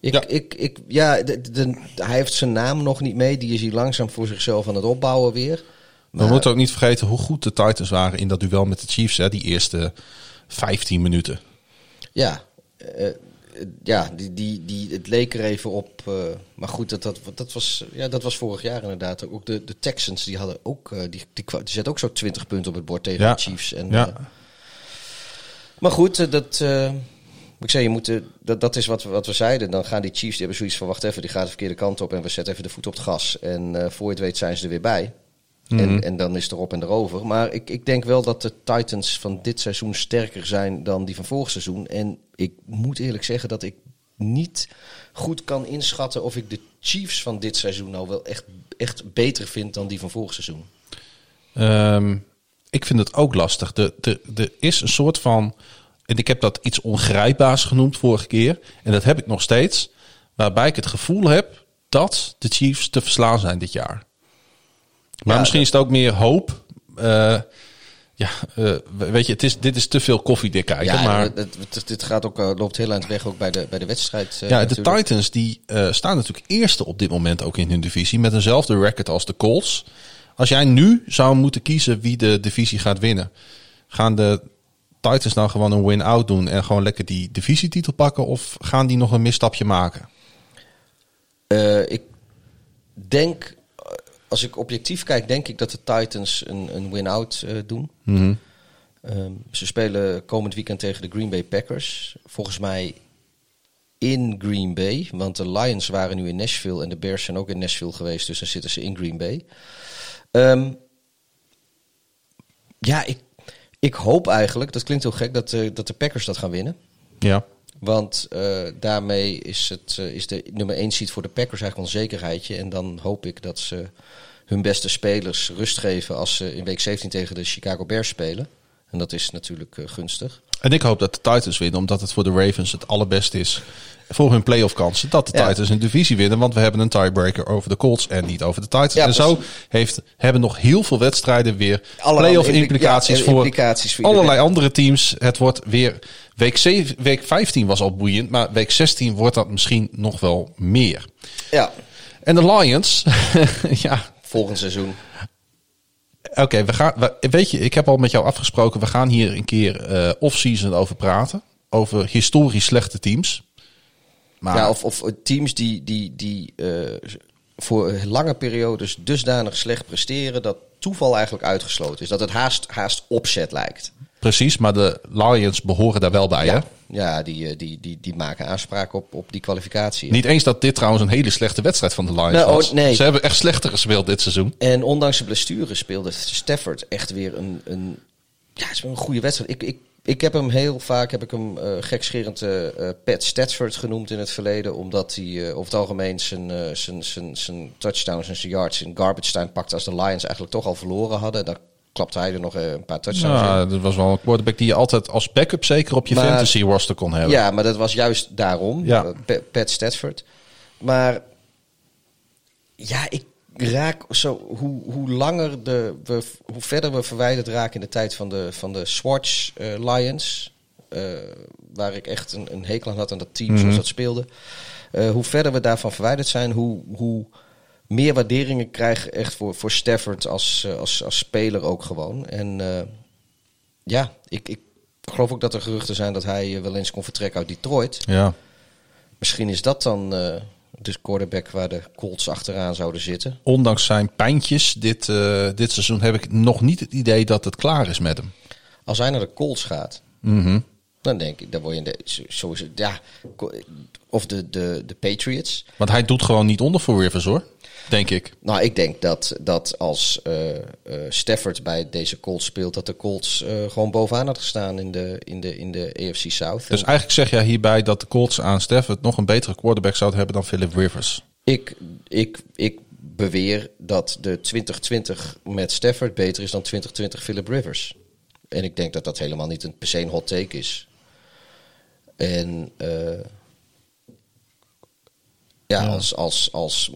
Ik, 0.00 0.12
Ja. 0.12 0.26
ik, 0.26 0.54
ik, 0.54 0.78
ja, 0.88 1.22
de, 1.22 1.40
de- 1.40 1.82
hij 1.94 2.16
heeft 2.16 2.32
zijn 2.32 2.52
naam 2.52 2.82
nog 2.82 3.00
niet 3.00 3.14
mee. 3.14 3.36
Die 3.38 3.52
is 3.54 3.60
hier 3.60 3.72
langzaam 3.72 4.10
voor 4.10 4.26
zichzelf 4.26 4.68
aan 4.68 4.74
het 4.74 4.84
opbouwen 4.84 5.32
weer. 5.32 5.64
We 6.10 6.26
moeten 6.26 6.50
ook 6.50 6.56
niet 6.56 6.70
vergeten 6.70 7.06
hoe 7.06 7.18
goed 7.18 7.42
de 7.42 7.52
Titans 7.52 7.90
waren 7.90 8.18
in 8.18 8.28
dat 8.28 8.40
duel 8.40 8.64
met 8.64 8.80
de 8.80 8.86
Chiefs. 8.86 9.16
Hè, 9.16 9.28
die 9.28 9.42
eerste 9.42 9.92
15 10.48 11.02
minuten. 11.02 11.40
Ja, 12.12 12.42
eh, 12.76 13.06
eh, 13.08 13.14
ja 13.84 14.10
die, 14.16 14.34
die, 14.34 14.64
die, 14.64 14.90
het 14.92 15.06
leek 15.06 15.34
er 15.34 15.40
even 15.44 15.70
op. 15.70 16.02
eh, 16.06 16.12
maar 16.54 16.68
goed, 16.68 16.88
dat, 16.90 17.02
dat, 17.02 17.20
dat, 17.34 17.52
was, 17.52 17.84
ja, 17.92 18.08
dat 18.08 18.22
was 18.22 18.36
vorig 18.36 18.62
jaar 18.62 18.82
inderdaad. 18.82 19.28
Ook 19.28 19.46
de, 19.46 19.64
de 19.64 19.78
Texans 19.78 20.24
die 20.24 20.38
hadden 20.38 20.58
ook, 20.62 20.94
die, 21.10 21.22
die, 21.32 21.44
zetten 21.64 21.86
ook 21.92 21.98
zo 21.98 22.12
20 22.12 22.46
punten 22.46 22.70
op 22.70 22.76
het 22.76 22.84
bord 22.84 23.02
tegen 23.02 23.24
Ja. 23.24 23.34
de 23.34 23.40
Chiefs. 23.40 23.72
En, 23.72 23.90
Ja. 23.90 24.12
maar 25.78 25.90
goed, 25.90 26.30
dat. 26.32 26.60
ik 27.60 27.70
zei, 27.70 27.82
je 27.82 27.88
moet, 27.88 28.12
dat, 28.42 28.60
dat 28.60 28.76
is 28.76 28.86
wat, 28.86 29.02
we- 29.02 29.08
wat 29.08 29.26
we 29.26 29.32
zeiden. 29.32 29.70
Dan 29.70 29.84
gaan 29.84 30.02
die 30.02 30.10
Chiefs, 30.14 30.30
die 30.30 30.38
hebben 30.38 30.56
zoiets 30.56 30.76
van, 30.76 30.86
wacht 30.86 31.04
even, 31.04 31.22
die 31.22 31.30
gaat 31.30 31.42
de 31.42 31.48
verkeerde 31.48 31.74
kant 31.74 32.00
op 32.00 32.12
en 32.12 32.22
we 32.22 32.28
zetten 32.28 32.52
even 32.52 32.64
de 32.66 32.70
voet 32.74 32.86
op 32.86 32.92
het 32.92 33.02
gas. 33.02 33.38
En 33.38 33.92
voor 33.92 34.06
je 34.06 34.10
het 34.12 34.20
weet 34.20 34.36
zijn 34.36 34.56
ze 34.56 34.62
er 34.64 34.68
weer 34.70 34.80
bij. 34.80 35.12
Mhm. 35.70 35.80
En, 35.80 36.02
en 36.02 36.16
dan 36.16 36.36
is 36.36 36.42
het 36.42 36.52
erop 36.52 36.72
en 36.72 36.82
erover. 36.82 37.26
Maar 37.26 37.52
ik, 37.52 37.70
ik 37.70 37.86
denk 37.86 38.04
wel 38.04 38.22
dat 38.22 38.42
de 38.42 38.52
Titans 38.64 39.18
van 39.18 39.38
dit 39.42 39.60
seizoen 39.60 39.94
sterker 39.94 40.46
zijn 40.46 40.82
dan 40.82 41.04
die 41.04 41.14
van 41.14 41.24
vorig 41.24 41.50
seizoen. 41.50 41.86
En 41.86 42.18
ik 42.34 42.52
moet 42.66 42.98
eerlijk 42.98 43.24
zeggen 43.24 43.48
dat 43.48 43.62
ik 43.62 43.74
niet 44.16 44.68
goed 45.12 45.44
kan 45.44 45.66
inschatten 45.66 46.22
of 46.22 46.36
ik 46.36 46.50
de 46.50 46.60
Chiefs 46.80 47.22
van 47.22 47.38
dit 47.38 47.56
seizoen 47.56 47.90
nou 47.90 48.08
wel 48.08 48.24
echt, 48.24 48.44
echt 48.76 49.12
beter 49.12 49.46
vind 49.46 49.74
dan 49.74 49.88
die 49.88 50.00
van 50.00 50.10
vorig 50.10 50.34
seizoen. 50.34 50.64
Ehm, 51.54 52.16
ik 52.70 52.84
vind 52.84 52.98
het 52.98 53.14
ook 53.14 53.34
lastig. 53.34 53.76
Er 53.76 53.92
de, 54.00 54.20
de 54.26 54.52
is 54.58 54.80
een 54.80 54.88
soort 54.88 55.18
van. 55.18 55.54
En 56.06 56.16
ik 56.16 56.26
heb 56.26 56.40
dat 56.40 56.58
iets 56.62 56.80
ongrijpbaars 56.80 57.64
genoemd 57.64 57.96
vorige 57.96 58.26
keer. 58.26 58.58
En 58.82 58.92
dat 58.92 59.04
heb 59.04 59.18
ik 59.18 59.26
nog 59.26 59.42
steeds. 59.42 59.90
Waarbij 60.34 60.68
ik 60.68 60.76
het 60.76 60.86
gevoel 60.86 61.28
heb 61.28 61.64
dat 61.88 62.36
de 62.38 62.48
Chiefs 62.48 62.88
te 62.88 63.00
verslaan 63.00 63.38
zijn 63.38 63.58
dit 63.58 63.72
jaar. 63.72 64.08
Maar 65.24 65.34
Ja, 65.34 65.40
misschien 65.40 65.60
is 65.60 65.66
het 65.66 65.76
ook 65.76 65.90
meer 65.90 66.12
hoop. 66.12 66.62
Eh, 66.96 67.40
ja, 68.14 68.28
eh, 68.54 68.74
weet 68.96 69.26
je, 69.26 69.32
het 69.32 69.42
is, 69.42 69.58
dit 69.60 69.76
is 69.76 69.86
te 69.88 70.00
veel 70.00 70.20
koffiedik 70.20 70.64
kijken. 70.64 70.84
Ja, 70.86 71.02
maar 71.02 71.30
het- 71.34 71.82
dit 71.86 72.02
gaat 72.02 72.24
ook, 72.26 72.38
eh, 72.38 72.50
loopt 72.56 72.76
heel 72.76 72.92
aan 72.92 72.98
het 73.00 73.08
weg 73.08 73.26
ook 73.26 73.38
bij 73.38 73.50
de, 73.50 73.66
bij 73.70 73.78
de 73.78 73.86
wedstrijd. 73.86 74.42
ja, 74.48 74.64
de. 74.64 74.74
Titans 74.80 75.30
die 75.30 75.60
staan 75.90 76.16
natuurlijk 76.16 76.44
eerste 76.50 76.84
op 76.86 76.98
dit 76.98 77.10
moment 77.10 77.42
ook 77.42 77.56
in 77.56 77.70
hun 77.70 77.80
divisie. 77.80 78.18
Met 78.18 78.32
eenzelfde 78.32 78.78
record 78.78 79.08
als 79.08 79.24
de 79.24 79.36
Colts. 79.36 79.84
Als 80.36 80.48
jij 80.48 80.64
nu 80.64 81.02
zou 81.06 81.34
moeten 81.36 81.62
kiezen 81.62 82.00
wie 82.00 82.16
de 82.16 82.40
divisie 82.40 82.78
gaat 82.78 82.98
winnen, 82.98 83.30
gaan 83.88 84.14
de 84.14 84.40
Titans 85.00 85.34
dan 85.34 85.50
gewoon 85.50 85.72
een 85.72 85.84
win-out 85.84 86.26
doen 86.28 86.48
en 86.48 86.64
gewoon 86.64 86.82
lekker 86.82 87.04
die 87.04 87.28
divisietitel 87.32 87.92
pakken? 87.92 88.26
Of 88.26 88.56
gaan 88.60 88.86
die 88.86 88.96
nog 88.96 89.12
een 89.12 89.22
misstapje 89.22 89.64
maken? 89.64 90.08
Ik 91.86 92.02
denk, 92.94 93.54
als 94.30 94.42
ik 94.42 94.56
objectief 94.56 95.02
kijk, 95.02 95.28
denk 95.28 95.48
ik 95.48 95.58
dat 95.58 95.70
de 95.70 95.78
Titans 95.84 96.42
een, 96.46 96.76
een 96.76 96.90
win-out 96.92 97.44
eh, 97.46 97.56
doen. 97.66 97.90
Mhm. 98.02 98.34
Ehm, 99.02 99.32
ze 99.50 99.66
spelen 99.66 100.24
komend 100.24 100.54
weekend 100.54 100.78
tegen 100.78 101.02
de 101.02 101.08
Green 101.08 101.28
Bay 101.28 101.44
Packers. 101.44 102.16
Volgens 102.24 102.58
mij 102.58 102.94
in 103.98 104.34
Green 104.38 104.74
Bay. 104.74 105.08
Want 105.12 105.36
de 105.36 105.50
Lions 105.50 105.88
waren 105.88 106.16
nu 106.16 106.28
in 106.28 106.36
Nashville 106.36 106.82
en 106.82 106.88
de 106.88 106.96
Bears 106.96 107.24
zijn 107.24 107.38
ook 107.38 107.48
in 107.48 107.58
Nashville 107.58 107.92
geweest. 107.92 108.26
Dus 108.26 108.38
dan 108.38 108.48
zitten 108.48 108.70
ze 108.70 108.82
in 108.82 108.96
Green 108.96 109.16
Bay. 109.16 109.44
Ehm, 110.30 110.72
ja, 112.78 113.04
ik, 113.04 113.18
ik 113.78 113.94
hoop 113.94 114.26
eigenlijk, 114.26 114.72
dat 114.72 114.82
klinkt 114.82 115.02
heel 115.02 115.12
gek, 115.12 115.34
dat, 115.34 115.48
de 115.48 115.72
dat 115.72 115.86
de 115.86 115.92
Packers 115.92 116.24
dat 116.24 116.36
gaan 116.36 116.50
winnen. 116.50 116.76
Ja. 117.18 117.44
Want 117.80 118.26
eh, 118.30 118.62
daarmee 118.80 119.38
is, 119.38 119.68
het, 119.68 119.96
eh, 119.98 120.14
is 120.14 120.26
de 120.26 120.44
nummer 120.52 120.76
1 120.76 120.90
seed 120.90 121.10
voor 121.10 121.22
de 121.22 121.28
Packers 121.28 121.60
eigenlijk 121.60 121.92
een 121.92 122.00
zekerheidje. 122.00 122.56
En 122.56 122.68
dan 122.68 122.98
hoop 123.02 123.26
ik 123.26 123.42
dat 123.42 123.58
ze 123.58 123.86
hun 124.44 124.62
beste 124.62 124.88
spelers 124.88 125.50
rust 125.56 125.78
geven 125.78 126.16
als 126.16 126.36
ze 126.36 126.56
in 126.56 126.64
week 126.64 126.80
17 126.80 127.10
tegen 127.10 127.34
de 127.34 127.44
Chicago 127.44 127.84
Bears 127.84 128.08
spelen. 128.08 128.48
En 128.90 128.98
dat 128.98 129.12
is 129.12 129.30
natuurlijk 129.30 129.76
uh, 129.76 129.88
gunstig. 129.88 130.40
En 130.60 130.70
ik 130.70 130.82
hoop 130.82 130.98
dat 130.98 131.14
de 131.14 131.20
Titans 131.20 131.58
winnen, 131.58 131.78
omdat 131.78 132.00
het 132.00 132.12
voor 132.12 132.24
de 132.24 132.30
Ravens 132.30 132.72
het 132.72 132.88
allerbeste 132.88 133.38
is 133.38 133.62
voor 134.08 134.30
hun 134.30 134.42
playoff 134.42 134.74
kansen. 134.74 135.10
Dat 135.10 135.26
de 135.26 135.38
ja. 135.38 135.48
Titans 135.48 135.68
een 135.68 135.78
divisie 135.78 136.16
winnen, 136.16 136.38
want 136.38 136.54
we 136.54 136.60
hebben 136.60 136.80
een 136.80 136.88
tiebreaker 136.88 137.46
over 137.46 137.68
de 137.68 137.76
Colts 137.76 138.08
en 138.08 138.24
niet 138.24 138.42
over 138.42 138.60
de 138.60 138.68
Titans. 138.68 138.94
Ja, 138.94 139.06
en 139.06 139.14
zo 139.14 139.38
heeft, 139.68 140.02
hebben 140.16 140.40
nog 140.40 140.60
heel 140.60 140.82
veel 140.82 140.98
wedstrijden 140.98 141.56
weer 141.56 141.80
playoff 142.02 142.48
implicaties, 142.48 143.18
ja, 143.18 143.24
voor, 143.24 143.34
implicaties 143.34 143.94
voor 143.94 144.04
allerlei 144.04 144.38
andere 144.38 144.70
teams. 144.70 145.14
Het 145.18 145.38
wordt 145.38 145.60
weer 145.64 145.98
week, 146.36 146.56
7, 146.56 146.96
week 147.02 147.24
15 147.24 147.66
was 147.66 147.80
al 147.80 147.96
boeiend, 147.96 148.30
maar 148.30 148.52
week 148.52 148.70
16 148.70 149.14
wordt 149.14 149.34
dat 149.34 149.50
misschien 149.50 149.88
nog 149.92 150.20
wel 150.20 150.52
meer. 150.56 151.04
Ja. 151.50 151.72
En 152.22 152.34
de 152.34 152.44
Lions, 152.44 153.04
ja. 153.82 154.12
Volgend 154.22 154.58
seizoen. 154.58 154.94
Oké, 156.30 156.40
okay, 156.40 156.64
we 156.64 156.72
gaan. 156.72 156.92
We, 156.96 157.28
weet 157.30 157.50
je, 157.50 157.58
ik 157.58 157.74
heb 157.74 157.88
al 157.88 157.96
met 157.96 158.10
jou 158.10 158.24
afgesproken. 158.24 158.80
We 158.80 158.86
gaan 158.86 159.08
hier 159.08 159.36
een 159.36 159.44
keer 159.44 159.90
uh, 159.90 160.12
off-season 160.18 160.74
over 160.74 160.94
praten. 160.94 161.42
Over 161.68 162.08
historisch 162.08 162.64
slechte 162.64 162.98
teams. 162.98 163.42
Maar... 164.38 164.56
Ja, 164.56 164.68
of, 164.68 164.84
of 164.84 165.02
teams 165.22 165.54
die, 165.54 165.84
die, 165.84 166.16
die 166.16 166.52
uh, 166.56 166.96
voor 167.56 168.00
lange 168.04 168.34
periodes 168.34 168.96
dusdanig 169.00 169.56
slecht 169.56 169.86
presteren 169.86 170.42
dat 170.42 170.56
toeval 170.78 171.14
eigenlijk 171.14 171.44
uitgesloten 171.44 172.02
is. 172.02 172.08
Dat 172.08 172.20
het 172.20 172.30
haast, 172.30 172.66
haast 172.70 173.04
opzet 173.08 173.52
lijkt. 173.52 173.92
Precies, 174.20 174.58
maar 174.58 174.72
de 174.72 175.00
Lions 175.08 175.62
behoren 175.62 176.00
daar 176.00 176.10
wel 176.10 176.28
bij, 176.28 176.44
ja. 176.44 176.54
hè? 176.54 176.60
Ja, 176.92 177.22
die, 177.22 177.56
die, 177.56 177.78
die, 177.80 177.98
die 178.00 178.14
maken 178.14 178.46
aanspraak 178.46 178.92
op, 178.92 179.14
op 179.14 179.32
die 179.32 179.40
kwalificatie. 179.40 180.10
Niet 180.10 180.24
eens 180.24 180.42
dat 180.42 180.60
dit 180.60 180.74
trouwens 180.74 181.02
een 181.02 181.08
hele 181.08 181.30
slechte 181.30 181.62
wedstrijd 181.62 181.94
van 181.94 182.06
de 182.06 182.12
Lions 182.12 182.32
nou, 182.32 182.54
was. 182.54 182.68
Oh, 182.68 182.74
nee. 182.74 182.94
Ze 182.94 183.02
hebben 183.02 183.22
echt 183.22 183.36
slechter 183.36 183.70
gespeeld 183.70 184.06
dit 184.06 184.20
seizoen. 184.20 184.54
En 184.58 184.82
ondanks 184.82 185.18
de 185.18 185.24
blessure 185.24 185.74
speelde 185.74 186.10
Stafford 186.10 186.88
echt 186.88 187.10
weer 187.10 187.38
een, 187.38 187.60
een, 187.64 187.98
ja, 188.54 188.66
een 188.82 188.96
goede 188.96 189.20
wedstrijd. 189.20 189.50
Ik, 189.50 189.62
ik, 189.62 189.76
ik 190.04 190.20
heb 190.20 190.32
hem 190.32 190.48
heel 190.48 190.78
vaak, 190.78 191.10
heb 191.10 191.22
ik 191.22 191.30
hem 191.30 191.58
uh, 191.58 191.64
gekscherend 191.80 192.42
uh, 192.42 192.68
Pat 193.04 193.22
Stafford 193.22 193.76
genoemd 193.76 194.10
in 194.10 194.18
het 194.18 194.30
verleden. 194.30 194.74
Omdat 194.74 195.14
hij 195.14 195.24
uh, 195.24 195.48
over 195.48 195.64
het 195.64 195.80
algemeen 195.80 196.20
zijn, 196.20 196.76
zijn, 196.76 197.04
zijn, 197.04 197.36
zijn 197.36 197.72
touchdowns 197.78 198.28
en 198.28 198.36
zijn 198.36 198.52
yards 198.52 198.82
in 198.82 198.96
garbage 198.96 199.32
time 199.32 199.48
pakte 199.48 199.74
als 199.74 199.84
de 199.84 199.94
Lions 199.94 200.24
eigenlijk 200.24 200.50
toch 200.52 200.66
al 200.66 200.74
verloren 200.74 201.18
hadden. 201.18 201.44
Dan 201.44 201.56
klapte 201.92 202.18
hij 202.18 202.32
er 202.32 202.40
nog 202.40 202.54
een 202.54 202.84
paar 202.84 203.00
touchdowns 203.00 203.40
ja, 203.40 203.64
Dat 203.64 203.80
was 203.80 203.96
wel 203.96 204.10
een 204.10 204.20
quarterback 204.20 204.58
die 204.58 204.66
je 204.66 204.74
altijd 204.74 205.10
als 205.10 205.32
backup 205.32 205.64
zeker 205.64 205.96
op 205.96 206.06
je 206.06 206.14
maar, 206.14 206.24
fantasy 206.24 206.62
roster 206.62 206.94
kon 206.94 207.12
hebben. 207.12 207.30
Ja, 207.30 207.50
maar 207.50 207.64
dat 207.64 207.76
was 207.76 207.92
juist 207.92 208.36
daarom. 208.36 208.84
Ja. 208.84 209.12
Pat 209.50 209.70
Stafford. 209.70 210.24
Maar 210.78 211.22
ja, 212.76 213.06
ik 213.08 213.24
raak 213.54 214.02
zo, 214.10 214.40
hoe, 214.58 214.82
hoe 214.92 215.10
langer 215.10 215.62
de, 215.62 215.94
we, 216.04 216.22
hoe 216.52 216.62
verder 216.62 216.92
we 216.92 217.02
verwijderd 217.02 217.48
raken 217.48 217.74
in 217.74 217.80
de 217.80 217.88
tijd 217.88 218.14
van 218.14 218.28
de, 218.28 218.48
van 218.50 218.72
de 218.72 218.84
Swatch 218.84 219.52
uh, 219.58 219.94
Lions, 219.94 220.54
uh, 220.88 221.02
waar 221.74 221.94
ik 221.94 222.06
echt 222.06 222.32
een, 222.32 222.48
een 222.52 222.64
hekel 222.64 222.90
aan 222.90 222.96
had 222.96 223.12
aan 223.12 223.18
dat 223.18 223.28
team 223.32 223.50
mm 223.50 223.54
-hmm. 223.54 223.62
zoals 223.62 223.76
dat 223.76 223.86
speelde. 223.86 224.26
Uh, 224.92 225.10
hoe 225.10 225.24
verder 225.24 225.52
we 225.52 225.60
daarvan 225.60 225.92
verwijderd 225.92 226.28
zijn, 226.28 226.52
hoe, 226.52 226.80
hoe 226.94 227.26
meer 227.90 228.14
waarderingen 228.14 228.70
krijgen 228.70 229.12
echt 229.12 229.34
voor, 229.34 229.54
voor 229.54 229.70
Stafford 229.70 230.26
als, 230.26 230.66
als, 230.78 231.04
als 231.04 231.18
speler 231.18 231.62
ook 231.62 231.82
gewoon. 231.82 232.26
En 232.26 232.60
ja, 233.84 234.12
ik, 234.28 234.48
ik 234.48 234.58
geloof 235.00 235.32
ook 235.32 235.40
dat 235.40 235.54
er 235.54 235.62
geruchten 235.62 235.94
zijn 235.94 236.12
dat 236.12 236.24
hij 236.24 236.62
wel 236.62 236.76
eens 236.76 236.90
kon 236.90 237.04
vertrekken 237.04 237.38
uit 237.38 237.48
Detroit. 237.48 238.02
Ja. 238.06 238.34
Misschien 239.18 239.48
is 239.48 239.62
dat 239.62 239.82
dan 239.82 240.12
de 240.82 240.94
quarterback 241.02 241.50
waar 241.50 241.68
de 241.68 241.82
Colts 241.96 242.28
achteraan 242.28 242.74
zouden 242.74 243.00
zitten. 243.00 243.38
Ondanks 243.42 243.84
zijn 243.84 244.10
pijntjes 244.16 244.72
dit, 244.72 245.08
uh, 245.08 245.48
dit 245.54 245.72
seizoen 245.72 246.00
heb 246.00 246.14
ik 246.14 246.32
nog 246.32 246.60
niet 246.60 246.80
het 246.80 246.92
idee 246.92 247.24
dat 247.24 247.44
het 247.44 247.56
klaar 247.56 247.88
is 247.88 247.98
met 247.98 248.16
hem. 248.16 248.32
Als 248.84 248.98
hij 248.98 249.10
naar 249.10 249.20
de 249.20 249.32
Colts 249.34 249.64
gaat, 249.64 250.02
mm 250.20 250.42
-hmm. 250.42 250.64
dan 251.00 251.18
denk 251.18 251.40
ik, 251.40 251.52
dan 251.52 251.60
word 251.60 251.74
je 251.74 251.78
in 251.78 251.84
de, 251.84 251.98
het, 251.98 252.70
ja, 252.74 253.00
of 254.08 254.26
de, 254.26 254.50
de, 254.50 254.82
de 254.86 254.94
Patriots. 254.94 255.64
Want 255.76 255.90
hij 255.90 256.02
doet 256.02 256.22
gewoon 256.22 256.46
niet 256.46 256.60
onder 256.60 256.80
voor 256.80 257.02
Rivers 257.02 257.24
hoor. 257.24 257.44
Denk 257.88 258.10
ik. 258.10 258.32
Nou, 258.40 258.62
ik 258.62 258.76
denk 258.76 259.00
dat, 259.00 259.36
dat 259.40 259.78
als 259.78 260.20
uh, 260.26 260.54
uh, 260.54 260.60
Stafford 261.08 261.62
bij 261.62 261.90
deze 261.90 262.20
Colts 262.20 262.44
speelt, 262.44 262.74
dat 262.74 262.86
de 262.86 262.96
Colts 262.96 263.42
uh, 263.42 263.70
gewoon 263.70 263.90
bovenaan 263.90 264.26
had 264.26 264.38
gestaan 264.38 264.78
in 264.78 264.90
de, 264.90 265.20
in 265.24 265.40
de, 265.40 265.56
in 265.56 265.72
de 265.72 266.08
AFC 266.08 266.30
South. 266.30 266.68
Dus 266.68 266.82
eigenlijk 266.82 267.10
zeg 267.10 267.30
jij 267.30 267.44
hierbij 267.44 267.82
dat 267.82 268.00
de 268.00 268.06
Colts 268.06 268.40
aan 268.40 268.60
Stafford 268.60 269.02
nog 269.02 269.16
een 269.16 269.24
betere 269.24 269.54
quarterback 269.54 269.96
zouden 269.96 270.18
hebben 270.18 270.36
dan 270.36 270.46
Philip 270.46 270.74
Rivers. 270.74 271.22
Ik, 271.44 271.74
ik, 272.08 272.42
ik 272.54 272.78
beweer 272.90 273.70
dat 273.78 274.18
de 274.20 274.40
2020 274.40 275.38
met 275.44 275.72
Stafford 275.72 276.14
beter 276.14 276.42
is 276.42 276.50
dan 276.50 276.62
2020 276.62 277.22
Philip 277.22 277.48
Rivers. 277.48 277.94
En 278.48 278.64
ik 278.64 278.76
denk 278.76 278.92
dat 278.92 279.04
dat 279.04 279.18
helemaal 279.18 279.46
niet 279.46 279.62
een, 279.62 279.78
per 279.78 279.88
se 279.88 280.00
een 280.00 280.08
hot 280.08 280.26
take 280.26 280.58
is. 280.58 280.88
En 282.16 282.72
ja, 285.66 285.82
ja, 285.82 285.86
als, 285.86 286.16
als, 286.16 286.52
als 286.52 286.90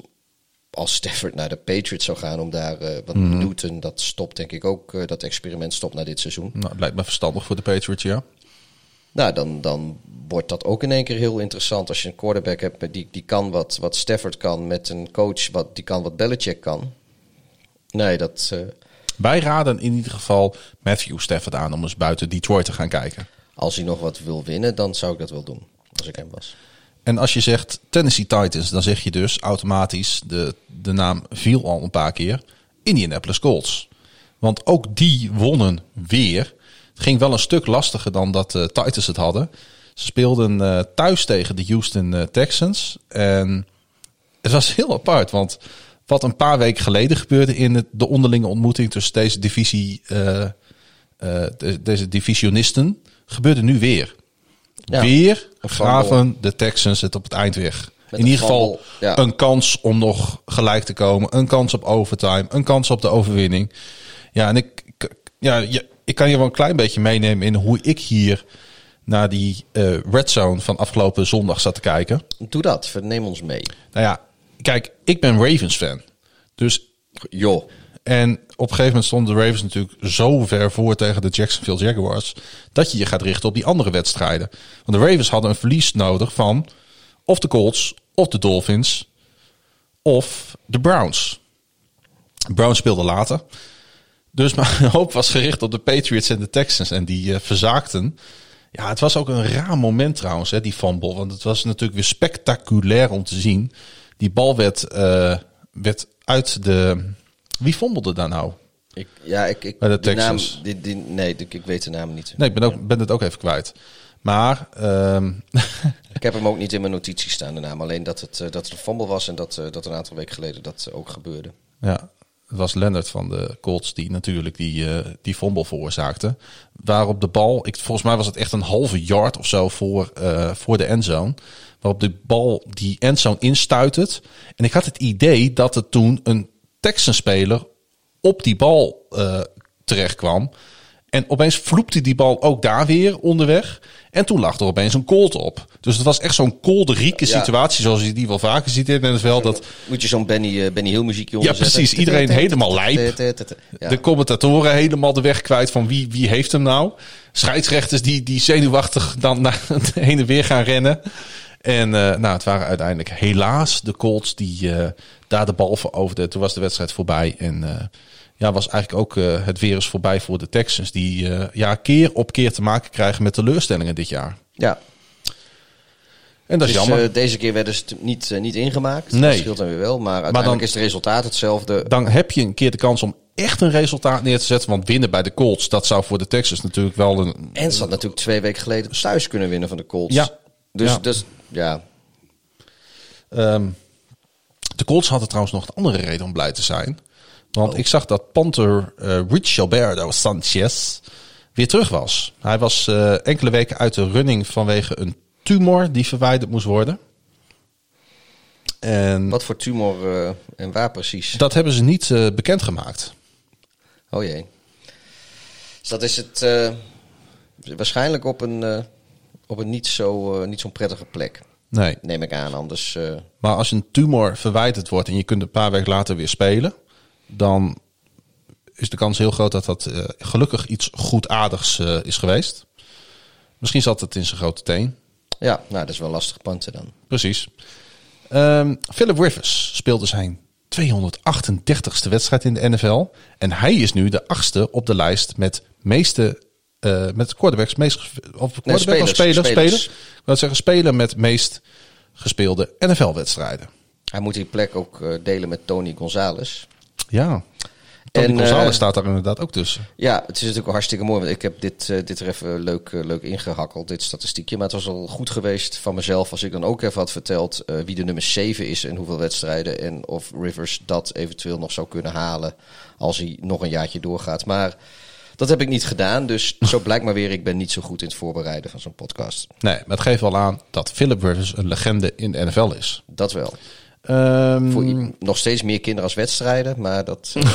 als 0.74 0.94
Stafford 0.94 1.34
naar 1.34 1.48
de 1.48 1.56
Patriots 1.56 2.04
zou 2.04 2.18
gaan 2.18 2.40
om 2.40 2.50
daar, 2.50 2.82
uh, 2.82 2.88
want 3.04 3.18
mm. 3.18 3.38
Newton, 3.38 3.80
dat 3.80 4.00
stopt 4.00 4.36
denk 4.36 4.52
ik 4.52 4.64
ook, 4.64 4.92
uh, 4.92 5.06
dat 5.06 5.22
experiment 5.22 5.74
stopt 5.74 5.94
na 5.94 6.04
dit 6.04 6.20
seizoen. 6.20 6.50
Nou, 6.54 6.68
het 6.68 6.80
lijkt 6.80 6.96
me 6.96 7.04
verstandig 7.04 7.44
voor 7.44 7.56
de 7.56 7.62
Patriots, 7.62 8.02
ja. 8.02 8.22
Nou, 9.12 9.32
dan, 9.32 9.60
dan 9.60 10.00
wordt 10.28 10.48
dat 10.48 10.64
ook 10.64 10.82
in 10.82 10.92
één 10.92 11.04
keer 11.04 11.16
heel 11.16 11.38
interessant 11.38 11.88
als 11.88 12.02
je 12.02 12.08
een 12.08 12.14
quarterback 12.14 12.60
hebt 12.60 12.92
die, 12.92 13.08
die 13.10 13.22
kan 13.22 13.50
wat, 13.50 13.76
wat 13.80 13.96
Stafford 13.96 14.36
kan 14.36 14.66
met 14.66 14.88
een 14.88 15.10
coach 15.10 15.50
wat, 15.50 15.74
die 15.74 15.84
kan 15.84 16.02
wat 16.02 16.16
Belichick 16.16 16.60
kan. 16.60 16.92
Nee, 17.90 18.16
dat... 18.16 18.50
Uh, 18.54 18.60
Wij 19.16 19.40
raden 19.40 19.80
in 19.80 19.92
ieder 19.92 20.10
geval 20.10 20.54
Matthew 20.78 21.18
Stafford 21.18 21.54
aan 21.54 21.72
om 21.72 21.82
eens 21.82 21.96
buiten 21.96 22.28
Detroit 22.28 22.64
te 22.64 22.72
gaan 22.72 22.88
kijken. 22.88 23.26
Als 23.54 23.76
hij 23.76 23.84
nog 23.84 24.00
wat 24.00 24.18
wil 24.18 24.44
winnen, 24.44 24.74
dan 24.74 24.94
zou 24.94 25.12
ik 25.12 25.18
dat 25.18 25.30
wel 25.30 25.42
doen, 25.42 25.62
als 25.96 26.06
ik 26.06 26.16
hem 26.16 26.28
was. 26.30 26.56
En 27.04 27.18
als 27.18 27.32
je 27.32 27.40
zegt 27.40 27.80
Tennessee 27.90 28.26
Titans, 28.26 28.70
dan 28.70 28.82
zeg 28.82 29.00
je 29.00 29.10
dus 29.10 29.38
automatisch, 29.38 30.20
de, 30.26 30.54
de 30.82 30.92
naam 30.92 31.22
viel 31.30 31.64
al 31.64 31.82
een 31.82 31.90
paar 31.90 32.12
keer, 32.12 32.40
Indianapolis 32.82 33.38
Colts. 33.38 33.88
Want 34.38 34.66
ook 34.66 34.96
die 34.96 35.30
wonnen 35.32 35.80
weer. 35.92 36.54
Het 36.94 37.02
ging 37.02 37.18
wel 37.18 37.32
een 37.32 37.38
stuk 37.38 37.66
lastiger 37.66 38.12
dan 38.12 38.30
dat 38.30 38.50
de 38.50 38.70
Titans 38.72 39.06
het 39.06 39.16
hadden. 39.16 39.50
Ze 39.94 40.04
speelden 40.04 40.60
uh, 40.60 40.80
thuis 40.94 41.24
tegen 41.24 41.56
de 41.56 41.64
Houston 41.68 42.12
uh, 42.12 42.22
Texans. 42.22 42.98
En 43.08 43.66
het 44.40 44.52
was 44.52 44.74
heel 44.74 44.92
apart, 44.92 45.30
want 45.30 45.58
wat 46.06 46.22
een 46.22 46.36
paar 46.36 46.58
weken 46.58 46.82
geleden 46.82 47.16
gebeurde 47.16 47.56
in 47.56 47.86
de 47.90 48.08
onderlinge 48.08 48.46
ontmoeting 48.46 48.90
tussen 48.90 49.12
deze 49.12 49.38
divisie, 49.38 50.02
de, 50.06 50.54
deze 51.82 52.08
divisionisten, 52.08 52.98
gebeurde 53.26 53.62
nu 53.62 53.78
weer. 53.78 54.14
Ja. 54.74 55.00
Weer 55.00 55.48
graven 55.60 56.36
de 56.40 56.56
Texans 56.56 57.00
het 57.00 57.14
op 57.14 57.22
het 57.22 57.32
eind 57.32 57.54
weg. 57.54 57.90
Met 58.10 58.20
in 58.20 58.26
ieder 58.26 58.40
geval 58.40 58.80
ja. 59.00 59.18
een 59.18 59.36
kans 59.36 59.80
om 59.80 59.98
nog 59.98 60.42
gelijk 60.46 60.84
te 60.84 60.92
komen. 60.92 61.36
Een 61.36 61.46
kans 61.46 61.74
op 61.74 61.84
overtime. 61.84 62.44
Een 62.48 62.64
kans 62.64 62.90
op 62.90 63.00
de 63.00 63.08
overwinning. 63.08 63.72
Ja, 64.32 64.48
en 64.48 64.56
ik, 64.56 64.84
ja, 65.38 65.64
ik 66.04 66.14
kan 66.14 66.30
je 66.30 66.36
wel 66.36 66.46
een 66.46 66.52
klein 66.52 66.76
beetje 66.76 67.00
meenemen 67.00 67.46
in 67.46 67.54
hoe 67.54 67.78
ik 67.82 67.98
hier 67.98 68.44
naar 69.04 69.28
die 69.28 69.64
uh, 69.72 69.96
red 70.10 70.30
zone 70.30 70.60
van 70.60 70.76
afgelopen 70.76 71.26
zondag 71.26 71.60
zat 71.60 71.74
te 71.74 71.80
kijken. 71.80 72.22
Doe 72.38 72.62
dat, 72.62 72.94
neem 73.02 73.26
ons 73.26 73.42
mee. 73.42 73.62
Nou 73.92 74.06
ja, 74.06 74.20
kijk, 74.62 74.92
ik 75.04 75.20
ben 75.20 75.38
Ravens 75.38 75.76
fan. 75.76 76.00
Dus 76.54 76.80
joh. 77.28 77.68
En 78.04 78.32
op 78.32 78.40
een 78.70 78.76
gegeven 78.76 78.86
moment 78.86 79.04
stonden 79.04 79.34
de 79.34 79.40
Ravens 79.40 79.62
natuurlijk 79.62 79.92
zo 80.00 80.46
ver 80.46 80.70
voor 80.70 80.94
tegen 80.94 81.22
de 81.22 81.28
Jacksonville 81.28 81.78
Jaguars. 81.78 82.34
dat 82.72 82.92
je 82.92 82.98
je 82.98 83.06
gaat 83.06 83.22
richten 83.22 83.48
op 83.48 83.54
die 83.54 83.66
andere 83.66 83.90
wedstrijden. 83.90 84.48
Want 84.84 84.98
de 84.98 85.06
Ravens 85.06 85.30
hadden 85.30 85.50
een 85.50 85.56
verlies 85.56 85.92
nodig 85.92 86.34
van. 86.34 86.66
of 87.24 87.38
de 87.38 87.48
Colts, 87.48 87.94
of 88.14 88.28
de 88.28 88.38
Dolphins. 88.38 89.10
of 90.02 90.56
de 90.66 90.80
Browns. 90.80 91.40
Brown 92.54 92.74
speelde 92.74 93.02
later. 93.02 93.40
Dus 94.30 94.54
mijn 94.54 94.90
hoop 94.90 95.12
was 95.12 95.30
gericht 95.30 95.62
op 95.62 95.70
de 95.70 95.78
Patriots 95.78 96.28
en 96.28 96.38
de 96.38 96.50
Texans. 96.50 96.90
En 96.90 97.04
die 97.04 97.26
uh, 97.26 97.38
verzaakten. 97.38 98.18
Ja, 98.70 98.88
het 98.88 99.00
was 99.00 99.16
ook 99.16 99.28
een 99.28 99.48
raar 99.48 99.78
moment 99.78 100.16
trouwens, 100.16 100.50
hè, 100.50 100.60
die 100.60 100.72
fumble. 100.72 101.14
Want 101.14 101.32
het 101.32 101.42
was 101.42 101.64
natuurlijk 101.64 101.94
weer 101.94 102.04
spectaculair 102.04 103.10
om 103.10 103.24
te 103.24 103.40
zien. 103.40 103.72
Die 104.16 104.30
bal 104.30 104.56
werd, 104.56 104.86
uh, 104.92 105.36
werd 105.72 106.06
uit 106.24 106.64
de... 106.64 107.12
Wie 107.58 107.74
fumblede 107.74 108.12
daar 108.12 108.28
nou? 108.28 108.52
Ik, 108.92 109.08
ja, 109.22 109.46
ik, 109.46 109.64
ik, 109.64 109.80
de 109.80 109.98
die 110.00 110.14
naam, 110.14 110.38
die, 110.62 110.80
die, 110.80 110.94
nee, 110.96 111.36
die- 111.36 111.46
ik 111.50 111.64
weet 111.66 111.82
de 111.84 111.90
naam 111.90 112.14
niet. 112.14 112.34
Nee, 112.36 112.48
ik 112.48 112.54
ben, 112.54 112.62
ook, 112.62 112.86
ben 112.86 112.98
het 113.00 113.10
ook 113.10 113.22
even 113.22 113.38
kwijt. 113.38 113.72
Maar 114.20 114.68
ehm, 114.74 115.32
Ik 116.14 116.22
heb 116.22 116.34
hem 116.34 116.48
ook 116.48 116.58
niet 116.58 116.72
in 116.72 116.80
mijn 116.80 116.92
notities 116.92 117.32
staan, 117.32 117.54
de 117.54 117.60
naam. 117.60 117.80
Alleen 117.80 118.02
dat 118.02 118.20
het, 118.20 118.40
eh, 118.40 118.50
dat 118.50 118.62
het 118.64 118.70
een 118.72 118.78
fumble 118.78 119.06
was 119.06 119.28
en 119.28 119.34
dat, 119.34 119.58
eh, 119.58 119.64
dat 119.70 119.86
een 119.86 119.92
aantal 119.92 120.16
weken 120.16 120.34
geleden 120.34 120.62
dat 120.62 120.88
ook 120.92 121.08
gebeurde. 121.08 121.50
Ja, 121.80 122.08
het 122.48 122.58
was 122.58 122.74
Leonard 122.74 123.08
van 123.08 123.28
de 123.28 123.56
Colts 123.60 123.94
die 123.94 124.10
natuurlijk 124.10 124.56
die, 124.56 124.88
eh 124.90 125.06
die 125.22 125.34
fumble 125.34 125.64
veroorzaakte. 125.64 126.36
Waarop 126.72 127.20
de 127.20 127.28
bal, 127.28 127.66
ik, 127.66 127.76
volgens 127.76 128.06
mij 128.06 128.16
was 128.16 128.26
het 128.26 128.36
echt 128.36 128.52
een 128.52 128.60
halve 128.62 129.04
yard 129.04 129.36
of 129.38 129.46
zo 129.46 129.68
voor, 129.68 130.10
eh, 130.14 130.54
voor 130.54 130.76
de 130.78 130.84
endzone. 130.84 131.34
Waarop 131.80 132.00
de 132.00 132.12
bal 132.22 132.64
die 132.70 132.96
endzone 132.98 133.36
instuitert. 133.38 134.22
En 134.56 134.64
ik 134.64 134.72
had 134.72 134.84
het 134.84 134.98
idee 134.98 135.52
dat 135.52 135.76
er 135.76 135.88
toen 135.88 136.20
een 136.22 136.48
Texan-speler 136.84 137.66
op 138.20 138.42
die 138.42 138.56
bal 138.56 139.06
eh 139.10 139.40
terecht 139.84 140.14
kwam. 140.14 140.50
En 141.10 141.24
opeens 141.28 141.56
vloepte 141.56 142.00
die 142.00 142.14
bal 142.14 142.42
ook 142.42 142.62
daar 142.62 142.86
weer 142.86 143.18
onderweg. 143.18 143.80
En 144.10 144.24
toen 144.24 144.40
lag 144.40 144.58
er 144.58 144.66
opeens 144.66 144.94
een 144.94 145.04
colt 145.04 145.34
op. 145.34 145.64
Dus 145.80 145.94
het 145.94 146.04
was 146.04 146.18
echt 146.18 146.34
zo'n 146.34 146.60
kolderieke 146.60 147.26
Ja. 147.26 147.38
situatie 147.38 147.82
zoals 147.82 148.02
je 148.04 148.12
die 148.12 148.26
wel 148.26 148.38
vaker 148.38 148.70
ziet 148.70 148.88
in 148.88 149.02
het 149.04 149.14
NFL. 149.14 149.40
Dat 149.40 149.64
Moet 149.86 150.02
je 150.02 150.08
zo'n 150.08 150.26
Benny, 150.26 150.62
eh, 150.62 150.72
Benny 150.72 150.90
Hill 150.90 151.02
muziekje 151.02 151.40
Ja, 151.40 151.52
precies. 151.52 151.92
Iedereen 151.92 152.30
helemaal 152.30 152.74
lijp. 152.74 153.18
Ja. 153.78 153.88
de 153.88 154.00
commentatoren 154.00 154.72
helemaal 154.74 155.12
de 155.12 155.20
weg 155.20 155.40
kwijt 155.40 155.70
van 155.70 155.86
wie, 155.86 156.08
wie 156.10 156.28
heeft 156.28 156.52
hem 156.52 156.62
nou. 156.62 156.92
Scheidsrechters 157.32 158.02
die, 158.02 158.22
die 158.22 158.40
zenuwachtig 158.40 159.16
dan 159.18 159.40
naar 159.46 159.60
heen 159.94 160.18
en 160.18 160.26
weer 160.26 160.44
gaan 160.44 160.62
rennen. 160.62 161.00
En 161.64 161.94
eh, 161.94 162.16
nou, 162.16 162.32
het 162.34 162.44
waren 162.44 162.66
uiteindelijk 162.66 163.10
helaas 163.10 163.80
de 163.80 163.92
Colts 163.96 164.34
die 164.34 164.72
eh, 164.74 164.88
daar 165.28 165.46
de 165.46 165.52
bal 165.52 165.76
veroverden. 165.76 166.30
Toen 166.30 166.40
was 166.40 166.54
de 166.54 166.60
wedstrijd 166.60 166.92
voorbij. 166.92 167.34
En 167.38 167.64
eh, 167.64 167.84
ja, 168.36 168.52
was 168.52 168.68
eigenlijk 168.68 169.02
ook 169.02 169.24
het 169.44 169.58
weer 169.60 169.74
eens 169.74 169.88
voorbij 169.88 170.20
voor 170.20 170.38
de 170.38 170.48
Texans. 170.48 170.90
Die 170.92 171.28
ja, 171.52 171.74
keer 171.74 172.10
op 172.12 172.32
keer 172.32 172.52
te 172.52 172.62
maken 172.62 172.90
krijgen 172.90 173.22
met 173.22 173.32
teleurstellingen 173.32 173.94
dit 173.94 174.08
jaar. 174.08 174.36
ja. 174.52 174.78
En 176.46 176.58
dat 176.58 176.68
is 176.68 176.74
Dus, 176.74 176.84
jammer. 176.86 177.12
deze 177.12 177.36
keer 177.36 177.52
werden 177.52 177.74
ze 177.74 177.84
niet, 177.98 178.30
niet 178.40 178.54
ingemaakt. 178.54 179.12
Nee. 179.12 179.20
Dat 179.30 179.38
scheelt 179.38 179.56
dan 179.56 179.66
weer 179.68 179.78
wel. 179.78 179.98
Maar 179.98 180.12
uiteindelijk 180.22 180.50
dan- 180.58 180.60
is 180.68 180.74
het 180.74 180.82
resultaat 180.82 181.24
hetzelfde. 181.24 181.84
dan 181.88 182.08
heb 182.08 182.30
je 182.30 182.40
een 182.40 182.54
keer 182.54 182.70
de 182.70 182.76
kans 182.76 183.02
om 183.02 183.16
echt 183.34 183.60
een 183.60 183.70
resultaat 183.70 184.22
neer 184.22 184.38
te 184.38 184.44
zetten. 184.44 184.70
Want 184.70 184.88
winnen 184.88 185.10
bij 185.10 185.22
de 185.22 185.34
Colts, 185.34 185.68
dat 185.68 185.86
zou 185.86 186.04
voor 186.04 186.18
de 186.18 186.26
Texans 186.26 186.60
natuurlijk 186.60 186.96
wel 186.96 187.18
een... 187.18 187.50
En 187.52 187.72
ze 187.72 187.78
had 187.80 187.88
natuurlijk 187.90 188.20
twee 188.20 188.40
weken 188.40 188.62
geleden 188.62 188.90
thuis 189.00 189.28
kunnen 189.28 189.48
winnen 189.48 189.68
van 189.68 189.76
de 189.76 189.86
Colts. 189.86 190.14
Ja. 190.14 190.28
Dus, 190.72 190.90
Ja. 190.90 190.98
dus 190.98 191.24
ja, 191.48 191.82
Ehm, 193.34 193.68
de 194.76 194.84
Colts 194.84 195.08
hadden 195.08 195.28
trouwens 195.28 195.54
nog 195.54 195.66
een 195.66 195.74
andere 195.74 195.96
reden 195.96 196.26
om 196.26 196.32
blij 196.32 196.52
te 196.52 196.62
zijn. 196.62 196.98
Want 197.50 197.76
ik 197.76 197.86
zag 197.86 198.04
dat 198.04 198.32
Panther 198.32 198.92
eh 198.96 199.20
Rich 199.28 199.58
Alberto 199.58 200.10
Sanchez 200.10 201.00
weer 201.52 201.68
terug 201.68 201.88
was. 201.88 202.32
Hij 202.40 202.58
was 202.58 202.86
eh, 202.86 203.26
enkele 203.26 203.50
weken 203.50 203.78
uit 203.78 203.94
de 203.94 204.10
running 204.10 204.46
vanwege 204.46 205.00
een 205.00 205.16
tumor 205.42 205.92
die 205.92 206.06
verwijderd 206.06 206.50
moest 206.50 206.64
worden. 206.64 206.98
En 208.80 209.28
wat 209.28 209.44
voor 209.44 209.56
tumor 209.56 210.26
eh, 210.26 210.34
en 210.56 210.72
waar 210.72 210.90
precies? 210.90 211.32
dat 211.32 211.54
hebben 211.54 211.72
ze 211.72 211.82
niet 211.82 212.08
bekendgemaakt. 212.34 213.12
Oh 214.10 214.22
jee. 214.22 214.46
Dus 215.80 215.88
dat 215.88 216.02
is 216.02 216.16
het 216.16 216.46
waarschijnlijk 217.76 218.24
op 218.24 218.40
een, 218.40 218.86
op 219.46 219.58
een 219.58 219.70
niet 219.70 219.86
zo 219.86 220.40
eh, 220.42 220.48
niet 220.48 220.60
zo'n 220.60 220.72
prettige 220.72 221.04
plek. 221.04 221.40
Nee. 221.68 221.96
Neem 222.02 222.22
ik 222.22 222.32
aan. 222.32 222.54
Anders. 222.54 222.94
eh, 222.96 223.14
Maar 223.38 223.56
als 223.56 223.70
een 223.70 223.84
tumor 223.92 224.36
verwijderd 224.36 224.88
wordt 224.88 225.08
en 225.08 225.16
je 225.16 225.22
kunt 225.22 225.42
een 225.42 225.50
paar 225.50 225.70
weken 225.70 225.88
later 225.92 226.16
weer 226.16 226.28
spelen, 226.28 226.74
dan 227.26 227.78
is 228.74 228.88
de 228.90 228.96
kans 228.96 229.18
heel 229.18 229.30
groot 229.30 229.52
dat 229.52 229.64
dat 229.64 229.86
eh, 229.86 230.04
gelukkig 230.18 230.66
iets 230.66 230.90
goedaardigs 230.92 231.78
is 232.02 232.16
geweest. 232.16 232.66
Misschien 233.58 233.82
zat 233.82 234.00
het 234.00 234.14
in 234.14 234.24
zijn 234.26 234.38
grote 234.38 234.62
teen. 234.62 234.96
ja, 235.38 235.62
nou, 235.68 235.84
dat 235.84 235.94
is 235.94 235.98
wel 235.98 236.10
lastig 236.10 236.36
panten 236.42 236.72
dan. 236.72 236.92
Precies. 237.08 237.48
Ehm, 238.28 238.74
Philip 238.94 239.18
Rivers 239.18 239.70
speelde 239.76 240.06
zijn 240.06 240.40
238ste 240.68 242.08
wedstrijd 242.08 242.44
in 242.44 242.54
de 242.54 242.68
NFL. 242.68 243.04
En 243.38 243.52
hij 243.52 243.74
is 243.74 243.92
nu 243.92 244.08
de 244.08 244.26
achtste 244.28 244.70
op 244.70 244.86
de 244.86 244.94
lijst 244.94 245.36
met 245.36 245.62
meeste. 245.82 246.42
Eh 246.84 247.06
met 247.14 247.34
quarterbacks 247.34 247.74
meest 247.74 248.00
of 248.36 248.52
quarterback 248.52 248.78
spelers, 248.78 249.10
speler, 249.10 249.34
spelers. 249.34 249.82
speler. 249.82 249.98
Ik 250.16 250.22
wil 250.24 250.36
zeggen 250.36 250.58
speler 250.58 250.94
met 250.94 251.16
meest 251.16 251.60
gespeelde 252.12 252.74
NFL-wedstrijden. 252.78 253.68
Hij 254.10 254.20
moet 254.20 254.34
die 254.34 254.44
plek 254.44 254.76
ook 254.76 255.00
eh, 255.00 255.14
delen 255.22 255.48
met 255.48 255.66
Tony 255.66 255.94
Gonzalez. 255.98 256.66
Ja. 257.08 257.44
Tony 258.10 258.26
En, 258.26 258.38
Gonzalez 258.38 258.66
eh, 258.66 258.72
staat 258.72 258.94
daar 258.94 259.04
inderdaad 259.04 259.40
ook 259.40 259.52
tussen. 259.52 259.86
Ja, 259.96 260.22
het 260.26 260.36
is 260.36 260.42
natuurlijk 260.42 260.72
hartstikke 260.72 261.04
mooi. 261.04 261.20
Want 261.20 261.32
ik 261.32 261.42
heb 261.42 261.60
dit, 261.60 261.86
dit 261.86 262.20
er 262.20 262.28
even 262.28 262.60
leuk, 262.60 262.90
leuk 262.92 263.22
ingehakkeld, 263.22 263.88
dit 263.88 264.02
statistiekje. 264.02 264.56
Maar 264.56 264.66
het 264.66 264.74
was 264.74 264.88
al 264.88 265.06
goed 265.06 265.30
geweest 265.30 265.76
van 265.76 265.94
mezelf 265.94 266.30
als 266.30 266.42
ik 266.42 266.52
dan 266.52 266.64
ook 266.64 266.82
even 266.82 267.00
had 267.00 267.10
verteld 267.10 267.64
wie 267.84 267.94
de 267.94 268.04
nummer 268.04 268.22
7 268.22 268.68
is 268.68 268.84
en 268.84 268.96
hoeveel 268.96 269.18
wedstrijden. 269.18 269.78
En 269.78 270.06
of 270.06 270.32
Rivers 270.40 270.82
dat 270.86 271.14
eventueel 271.14 271.58
nog 271.58 271.72
zou 271.72 271.88
kunnen 271.88 272.12
halen 272.12 272.54
als 272.98 273.18
hij 273.18 273.38
nog 273.40 273.62
een 273.62 273.68
jaartje 273.68 274.00
doorgaat. 274.00 274.46
Maar 274.46 274.76
dat 275.36 275.48
heb 275.48 275.60
ik 275.60 275.68
niet 275.68 275.84
gedaan. 275.84 276.26
Dus 276.26 276.56
zo 276.60 276.80
blijkt 276.80 277.04
maar 277.04 277.14
weer, 277.14 277.30
ik 277.30 277.44
ben 277.44 277.56
niet 277.56 277.70
zo 277.72 277.82
goed 277.82 278.00
in 278.02 278.08
het 278.08 278.16
voorbereiden 278.16 278.70
van 278.70 278.80
zo'n 278.80 278.94
podcast. 278.94 279.46
Nee, 279.58 279.74
maar 279.74 279.96
het 279.96 280.00
geeft 280.06 280.20
wel 280.20 280.36
aan 280.36 280.60
dat 280.70 280.92
Philip 280.92 281.22
Rivers 281.22 281.56
een 281.56 281.68
legende 281.68 282.12
in 282.16 282.32
de 282.32 282.44
NFL 282.44 282.70
is. 282.78 283.02
Dat 283.06 283.32
wel. 283.32 283.54
Ehm, 284.02 284.70
Voor 284.70 285.12
nog 285.18 285.38
steeds 285.38 285.62
meer 285.62 285.80
kinderen 285.80 286.04
als 286.04 286.14
wedstrijden, 286.14 286.80
maar 286.80 287.04
dat... 287.04 287.30
eh, 287.34 287.42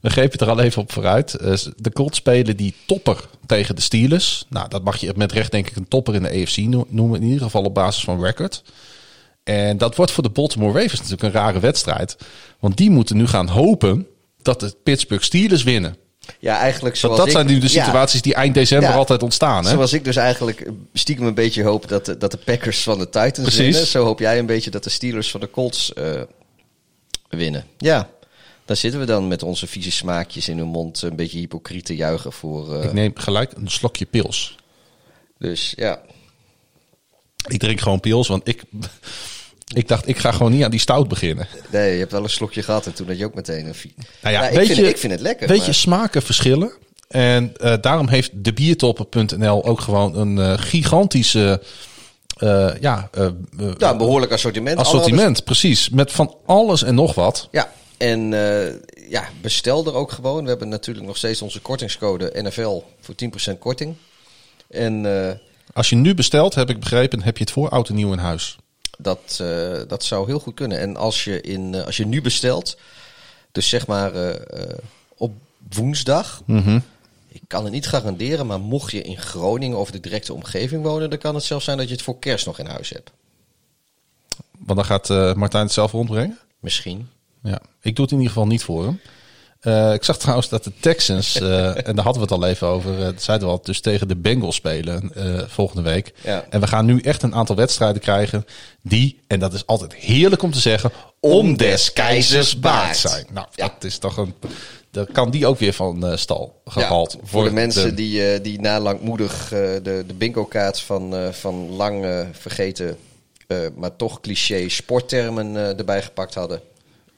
We 0.00 0.10
grepen 0.10 0.38
er 0.38 0.48
al 0.50 0.60
even 0.60 0.82
op 0.82 0.92
vooruit. 0.92 1.34
Eh, 1.34 1.54
De 1.76 1.92
Colts 1.92 2.16
spelen 2.18 2.56
die 2.56 2.74
topper 2.86 3.24
tegen 3.46 3.74
de 3.74 3.80
Steelers. 3.80 4.44
Nou, 4.48 4.68
dat 4.68 4.84
mag 4.84 4.96
je 4.96 5.12
met 5.16 5.32
recht 5.32 5.50
denk 5.50 5.68
ik 5.68 5.76
een 5.76 5.88
topper 5.88 6.14
in 6.14 6.22
de 6.22 6.28
AFC 6.42 6.56
no- 6.56 6.86
noemen. 6.88 7.20
In 7.20 7.26
ieder 7.26 7.42
geval 7.42 7.62
op 7.64 7.74
basis 7.74 8.04
van 8.04 8.22
record. 8.24 8.62
En 9.44 9.78
dat 9.78 9.96
wordt 9.96 10.12
voor 10.12 10.22
de 10.22 10.30
Baltimore 10.30 10.72
Ravens 10.80 11.00
natuurlijk 11.00 11.22
een 11.22 11.40
rare 11.40 11.60
wedstrijd. 11.60 12.16
Want 12.60 12.76
die 12.76 12.90
moeten 12.90 13.16
nu 13.16 13.26
gaan 13.26 13.48
hopen 13.48 14.06
dat 14.42 14.60
de 14.60 14.74
Pittsburgh 14.82 15.24
Steelers 15.24 15.62
winnen. 15.62 15.96
Ja, 16.38 16.58
eigenlijk 16.58 16.96
zoals 16.96 17.16
dat 17.16 17.26
ik- 17.26 17.32
zijn 17.32 17.46
nu 17.46 17.58
de 17.58 17.72
Ja, 17.72 17.84
situaties 17.84 18.22
die 18.22 18.34
eind 18.34 18.54
december 18.54 18.88
Ja. 18.88 18.94
altijd 18.96 19.22
ontstaan. 19.22 19.64
Hè? 19.64 19.70
Zoals 19.70 19.92
ik 19.92 20.04
dus 20.04 20.16
eigenlijk 20.16 20.70
stiekem 20.92 21.26
een 21.26 21.34
beetje 21.34 21.62
hoop 21.62 21.88
dat 21.88 22.06
de, 22.06 22.16
dat 22.18 22.30
de 22.30 22.36
Packers 22.36 22.82
van 22.82 22.98
de 22.98 23.04
Titans 23.04 23.32
Precies. 23.40 23.58
winnen. 23.58 23.86
Zo 23.86 24.04
hoop 24.04 24.18
jij 24.18 24.38
een 24.38 24.46
beetje 24.46 24.70
dat 24.70 24.84
de 24.84 24.90
Steelers 24.90 25.30
van 25.30 25.40
de 25.40 25.50
Colts 25.50 25.92
eh, 25.92 26.22
winnen. 27.28 27.64
Ja, 27.78 28.08
daar 28.64 28.76
zitten 28.76 29.00
we 29.00 29.06
dan 29.06 29.28
met 29.28 29.42
onze 29.42 29.66
vieze 29.66 29.90
smaakjes 29.90 30.48
in 30.48 30.58
hun 30.58 30.66
mond. 30.66 31.02
Een 31.02 31.16
beetje 31.16 31.38
hypocriet 31.38 31.84
te 31.84 31.96
juichen 31.96 32.32
voor... 32.32 32.74
eh, 32.76 32.84
Ik 32.84 32.92
neem 32.92 33.12
gelijk 33.14 33.52
een 33.56 33.70
slokje 33.70 34.04
pils. 34.06 34.56
dus 35.38 35.72
ja, 35.76 36.00
Ik 37.48 37.58
drink 37.60 37.80
gewoon 37.80 38.00
pils, 38.00 38.28
want 38.28 38.48
ik, 38.48 38.62
ik 39.74 39.88
dacht 39.88 40.08
ik 40.08 40.18
ga 40.18 40.32
gewoon 40.32 40.52
niet 40.52 40.64
aan 40.64 40.70
die 40.70 40.80
stout 40.80 41.08
beginnen. 41.08 41.46
nee, 41.70 41.92
je 41.92 41.98
hebt 41.98 42.12
wel 42.12 42.22
een 42.22 42.30
slokje 42.30 42.62
gehad 42.62 42.86
en 42.86 42.92
toen 42.94 43.06
had 43.06 43.18
je 43.18 43.24
ook 43.24 43.34
meteen 43.34 43.66
een... 43.66 43.74
vie- 43.74 43.94
Nou 44.22 44.34
ja, 44.34 44.48
ik, 44.48 44.56
weet 44.56 44.66
vind, 44.66 44.78
je, 44.78 44.88
ik 44.88 44.98
vind 44.98 45.12
het 45.12 45.20
lekker. 45.22 45.48
Weet 45.48 45.56
maar- 45.58 45.66
je, 45.66 45.72
smaken 45.72 46.22
verschillen. 46.22 46.72
En 47.08 47.52
eh, 47.56 47.74
daarom 47.80 48.08
heeft 48.08 48.30
de 48.34 48.52
biertoppen.nl 48.52 49.64
ook 49.64 49.80
gewoon 49.80 50.16
een 50.16 50.38
eh, 50.38 50.52
gigantische 50.56 51.62
eh, 52.36 52.48
ja, 52.80 53.10
ja, 53.78 53.90
een 53.90 53.96
behoorlijk 53.98 54.32
assortiment. 54.32 54.78
assortiment. 54.78 55.44
Precies, 55.44 55.88
met 55.90 56.12
van 56.12 56.34
alles 56.46 56.82
en 56.82 56.94
nog 56.94 57.14
wat. 57.14 57.48
Ja, 57.50 57.72
en 57.96 58.20
ja, 59.08 59.28
bestel 59.42 59.86
er 59.86 59.94
ook 59.94 60.12
gewoon. 60.12 60.42
We 60.42 60.48
hebben 60.48 60.68
natuurlijk 60.68 61.06
nog 61.06 61.16
steeds 61.16 61.42
onze 61.42 61.60
kortingscode 61.60 62.32
NFL 62.42 62.82
voor 63.00 63.14
10% 63.54 63.58
korting. 63.58 63.94
En 64.70 65.06
Als 65.72 65.90
je 65.90 65.96
nu 65.96 66.14
bestelt, 66.14 66.54
heb 66.54 66.70
ik 66.70 66.80
begrepen, 66.80 67.22
heb 67.22 67.36
je 67.36 67.44
het 67.44 67.52
voor 67.52 67.68
oud 67.68 67.88
en 67.88 67.94
nieuw 67.94 68.12
in 68.12 68.18
huis. 68.18 68.56
Dat, 68.98 69.38
eh, 69.40 69.80
dat 69.88 70.04
zou 70.04 70.26
heel 70.26 70.38
goed 70.38 70.54
kunnen. 70.54 70.78
En 70.78 70.96
als 70.96 71.24
je, 71.24 71.40
in, 71.40 71.74
eh, 71.74 71.84
als 71.84 71.96
je 71.96 72.06
nu 72.06 72.22
bestelt, 72.22 72.76
dus 73.52 73.68
zeg 73.68 73.86
maar 73.86 74.14
eh, 74.14 74.78
op 75.16 75.32
woensdag. 75.74 76.42
Ik 77.28 77.42
kan 77.46 77.64
het 77.64 77.72
niet 77.72 77.86
garanderen, 77.86 78.46
maar 78.46 78.60
mocht 78.60 78.92
je 78.92 79.02
in 79.02 79.18
Groningen 79.18 79.78
of 79.78 79.90
de 79.90 80.00
directe 80.00 80.34
omgeving 80.34 80.82
wonen, 80.82 81.10
dan 81.10 81.18
kan 81.18 81.34
het 81.34 81.44
zelfs 81.44 81.64
zijn 81.64 81.76
dat 81.76 81.88
je 81.88 81.94
het 81.94 82.02
voor 82.02 82.18
kerst 82.18 82.46
nog 82.46 82.58
in 82.58 82.66
huis 82.66 82.90
hebt. 82.90 83.10
Want 84.58 84.78
dan 84.78 84.84
gaat 84.84 85.36
Martijn 85.36 85.64
het 85.64 85.72
zelf 85.72 85.92
rondbrengen. 85.92 86.38
Misschien. 86.60 87.08
Ja, 87.42 87.60
ik 87.80 87.96
doe 87.96 88.04
het 88.04 88.14
in 88.14 88.20
ieder 88.20 88.32
geval 88.32 88.48
niet 88.48 88.62
voor 88.62 88.84
hem. 88.84 89.00
Eh, 89.60 89.92
ik 89.92 90.04
zag 90.04 90.18
trouwens 90.18 90.48
dat 90.48 90.64
de 90.64 90.72
Texans, 90.80 91.40
eh, 91.40 91.66
en 91.88 91.94
daar 91.94 92.04
hadden 92.04 92.14
we 92.14 92.34
het 92.34 92.42
al 92.42 92.46
even 92.46 92.66
over, 92.66 92.98
uh, 92.98 93.08
zeiden 93.16 93.46
we 93.48 93.54
al, 93.54 93.60
dus 93.62 93.80
tegen 93.80 94.08
de 94.08 94.16
Bengals 94.16 94.54
spelen 94.54 95.12
volgende 95.48 95.90
week. 95.90 96.12
Ja. 96.24 96.44
En 96.50 96.60
we 96.60 96.66
gaan 96.66 96.84
nu 96.84 97.00
echt 97.00 97.22
een 97.22 97.34
aantal 97.34 97.56
wedstrijden 97.56 98.02
krijgen 98.02 98.44
die, 98.82 99.20
en 99.26 99.38
dat 99.38 99.52
is 99.52 99.66
altijd 99.66 99.94
heerlijk 99.94 100.42
om 100.42 100.50
te 100.52 100.58
zeggen, 100.60 100.90
om 101.20 101.56
des 101.56 101.92
keizers 101.92 102.58
baard 102.58 102.96
zijn. 102.96 103.26
Nou, 103.32 103.46
Ja. 103.54 103.68
dat 103.68 103.84
is 103.84 103.98
toch 103.98 104.16
een, 104.16 104.34
dan 104.90 105.06
kan 105.12 105.30
die 105.30 105.46
ook 105.46 105.58
weer 105.58 105.72
van 105.72 106.18
stal 106.18 106.60
gehaald 106.64 107.12
Ja, 107.12 107.18
voor 107.24 107.44
de 107.44 107.50
mensen 107.50 107.94
die, 107.94 108.40
die 108.40 108.60
na 108.60 108.80
langmoedig 108.80 109.48
de, 109.48 110.04
de 110.06 110.14
bingo-kaart 110.14 110.80
van, 110.80 111.14
van 111.32 111.70
lang 111.70 112.26
vergeten, 112.32 112.96
maar 113.76 113.96
toch 113.96 114.20
cliché 114.20 114.68
sporttermen 114.68 115.56
erbij 115.78 116.02
gepakt 116.02 116.34
hadden. 116.34 116.60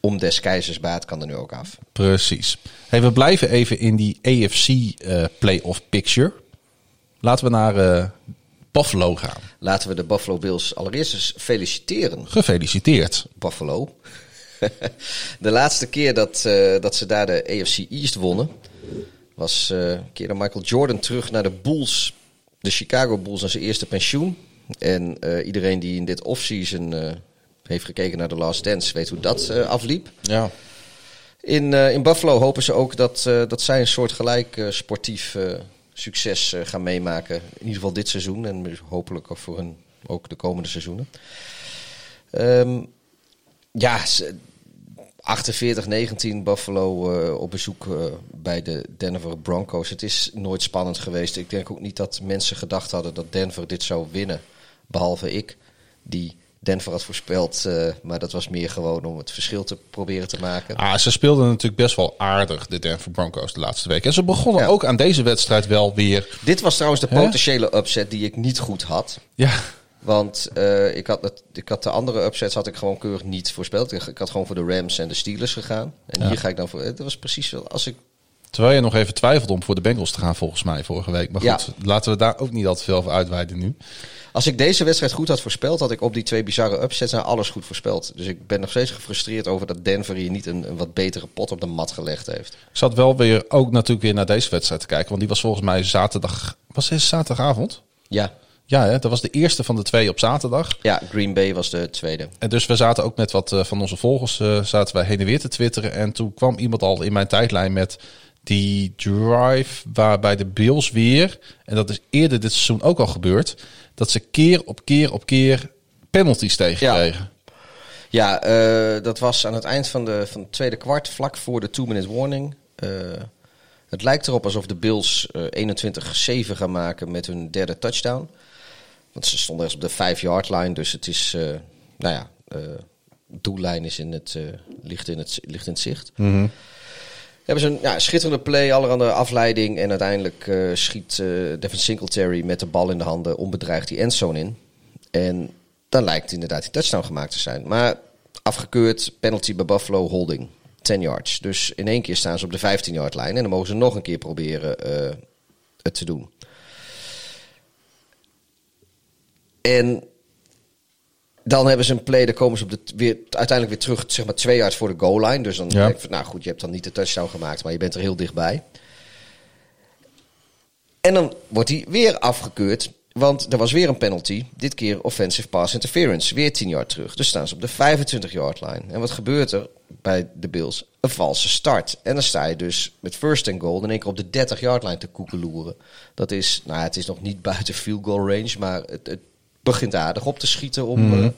Om 0.01 0.19
des 0.19 0.41
keizers 0.41 0.81
baard 0.81 1.05
kan 1.05 1.21
er 1.21 1.27
nu 1.27 1.35
ook 1.35 1.53
af. 1.53 1.79
Precies. 1.93 2.59
Hey, 2.89 3.03
we 3.03 3.13
blijven 3.13 3.51
even 3.51 3.79
in 3.79 3.97
die 3.97 4.19
AFC 4.23 4.69
eh, 4.69 5.25
playoff 5.39 5.83
picture. 5.89 6.33
Laten 7.21 7.45
we 7.45 7.51
naar 7.51 7.77
eh, 7.77 8.05
Buffalo 8.71 9.15
gaan. 9.15 9.41
Laten 9.59 9.89
we 9.89 9.95
de 9.95 10.05
Buffalo 10.05 10.39
Bills 10.39 10.75
allereerst 10.75 11.15
eens 11.15 11.35
feliciteren. 11.37 12.27
Gefeliciteerd. 12.29 13.27
Buffalo. 13.35 13.95
de 15.41 15.51
laatste 15.51 15.87
keer 15.87 16.15
dat, 16.15 16.45
eh, 16.45 16.81
dat 16.81 16.97
ze 16.97 17.07
daar 17.07 17.27
de 17.27 17.61
AFC 17.61 17.91
East 17.91 18.15
wonnen, 18.15 18.49
was 19.35 19.73
keerde 20.13 20.35
Michael 20.35 20.65
Jordan 20.65 20.99
terug 20.99 21.31
naar 21.31 21.43
de 21.43 21.51
Bulls, 21.51 22.15
de 22.61 22.71
Chicago 22.71 23.19
Bulls, 23.19 23.41
naar 23.41 23.51
zijn 23.51 23.63
eerste 23.63 23.87
pensioen. 23.87 24.37
En 24.79 25.19
iedereen 25.45 25.81
die 25.81 25.97
in 25.97 26.05
dit 26.05 26.23
offseason 26.23 26.95
heeft 27.71 27.85
gekeken 27.85 28.19
naar 28.19 28.29
de 28.29 28.35
Last 28.35 28.65
Dance, 28.65 28.93
weet 28.93 29.09
hoe 29.09 29.21
dat 29.21 29.49
eh, 29.49 29.67
afliep. 29.69 30.11
Ja. 30.21 30.51
In, 31.41 31.75
eh, 31.75 31.93
in 31.93 32.03
Buffalo 32.03 32.39
hopen 32.39 32.63
ze 32.63 32.73
ook 32.73 32.97
dat, 32.97 33.25
eh, 33.27 33.43
dat 33.49 33.61
zij 33.63 33.81
een 33.81 33.87
soort 33.87 34.13
gelijk 34.13 34.67
sportief 34.71 35.37
succes 35.93 36.55
gaan 36.65 36.83
meemaken. 36.83 37.35
In 37.37 37.59
ieder 37.59 37.75
geval 37.75 37.93
dit 37.93 38.09
seizoen 38.09 38.47
en 38.47 38.79
hopelijk 38.89 39.31
ook 39.31 39.39
voor 39.39 39.57
hun, 39.57 39.77
ook 40.07 40.29
de 40.29 40.35
komende 40.35 40.69
seizoenen. 40.69 41.09
Ehm, 42.31 42.81
ja, 43.73 44.07
ze- 44.07 44.37
48-19 45.21 46.43
Buffalo 46.45 47.35
op 47.35 47.51
bezoek 47.51 47.87
bij 48.31 48.63
de 48.63 48.85
Denver 48.97 49.39
Broncos. 49.39 49.89
Het 49.89 50.03
is 50.03 50.31
nooit 50.35 50.63
spannend 50.63 50.99
geweest. 50.99 51.37
Ik 51.37 51.51
denk 51.51 51.71
ook 51.71 51.81
niet 51.81 51.97
dat 51.97 52.21
mensen 52.23 52.57
gedacht 52.57 52.91
hadden 52.91 53.15
dat 53.15 53.33
Denver 53.33 53.67
dit 53.67 53.83
zou 53.83 54.07
winnen. 54.11 54.41
Behalve 54.87 55.33
ik, 55.33 55.57
die 56.03 56.37
Denver 56.63 56.93
had 56.93 57.03
voorspeld. 57.05 57.65
eh, 57.65 57.87
maar 58.03 58.19
dat 58.19 58.33
was 58.33 58.49
meer 58.49 58.71
gewoon 58.71 59.05
om 59.05 59.19
het 59.19 59.31
verschil 59.31 59.65
te 59.65 59.77
proberen 59.91 60.29
te 60.29 60.39
maken. 60.41 60.77
Ah, 60.77 60.97
ze 60.97 61.11
speelden 61.11 61.47
natuurlijk 61.47 61.83
best 61.83 61.97
wel 61.97 62.15
aardig, 62.19 62.67
de 62.67 62.79
Denver 62.79 63.11
Broncos, 63.11 63.53
de 63.53 63.61
laatste 63.61 63.89
week. 63.89 64.05
En 64.05 64.13
ze 64.13 64.23
begonnen 64.23 64.63
Ja. 64.63 64.69
ook 64.69 64.85
aan 64.85 64.97
deze 64.97 65.23
wedstrijd 65.23 65.67
wel 65.67 65.95
weer. 65.95 66.39
Dit 66.45 66.61
was 66.61 66.75
trouwens 66.75 67.01
de 67.01 67.09
potentiële 67.09 67.77
upset 67.77 68.11
die 68.11 68.25
ik 68.25 68.37
niet 68.37 68.59
goed 68.59 68.83
had. 68.83 69.19
Ja, 69.35 69.53
Want 69.99 70.49
eh, 70.55 70.97
ik, 70.97 71.07
had 71.07 71.23
het, 71.23 71.43
ik 71.53 71.69
had 71.69 71.83
de 71.83 71.91
andere 71.91 72.23
upsets 72.25 72.55
had 72.55 72.67
ik 72.67 72.77
gewoon 72.77 72.99
keurig 72.99 73.25
niet 73.25 73.53
voorspeld. 73.53 73.93
Ik, 73.93 74.19
had 74.19 74.31
gewoon 74.31 74.47
voor 74.47 74.55
de 74.55 74.65
Rams 74.77 74.99
en 74.99 75.09
de 75.09 75.15
Steelers 75.15 75.53
gegaan. 75.53 75.95
En 76.07 76.21
Ja. 76.21 76.29
hier 76.29 76.39
ga 76.39 76.49
ik 76.49 76.57
dan 76.57 76.69
voor. 76.69 76.81
Het 76.83 76.99
was 76.99 77.17
precies 77.19 77.51
wel 77.51 77.69
als 77.69 77.87
ik. 77.87 77.97
terwijl 78.51 78.75
je 78.75 78.81
nog 78.81 78.95
even 78.95 79.15
twijfelde 79.15 79.53
om 79.53 79.63
voor 79.63 79.75
de 79.75 79.81
Bengals 79.81 80.11
te 80.11 80.19
gaan, 80.21 80.37
volgens 80.37 80.63
mij, 80.63 80.85
vorige 80.85 81.11
week. 81.11 81.31
Maar 81.33 81.43
Ja. 81.43 81.59
goed, 81.59 81.75
laten 81.83 82.13
we 82.13 82.19
daar 82.19 82.39
ook 82.39 82.51
niet 82.51 82.67
al 82.67 82.75
te 82.75 82.85
veel 82.85 82.97
over 82.97 83.11
uitweiden 83.11 83.59
nu. 83.59 83.77
Als 84.33 84.47
ik 84.47 84.59
deze 84.59 84.85
wedstrijd 84.85 85.13
goed 85.13 85.29
had 85.29 85.41
voorspeld, 85.41 85.81
had 85.81 85.91
ik 85.91 86.01
op 86.01 86.15
die 86.15 86.23
twee 86.23 86.43
bizarre 86.43 86.83
upsets 86.83 87.13
nou 87.13 87.25
alles 87.25 87.51
goed 87.51 87.65
voorspeld. 87.65 88.13
Dus 88.17 88.27
ik 88.27 88.47
ben 88.47 88.61
nog 88.61 88.71
steeds 88.71 88.91
gefrustreerd 88.91 89.49
over 89.49 89.67
dat 89.67 89.85
Denver 89.85 90.15
hier 90.15 90.31
niet 90.31 90.47
een, 90.47 90.69
een 90.69 90.77
wat 90.77 90.95
betere 90.95 91.27
pot 91.27 91.51
op 91.51 91.61
de 91.61 91.67
mat 91.67 91.93
gelegd 91.93 92.27
heeft. 92.27 92.53
Ik 92.53 92.77
zat 92.77 92.95
wel 92.95 93.17
weer 93.17 93.45
ook 93.49 93.71
natuurlijk 93.71 94.03
weer 94.03 94.15
naar 94.15 94.27
deze 94.27 94.51
wedstrijd 94.51 94.81
te 94.81 94.87
kijken, 94.87 95.09
want 95.09 95.21
die 95.21 95.29
was 95.29 95.41
volgens 95.41 95.65
mij 95.65 95.83
zaterdag. 95.83 96.57
Was 96.67 96.89
het 96.89 97.01
zaterdagavond? 97.01 97.83
Ja, 98.09 98.33
Ja, 98.67 98.85
hè? 98.85 98.99
dat 98.99 99.11
was 99.11 99.21
de 99.21 99.31
eerste 99.31 99.65
van 99.65 99.77
de 99.77 99.83
twee 99.83 100.09
op 100.09 100.19
zaterdag. 100.19 100.77
ja 100.83 101.01
Green 101.09 101.35
Bay 101.35 101.55
was 101.55 101.71
de 101.71 101.91
tweede. 101.91 102.29
En 102.39 102.49
dus 102.49 102.67
we 102.67 102.77
zaten 102.77 103.05
ook 103.05 103.17
met 103.17 103.31
wat 103.31 103.53
eh, 103.53 103.65
van 103.65 103.81
onze 103.81 103.97
volgers 103.97 104.41
eh, 104.41 104.65
zaten 104.65 104.95
wij 104.95 105.05
heen 105.05 105.21
en 105.21 105.27
weer 105.27 105.41
te 105.41 105.49
twitteren. 105.49 105.93
En 105.93 106.13
toen 106.13 106.35
kwam 106.35 106.59
iemand 106.59 106.83
al 106.83 107.03
in 107.03 107.13
mijn 107.13 107.27
tijdlijn 107.27 107.73
met 107.73 107.99
die 108.43 108.93
drive 108.97 109.89
waarbij 109.93 110.37
de 110.37 110.47
Bills 110.47 110.91
weer, 110.91 111.39
en 111.65 111.75
dat 111.75 111.91
is 111.91 112.01
eerder 112.11 112.41
dit 112.41 112.53
seizoen 112.53 112.83
ook 112.83 112.99
al 112.99 113.07
gebeurd, 113.07 113.57
dat 114.01 114.11
ze 114.11 114.19
keer 114.19 114.65
op 114.65 114.85
keer 114.85 115.13
op 115.13 115.27
keer 115.27 115.71
penalties 116.11 116.57
tegenkregen. 116.57 117.31
Ja, 118.09 118.43
eh, 118.43 119.03
dat 119.03 119.19
was 119.19 119.47
aan 119.47 119.55
het 119.55 119.65
eind 119.65 119.89
van, 119.89 120.05
de, 120.05 120.27
van 120.27 120.41
het 120.41 120.53
tweede 120.53 120.77
kwart, 120.77 121.09
vlak 121.09 121.37
voor 121.37 121.61
de 121.61 121.71
two-minute 121.71 122.13
warning. 122.13 122.55
Eh, 122.75 122.89
het 123.89 124.03
lijkt 124.03 124.29
erop 124.29 124.45
alsof 124.45 124.67
de 124.67 124.75
Bills 124.75 125.27
eh 125.31 125.45
21-7 125.51 126.57
gaan 126.57 126.71
maken 126.71 127.11
met 127.11 127.27
hun 127.27 127.51
derde 127.51 127.79
touchdown. 127.79 128.29
Want 129.13 129.27
ze 129.27 129.39
stonden 129.39 129.67
ergens 129.67 129.85
op 129.85 129.89
de 129.89 130.17
5-yard 130.17 130.51
line, 130.51 130.73
dus 130.73 130.93
het 130.93 131.07
is, 131.07 131.35
eh, 131.35 131.43
nou 131.97 132.15
ja, 132.15 132.31
eh 132.49 132.59
doellijn 133.27 133.85
is 133.85 133.99
in 133.99 134.13
het, 134.13 134.35
eh, 134.37 134.43
ligt, 134.83 135.09
in 135.09 135.19
het, 135.19 135.39
ligt 135.43 135.67
in 135.67 135.73
het 135.73 135.83
zicht. 135.83 136.13
Hebben 137.51 137.69
ze 137.69 137.77
een 137.77 137.83
ja, 137.83 137.99
schitterende 137.99 138.43
play, 138.43 138.73
allerhande 138.73 139.13
afleiding. 139.13 139.79
En 139.79 139.91
uiteindelijk 139.91 140.47
eh, 140.47 140.71
schiet 140.75 141.19
eh 141.19 141.27
Devin 141.59 141.79
Singletary 141.79 142.45
met 142.45 142.61
de 142.61 142.67
bal 142.67 142.91
in 142.91 142.99
de 142.99 143.05
handen 143.05 143.37
onbedreigd 143.37 143.89
die 143.89 143.99
endzone 143.99 144.39
in. 144.39 144.57
En 145.11 145.51
dan 145.89 146.05
lijkt 146.05 146.33
inderdaad 146.33 146.63
die 146.63 146.71
touchdown 146.71 147.05
gemaakt 147.05 147.33
te 147.33 147.39
zijn. 147.39 147.69
Maar 147.69 148.01
afgekeurd, 148.43 149.13
penalty 149.21 149.55
bij 149.55 149.65
Buffalo, 149.65 150.09
holding. 150.09 150.49
10 150.83 151.01
yards. 151.01 151.39
Dus 151.39 151.73
in 151.77 151.89
één 151.89 152.03
keer 152.03 152.17
staan 152.17 152.39
ze 152.39 152.45
op 152.45 152.53
de 152.53 152.59
15 152.59 152.95
yard 152.95 153.15
lijn. 153.15 153.37
En 153.37 153.43
dan 153.43 153.51
mogen 153.51 153.67
ze 153.67 153.75
nog 153.75 153.95
een 153.95 154.03
keer 154.03 154.19
proberen 154.19 154.79
eh, 154.79 155.17
het 155.83 155.95
te 155.95 156.05
doen. 156.05 156.31
En 159.61 160.03
dan 161.51 161.67
hebben 161.67 161.87
ze 161.87 161.93
een 161.93 162.03
play, 162.03 162.27
dan 162.27 162.35
komen 162.35 162.59
ze 162.59 162.65
op 162.65 162.71
de, 162.71 162.79
weer, 162.97 163.17
uiteindelijk 163.31 163.69
weer 163.69 163.79
terug, 163.79 164.05
zeg 164.13 164.25
maar 164.25 164.35
twee 164.35 164.57
yards 164.57 164.77
voor 164.77 164.89
de 164.89 164.95
goal 164.99 165.21
line. 165.27 165.43
Dus 165.43 165.57
dan 165.57 165.69
Ja. 165.71 165.83
denk 165.83 165.95
ik 165.95 166.01
van, 166.01 166.11
nou 166.11 166.25
goed, 166.25 166.43
je 166.43 166.49
hebt 166.49 166.61
dan 166.61 166.71
niet 166.71 166.85
de 166.85 166.93
touchdown 166.93 167.29
gemaakt, 167.31 167.63
maar 167.63 167.73
je 167.73 167.79
bent 167.79 167.95
er 167.95 168.01
heel 168.01 168.17
dichtbij. 168.17 168.63
En 171.01 171.15
dan 171.15 171.35
wordt 171.49 171.69
hij 171.69 171.85
weer 171.89 172.19
afgekeurd, 172.19 172.91
want 173.13 173.53
er 173.53 173.59
was 173.59 173.73
weer 173.73 173.89
een 173.89 173.99
penalty. 173.99 174.45
Dit 174.57 174.75
keer 174.75 175.01
offensive 175.03 175.49
pass 175.49 175.75
interference, 175.75 176.35
weer 176.35 176.53
10 176.53 176.69
yard 176.69 176.89
terug. 176.89 177.15
Dus 177.15 177.29
staan 177.29 177.49
ze 177.49 177.55
op 177.55 177.61
de 177.61 177.69
25 177.69 178.33
yard 178.33 178.61
line. 178.61 178.83
En 178.89 179.01
wat 179.01 179.11
gebeurt 179.11 179.53
er 179.53 179.69
bij 179.87 180.29
de 180.35 180.49
Bills? 180.49 180.85
Een 181.01 181.11
valse 181.11 181.49
start. 181.49 181.97
En 182.03 182.15
dan 182.15 182.23
sta 182.23 182.45
je 182.45 182.57
dus 182.57 182.97
met 183.01 183.17
first 183.17 183.49
and 183.49 183.61
goal 183.61 183.85
in 183.85 183.91
één 183.91 183.99
keer 183.99 184.09
op 184.09 184.17
de 184.17 184.31
30 184.31 184.61
yard 184.61 184.83
line 184.83 184.99
te 184.99 185.07
koekeloeren. 185.07 185.75
Dat 186.15 186.31
is, 186.31 186.63
nou 186.65 186.83
het 186.83 186.97
is 186.97 187.07
nog 187.07 187.21
niet 187.23 187.43
buiten 187.51 187.75
field 187.75 188.05
goal 188.05 188.29
range, 188.31 188.55
maar 188.59 188.81
het, 188.83 189.07
het 189.07 189.21
begint 189.63 189.95
aardig 189.95 190.27
op 190.27 190.39
te 190.39 190.47
schieten 190.47 190.87
om, 190.87 191.23
eh, 191.23 191.29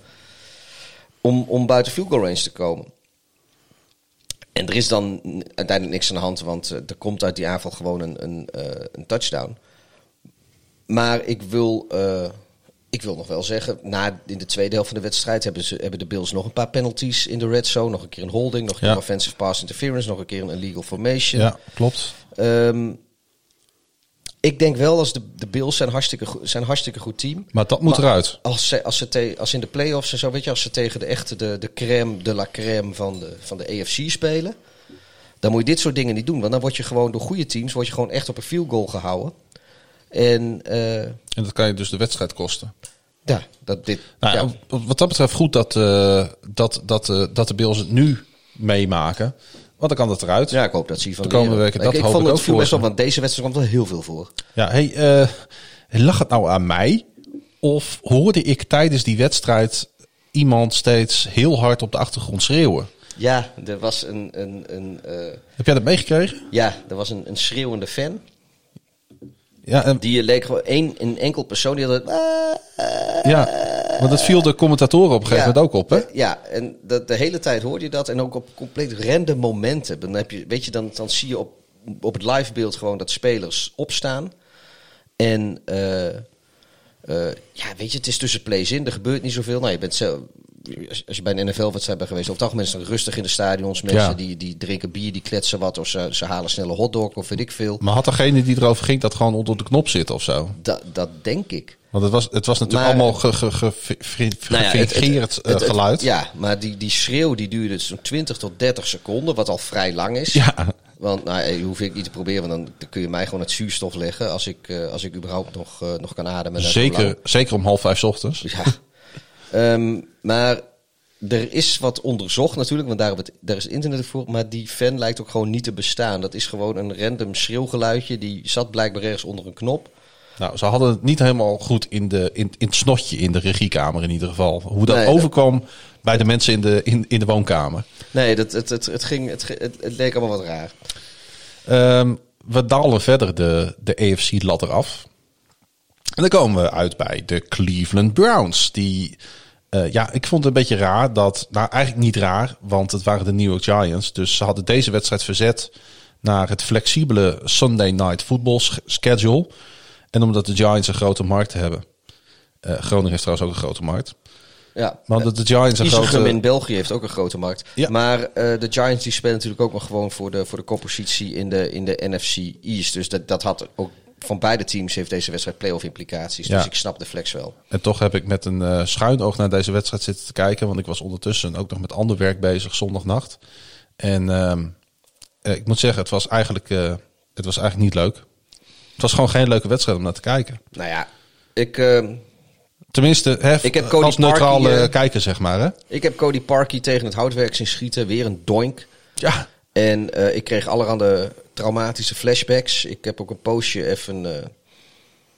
om, 1.20 1.44
om 1.48 1.66
buiten 1.66 1.92
field 1.92 2.08
goal 2.08 2.22
range 2.22 2.42
te 2.42 2.52
komen. 2.52 2.86
En 4.52 4.66
er 4.66 4.76
is 4.76 4.88
dan 4.88 5.20
uiteindelijk 5.54 5.90
niks 5.90 6.08
aan 6.08 6.16
de 6.16 6.22
hand, 6.22 6.40
want 6.40 6.70
eh, 6.70 6.78
er 6.86 6.96
komt 6.98 7.24
uit 7.24 7.36
die 7.36 7.46
aanval 7.46 7.70
gewoon 7.70 8.00
een, 8.00 8.22
een, 8.22 8.48
eh, 8.48 8.84
een 8.92 9.06
touchdown. 9.06 9.56
Maar 10.86 11.24
ik 11.24 11.42
wil, 11.42 11.86
ik 12.90 13.02
wil 13.02 13.16
nog 13.16 13.26
wel 13.26 13.42
zeggen, 13.42 13.78
na, 13.82 14.20
in 14.26 14.38
de 14.38 14.44
tweede 14.44 14.74
helft 14.74 14.90
van 14.90 14.98
de 14.98 15.04
wedstrijd 15.04 15.44
hebben, 15.44 15.64
ze, 15.64 15.78
hebben 15.80 15.98
de 15.98 16.06
Bills 16.06 16.32
nog 16.32 16.44
een 16.44 16.52
paar 16.52 16.68
penalties 16.68 17.26
in 17.26 17.38
de 17.38 17.48
red 17.48 17.66
zone. 17.66 17.90
Nog 17.90 18.02
een 18.02 18.08
keer 18.08 18.22
een 18.22 18.28
holding, 18.28 18.66
nog 18.66 18.74
een 18.74 18.80
keer 18.80 18.90
een 18.90 18.96
offensive 18.96 19.36
pass 19.36 19.60
interference, 19.60 20.08
nog 20.08 20.18
een 20.18 20.26
keer 20.26 20.42
een 20.42 20.50
illegal 20.50 20.82
formation. 20.82 21.42
Ja, 21.42 21.58
klopt. 21.74 22.14
Ehm, 22.34 22.92
ik 24.43 24.59
denk 24.59 24.76
wel 24.76 24.99
als 24.99 25.12
de, 25.12 25.20
de 25.36 25.47
Bills 25.47 25.76
zijn 25.76 25.88
hartstikke, 25.88 26.26
goed- 26.26 26.49
zijn 26.49 26.64
hartstikke 26.64 26.99
goed 26.99 27.18
team. 27.18 27.47
Maar 27.51 27.66
dat 27.66 27.80
moet 27.80 27.97
Maar 27.99 28.07
eruit. 28.07 28.38
Als, 28.43 28.68
ze, 28.68 28.84
als, 28.84 28.97
ze 28.97 29.09
te, 29.09 29.34
als 29.38 29.55
in 29.55 29.61
de 29.61 29.66
playoffs 29.66 30.12
en 30.12 30.18
zo, 30.18 30.30
weet 30.30 30.45
je, 30.45 30.51
als 30.51 30.61
ze 30.61 30.70
tegen 30.70 31.01
de 31.01 31.07
echte, 31.07 31.36
de, 31.36 31.57
de 31.59 31.72
crème 31.74 32.22
de 32.22 32.34
la 32.34 32.47
crème 32.53 32.95
van 32.95 33.18
de, 33.20 33.36
van 33.40 33.57
de 33.57 33.80
AFC 33.80 34.11
spelen, 34.11 34.55
dan 35.38 35.51
moet 35.51 35.61
je 35.61 35.66
dit 35.66 35.80
soort 35.80 35.95
dingen 35.95 36.14
niet 36.14 36.26
doen. 36.26 36.40
Want 36.40 36.53
dan 36.53 36.61
word 36.61 36.76
je 36.76 36.82
gewoon 36.82 37.12
door 37.12 37.20
goede 37.20 37.47
teams, 37.47 37.72
word 37.72 37.86
je 37.86 37.93
gewoon 37.93 38.11
echt 38.11 38.28
op 38.28 38.36
een 38.36 38.43
field 38.43 38.68
goal 38.70 38.86
gehouden. 38.86 39.32
En 40.09 40.61
eh, 40.64 41.03
En 41.03 41.14
dat 41.34 41.53
kan 41.53 41.66
je 41.66 41.74
dus 41.74 41.90
de 41.90 41.97
wedstrijd 41.97 42.32
kosten. 42.32 42.72
ja, 43.24 43.43
dat 43.64 43.86
dit. 43.86 44.01
Nou, 44.20 44.36
ja. 44.36 44.55
ja, 44.70 44.78
Wat 44.86 44.99
dat 44.99 45.09
betreft 45.09 45.32
goed 45.32 45.53
dat, 45.53 45.76
eh, 45.76 46.26
dat, 46.49 46.80
dat, 46.84 47.09
eh, 47.09 47.24
dat 47.32 47.49
de 47.49 47.55
Bills 47.55 47.78
het 47.78 47.90
nu 47.90 48.18
meemaken. 48.53 49.34
Want 49.83 49.97
dan 49.97 50.07
kan 50.07 50.16
dat 50.16 50.22
eruit. 50.22 50.51
ja, 50.51 50.64
ik 50.64 50.72
hoop 50.72 50.89
dat 50.89 51.01
ze 51.01 51.05
hiervan 51.07 51.28
De 51.28 51.35
komende 51.35 51.57
weken, 51.57 51.80
dat 51.80 51.93
ik, 51.93 51.99
ik 51.99 52.05
hoop 52.05 52.12
vond 52.12 52.24
ik 52.24 52.30
het 52.30 52.39
ook 52.39 52.45
viel 52.45 52.57
best 52.57 52.72
op, 52.72 52.78
ze. 52.78 52.85
want 52.85 52.97
deze 52.97 53.20
wedstrijd 53.20 53.51
kwam 53.51 53.62
wel 53.62 53.72
heel 53.72 53.87
veel 53.87 54.03
voor. 54.03 54.33
Ja, 54.53 54.70
hey, 54.70 54.93
eh, 54.95 55.28
lag 55.89 56.18
het 56.18 56.28
nou 56.28 56.51
aan 56.51 56.66
mij? 56.66 57.05
Of 57.61 57.99
hoorde 58.03 58.43
ik 58.43 58.62
tijdens 58.62 59.03
die 59.03 59.16
wedstrijd 59.16 59.89
iemand 60.30 60.74
steeds 60.74 61.28
heel 61.30 61.59
hard 61.61 61.83
op 61.83 61.93
de 61.93 61.99
achtergrond 61.99 62.43
schreeuwen? 62.43 62.87
Ja, 63.16 63.53
er 63.66 63.78
was 63.78 64.07
een, 64.07 64.28
een, 64.33 64.64
een, 64.66 65.01
eh, 65.05 65.14
Heb 65.55 65.66
jij 65.66 65.74
dat 65.74 65.83
meegekregen? 65.83 66.41
ja, 66.51 66.74
er 66.89 66.97
was 66.97 67.11
een, 67.11 67.22
een 67.26 67.37
schreeuwende 67.37 67.87
fan. 67.87 68.20
Ja, 69.64 69.84
en, 69.84 69.98
Die 69.98 70.22
leek 70.22 70.44
gewoon 70.44 70.62
één, 70.62 70.94
een 70.98 71.18
enkel 71.18 71.42
persoon 71.42 71.76
die 71.76 71.84
had. 71.86 71.94
het, 71.94 72.08
"Ah, 72.08 72.54
ja, 73.22 73.48
Want 73.98 74.10
dat 74.10 74.22
viel 74.22 74.42
de 74.42 74.54
commentatoren 74.54 75.14
op 75.14 75.20
een 75.20 75.26
gegeven 75.26 75.48
Ja. 75.48 75.54
moment 75.54 75.74
ook 75.74 75.80
op, 75.82 75.90
hè? 75.90 76.00
Ja, 76.12 76.42
en 76.44 76.76
de, 76.82 77.04
de 77.04 77.14
hele 77.14 77.38
tijd 77.38 77.62
hoorde 77.62 77.84
je 77.84 77.90
dat. 77.90 78.08
En 78.08 78.20
ook 78.20 78.34
op 78.34 78.48
compleet 78.54 78.92
random 78.92 79.38
momenten. 79.38 80.00
Dan, 80.00 80.14
heb 80.14 80.30
je, 80.30 80.44
weet 80.48 80.64
je, 80.64 80.70
dan, 80.70 80.90
dan 80.94 81.10
zie 81.10 81.28
je 81.28 81.38
op, 81.38 81.52
op 82.00 82.12
het 82.14 82.22
livebeeld 82.24 82.76
gewoon 82.76 82.98
dat 82.98 83.10
spelers 83.10 83.72
opstaan. 83.76 84.32
En 85.16 85.58
eh, 85.64 86.06
eh, 86.08 86.14
ja, 87.52 87.66
weet 87.76 87.90
je, 87.92 87.98
het 87.98 88.06
is 88.06 88.18
tussen 88.18 88.42
plays 88.42 88.72
in. 88.72 88.86
Er 88.86 88.92
gebeurt 88.92 89.22
niet 89.22 89.32
zoveel. 89.32 89.60
Nou, 89.60 89.72
je 89.72 89.78
bent 89.78 89.94
zelf, 89.94 90.20
als, 90.88 91.02
als 91.06 91.16
je 91.16 91.22
bij 91.22 91.36
een 91.38 91.46
NFL-wedstrijd 91.46 91.98
bent 91.98 92.10
geweest, 92.10 92.42
algemeen 92.42 92.64
is 92.64 92.72
het 92.72 92.86
rustig 92.88 93.16
in 93.16 93.22
de 93.22 93.28
stadions. 93.28 93.82
Mensen 93.82 94.02
Ja. 94.02 94.14
die, 94.14 94.36
die 94.36 94.56
drinken 94.56 94.90
bier, 94.90 95.12
die 95.12 95.22
kletsen 95.22 95.58
wat. 95.58 95.78
Of 95.78 95.86
ze, 95.88 96.08
ze 96.10 96.24
halen 96.24 96.50
snelle 96.50 96.72
hotdog 96.72 97.14
of 97.14 97.28
weet 97.28 97.40
ik 97.40 97.52
veel. 97.52 97.78
Maar 97.80 97.94
had 97.94 98.04
degene 98.04 98.42
die 98.42 98.56
erover 98.56 98.84
ging 98.84 99.00
dat 99.00 99.14
gewoon 99.14 99.34
onder 99.34 99.56
de 99.56 99.64
knop 99.64 99.88
zitten 99.88 100.14
of 100.14 100.22
zo? 100.22 100.50
Dat, 100.62 100.82
dat 100.92 101.08
denk 101.22 101.50
ik. 101.50 101.78
Want 101.90 102.04
het 102.04 102.12
was, 102.12 102.28
het 102.30 102.46
was 102.46 102.58
natuurlijk 102.58 102.88
Maar- 102.88 103.00
allemaal 103.00 103.20
Nou 103.22 104.62
ja, 104.62 104.70
het- 104.78 104.92
gefingeerd, 104.92 105.38
het- 105.42 105.62
geluid. 105.62 106.02
Ja, 106.02 106.30
maar 106.34 106.58
die, 106.58 106.76
die 106.76 106.90
schreeuw 106.90 107.34
die 107.34 107.48
duurde 107.48 107.78
zo'n 107.78 107.98
20 108.02 108.36
tot 108.36 108.52
30 108.56 108.86
seconden, 108.86 109.34
wat 109.34 109.48
al 109.48 109.58
vrij 109.58 109.94
lang 109.94 110.16
is. 110.16 110.32
Ja. 110.32 110.54
Want 110.98 111.24
nou, 111.24 111.62
hoef 111.62 111.80
ik 111.80 111.94
niet 111.94 112.04
te 112.04 112.10
proberen, 112.10 112.48
want 112.48 112.66
dan, 112.78 112.88
kun 112.88 113.00
je 113.00 113.08
mij 113.08 113.24
gewoon 113.24 113.40
het 113.40 113.50
zuurstof 113.50 113.94
leggen 113.94 114.32
als 114.32 114.46
ik, 114.46 114.56
eh, 114.68 114.86
als 114.92 115.04
ik 115.04 115.14
überhaupt 115.16 115.56
nog, 115.56 115.82
eh, 115.82 115.88
nog 116.00 116.14
kan 116.14 116.28
ademen. 116.28 116.62
Zeker, 116.62 117.16
zeker 117.24 117.54
om 117.54 117.64
half 117.64 117.80
vijf 117.80 118.04
ochtends. 118.04 118.40
Ja. 118.40 118.62
Ehm, 119.53 120.00
maar 120.22 120.61
er 121.28 121.53
is 121.53 121.78
wat 121.78 122.00
onderzocht 122.00 122.57
natuurlijk, 122.57 122.88
want 122.88 123.00
daar, 123.00 123.16
het, 123.16 123.32
daar 123.40 123.57
is 123.57 123.66
internet 123.66 124.07
voor. 124.07 124.24
Maar 124.30 124.48
die 124.48 124.68
fan 124.68 124.98
lijkt 124.98 125.20
ook 125.20 125.28
gewoon 125.28 125.50
niet 125.50 125.64
te 125.64 125.72
bestaan. 125.72 126.20
Dat 126.20 126.34
is 126.34 126.46
gewoon 126.46 126.76
een 126.76 126.98
random 126.98 127.34
schreeuwgeluidje. 127.34 128.18
Die 128.18 128.40
zat 128.44 128.70
blijkbaar 128.70 129.03
ergens 129.03 129.24
onder 129.24 129.46
een 129.46 129.53
knop. 129.53 129.88
Nou, 130.38 130.57
ze 130.57 130.64
hadden 130.64 130.88
het 130.88 131.03
niet 131.03 131.18
helemaal 131.18 131.59
goed 131.59 131.86
in, 131.88 132.09
de, 132.09 132.30
in, 132.32 132.50
in 132.59 132.66
het 132.66 132.74
snotje 132.76 133.16
in 133.16 133.32
de 133.32 133.38
regiekamer 133.38 134.03
in 134.03 134.11
ieder 134.11 134.28
geval. 134.28 134.61
Hoe 134.64 134.86
dat 134.86 134.96
Nee, 134.96 135.05
dat- 135.05 135.14
overkwam 135.14 135.64
bij 136.03 136.16
de 136.16 136.24
mensen 136.24 136.53
in 136.53 136.61
de, 136.61 136.80
in, 136.84 137.05
in 137.09 137.18
de 137.18 137.24
woonkamer. 137.24 137.84
Nee, 138.11 138.36
dat, 138.36 138.53
het, 138.53 138.68
het, 138.68 138.86
het, 138.86 139.05
ging, 139.05 139.28
het, 139.28 139.48
het, 139.48 139.76
het 139.80 139.96
leek 139.96 140.14
allemaal 140.16 140.38
wat 140.38 140.46
raar. 140.46 140.72
Ehm, 141.64 142.14
we 142.46 142.64
dalen 142.64 143.00
verder 143.00 143.34
de, 143.34 143.74
de 143.84 143.96
AFC-ladder 143.96 144.70
af. 144.70 145.07
En 146.14 146.22
dan 146.22 146.28
komen 146.28 146.62
we 146.62 146.70
uit 146.70 146.96
bij 146.96 147.22
de 147.26 147.40
Cleveland 147.48 148.12
Browns. 148.14 148.72
Die, 148.72 149.16
eh, 149.72 149.92
ja, 149.92 150.12
ik 150.12 150.26
vond 150.26 150.44
het 150.44 150.54
een 150.54 150.62
beetje 150.62 150.76
raar 150.76 151.12
dat, 151.12 151.46
nou 151.50 151.68
eigenlijk 151.70 152.04
niet 152.04 152.16
raar, 152.16 152.56
want 152.60 152.92
het 152.92 153.02
waren 153.02 153.24
de 153.24 153.32
New 153.32 153.50
York 153.50 153.64
Giants. 153.64 154.12
Dus 154.12 154.36
ze 154.36 154.44
hadden 154.44 154.64
deze 154.64 154.90
wedstrijd 154.90 155.22
verzet 155.22 155.72
naar 156.20 156.48
het 156.48 156.62
flexibele 156.62 157.40
Sunday 157.44 157.90
Night 157.90 158.22
Football 158.22 158.58
sch- 158.58 158.78
schedule. 158.84 159.48
En 160.10 160.22
omdat 160.22 160.46
de 160.46 160.56
Giants 160.56 160.88
een 160.88 160.94
grote 160.94 161.22
markt 161.22 161.52
hebben. 161.52 161.84
Eh, 162.60 162.78
Groningen 162.78 163.10
heeft 163.10 163.22
trouwens 163.22 163.48
ook 163.48 163.54
een 163.54 163.62
grote 163.62 163.82
markt. 163.82 164.14
Ja. 164.74 165.00
Maar 165.06 165.18
omdat 165.18 165.36
de 165.36 165.46
Giants 165.46 165.78
een 165.78 165.86
Isegem 165.86 166.06
grote... 166.06 166.28
in 166.28 166.40
België 166.40 166.74
heeft 166.74 166.92
ook 166.92 167.02
een 167.02 167.08
grote 167.08 167.38
markt. 167.38 167.68
Ja. 167.74 167.88
Maar 167.90 168.22
eh, 168.22 168.60
de 168.60 168.66
Giants 168.70 169.02
die 169.02 169.12
spelen 169.12 169.34
natuurlijk 169.34 169.62
ook 169.62 169.72
nog 169.72 169.86
gewoon 169.86 170.10
voor 170.10 170.30
de, 170.30 170.46
voor 170.46 170.58
de 170.58 170.64
koppositie 170.64 171.34
in 171.34 171.48
de, 171.48 171.70
in 171.70 171.84
de 171.84 172.00
NFC 172.04 172.36
East. 172.62 172.94
Dus 172.94 173.08
dat, 173.08 173.28
dat 173.28 173.42
had 173.42 173.68
ook 173.74 173.90
van 174.22 174.38
beide 174.38 174.64
teams 174.64 174.94
heeft 174.94 175.10
deze 175.10 175.30
wedstrijd 175.30 175.58
playoff 175.58 175.84
implicaties. 175.84 176.46
Ja. 176.46 176.56
Dus 176.56 176.66
ik 176.66 176.74
snap 176.74 176.98
de 176.98 177.04
flex 177.04 177.32
wel. 177.32 177.54
En 177.68 177.80
toch 177.80 177.98
heb 177.98 178.14
ik 178.14 178.26
met 178.26 178.44
een 178.44 178.62
eh, 178.62 178.84
schuin 178.84 179.20
oog 179.20 179.36
naar 179.36 179.50
deze 179.50 179.72
wedstrijd 179.72 180.02
zitten 180.02 180.26
te 180.26 180.32
kijken. 180.32 180.66
Want 180.66 180.78
ik 180.78 180.86
was 180.86 181.00
ondertussen 181.00 181.56
ook 181.56 181.70
nog 181.70 181.80
met 181.80 181.92
ander 181.92 182.16
werk 182.16 182.40
bezig 182.40 182.74
zondagnacht. 182.74 183.38
En 183.96 184.30
ehm, 184.30 184.66
eh, 185.42 185.54
ik 185.54 185.66
moet 185.66 185.78
zeggen, 185.78 186.00
het 186.00 186.10
was, 186.10 186.28
eigenlijk, 186.28 186.70
eh, 186.70 186.94
het 187.34 187.44
was 187.44 187.56
eigenlijk 187.56 187.94
niet 187.94 188.04
leuk. 188.04 188.16
Het 188.92 189.02
was 189.02 189.12
gewoon 189.12 189.30
geen 189.30 189.48
leuke 189.48 189.68
wedstrijd 189.68 189.98
om 189.98 190.04
naar 190.04 190.12
te 190.12 190.20
kijken. 190.20 190.60
Nou 190.70 190.88
ja, 190.88 191.08
ik, 191.52 191.78
eh, 191.78 192.08
Tenminste, 192.90 193.38
hè, 193.40 193.56
Ik 193.62 193.74
heb 193.74 193.88
Cody 193.88 194.04
als 194.04 194.16
neutrale 194.16 194.88
kijker, 194.88 195.20
zeg 195.20 195.38
maar. 195.38 195.60
Hè? 195.60 195.68
ik 195.86 196.02
heb 196.02 196.16
Cody 196.16 196.40
Parkey 196.40 196.80
tegen 196.80 197.04
het 197.04 197.14
houtwerk 197.14 197.54
zien 197.54 197.66
schieten. 197.66 198.06
Weer 198.06 198.26
een 198.26 198.42
doink. 198.44 198.86
Ja, 199.14 199.48
En 199.72 200.10
eh, 200.14 200.36
ik 200.36 200.44
kreeg 200.44 200.68
allerhande 200.68 201.32
traumatische 201.52 202.14
flashbacks. 202.14 202.84
Ik 202.84 203.04
heb 203.04 203.20
ook 203.20 203.30
een 203.30 203.40
poosje 203.40 203.88
even... 203.88 204.36
eh, 204.36 204.46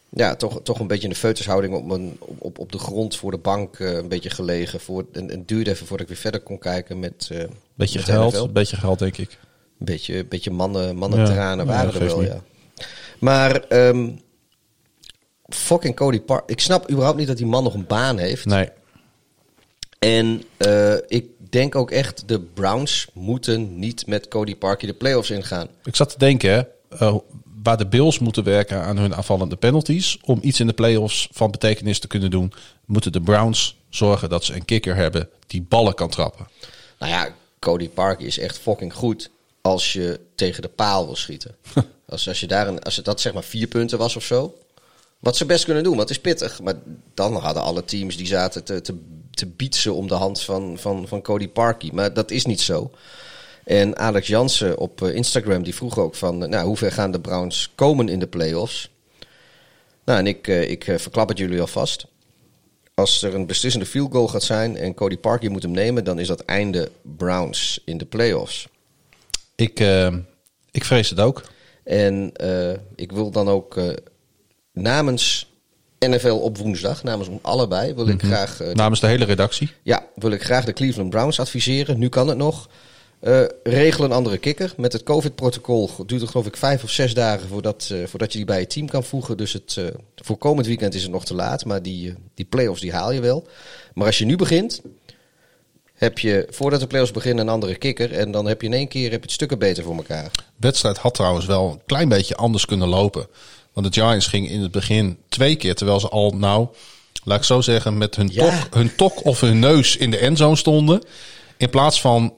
ja, 0.08 0.34
toch, 0.34 0.60
toch 0.62 0.78
een 0.78 0.86
beetje 0.86 1.04
in 1.04 1.10
de 1.12 1.18
feutushouding 1.18 1.74
op, 1.74 1.84
mijn, 1.84 2.16
op, 2.18 2.58
op, 2.58 2.72
de 2.72 2.78
grond 2.78 3.16
voor 3.16 3.30
de 3.30 3.38
bank 3.38 3.78
eh, 3.78 3.92
een 3.92 4.08
beetje 4.08 4.30
gelegen. 4.30 4.80
Voor, 4.80 5.06
en, 5.12 5.28
het 5.28 5.48
duurde 5.48 5.70
even 5.70 5.86
voordat 5.86 6.06
ik 6.06 6.12
weer 6.12 6.22
verder 6.22 6.40
kon 6.40 6.58
kijken 6.58 6.98
met... 6.98 7.30
beetje 7.74 7.98
met 7.98 8.08
geld, 8.08 8.32
NFL. 8.34 8.48
beetje 8.48 8.76
geld 8.76 8.98
denk 8.98 9.16
ik. 9.16 9.38
Een 9.78 9.86
beetje, 9.86 10.24
beetje 10.24 10.50
mannen, 10.50 10.96
mannentranen 10.96 11.66
Ja, 11.66 11.72
waren 11.72 12.00
er 12.00 12.06
wel, 12.06 12.20
niet. 12.20 12.28
ja. 12.28 12.42
Maar 13.18 13.60
ehm, 13.60 14.10
fucking 15.48 15.94
Cody 15.94 16.20
Park. 16.20 16.50
Ik 16.50 16.60
snap 16.60 16.90
überhaupt 16.90 17.18
niet 17.18 17.26
dat 17.26 17.36
die 17.36 17.46
man 17.46 17.64
nog 17.64 17.74
een 17.74 17.86
baan 17.86 18.18
heeft. 18.18 18.44
Nee, 18.44 18.68
En 19.98 20.42
ik 21.08 21.26
denk 21.54 21.74
ook 21.74 21.90
echt, 21.90 22.28
de 22.28 22.40
Browns 22.40 23.06
moeten 23.12 23.78
niet 23.78 24.06
met 24.06 24.28
Cody 24.28 24.56
Parkey 24.56 24.88
de 24.88 24.94
playoffs 24.94 25.30
ingaan. 25.30 25.68
ik 25.84 25.96
zat 25.96 26.10
te 26.10 26.18
denken, 26.18 26.68
eh, 26.88 27.16
waar 27.62 27.76
de 27.76 27.86
Bills 27.86 28.18
moeten 28.18 28.44
werken 28.44 28.82
aan 28.82 28.98
hun 28.98 29.14
aanvallende 29.14 29.56
penalties. 29.56 30.18
Om 30.24 30.38
iets 30.42 30.60
in 30.60 30.66
de 30.66 30.72
playoffs 30.72 31.28
van 31.32 31.50
betekenis 31.50 31.98
te 31.98 32.06
kunnen 32.06 32.30
doen, 32.30 32.52
moeten 32.84 33.12
de 33.12 33.20
Browns 33.20 33.76
zorgen 33.88 34.28
dat 34.28 34.44
ze 34.44 34.54
een 34.54 34.64
kicker 34.64 34.96
hebben 34.96 35.28
die 35.46 35.62
ballen 35.62 35.94
kan 35.94 36.08
trappen. 36.08 36.48
Nou 36.98 37.12
ja, 37.12 37.34
Cody 37.58 37.88
Parkey 37.88 38.26
is 38.26 38.38
echt 38.38 38.58
fucking 38.58 38.94
goed 38.94 39.30
als 39.60 39.92
je 39.92 40.20
tegen 40.34 40.62
de 40.62 40.68
paal 40.68 41.06
wil 41.06 41.16
schieten. 41.16 41.56
als, 42.08 42.28
als, 42.28 42.40
je 42.40 42.46
daar 42.46 42.68
een, 42.68 42.82
als 42.82 42.96
het 42.96 43.04
dat 43.04 43.20
zeg 43.20 43.32
maar 43.32 43.44
vier 43.44 43.66
punten 43.66 43.98
was 43.98 44.16
of 44.16 44.24
zo. 44.24 44.58
Wat 45.18 45.36
ze 45.36 45.46
best 45.46 45.64
kunnen 45.64 45.82
doen, 45.82 45.96
want 45.96 46.08
het 46.08 46.18
is 46.18 46.22
pittig. 46.24 46.60
Maar 46.60 46.74
dan 47.14 47.34
hadden 47.34 47.62
alle 47.62 47.84
teams 47.84 48.16
die 48.16 48.26
zaten 48.26 48.64
te, 48.64 48.80
te, 48.80 48.94
te 49.34 49.46
bietsen 49.46 49.94
om 49.94 50.08
de 50.08 50.14
hand 50.14 50.42
van, 50.42 50.78
van, 50.78 51.08
van 51.08 51.22
Cody 51.22 51.48
Parkey. 51.48 51.90
Maar 51.92 52.14
dat 52.14 52.30
is 52.30 52.44
niet 52.44 52.60
zo. 52.60 52.90
En 53.64 53.96
Alex 53.98 54.26
Jansen 54.26 54.78
op 54.78 55.02
eh, 55.02 55.14
Instagram 55.14 55.62
die 55.62 55.74
vroeg 55.74 55.98
ook 55.98 56.14
van... 56.14 56.42
eh, 56.42 56.48
Nou, 56.48 56.66
hoe 56.66 56.76
ver 56.76 56.92
gaan 56.92 57.10
de 57.10 57.20
Browns 57.20 57.72
komen 57.74 58.08
in 58.08 58.18
de 58.18 58.26
playoffs? 58.26 58.90
Nou, 60.04 60.18
en 60.18 60.26
ik, 60.26 60.48
eh, 60.48 60.70
ik 60.70 60.84
verklap 60.84 61.28
het 61.28 61.38
jullie 61.38 61.60
alvast. 61.60 62.06
Als 62.94 63.22
er 63.22 63.34
een 63.34 63.46
beslissende 63.46 63.86
field 63.86 64.12
goal 64.12 64.28
gaat 64.28 64.42
zijn 64.42 64.76
en 64.76 64.94
Cody 64.94 65.16
Parkey 65.16 65.48
moet 65.48 65.62
hem 65.62 65.72
nemen... 65.72 66.04
dan 66.04 66.18
is 66.18 66.26
dat 66.26 66.40
einde 66.40 66.90
Browns 67.02 67.80
in 67.84 67.98
de 67.98 68.04
playoffs. 68.04 68.68
Ik, 69.54 69.80
ik 70.70 70.84
vrees 70.84 71.10
het 71.10 71.20
ook. 71.20 71.42
En 71.84 72.32
ik 72.96 73.12
wil 73.12 73.30
dan 73.30 73.48
ook 73.48 73.80
namens 74.72 75.53
NFL 76.08 76.28
op 76.28 76.58
woensdag, 76.58 77.02
namens 77.02 77.28
ons 77.28 77.42
allebei, 77.42 77.94
wil 77.94 78.08
ik 78.08 78.22
graag 78.22 78.60
eh, 78.60 78.74
Namens 78.74 79.00
de 79.00 79.06
hele 79.06 79.24
redactie. 79.24 79.70
Ja, 79.82 80.06
wil 80.14 80.30
ik 80.30 80.42
graag 80.42 80.64
de 80.64 80.72
Cleveland 80.72 81.10
Browns 81.10 81.40
adviseren. 81.40 81.98
Nu 81.98 82.08
kan 82.08 82.28
het 82.28 82.36
nog. 82.36 82.68
Eh 83.20 83.42
regel 83.62 84.04
een 84.04 84.12
andere 84.12 84.38
kikker. 84.38 84.74
Met 84.76 84.92
het 84.92 85.02
COVID-protocol 85.02 85.90
duurt 86.06 86.20
het 86.20 86.30
geloof 86.30 86.46
ik 86.46 86.56
vijf 86.56 86.82
of 86.82 86.90
zes 86.90 87.14
dagen 87.14 87.48
voordat, 87.48 87.88
eh, 87.92 88.06
voordat 88.06 88.32
je 88.32 88.38
die 88.38 88.46
bij 88.46 88.60
je 88.60 88.66
team 88.66 88.88
kan 88.88 89.04
voegen. 89.04 89.36
Dus 89.36 89.52
het, 89.52 89.76
eh, 89.78 89.84
voor 90.16 90.36
komend 90.36 90.66
weekend 90.66 90.94
is 90.94 91.02
het 91.02 91.10
nog 91.10 91.24
te 91.24 91.34
laat. 91.34 91.64
Maar 91.64 91.82
die, 91.82 92.14
die 92.34 92.44
play-offs 92.44 92.80
die 92.80 92.92
haal 92.92 93.12
je 93.12 93.20
wel. 93.20 93.46
Maar 93.94 94.06
als 94.06 94.18
je 94.18 94.24
nu 94.24 94.36
begint, 94.36 94.82
heb 95.94 96.18
je 96.18 96.46
voordat 96.50 96.80
de 96.80 96.86
play-offs 96.86 97.12
beginnen 97.12 97.46
een 97.46 97.52
andere 97.52 97.74
kikker. 97.74 98.12
En 98.12 98.30
dan 98.30 98.46
heb 98.46 98.60
je 98.60 98.66
in 98.66 98.72
één 98.72 98.88
keer 98.88 99.10
heb 99.10 99.18
je 99.18 99.26
het 99.26 99.32
stukken 99.32 99.58
beter 99.58 99.84
voor 99.84 99.96
elkaar. 99.96 100.30
wedstrijd 100.56 100.98
had 100.98 101.14
trouwens 101.14 101.46
wel 101.46 101.70
een 101.70 101.80
klein 101.86 102.08
beetje 102.08 102.36
anders 102.36 102.64
kunnen 102.66 102.88
lopen. 102.88 103.26
Want 103.74 103.94
de 103.94 104.00
Giants 104.00 104.26
gingen 104.26 104.50
in 104.50 104.60
het 104.62 104.70
begin 104.70 105.18
twee 105.28 105.56
keer, 105.56 105.74
terwijl 105.74 106.00
ze 106.00 106.08
al, 106.08 106.30
nou, 106.30 106.66
laat 107.24 107.38
ik 107.38 107.44
zo 107.44 107.60
zeggen, 107.60 107.98
met 107.98 108.16
hun, 108.16 108.28
Ja. 108.32 108.60
tok, 108.60 108.74
hun 108.74 108.94
tok 108.96 109.24
of 109.24 109.40
hun 109.40 109.58
neus 109.58 109.96
in 109.96 110.10
de 110.10 110.18
endzone 110.18 110.56
stonden. 110.56 111.02
In 111.56 111.70
plaats 111.70 112.00
van 112.00 112.32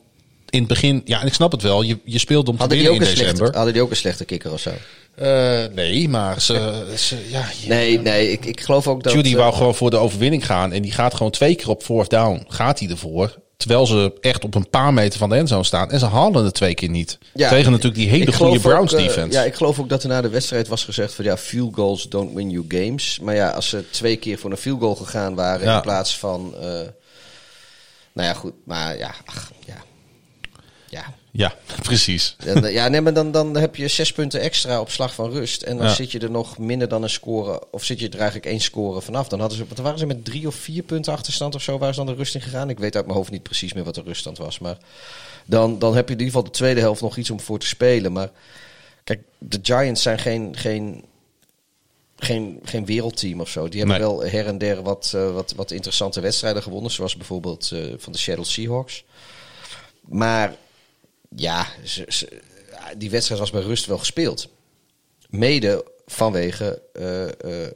in 0.51 0.59
het 0.59 0.69
begin, 0.69 1.02
ja, 1.05 1.20
en 1.20 1.27
ik 1.27 1.35
snap 1.35 1.52
het 1.52 1.62
wel, 1.62 1.82
je, 1.82 1.98
je 2.05 2.19
speelde 2.19 2.51
om 2.51 2.56
te 2.56 2.62
Hadden 2.62 2.78
winnen 2.78 2.97
in 3.01 3.06
slechte, 3.06 3.23
december. 3.23 3.55
hadden 3.55 3.73
die 3.73 3.82
ook 3.82 3.90
een 3.90 3.97
slechte 3.97 4.24
kikker 4.24 4.52
of 4.52 4.61
zo? 4.61 4.70
Eh, 5.15 5.65
nee, 5.74 6.09
maar 6.09 6.40
ze, 6.40 6.85
ze 6.97 7.27
ja, 7.31 7.48
Nee, 7.69 8.01
nee 8.01 8.32
ik, 8.32 8.44
ik 8.44 8.61
geloof 8.61 8.86
ook 8.89 9.02
dat... 9.02 9.12
Judy 9.12 9.31
eh, 9.32 9.36
wou 9.36 9.55
gewoon 9.55 9.74
voor 9.74 9.90
de 9.90 9.97
overwinning 9.97 10.47
gaan. 10.47 10.73
En 10.73 10.82
die 10.82 10.93
gaat 10.93 11.15
gewoon 11.15 11.32
twee 11.32 11.55
keer 11.55 11.69
op 11.69 11.82
fourth 11.82 12.11
down. 12.11 12.44
Gaat 12.48 12.78
hij 12.78 12.89
ervoor. 12.89 13.36
Terwijl 13.57 13.87
ze 13.87 14.12
echt 14.20 14.45
op 14.45 14.55
een 14.55 14.70
paar 14.70 14.95
meter 14.95 15.19
van 15.19 15.28
de 15.28 15.37
endzone 15.37 15.65
staan. 15.65 15.91
En 15.91 15.99
ze 15.99 16.07
halen 16.07 16.45
het 16.45 16.55
twee 16.55 16.74
keer 16.74 16.89
niet. 16.89 17.19
Ja, 17.35 17.49
Tegen 17.49 17.70
natuurlijk 17.70 17.95
die 18.01 18.09
hele 18.09 18.33
goede 18.33 18.61
Browns 18.61 18.93
ook, 18.95 18.99
eh, 19.01 19.07
defense. 19.07 19.39
ja, 19.39 19.45
ik 19.45 19.55
geloof 19.55 19.78
ook 19.81 19.89
dat 19.89 20.03
er 20.03 20.09
na 20.09 20.20
de 20.20 20.28
wedstrijd 20.28 20.69
was 20.69 20.85
gezegd 20.85 21.15
van 21.15 21.24
ja, 21.24 21.37
field 21.37 21.74
goals 21.74 22.09
don't 22.09 22.35
win 22.35 22.51
you 22.51 22.65
games. 22.69 23.19
Maar 23.23 23.35
ja, 23.35 23.51
als 23.51 23.69
ze 23.69 23.85
twee 23.91 24.16
keer 24.16 24.39
voor 24.39 24.51
een 24.51 24.57
field 24.57 24.81
goal 24.81 24.95
gegaan 24.95 25.35
waren 25.35 25.66
Ja. 25.66 25.77
in 25.77 25.83
plaats 25.83 26.19
van... 26.19 26.55
eh, 26.61 26.69
nou 28.12 28.28
ja, 28.28 28.35
goed. 28.35 28.53
Maar 28.65 28.99
ja, 28.99 29.15
ach, 29.24 29.51
ja. 31.37 31.55
Precies. 31.83 32.37
En, 32.45 32.73
ja, 32.73 32.89
nee, 32.89 33.01
maar 33.01 33.13
dan, 33.13 33.31
dan 33.33 33.57
heb 33.57 33.77
je 33.77 33.89
zes 33.89 34.13
punten 34.13 34.41
extra 34.41 34.81
op 34.81 34.91
slag 34.91 35.15
van 35.15 35.31
rust. 35.31 35.63
En 35.63 35.77
dan 35.77 35.87
Ja. 35.87 35.95
zit 35.95 36.13
je 36.13 36.19
er 36.19 36.31
nog 36.31 36.59
minder 36.59 36.89
dan 36.89 37.03
een 37.03 37.11
score. 37.11 37.63
Of 37.71 37.85
zit 37.85 37.99
je 38.01 38.09
er 38.09 38.15
eigenlijk 38.17 38.47
één 38.47 38.61
score 38.61 39.01
vanaf. 39.01 39.29
Dan 39.29 39.41
hadden 39.41 39.59
ze, 39.59 39.65
wat 39.69 39.79
waren 39.79 39.99
ze 39.99 40.07
met 40.07 40.25
drie 40.25 40.47
of 40.47 40.55
vier 40.55 40.83
punten 40.83 41.13
achterstand 41.13 41.55
of 41.55 41.63
zo. 41.63 41.79
Waar 41.79 41.91
is 41.91 41.97
dan 41.97 42.07
de 42.07 42.15
rust 42.15 42.35
in 42.35 42.41
gegaan? 42.41 42.71
Ik 42.71 42.79
weet 42.79 42.97
uit 42.97 43.05
mijn 43.07 43.17
hoofd 43.19 43.31
niet 43.31 43.43
precies 43.43 43.73
meer 43.73 43.85
wat 43.85 43.95
de 43.95 44.03
ruststand 44.05 44.39
was. 44.39 44.59
Maar 44.59 44.77
dan, 45.47 45.79
dan 45.79 45.95
heb 45.95 46.09
je 46.09 46.15
in 46.15 46.21
ieder 46.21 46.35
geval 46.35 46.51
de 46.51 46.57
tweede 46.59 46.81
helft 46.81 47.01
nog 47.01 47.17
iets 47.17 47.31
om 47.31 47.41
voor 47.41 47.59
te 47.59 47.67
spelen. 47.67 48.13
Maar 48.13 48.31
kijk, 49.05 49.21
de 49.39 49.59
Giants 49.63 50.03
zijn 50.03 50.19
geen, 50.19 50.57
geen 50.57 51.05
geen, 52.19 52.61
geen 52.65 52.85
wereldteam 52.87 53.41
of 53.41 53.49
zo. 53.49 53.69
Die 53.69 53.79
hebben 53.81 53.99
Nee. 53.99 54.07
wel 54.09 54.23
her 54.25 54.47
en 54.47 54.59
der 54.59 54.83
wat, 54.83 55.13
eh, 55.15 55.33
wat, 55.33 55.53
wat 55.57 55.71
interessante 55.71 56.21
wedstrijden 56.21 56.63
gewonnen. 56.63 56.91
Zoals 56.91 57.17
bijvoorbeeld 57.17 57.71
eh, 57.73 57.81
van 57.99 58.13
de 58.13 58.19
Seattle 58.19 58.45
Seahawks. 58.45 59.05
Maar 60.01 60.55
ja, 61.37 61.67
ze, 61.85 62.05
ze- 62.09 62.43
die 62.97 63.11
wedstrijd 63.11 63.41
was 63.41 63.51
bij 63.51 63.61
rust 63.63 63.87
wel 63.87 63.99
gespeeld. 63.99 64.49
Mede 65.29 65.85
vanwege 66.07 66.83
eh, 66.93 67.63
eh, 67.65 67.71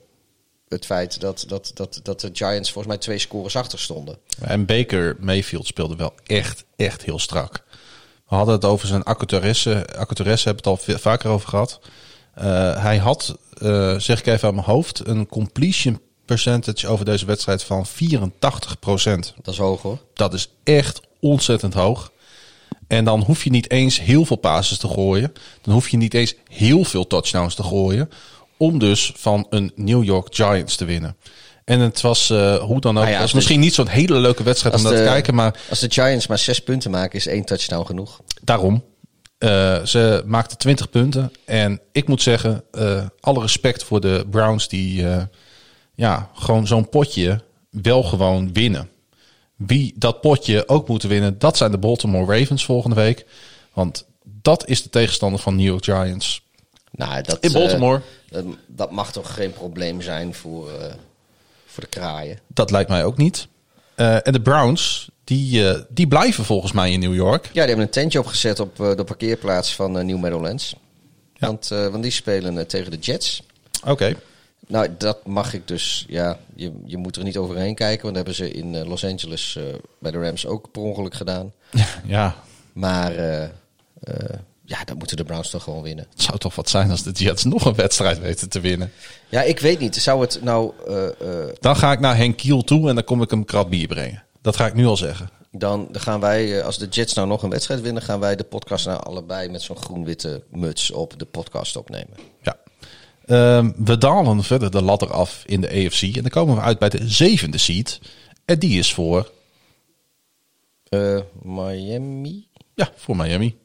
het 0.68 0.86
feit 0.86 1.20
dat, 1.20 1.44
dat, 1.48 1.70
dat, 1.74 2.00
dat 2.02 2.20
de 2.20 2.30
Giants 2.32 2.72
volgens 2.72 2.94
mij 2.94 3.02
twee 3.02 3.18
scores 3.18 3.56
achter 3.56 3.78
stonden. 3.78 4.18
En 4.40 4.66
Baker 4.66 5.16
Mayfield 5.20 5.66
speelde 5.66 5.96
wel 5.96 6.12
echt, 6.26 6.64
echt 6.76 7.02
heel 7.04 7.18
strak. 7.18 7.64
We 8.28 8.36
hadden 8.36 8.54
het 8.54 8.64
over 8.64 8.88
zijn 8.88 9.02
accutaresse. 9.02 9.86
Accutaresse 9.96 10.48
hebben 10.48 10.64
we 10.64 10.70
het 10.70 10.88
al 10.88 10.98
vaker 10.98 11.30
over 11.30 11.48
gehad. 11.48 11.80
Eh, 12.34 12.82
hij 12.82 12.98
had, 12.98 13.36
zeg 13.98 14.18
ik 14.18 14.26
even 14.26 14.48
aan 14.48 14.54
mijn 14.54 14.66
hoofd, 14.66 15.06
een 15.06 15.26
completion 15.26 16.00
percentage 16.24 16.88
over 16.88 17.04
deze 17.04 17.26
wedstrijd 17.26 17.62
van 17.62 17.86
84% 17.86 19.34
Dat 19.42 19.54
is 19.54 19.58
hoog 19.58 19.82
hoor. 19.82 19.98
Dat 20.14 20.34
is 20.34 20.48
echt 20.64 21.00
ontzettend 21.20 21.74
hoog. 21.74 22.12
En 22.86 23.04
dan 23.04 23.20
hoef 23.20 23.44
je 23.44 23.50
niet 23.50 23.70
eens 23.70 24.00
heel 24.00 24.24
veel 24.24 24.36
passes 24.36 24.78
te 24.78 24.88
gooien. 24.88 25.32
Dan 25.62 25.74
hoef 25.74 25.88
je 25.88 25.96
niet 25.96 26.14
eens 26.14 26.34
heel 26.48 26.84
veel 26.84 27.06
touchdowns 27.06 27.54
te 27.54 27.62
gooien. 27.62 28.10
Om 28.56 28.78
dus 28.78 29.12
van 29.16 29.46
een 29.50 29.72
New 29.74 30.04
York 30.04 30.34
Giants 30.34 30.76
te 30.76 30.84
winnen. 30.84 31.16
En 31.64 31.80
het 31.80 32.00
was 32.00 32.30
eh, 32.30 32.56
hoe 32.56 32.80
dan 32.80 32.96
ook. 32.96 33.02
Nou 33.02 33.14
ja, 33.14 33.20
was 33.20 33.32
misschien 33.32 33.60
niet 33.60 33.74
zo'n 33.74 33.88
hele 33.88 34.18
leuke 34.18 34.42
wedstrijd 34.42 34.74
om 34.74 34.82
naar 34.82 34.92
te 34.92 35.02
kijken. 35.02 35.34
Maar 35.34 35.58
Als 35.68 35.80
de 35.80 35.90
Giants 35.90 36.26
maar 36.26 36.38
zes 36.38 36.60
punten 36.60 36.90
maken, 36.90 37.18
is 37.18 37.26
één 37.26 37.44
touchdown 37.44 37.86
genoeg. 37.86 38.20
daarom. 38.42 38.84
Eh, 39.38 39.84
ze 39.84 40.22
maakten 40.26 40.58
20 40.58 40.90
punten. 40.90 41.32
En 41.44 41.80
ik 41.92 42.08
moet 42.08 42.22
zeggen, 42.22 42.62
eh, 42.72 43.06
alle 43.20 43.40
respect 43.40 43.84
voor 43.84 44.00
de 44.00 44.26
Browns 44.30 44.68
die 44.68 45.06
ja, 45.94 46.30
gewoon 46.34 46.66
zo'n 46.66 46.88
potje 46.88 47.42
wel 47.70 48.02
gewoon 48.02 48.52
winnen. 48.52 48.88
Wie 49.66 49.94
dat 49.96 50.20
potje 50.20 50.68
ook 50.68 50.88
moeten 50.88 51.08
winnen, 51.08 51.38
dat 51.38 51.56
zijn 51.56 51.70
de 51.70 51.78
Baltimore 51.78 52.38
Ravens 52.38 52.64
volgende 52.64 52.96
week. 52.96 53.26
Want 53.72 54.06
dat 54.22 54.68
is 54.68 54.82
de 54.82 54.90
tegenstander 54.90 55.40
van 55.40 55.56
New 55.56 55.66
York 55.66 55.84
Giants. 55.84 56.42
Nou, 56.90 57.22
dat, 57.22 57.38
In 57.40 57.52
Baltimore. 57.52 57.96
eh, 57.96 58.32
dat, 58.32 58.44
dat 58.66 58.90
mag 58.90 59.12
toch 59.12 59.34
geen 59.34 59.52
probleem 59.52 60.00
zijn 60.02 60.34
voor, 60.34 60.70
eh, 60.70 60.92
voor 61.66 61.82
de 61.82 61.88
kraaien. 61.88 62.38
Dat 62.46 62.70
lijkt 62.70 62.90
mij 62.90 63.04
ook 63.04 63.16
niet. 63.16 63.46
Eh, 63.94 64.26
en 64.26 64.32
de 64.32 64.40
Browns, 64.40 65.10
die, 65.24 65.64
die 65.88 66.06
blijven 66.08 66.44
volgens 66.44 66.72
mij 66.72 66.92
in 66.92 67.00
New 67.00 67.14
York. 67.14 67.44
Ja, 67.44 67.50
die 67.52 67.60
hebben 67.62 67.84
een 67.84 67.90
tentje 67.90 68.18
opgezet 68.18 68.60
op 68.60 68.80
eh, 68.80 68.96
de 68.96 69.04
parkeerplaats 69.04 69.74
van 69.74 69.92
New 69.92 70.18
Meadowlands. 70.18 70.74
Ja. 71.34 71.46
Want, 71.46 71.70
eh, 71.70 71.86
want 71.88 72.02
die 72.02 72.12
spelen 72.12 72.66
tegen 72.66 72.90
de 72.90 72.98
Jets. 72.98 73.42
Oké. 73.86 74.14
Nou, 74.70 74.88
dat 74.98 75.26
mag 75.26 75.54
ik 75.54 75.68
dus. 75.68 76.04
Ja, 76.08 76.38
je, 76.54 76.72
je 76.84 76.96
moet 76.96 77.16
er 77.16 77.24
niet 77.24 77.36
overheen 77.36 77.74
kijken. 77.74 78.02
Want 78.02 78.14
dat 78.14 78.26
hebben 78.26 78.34
ze 78.34 78.52
in 78.52 78.74
eh, 78.74 78.88
Los 78.88 79.04
Angeles 79.04 79.56
eh, 79.56 79.64
bij 79.98 80.10
de 80.10 80.18
Rams 80.18 80.46
ook 80.46 80.70
per 80.70 80.82
ongeluk 80.82 81.14
gedaan. 81.14 81.52
Ja, 82.06 82.34
Maar 82.72 83.14
eh, 83.14 83.48
ja, 84.64 84.84
dat 84.84 84.98
moeten 84.98 85.16
de 85.16 85.24
Browns 85.24 85.50
toch 85.50 85.62
gewoon 85.62 85.82
winnen. 85.82 86.06
het 86.10 86.22
zou 86.22 86.38
toch 86.38 86.54
wat 86.54 86.68
zijn 86.68 86.90
als 86.90 87.02
de 87.02 87.10
Jets 87.10 87.44
nog 87.44 87.64
een 87.64 87.74
wedstrijd 87.74 88.18
weten 88.18 88.48
te 88.48 88.60
winnen. 88.60 88.92
Ja, 89.28 89.42
ik 89.42 89.60
weet 89.60 89.78
niet. 89.78 89.96
Zou 89.96 90.20
het 90.20 90.42
nou... 90.42 90.72
Dan 91.60 91.76
ga 91.76 91.92
ik 91.92 92.00
naar 92.00 92.16
Henk 92.16 92.36
Kiel 92.36 92.62
toe 92.62 92.88
en 92.88 92.94
dan 92.94 93.04
kom 93.04 93.22
ik 93.22 93.30
hem 93.30 93.44
krat 93.44 93.68
bier 93.70 93.88
brengen. 93.88 94.22
Dat 94.42 94.56
ga 94.56 94.66
ik 94.66 94.74
nu 94.74 94.86
al 94.86 94.96
zeggen. 94.96 95.30
dan, 95.50 95.88
dan 95.90 96.00
gaan 96.00 96.20
wij, 96.20 96.64
als 96.64 96.78
de 96.78 96.88
Jets 96.88 97.14
nou 97.14 97.28
nog 97.28 97.42
een 97.42 97.50
wedstrijd 97.50 97.80
winnen... 97.80 98.02
gaan 98.02 98.20
wij 98.20 98.36
de 98.36 98.44
podcast 98.44 98.86
nou 98.86 99.02
allebei 99.02 99.48
met 99.48 99.62
zo'n 99.62 99.76
groen-witte 99.76 100.42
muts 100.50 100.90
op 100.90 101.18
de 101.18 101.24
podcast 101.24 101.76
opnemen. 101.76 102.16
Ja. 102.42 102.56
Ehm, 103.26 103.70
we 103.76 103.98
dalen 103.98 104.42
verder 104.44 104.70
de 104.70 104.82
ladder 104.82 105.12
af 105.12 105.42
in 105.46 105.60
de 105.60 105.68
AFC. 105.68 106.02
En 106.02 106.12
dan 106.22 106.30
komen 106.30 106.54
we 106.54 106.60
uit 106.60 106.78
bij 106.78 106.88
de 106.88 107.08
zevende 107.08 107.58
seed. 107.58 108.00
En 108.44 108.58
die 108.58 108.78
is 108.78 108.94
voor, 108.94 109.30
Eh, 110.88 111.20
Miami? 111.42 112.46
ja, 112.74 112.92
voor 112.96 113.16
Miami. 113.16 113.56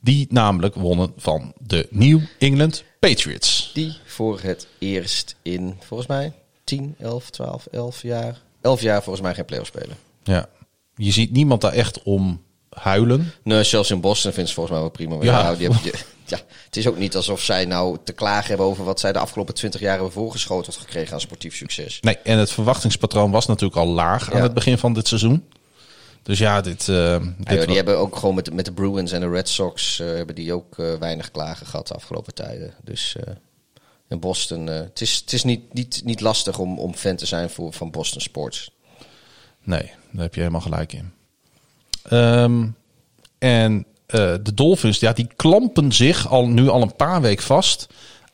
Die 0.00 0.26
namelijk 0.30 0.74
wonnen 0.74 1.12
van 1.16 1.52
de 1.58 1.86
New 1.90 2.20
England 2.38 2.84
Patriots. 3.00 3.70
Die 3.74 3.96
voor 4.04 4.40
het 4.40 4.66
eerst 4.78 5.36
in, 5.42 5.76
volgens 5.80 6.08
mij, 6.08 6.32
10, 6.64 6.94
11, 6.98 7.30
12, 7.30 7.66
11 7.66 8.02
jaar... 8.02 8.40
11 8.60 8.80
jaar 8.82 9.02
volgens 9.02 9.24
mij 9.24 9.34
geen 9.34 9.44
play-off 9.44 9.68
spelen. 9.68 9.96
Ja. 10.22 10.48
Je 10.96 11.10
ziet 11.12 11.32
niemand 11.32 11.60
daar 11.60 11.72
echt 11.72 12.02
om 12.02 12.42
huilen. 12.70 13.32
Nee, 13.42 13.62
zelfs 13.64 13.90
in 13.90 14.00
Boston 14.00 14.32
vindt 14.32 14.48
ze 14.48 14.54
volgens 14.54 14.74
mij 14.74 14.84
wel 14.84 14.92
prima. 14.94 15.16
Maar 15.16 15.24
Ja. 15.24 15.38
ja. 15.40 15.54
die 15.54 15.66
hebben, 15.68 15.82
die- 15.82 16.00
ja, 16.38 16.44
het 16.64 16.76
is 16.76 16.86
ook 16.86 16.98
niet 16.98 17.16
alsof 17.16 17.40
zij 17.42 17.64
nou 17.64 17.98
te 18.04 18.12
klagen 18.12 18.48
hebben 18.48 18.66
over 18.66 18.84
wat 18.84 19.00
zij 19.00 19.12
de 19.12 19.18
afgelopen 19.18 19.54
20 19.54 19.80
jaar 19.80 19.92
hebben 19.94 20.12
voorgeschoteld 20.12 20.76
gekregen 20.76 21.12
aan 21.14 21.20
sportief 21.20 21.56
succes. 21.56 22.00
Nee, 22.00 22.18
en 22.18 22.38
het 22.38 22.50
verwachtingspatroon 22.52 23.30
was 23.30 23.46
natuurlijk 23.46 23.80
al 23.80 23.86
laag 23.86 24.32
aan 24.32 24.42
het 24.42 24.54
begin 24.54 24.78
van 24.78 24.92
dit 24.92 25.08
seizoen. 25.08 25.48
Dus 26.22 26.38
ja, 26.38 26.60
dit... 26.60 26.88
eh, 26.88 26.96
Ja, 26.96 27.18
dit 27.18 27.48
joh, 27.48 27.58
wa- 27.58 27.64
die 27.66 27.76
hebben 27.76 27.98
ook 27.98 28.16
gewoon 28.16 28.34
met, 28.34 28.52
met 28.52 28.64
de 28.64 28.72
Bruins 28.72 29.12
en 29.12 29.20
de 29.20 29.28
Red 29.30 29.48
Sox 29.48 30.00
eh, 30.00 30.06
hebben 30.06 30.34
die 30.34 30.52
ook 30.52 30.78
eh, 30.78 30.94
weinig 30.94 31.30
klagen 31.30 31.66
gehad 31.66 31.88
de 31.88 31.94
afgelopen 31.94 32.34
tijden. 32.34 32.74
Dus 32.84 33.16
in 34.08 34.20
Boston, 34.20 34.66
het 34.66 35.00
is, 35.00 35.14
het 35.20 35.32
is 35.32 35.44
niet, 35.44 35.74
niet, 35.74 36.00
niet 36.04 36.20
lastig 36.20 36.58
om, 36.58 36.78
om 36.78 36.94
fan 36.94 37.16
te 37.16 37.26
zijn 37.26 37.50
voor, 37.50 37.72
van 37.72 37.90
Boston 37.90 38.20
Sports. 38.20 38.70
Nee, 39.62 39.90
daar 40.10 40.22
heb 40.22 40.34
je 40.34 40.40
helemaal 40.40 40.60
gelijk 40.60 40.92
in. 40.92 41.12
Ehm, 42.02 42.66
en 43.38 43.86
de 44.42 44.54
Dolphins, 44.54 44.98
ja, 45.00 45.12
die 45.12 45.28
klampen 45.36 45.92
zich 45.92 46.28
al, 46.28 46.48
nu 46.48 46.68
al 46.68 46.82
een 46.82 46.96
paar 46.96 47.20
weken 47.20 47.44
vast 47.44 47.86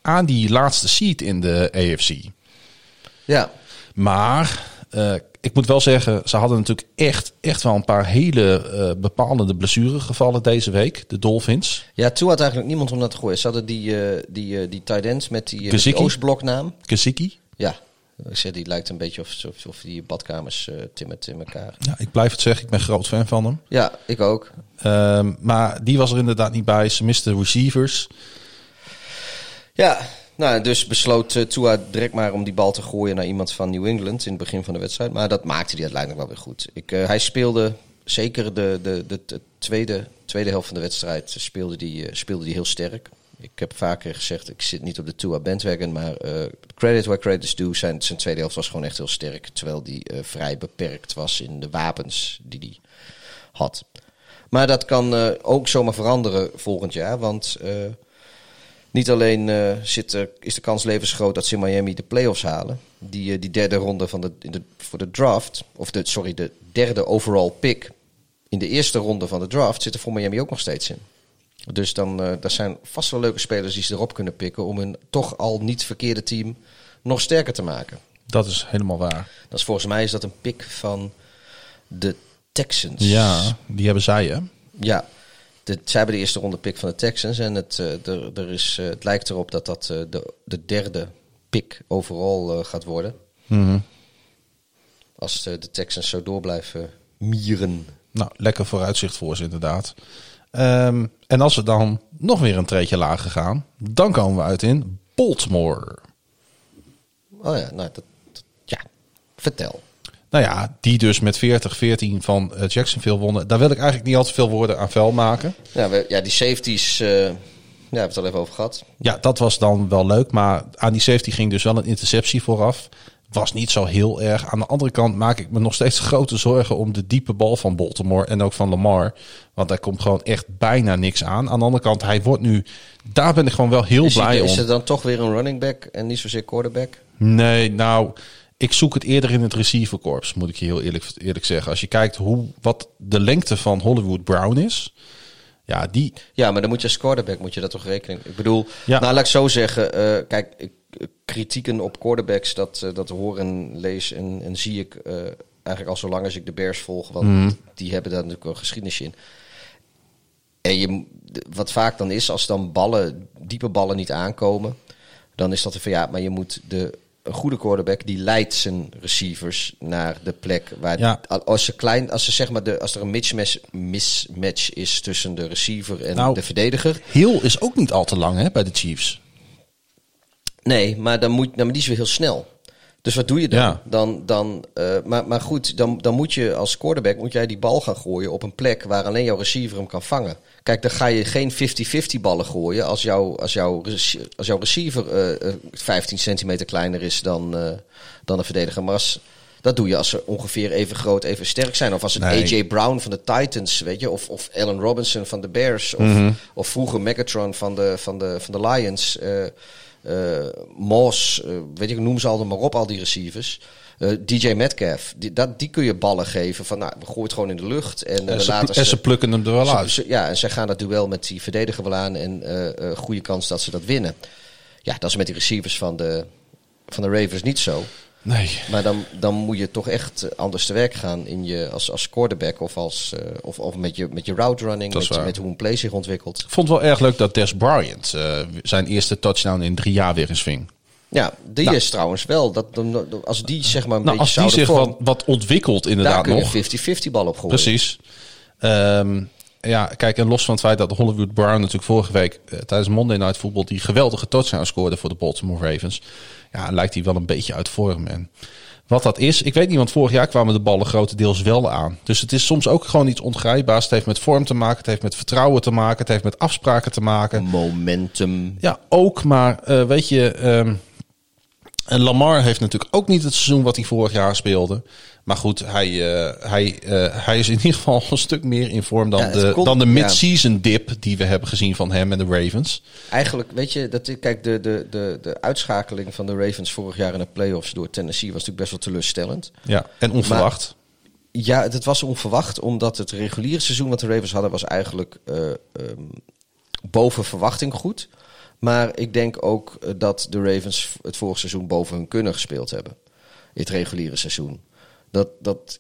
aan 0.03 0.27
die 0.27 0.51
laatste 0.51 0.89
seat 0.89 1.21
in 1.21 1.41
de 1.41 1.71
AFC. 1.75 2.15
Ja, 3.25 3.51
Maar 3.95 4.63
eh, 4.91 5.15
ik 5.41 5.55
moet 5.55 5.67
wel 5.67 5.81
zeggen, 5.81 6.23
ze 6.25 6.37
hadden 6.37 6.59
natuurlijk 6.59 6.89
echt, 6.95 7.33
echt 7.41 7.63
wel 7.63 7.75
een 7.75 7.85
paar 7.85 8.07
hele 8.07 8.71
eh, 8.71 9.01
bepalende 9.01 9.57
blessuregevallen 9.57 10.43
deze 10.43 10.71
week, 10.71 11.05
de 11.09 11.19
Dolphins. 11.19 11.85
ja 11.95 12.11
toen 12.11 12.29
had 12.29 12.39
eigenlijk 12.39 12.69
niemand 12.69 12.93
om 12.93 12.99
naar 12.99 13.09
te 13.09 13.17
gooien. 13.17 13.39
Ze 13.39 13.47
hadden 13.47 13.67
die, 13.67 14.03
eh, 14.03 14.23
die, 14.29 14.61
eh, 14.61 14.71
die 14.71 14.83
tight 14.85 15.05
ends 15.05 15.29
met 15.29 15.49
die, 15.49 15.67
eh, 15.67 15.73
met 15.73 15.83
die? 15.83 15.97
Oostbloknaam. 15.97 16.75
Ja, 17.57 17.75
ik 18.29 18.37
zeg, 18.37 18.53
die 18.53 18.67
lijkt 18.67 18.89
een 18.89 18.97
beetje 18.97 19.21
of, 19.21 19.45
of, 19.49 19.67
of 19.67 19.81
die 19.81 20.03
badkamers 20.03 20.69
eh 20.69 20.75
timmert 20.95 21.27
in 21.27 21.39
elkaar. 21.39 21.75
Ja, 21.79 21.95
ik 21.99 22.11
blijf 22.11 22.31
het 22.31 22.41
zeggen, 22.41 22.65
ik 22.65 22.71
ben 22.71 22.81
groot 22.81 23.07
fan 23.07 23.27
van 23.27 23.45
hem. 23.45 23.61
Ja, 23.69 23.93
ik 24.07 24.21
ook. 24.21 24.51
Ehm, 24.77 25.33
maar 25.41 25.85
die 25.85 25.99
was 25.99 26.13
er 26.13 26.19
inderdaad 26.19 26.53
niet 26.53 26.65
bij. 26.65 26.89
Ze 26.89 27.05
misten 27.05 27.39
receivers. 27.39 28.09
Ja, 29.73 30.01
nou, 30.35 30.61
dus 30.61 30.87
besloot 30.87 31.35
eh, 31.35 31.43
Tua 31.43 31.81
direct 31.91 32.15
maar 32.15 32.33
om 32.33 32.45
die 32.45 32.53
bal 32.53 32.73
te 32.73 32.83
gooien 32.83 33.17
naar 33.17 33.27
iemand 33.27 33.53
van 33.53 33.71
New 33.71 33.87
England 33.87 34.27
in 34.27 34.33
het 34.33 34.41
begin 34.41 34.65
van 34.65 34.75
de 34.75 34.81
wedstrijd. 34.81 35.13
Maar 35.13 35.29
dat 35.29 35.45
maakte 35.45 35.75
hij 35.75 35.83
uiteindelijk 35.83 36.21
wel 36.21 36.29
weer 36.29 36.43
goed. 36.43 36.69
Ik, 36.73 36.93
eh, 36.93 37.07
hij 37.07 37.19
speelde 37.19 37.73
zeker 38.05 38.55
de, 38.55 38.79
de, 38.83 39.05
de, 39.07 39.21
de 39.27 39.41
tweede, 39.59 40.07
tweede 40.25 40.51
helft 40.51 40.67
van 40.67 40.77
de 40.77 40.83
wedstrijd 40.83 41.35
speelde 41.39 41.77
die, 41.77 42.09
speelde 42.13 42.45
die 42.45 42.53
heel 42.55 42.65
sterk. 42.65 43.09
Ik 43.41 43.51
heb 43.55 43.77
vaker 43.77 44.15
gezegd, 44.15 44.51
ik 44.51 44.63
zit 44.63 44.83
niet 44.83 44.99
op 44.99 45.07
de 45.07 45.15
Tua 45.15 45.39
bandwagon, 45.41 45.93
maar 45.93 46.17
eh, 46.17 46.47
credit 46.75 47.05
where 47.05 47.21
credit 47.21 47.45
is 47.45 47.55
due. 47.55 47.77
Zijn, 47.77 48.03
zijn 48.03 48.19
tweede 48.19 48.41
helft 48.41 48.55
was 48.55 48.67
gewoon 48.67 48.85
echt 48.85 48.97
heel 48.97 49.09
sterk. 49.09 49.49
Terwijl 49.49 49.83
die 49.83 50.05
eh, 50.05 50.19
vrij 50.23 50.59
beperkt 50.59 51.15
was 51.15 51.41
in 51.41 51.61
de 51.61 51.71
wapens 51.71 52.41
die 52.43 52.61
hij 52.61 52.79
had. 53.53 53.85
Maar 54.51 54.67
dat 54.67 54.85
kan 54.85 55.15
eh, 55.15 55.31
ook 55.43 55.69
zomaar 55.69 55.95
veranderen 55.95 56.51
volgend 56.55 56.93
jaar, 56.93 57.19
want... 57.19 57.57
niet 58.91 59.11
alleen 59.11 59.77
zit 59.83 60.13
er, 60.13 60.31
is 60.41 60.55
de 60.55 60.61
kans 60.61 60.85
levensgroot 60.85 61.35
dat 61.35 61.47
ze 61.47 61.55
in 61.55 61.61
Miami 61.61 61.95
de 61.95 62.03
playoffs 62.03 62.43
halen. 62.43 62.81
Die, 62.99 63.39
die 63.39 63.51
derde 63.51 63.77
ronde 63.77 64.09
van 64.09 64.33
in 64.39 64.51
de, 64.51 64.63
voor 64.77 64.99
de 64.99 65.11
draft, 65.11 65.65
of 65.77 65.91
de, 65.91 66.01
sorry, 66.07 66.35
de 66.35 66.51
derde 66.73 67.07
overall 67.07 67.51
pick 67.61 67.91
in 68.49 68.59
de 68.59 68.69
eerste 68.69 68.99
ronde 68.99 69.29
van 69.29 69.41
de 69.41 69.47
draft 69.47 69.83
zit 69.83 69.95
er 69.95 70.01
voor 70.01 70.13
Miami 70.13 70.41
ook 70.41 70.51
nog 70.51 70.61
steeds 70.61 70.91
in. 70.91 70.99
Dus 71.73 71.95
dan 71.95 72.17
daar 72.17 72.51
zijn 72.51 72.77
vast 72.83 73.11
wel 73.11 73.21
leuke 73.21 73.39
spelers 73.39 73.75
die 73.75 73.83
ze 73.83 73.95
erop 73.95 74.15
kunnen 74.15 74.37
pikken 74.37 74.65
om 74.65 74.79
hun 74.79 74.97
toch 75.11 75.37
al 75.37 75.59
niet 75.61 75.85
verkeerde 75.85 76.23
team 76.23 76.57
nog 77.03 77.21
sterker 77.21 77.53
te 77.53 77.63
maken. 77.63 77.99
Dat 78.27 78.47
is 78.47 78.67
helemaal 78.69 78.99
waar. 78.99 79.31
Dat 79.49 79.59
is 79.59 79.65
volgens 79.65 79.87
mij 79.87 80.03
is 80.03 80.11
dat 80.11 80.23
een 80.23 80.41
pick 80.41 80.63
van 80.63 81.13
de 81.87 82.15
Texans. 82.53 83.09
Ja, 83.09 83.57
die 83.67 83.85
hebben 83.85 84.03
zij, 84.03 84.27
hè? 84.27 84.39
Ja, 84.81 85.09
de, 85.65 85.79
zij 85.85 85.99
hebben 86.01 86.15
de 86.15 86.21
eerste 86.21 86.41
ronde 86.41 86.57
pick 86.57 86.77
van 86.77 86.89
de 86.89 86.95
Texans. 86.95 87.39
En 87.39 87.55
het, 87.55 87.79
eh, 87.79 88.07
er, 88.07 88.31
er 88.35 88.51
is, 88.51 88.77
eh, 88.81 88.87
het 88.87 89.05
lijkt 89.05 89.31
erop 89.31 89.51
dat 89.51 89.67
dat 89.67 89.85
de, 89.85 90.35
de 90.45 90.65
derde 90.65 91.09
pick 91.51 91.81
overal 91.87 92.65
gaat 92.65 92.85
worden. 92.85 93.15
Mhm. 93.47 93.79
Als 95.19 95.43
de, 95.43 95.59
de 95.59 95.71
Texans 95.71 96.09
zo 96.09 96.23
door 96.23 96.41
blijven 96.41 96.91
mieren. 97.19 97.87
Nou, 98.11 98.31
lekker 98.37 98.67
vooruitzicht 98.67 99.17
voor 99.17 99.37
ze 99.37 99.43
inderdaad. 99.43 99.95
Ehm, 100.51 101.07
en 101.27 101.41
als 101.41 101.57
we 101.57 101.63
dan 101.63 102.01
nog 102.19 102.41
weer 102.41 102.57
een 102.57 102.65
treetje 102.65 102.97
lager 102.97 103.31
gaan, 103.31 103.65
dan 103.79 104.13
komen 104.13 104.37
we 104.37 104.43
uit 104.43 104.63
in 104.63 104.99
Baltimore. 105.15 105.99
Oh 107.43 107.57
ja, 107.57 107.71
nou, 107.73 107.89
dat, 107.93 108.05
ja, 108.65 108.79
vertel. 109.37 109.83
Nou 110.31 110.45
ja, 110.45 110.77
die 110.81 110.99
dus 110.99 111.21
met 111.21 111.39
40-14 111.39 111.41
van 112.19 112.55
eh, 112.55 112.69
Jacksonville 112.69 113.19
wonnen. 113.19 113.49
Daar 113.49 113.59
wil 113.59 113.71
ik 113.71 113.77
eigenlijk 113.77 114.07
niet 114.07 114.17
al 114.17 114.25
te 114.25 114.35
veel 114.35 114.51
woorden 114.51 114.79
aan 114.79 114.91
vuil 114.91 115.13
maken. 115.13 115.55
Ja, 115.73 115.89
we, 115.89 116.05
ja 116.09 116.21
die 116.21 116.33
safeties, 116.33 117.01
eh, 117.01 117.09
we 117.09 117.37
hebben 117.91 118.09
het 118.09 118.17
al 118.17 118.27
even 118.27 118.39
over 118.39 118.55
gehad. 118.55 118.85
Ja, 118.99 119.19
dat 119.21 119.39
was 119.39 119.59
dan 119.59 119.89
wel 119.89 120.07
leuk. 120.07 120.31
Maar 120.31 120.65
aan 120.75 120.93
die 120.93 121.01
safety 121.01 121.31
ging 121.31 121.51
dus 121.51 121.63
wel 121.63 121.77
een 121.77 121.85
interceptie 121.85 122.43
vooraf. 122.43 122.89
Was 123.33 123.53
niet 123.53 123.71
zo 123.71 123.85
heel 123.85 124.23
erg. 124.23 124.47
Aan 124.53 124.59
de 124.59 124.67
andere 124.67 124.91
kant 124.91 125.17
maak 125.17 125.39
ik 125.39 125.51
me 125.51 125.61
nog 125.61 125.75
steeds 125.75 125.99
grote 125.99 126.37
zorgen 126.37 126.77
om 126.77 126.93
de 126.93 127.07
diepe 127.07 127.33
bal 127.33 127.57
van 127.57 127.77
Baltimore 127.77 128.27
en 128.27 128.43
ook 128.43 128.53
van 128.53 128.69
Lamar. 128.69 129.15
Want 129.55 129.69
daar 129.69 129.79
komt 129.79 130.03
gewoon 130.03 130.23
echt 130.23 130.45
bijna 130.59 130.97
niks 130.97 131.25
aan. 131.25 131.51
Aan 131.51 131.59
de 131.59 131.65
andere 131.65 131.83
kant, 131.83 132.03
hij 132.03 132.23
wordt 132.23 132.43
nu. 132.43 132.65
Daar 133.13 133.35
ben 133.35 133.47
ik 133.47 133.53
gewoon 133.53 133.71
wel 133.71 133.85
heel 133.85 134.05
Is, 134.05 134.15
blij 134.15 134.27
hij, 134.27 134.41
om. 134.41 134.47
is 134.47 134.57
het 134.57 134.69
dan 134.69 134.83
toch 134.85 135.03
weer 135.03 135.21
een 135.21 135.31
running 135.33 135.61
back 135.61 135.85
en 135.85 136.07
niet 136.07 136.19
zozeer 136.19 136.43
quarterback? 136.43 136.99
Nee, 137.17 137.71
nou, 137.71 138.11
ik 138.57 138.73
zoek 138.73 138.95
het 138.95 139.05
eerder 139.05 139.31
in 139.31 139.43
het 139.43 139.55
receiverkorps, 139.55 140.35
moet 140.35 140.49
ik 140.49 140.57
je 140.57 140.65
heel 140.65 140.83
eerlijk, 140.83 141.05
eerlijk 141.19 141.45
zeggen. 141.45 141.71
Als 141.71 141.81
je 141.81 141.87
kijkt 141.87 142.17
hoe, 142.17 142.45
wat 142.61 142.89
de 142.97 143.21
lengte 143.21 143.57
van 143.57 143.81
Hollywood 143.81 144.25
Brown 144.25 144.57
is. 144.59 144.95
Ja, 145.65 145.87
die. 145.91 146.13
Ja, 146.33 146.51
maar 146.51 146.61
dan 146.61 146.71
moet 146.71 146.81
je 146.81 146.87
als 146.89 146.97
quarterback 146.97 147.39
moet 147.39 147.55
je 147.55 147.61
dat 147.61 147.71
toch 147.71 147.85
rekening. 147.85 148.21
Ik 148.25 148.37
bedoel, 148.37 148.67
Ja. 148.87 149.01
nou 149.01 149.13
laat 149.15 149.25
ik 149.25 149.31
zo 149.31 149.49
zeggen. 149.49 149.93
eh, 149.93 150.27
kijk, 150.29 150.53
ik, 150.57 150.71
kritieken 151.25 151.81
op 151.81 152.01
quarterbacks, 152.01 152.55
dat, 152.55 152.83
eh, 152.85 152.95
dat 152.95 153.09
hoor 153.09 153.39
en 153.39 153.79
lees 153.81 154.13
en, 154.13 154.41
en 154.45 154.57
zie 154.57 154.81
ik 154.81 154.95
eh, 154.95 155.15
eigenlijk 155.63 155.89
al 155.89 155.97
zolang 155.97 156.25
als 156.25 156.37
ik 156.37 156.47
de 156.47 156.53
Bears 156.53 156.79
volg. 156.79 157.09
Want 157.09 157.27
Mhm. 157.27 157.51
die 157.75 157.93
hebben 157.93 158.11
daar 158.11 158.21
natuurlijk 158.21 158.47
wel 158.47 158.55
geschiedenis 158.55 159.01
in. 159.01 159.15
En 160.61 160.79
je, 160.79 161.05
wat 161.51 161.73
vaak 161.73 161.99
dan 161.99 162.11
is, 162.11 162.31
als 162.31 162.47
dan 162.47 162.73
ballen, 162.73 163.29
diepe 163.39 163.69
ballen 163.69 163.97
niet 163.97 164.13
aankomen, 164.13 164.77
dan 165.35 165.53
is 165.53 165.63
dat 165.63 165.77
van 165.77 165.93
ja, 165.93 166.07
maar 166.07 166.21
je 166.21 166.31
moet 166.31 166.61
de 166.69 166.99
een 167.23 167.35
goede 167.35 167.57
quarterback 167.59 168.07
die 168.07 168.19
leidt 168.19 168.55
zijn 168.55 168.89
receivers 169.01 169.75
naar 169.79 170.19
de 170.25 170.33
plek 170.33 170.73
waar 170.81 170.99
Ja. 170.99 171.21
als 171.45 171.65
ze 171.65 171.73
klein, 171.77 172.11
als 172.11 172.25
ze 172.25 172.33
zeg 172.33 172.51
maar 172.51 172.63
de, 172.63 172.81
als 172.81 172.95
er 172.95 173.01
een 173.01 173.11
mismatch, 173.11 173.57
mismatch 173.71 174.71
is 174.73 175.01
tussen 175.01 175.35
de 175.35 175.47
receiver 175.47 176.05
en 176.05 176.17
Nou. 176.17 176.35
de 176.35 176.43
verdediger. 176.43 177.01
Hill 177.13 177.39
is 177.43 177.61
ook 177.61 177.77
niet 177.77 177.93
al 177.93 178.05
te 178.05 178.17
lang 178.17 178.39
hè, 178.39 178.51
bij 178.51 178.65
de 178.65 178.71
Chiefs. 178.73 179.21
Nee, 180.69 180.97
maar 180.97 181.21
dan 181.21 181.31
moet, 181.31 181.47
nou, 181.47 181.65
maar 181.65 181.73
die 181.73 181.83
is 181.83 181.89
weer 181.89 181.97
heel 181.97 182.07
snel. 182.07 182.47
Dus 183.03 183.15
wat 183.15 183.29
doe 183.29 183.41
je 183.41 183.49
dan? 183.49 183.59
Ja. 183.61 183.83
dan, 183.85 184.23
dan 184.27 184.65
eh, 184.75 184.85
maar, 185.05 185.27
maar 185.27 185.41
goed, 185.41 185.77
dan, 185.77 185.99
dan 185.99 186.15
moet 186.15 186.35
je 186.35 186.55
als 186.55 186.77
quarterback 186.79 187.17
moet 187.17 187.33
jij 187.33 187.47
die 187.47 187.59
bal 187.59 187.81
gaan 187.81 187.97
gooien 187.97 188.33
op 188.33 188.43
een 188.43 188.55
plek 188.55 188.83
waar 188.83 189.05
alleen 189.05 189.25
jouw 189.25 189.37
receiver 189.37 189.77
hem 189.77 189.87
kan 189.87 190.03
vangen. 190.03 190.37
Kijk, 190.63 190.83
dan 190.83 190.91
ga 190.91 191.07
je 191.07 191.25
geen 191.25 191.53
50-50 191.53 192.21
ballen 192.21 192.45
gooien 192.47 192.87
als, 192.87 193.03
jouw 193.03 193.37
als, 193.37 193.53
jouw 193.53 193.83
als 194.37 194.47
jouw 194.47 194.59
receiver 194.59 195.09
eh, 195.11 195.49
eh, 195.49 195.55
15 195.73 196.19
centimeter 196.19 196.67
kleiner 196.67 197.03
is 197.03 197.21
dan, 197.23 197.57
eh, 197.57 197.71
dan 198.25 198.39
een 198.39 198.45
verdediger. 198.45 198.85
Maar 198.85 198.93
als, 198.95 199.21
dat 199.61 199.77
doe 199.77 199.89
je 199.89 199.97
als 199.97 200.09
ze 200.09 200.27
ongeveer 200.27 200.71
even 200.73 200.97
groot, 200.97 201.25
even 201.25 201.47
sterk 201.47 201.75
zijn. 201.77 201.95
Of 201.95 202.03
als 202.03 202.15
het 202.15 202.23
Nee. 202.23 202.43
AJ 202.43 202.65
Brown 202.65 202.99
van 202.99 203.11
de 203.11 203.21
Titans, 203.25 203.81
weet 203.81 204.01
je, 204.01 204.11
of, 204.11 204.29
of 204.29 204.51
Allen 204.55 204.81
Robinson 204.81 205.27
van 205.27 205.41
de 205.41 205.49
Bears, 205.49 205.95
of, 205.95 206.05
Mhm. 206.05 206.33
of 206.55 206.69
vroeger 206.69 207.01
Megatron 207.01 207.55
van 207.55 207.75
de, 207.75 207.95
van 207.97 208.19
de, 208.19 208.37
van 208.41 208.53
de 208.61 208.69
Lions. 208.69 209.19
Eh 210.03 210.47
Moss, 210.77 211.43
eh, 211.45 211.51
weet 211.75 211.91
ik, 211.91 211.99
noem 211.99 212.19
ze 212.19 212.29
allemaal 212.29 212.47
maar 212.47 212.59
op, 212.67 212.75
al 212.75 212.87
die 212.87 212.99
receivers. 212.99 213.61
Eh, 213.99 214.11
DJ 214.21 214.53
Metcalf, 214.53 215.15
die, 215.17 215.33
dat, 215.33 215.59
die 215.59 215.69
kun 215.69 215.85
je 215.85 215.95
ballen 215.95 216.27
geven 216.27 216.65
van, 216.65 216.79
nou, 216.79 216.93
we 216.99 217.07
gooien 217.07 217.23
het 217.23 217.33
gewoon 217.33 217.51
in 217.51 217.57
de 217.57 217.67
lucht. 217.67 218.03
En, 218.03 218.29
En 218.29 218.41
ze, 218.41 218.53
en 218.53 218.87
ze 218.87 218.97
plukken 218.97 219.33
hem 219.33 219.47
er 219.47 219.53
wel 219.53 219.67
ze- 219.67 219.77
uit. 219.77 219.91
ze- 219.91 220.05
ja, 220.09 220.29
en 220.29 220.37
zij 220.37 220.51
gaan 220.51 220.67
dat 220.67 220.79
duel 220.79 221.09
met 221.09 221.27
die 221.27 221.43
verdediger 221.43 221.85
wel 221.85 221.95
aan 221.95 222.17
en 222.17 222.43
eh, 222.43 222.97
goede 222.97 223.21
kans 223.21 223.49
dat 223.49 223.61
ze 223.61 223.71
dat 223.71 223.85
winnen. 223.85 224.15
Ja, 224.83 224.97
dat 224.99 225.11
is 225.11 225.17
met 225.17 225.27
die 225.27 225.35
receivers 225.35 225.79
van 225.79 225.97
de, 225.97 226.25
van 226.89 227.03
de 227.03 227.21
Ravens 227.21 227.43
niet 227.43 227.59
zo. 227.59 227.85
Nee. 228.23 228.59
Maar 228.71 228.83
dan, 228.83 229.05
dan 229.21 229.35
moet 229.35 229.59
je 229.59 229.71
toch 229.71 229.89
echt 229.89 230.23
eh, 230.23 230.31
anders 230.39 230.67
te 230.67 230.73
werk 230.73 230.95
gaan 230.95 231.27
in 231.27 231.45
je, 231.45 231.69
als, 231.73 231.91
als 231.91 232.09
quarterback 232.11 232.61
of, 232.61 232.77
als, 232.77 233.13
eh, 233.17 233.21
of, 233.43 233.59
of 233.59 233.77
met, 233.77 233.97
je, 233.97 234.09
met 234.11 234.27
je 234.27 234.35
route 234.35 234.65
running, 234.65 234.95
met, 234.95 235.25
met 235.25 235.37
hoe 235.37 235.47
een 235.47 235.57
play 235.57 235.77
zich 235.77 235.93
ontwikkelt. 235.93 236.39
Ik 236.39 236.51
vond 236.51 236.69
het 236.69 236.79
wel 236.79 236.89
erg 236.91 237.01
leuk 237.01 237.19
dat 237.19 237.35
Des 237.35 237.55
Bryant 237.55 238.13
eh, 238.15 238.39
zijn 238.63 238.87
eerste 238.87 239.19
touchdown 239.19 239.61
in 239.61 239.75
drie 239.75 239.93
jaar 239.93 240.15
weer 240.15 240.29
eens 240.29 240.43
ving. 240.43 240.71
Ja, 241.09 241.33
die 241.45 241.65
Nou. 241.65 241.77
is 241.77 241.91
trouwens 241.91 242.25
wel. 242.25 242.53
Dat, 242.53 242.67
als 243.25 243.43
die 243.43 243.65
zeg 243.65 243.87
maar 243.87 243.99
een 243.99 244.05
Nou, 244.05 244.19
beetje 244.19 244.41
als 244.41 244.51
die 244.51 244.59
zich 244.59 244.69
vormen, 244.69 244.87
wat, 244.87 244.97
wat 244.99 245.25
ontwikkelt 245.25 245.83
daar 245.83 245.93
inderdaad 245.93 246.23
kun 246.23 246.37
je 246.37 246.41
nog. 246.41 247.07
50-50 247.07 247.11
bal 247.11 247.27
op 247.27 247.35
gooien. 247.39 247.49
Precies. 247.49 247.99
Ehm, 248.59 249.23
ja, 249.61 249.87
kijk, 249.87 250.19
en 250.19 250.29
los 250.29 250.45
van 250.45 250.55
het 250.55 250.63
feit 250.63 250.79
dat 250.79 250.91
Hollywood 250.93 251.35
Brown 251.35 251.57
natuurlijk 251.59 251.85
vorige 251.85 252.13
week 252.13 252.41
tijdens 252.67 252.89
Monday 252.89 253.17
Night 253.17 253.37
Football 253.37 253.65
die 253.65 253.81
geweldige 253.81 254.29
touchdown 254.29 254.65
scoorde 254.65 254.97
voor 254.97 255.09
de 255.09 255.15
Baltimore 255.15 255.73
Ravens. 255.73 256.03
Ja, 256.53 256.71
lijkt 256.71 256.95
hij 256.95 257.03
wel 257.03 257.17
een 257.17 257.27
beetje 257.27 257.55
uit 257.55 257.69
vorm. 257.69 258.07
En 258.07 258.31
wat 258.87 259.03
dat 259.03 259.19
is, 259.19 259.43
ik 259.43 259.55
weet 259.55 259.69
niet, 259.69 259.77
want 259.77 259.91
vorig 259.91 260.13
jaar 260.13 260.27
kwamen 260.27 260.55
de 260.55 260.61
ballen 260.61 260.87
grotendeels 260.87 261.43
wel 261.43 261.71
aan. 261.71 261.99
Dus 262.03 262.21
het 262.21 262.33
is 262.33 262.47
soms 262.47 262.69
ook 262.69 262.85
gewoon 262.85 263.07
iets 263.07 263.21
ongrijpbaars. 263.21 263.85
Het 263.85 263.93
heeft 263.93 264.07
met 264.07 264.19
vorm 264.19 264.45
te 264.45 264.55
maken, 264.55 264.77
het 264.77 264.87
heeft 264.87 265.03
met 265.03 265.15
vertrouwen 265.15 265.63
te 265.63 265.71
maken, 265.71 265.99
het 265.99 266.09
heeft 266.09 266.25
met 266.25 266.39
afspraken 266.39 266.93
te 266.93 267.01
maken. 267.01 267.43
Momentum. 267.43 268.57
Ja, 268.61 268.79
ook, 268.89 269.25
maar 269.25 269.59
eh, 269.59 269.85
weet 269.85 270.09
je, 270.09 270.31
ehm, 270.31 270.75
en 271.87 272.01
Lamar 272.01 272.43
heeft 272.43 272.61
natuurlijk 272.61 272.97
ook 272.97 273.09
niet 273.09 273.23
het 273.23 273.35
seizoen 273.35 273.63
wat 273.63 273.77
hij 273.77 273.85
vorig 273.85 274.13
jaar 274.13 274.37
speelde. 274.37 274.83
Maar 275.29 275.37
goed, 275.37 275.59
hij, 275.59 276.15
eh, 276.15 276.51
hij, 276.51 276.79
eh, 276.79 277.25
hij 277.25 277.39
is 277.39 277.49
in 277.49 277.57
ieder 277.57 277.75
geval 277.75 278.03
een 278.11 278.19
stuk 278.19 278.45
meer 278.45 278.71
in 278.71 278.83
vorm 278.83 279.11
dan, 279.11 279.21
Ja, 279.21 279.31
de, 279.31 279.53
kon- 279.53 279.65
dan 279.65 279.79
de 279.79 279.85
ja. 279.85 279.91
mid-season 279.91 280.61
dip 280.61 280.91
die 281.01 281.17
we 281.17 281.25
hebben 281.25 281.49
gezien 281.49 281.75
van 281.75 281.93
hem 281.93 282.13
en 282.13 282.19
de 282.19 282.25
Ravens. 282.25 282.83
Eigenlijk, 283.11 283.53
weet 283.53 283.73
je, 283.73 283.89
dat, 283.89 284.19
kijk, 284.21 284.45
de, 284.45 284.61
de, 284.61 284.87
de, 284.91 285.19
de 285.23 285.41
uitschakeling 285.41 286.15
van 286.15 286.27
de 286.27 286.37
Ravens 286.37 286.73
vorig 286.73 286.97
jaar 286.97 287.13
in 287.13 287.19
de 287.19 287.27
playoffs 287.33 287.73
door 287.73 287.91
Tennessee 287.91 288.33
was 288.33 288.47
natuurlijk 288.47 288.59
best 288.59 288.71
wel 288.71 288.79
teleurstellend. 288.81 289.51
Ja, 289.63 289.87
en 289.99 290.11
onverwacht. 290.11 290.77
Ja, 291.31 291.63
het 291.63 291.85
was 291.85 292.03
onverwacht, 292.03 292.61
omdat 292.61 292.97
het 292.97 293.11
reguliere 293.11 293.61
seizoen 293.61 293.89
wat 293.89 294.01
de 294.01 294.07
Ravens 294.07 294.33
hadden 294.33 294.51
was 294.51 294.65
eigenlijk 294.65 295.17
eh, 295.25 295.49
ehm, 295.49 295.57
boven 296.91 297.25
verwachting 297.25 297.75
goed. 297.75 298.09
Maar 298.59 298.99
ik 298.99 299.13
denk 299.13 299.45
ook 299.45 299.79
dat 299.97 300.27
de 300.31 300.43
Ravens 300.43 300.93
het 301.03 301.17
vorig 301.17 301.39
seizoen 301.39 301.67
boven 301.67 301.97
hun 301.97 302.09
kunnen 302.09 302.33
gespeeld 302.33 302.71
hebben. 302.71 302.93
In 303.55 303.61
het 303.65 303.69
reguliere 303.69 304.17
seizoen. 304.17 304.61
Dat, 305.11 305.29
dat 305.41 305.79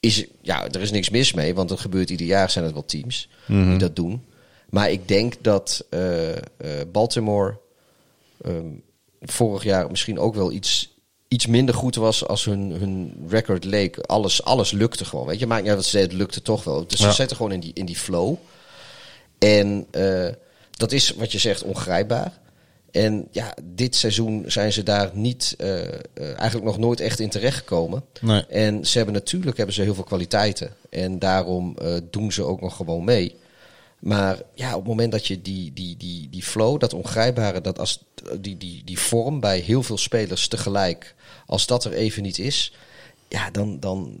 is, 0.00 0.26
ja, 0.40 0.68
er 0.68 0.80
is 0.80 0.90
niks 0.90 1.10
mis 1.10 1.32
mee, 1.32 1.54
want 1.54 1.68
dat 1.68 1.80
gebeurt 1.80 2.10
ieder 2.10 2.26
jaar, 2.26 2.50
zijn 2.50 2.64
het 2.64 2.72
wel 2.72 2.84
teams 2.84 3.28
die 3.46 3.76
dat 3.76 3.96
doen. 3.96 4.24
Maar 4.70 4.90
ik 4.90 5.08
denk 5.08 5.34
dat 5.40 5.84
eh, 5.90 6.36
eh, 6.36 6.40
Baltimore 6.92 7.58
ehm, 8.44 8.66
vorig 9.20 9.62
jaar 9.64 9.90
misschien 9.90 10.18
ook 10.18 10.34
wel 10.34 10.52
iets, 10.52 10.94
iets 11.28 11.46
minder 11.46 11.74
goed 11.74 11.94
was 11.94 12.26
als 12.26 12.44
hun, 12.44 12.70
hun 12.70 13.24
record 13.28 13.64
leek. 13.64 13.98
Alles, 13.98 14.44
alles 14.44 14.70
lukte 14.70 15.04
gewoon. 15.04 15.26
Weet 15.26 15.38
je, 15.38 15.46
maakt 15.46 15.60
niet 15.60 15.70
uit 15.70 15.80
wat 15.80 15.88
ze 15.88 15.98
het 15.98 16.12
lukte 16.12 16.42
toch 16.42 16.64
wel. 16.64 16.86
Dus 16.86 17.00
Ja. 17.00 17.08
ze 17.08 17.14
zitten 17.14 17.36
gewoon 17.36 17.52
in 17.52 17.60
die, 17.60 17.72
in 17.74 17.86
die 17.86 17.96
flow. 17.96 18.34
En 19.38 19.86
eh, 19.90 20.28
dat 20.70 20.92
is 20.92 21.10
wat 21.10 21.32
je 21.32 21.38
zegt 21.38 21.62
ongrijpbaar. 21.62 22.40
En 22.92 23.28
ja, 23.30 23.54
dit 23.62 23.96
seizoen 23.96 24.44
zijn 24.46 24.72
ze 24.72 24.82
daar 24.82 25.10
niet, 25.12 25.54
eh, 25.58 25.82
eh, 25.82 25.94
eigenlijk 26.14 26.64
nog 26.64 26.78
nooit 26.78 27.00
echt 27.00 27.20
in 27.20 27.28
terechtgekomen. 27.28 28.04
Nee. 28.20 28.46
En 28.46 28.86
ze 28.86 28.96
hebben 28.96 29.14
natuurlijk 29.14 29.56
hebben 29.56 29.74
ze 29.74 29.82
heel 29.82 29.94
veel 29.94 30.04
kwaliteiten. 30.04 30.74
En 30.90 31.18
daarom 31.18 31.76
eh, 31.78 31.96
doen 32.10 32.32
ze 32.32 32.42
ook 32.42 32.60
nog 32.60 32.76
gewoon 32.76 33.04
mee. 33.04 33.36
Maar 33.98 34.42
ja, 34.54 34.70
op 34.70 34.78
het 34.78 34.88
moment 34.88 35.12
dat 35.12 35.26
je 35.26 35.42
die, 35.42 35.72
die, 35.72 35.96
die, 35.96 36.28
die 36.30 36.42
flow, 36.42 36.80
dat 36.80 36.94
ongrijpbare, 36.94 37.60
dat 37.60 37.78
als, 37.78 38.04
die, 38.40 38.56
die, 38.56 38.82
die 38.84 38.98
vorm 38.98 39.40
bij 39.40 39.58
heel 39.58 39.82
veel 39.82 39.98
spelers 39.98 40.48
tegelijk, 40.48 41.14
als 41.46 41.66
dat 41.66 41.84
er 41.84 41.92
even 41.92 42.22
niet 42.22 42.38
is, 42.38 42.72
ja, 43.28 43.50
dan, 43.50 43.80
dan, 43.80 44.20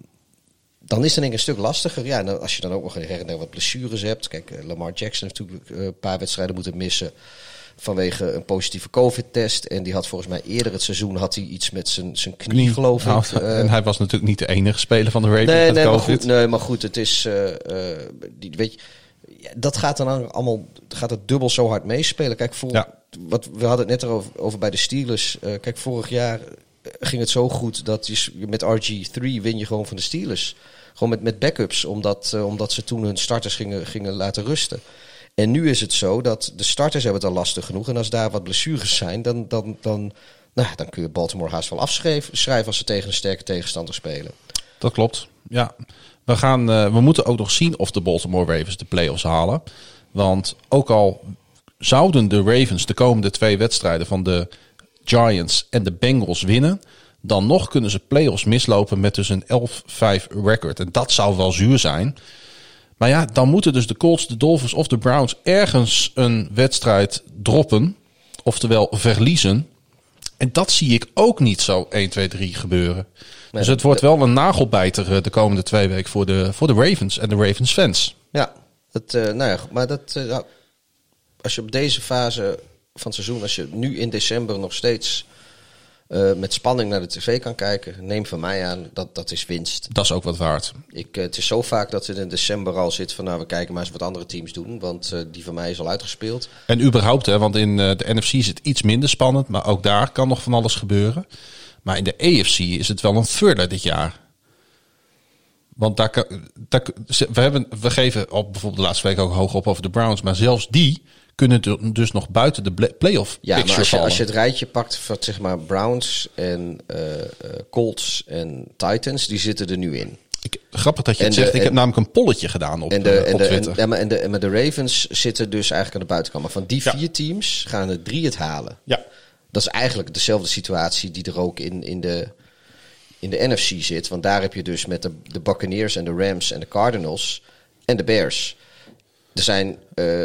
dan 0.78 1.04
is 1.04 1.16
het 1.16 1.24
ik 1.24 1.32
een 1.32 1.38
stuk 1.38 1.58
lastiger. 1.58 2.04
Ja, 2.04 2.18
en 2.18 2.40
als 2.40 2.56
je 2.56 2.62
dan 2.62 2.72
ook 2.72 2.82
nog 2.82 2.94
her 2.94 3.20
en 3.20 3.26
der 3.26 3.38
wat 3.38 3.50
blessures 3.50 4.02
hebt. 4.02 4.28
Kijk, 4.28 4.50
Lamar 4.64 4.92
Jackson 4.92 5.28
heeft 5.28 5.40
natuurlijk 5.40 5.70
een 5.70 5.98
paar 5.98 6.18
wedstrijden 6.18 6.54
moeten 6.54 6.76
missen 6.76 7.12
vanwege 7.82 8.32
een 8.32 8.44
positieve 8.44 8.90
COVID-test. 8.90 9.64
En 9.64 9.82
die 9.82 9.92
had 9.92 10.06
volgens 10.06 10.30
mij 10.30 10.42
eerder 10.46 10.72
het 10.72 10.82
seizoen 10.82 11.16
had 11.16 11.34
hij 11.34 11.44
iets 11.44 11.70
met 11.70 11.88
zijn, 11.88 12.16
zijn 12.16 12.36
knie, 12.36 12.72
geloof 12.72 13.04
Nou, 13.04 13.24
ik. 13.24 13.32
Eh, 13.32 13.58
en 13.58 13.68
hij 13.68 13.82
was 13.82 13.98
natuurlijk 13.98 14.28
niet 14.28 14.38
de 14.38 14.48
enige 14.48 14.78
speler 14.78 15.10
van 15.10 15.22
de 15.22 15.28
Ravens 15.28 15.50
nee, 15.50 15.66
met 15.66 15.74
nee, 15.74 15.84
maar 15.86 15.98
goed, 15.98 16.24
nee, 16.24 16.46
maar 16.46 16.60
goed, 16.60 16.82
het 16.82 16.96
is, 16.96 17.24
eh, 17.24 17.48
eh, 17.48 17.98
die, 18.38 18.50
weet 18.56 18.72
je, 18.72 19.50
dat 19.56 19.76
gaat 19.76 19.96
dan 19.96 20.32
allemaal, 20.32 20.66
gaat 20.88 21.10
het 21.10 21.28
dubbel 21.28 21.50
zo 21.50 21.68
hard 21.68 21.84
meespelen. 21.84 22.36
Kijk, 22.36 22.54
voor, 22.54 22.72
Ja. 22.72 22.88
wat, 23.28 23.48
we 23.52 23.66
hadden 23.66 23.88
het 23.88 24.00
net 24.00 24.02
erover 24.02 24.30
over 24.36 24.58
bij 24.58 24.70
de 24.70 24.76
Steelers. 24.76 25.38
Kijk, 25.60 25.76
vorig 25.76 26.08
jaar 26.08 26.40
ging 27.00 27.20
het 27.20 27.30
zo 27.30 27.48
goed 27.48 27.84
dat 27.84 28.06
je, 28.06 28.46
met 28.48 28.64
RG3 28.64 29.20
win 29.20 29.58
je 29.58 29.66
gewoon 29.66 29.86
van 29.86 29.96
de 29.96 30.02
Steelers. 30.02 30.56
Gewoon 30.92 31.08
met, 31.08 31.22
met 31.22 31.38
backups, 31.38 31.84
omdat, 31.84 32.34
omdat 32.44 32.72
ze 32.72 32.84
toen 32.84 33.02
hun 33.02 33.16
starters 33.16 33.54
gingen, 33.54 33.86
gingen 33.86 34.12
laten 34.12 34.44
rusten. 34.44 34.80
En 35.34 35.50
nu 35.50 35.70
is 35.70 35.80
het 35.80 35.92
zo 35.92 36.20
dat 36.20 36.52
de 36.56 36.62
starters 36.62 37.04
hebben 37.04 37.22
het 37.22 37.30
al 37.30 37.36
lastig 37.36 37.66
genoeg. 37.66 37.88
En 37.88 37.96
als 37.96 38.10
daar 38.10 38.30
wat 38.30 38.42
blessures 38.42 38.96
zijn, 38.96 39.22
dan, 39.22 39.48
dan, 39.48 39.76
dan, 39.80 40.12
nou, 40.52 40.68
dan 40.76 40.88
kun 40.88 41.02
je 41.02 41.08
Baltimore 41.08 41.50
haast 41.50 41.68
wel 41.68 41.80
afschrijven 41.80 42.36
schrijven 42.36 42.66
als 42.66 42.76
ze 42.76 42.84
tegen 42.84 43.06
een 43.06 43.14
sterke 43.14 43.42
tegenstander 43.42 43.94
spelen. 43.94 44.32
Dat 44.78 44.92
klopt. 44.92 45.28
Ja, 45.48 45.74
we, 46.24 46.36
gaan, 46.36 46.70
eh, 46.70 46.92
we 46.92 47.00
moeten 47.00 47.24
ook 47.24 47.38
nog 47.38 47.50
zien 47.50 47.78
of 47.78 47.90
de 47.90 48.00
Baltimore 48.00 48.56
Ravens 48.56 48.76
de 48.76 48.84
playoffs 48.84 49.22
halen. 49.22 49.62
Want 50.10 50.56
ook 50.68 50.90
al 50.90 51.20
zouden 51.78 52.28
de 52.28 52.42
Ravens 52.42 52.86
de 52.86 52.94
komende 52.94 53.30
twee 53.30 53.58
wedstrijden 53.58 54.06
van 54.06 54.22
de 54.22 54.48
Giants 55.04 55.66
en 55.70 55.82
de 55.82 55.92
Bengals 55.92 56.42
winnen, 56.42 56.80
dan 57.20 57.46
nog 57.46 57.68
kunnen 57.68 57.90
ze 57.90 57.98
playoffs 57.98 58.44
mislopen 58.44 59.00
met 59.00 59.14
dus 59.14 59.28
een 59.28 59.44
11-5 59.46 60.26
record. 60.44 60.80
En 60.80 60.88
dat 60.92 61.12
zou 61.12 61.36
wel 61.36 61.52
zuur 61.52 61.78
zijn. 61.78 62.16
Maar 63.02 63.10
ja, 63.10 63.24
dan 63.24 63.48
moeten 63.48 63.72
dus 63.72 63.86
de 63.86 63.96
Colts, 63.96 64.26
de 64.26 64.36
Dolphins 64.36 64.72
of 64.72 64.86
de 64.86 64.98
Browns 64.98 65.34
ergens 65.42 66.10
een 66.14 66.48
wedstrijd 66.54 67.22
droppen. 67.42 67.96
Oftewel 68.42 68.88
verliezen. 68.90 69.68
En 70.36 70.48
dat 70.52 70.70
zie 70.70 70.92
ik 70.92 71.06
ook 71.14 71.40
niet 71.40 71.60
zo 71.60 71.86
1, 71.90 72.10
2, 72.10 72.28
3 72.28 72.54
gebeuren. 72.54 73.06
dus 73.50 73.66
het 73.66 73.82
wordt 73.82 74.00
wel 74.00 74.22
een 74.22 74.32
nagelbijter 74.32 75.14
eh, 75.14 75.22
de 75.22 75.30
komende 75.30 75.62
twee 75.62 75.88
weken 75.88 76.10
voor 76.10 76.26
de, 76.26 76.52
voor 76.52 76.66
de 76.66 76.72
Ravens 76.72 77.18
en 77.18 77.28
de 77.28 77.34
Ravens 77.34 77.72
fans. 77.72 78.16
Ja, 78.32 78.52
dat, 78.92 79.14
uh, 79.14 79.22
nou 79.22 79.50
ja, 79.50 79.58
maar 79.70 79.86
dat, 79.86 80.14
uh, 80.16 80.38
als 81.40 81.54
je 81.54 81.60
op 81.60 81.72
deze 81.72 82.00
fase 82.00 82.58
van 82.94 83.10
het 83.10 83.14
seizoen, 83.14 83.42
als 83.42 83.54
je 83.54 83.68
nu 83.72 83.98
in 83.98 84.10
december 84.10 84.58
nog 84.58 84.74
steeds 84.74 85.24
uh, 86.12 86.32
met 86.32 86.52
spanning 86.52 86.90
naar 86.90 87.00
de 87.00 87.06
tv 87.06 87.40
kan 87.40 87.54
kijken, 87.54 87.94
neem 88.06 88.26
van 88.26 88.40
mij 88.40 88.66
aan, 88.66 88.90
dat, 88.92 89.14
dat 89.14 89.30
is 89.30 89.46
winst. 89.46 89.88
Dat 89.94 90.04
is 90.04 90.12
ook 90.12 90.22
wat 90.22 90.36
waard. 90.36 90.72
Ik, 90.88 91.14
het 91.14 91.36
is 91.36 91.46
zo 91.46 91.62
vaak 91.62 91.90
dat 91.90 92.06
het 92.06 92.18
in 92.18 92.28
december 92.28 92.76
al 92.76 92.90
zit 92.90 93.12
van 93.12 93.24
nou, 93.24 93.38
we 93.38 93.46
kijken 93.46 93.74
maar 93.74 93.82
eens 93.82 93.92
wat 93.92 94.02
andere 94.02 94.26
teams 94.26 94.52
doen, 94.52 94.78
want 94.78 95.14
die 95.30 95.44
van 95.44 95.54
mij 95.54 95.70
is 95.70 95.80
al 95.80 95.88
uitgespeeld. 95.88 96.48
En 96.66 96.82
überhaupt, 96.82 97.26
hè, 97.26 97.38
want 97.38 97.56
in 97.56 97.76
de 97.76 98.04
NFC 98.06 98.32
is 98.32 98.46
het 98.46 98.60
iets 98.62 98.82
minder 98.82 99.08
spannend, 99.08 99.48
maar 99.48 99.66
ook 99.66 99.82
daar 99.82 100.12
kan 100.12 100.28
nog 100.28 100.42
van 100.42 100.54
alles 100.54 100.74
gebeuren. 100.74 101.26
Maar 101.82 101.96
in 101.96 102.04
de 102.04 102.18
AFC 102.18 102.58
is 102.58 102.88
het 102.88 103.00
wel 103.00 103.16
een 103.16 103.22
thriller 103.22 103.68
dit 103.68 103.82
jaar. 103.82 104.20
Want 105.74 105.96
daar, 105.96 106.26
daar, 106.68 106.82
we, 107.32 107.40
hebben, 107.40 107.66
we 107.80 107.90
geven 107.90 108.30
op 108.30 108.52
bijvoorbeeld 108.52 108.80
de 108.80 108.86
laatste 108.86 109.08
week 109.08 109.18
ook 109.18 109.32
hoog 109.32 109.54
op 109.54 109.66
over 109.66 109.82
de 109.82 109.90
Browns. 109.90 110.22
Maar 110.22 110.36
zelfs 110.36 110.68
die 110.68 111.02
kunnen 111.34 111.92
dus 111.92 112.12
nog 112.12 112.28
buiten 112.28 112.64
de 112.64 112.94
playoff 112.98 113.38
ja, 113.40 113.58
maar 113.64 113.78
als 113.78 113.90
je, 113.90 113.98
als 113.98 114.16
je 114.16 114.22
het 114.22 114.32
rijtje 114.32 114.66
pakt 114.66 114.96
van 114.96 115.16
zeg 115.20 115.40
maar 115.40 115.58
Browns 115.58 116.28
en 116.34 116.78
uh, 116.94 116.98
Colts 117.70 118.24
en 118.26 118.66
Titans, 118.76 119.26
die 119.26 119.38
zitten 119.38 119.66
er 119.66 119.76
nu 119.76 119.98
in. 119.98 120.18
Ik, 120.42 120.56
grappig 120.70 121.04
dat 121.04 121.18
je 121.18 121.24
het 121.24 121.34
zegt. 121.34 121.54
ik 121.54 121.62
heb 121.62 121.72
namelijk 121.72 121.98
een 121.98 122.12
polletje 122.12 122.48
gedaan 122.48 122.82
op, 122.82 122.92
en 122.92 123.02
de, 123.02 123.24
uh, 123.26 123.34
op 123.34 123.40
Twitter. 123.40 123.78
En, 123.78 123.92
en, 123.92 124.08
de, 124.08 124.18
en 124.18 124.32
de 124.32 124.50
Ravens 124.50 125.06
zitten 125.06 125.50
dus 125.50 125.70
eigenlijk 125.70 125.94
aan 125.94 126.08
de 126.08 126.14
buitenkant. 126.14 126.42
Maar 126.42 126.52
van 126.52 126.66
die 126.66 126.82
vier 126.82 127.10
teams 127.10 127.64
gaan 127.68 127.88
er 127.88 128.02
drie 128.02 128.24
het 128.24 128.36
halen. 128.36 128.78
Ja. 128.84 129.04
Dat 129.50 129.62
is 129.62 129.68
eigenlijk 129.68 130.14
dezelfde 130.14 130.48
situatie 130.48 131.10
die 131.10 131.24
er 131.24 131.40
ook 131.40 131.60
in, 131.60 131.82
in 131.82 132.00
de 132.00 132.28
in 133.18 133.30
de 133.30 133.48
NFC 133.48 133.82
zit. 133.82 134.08
Want 134.08 134.22
daar 134.22 134.40
heb 134.40 134.54
je 134.54 134.62
dus 134.62 134.86
met 134.86 135.02
de, 135.02 135.10
de 135.22 135.40
Buccaneers 135.40 135.96
en 135.96 136.04
de 136.04 136.14
Rams 136.16 136.52
en 136.52 136.60
de 136.60 136.68
Cardinals 136.68 137.42
en 137.84 137.96
de 137.96 138.04
Bears. 138.04 138.56
Er 139.34 139.42
zijn 139.42 139.78
uh, 139.94 140.24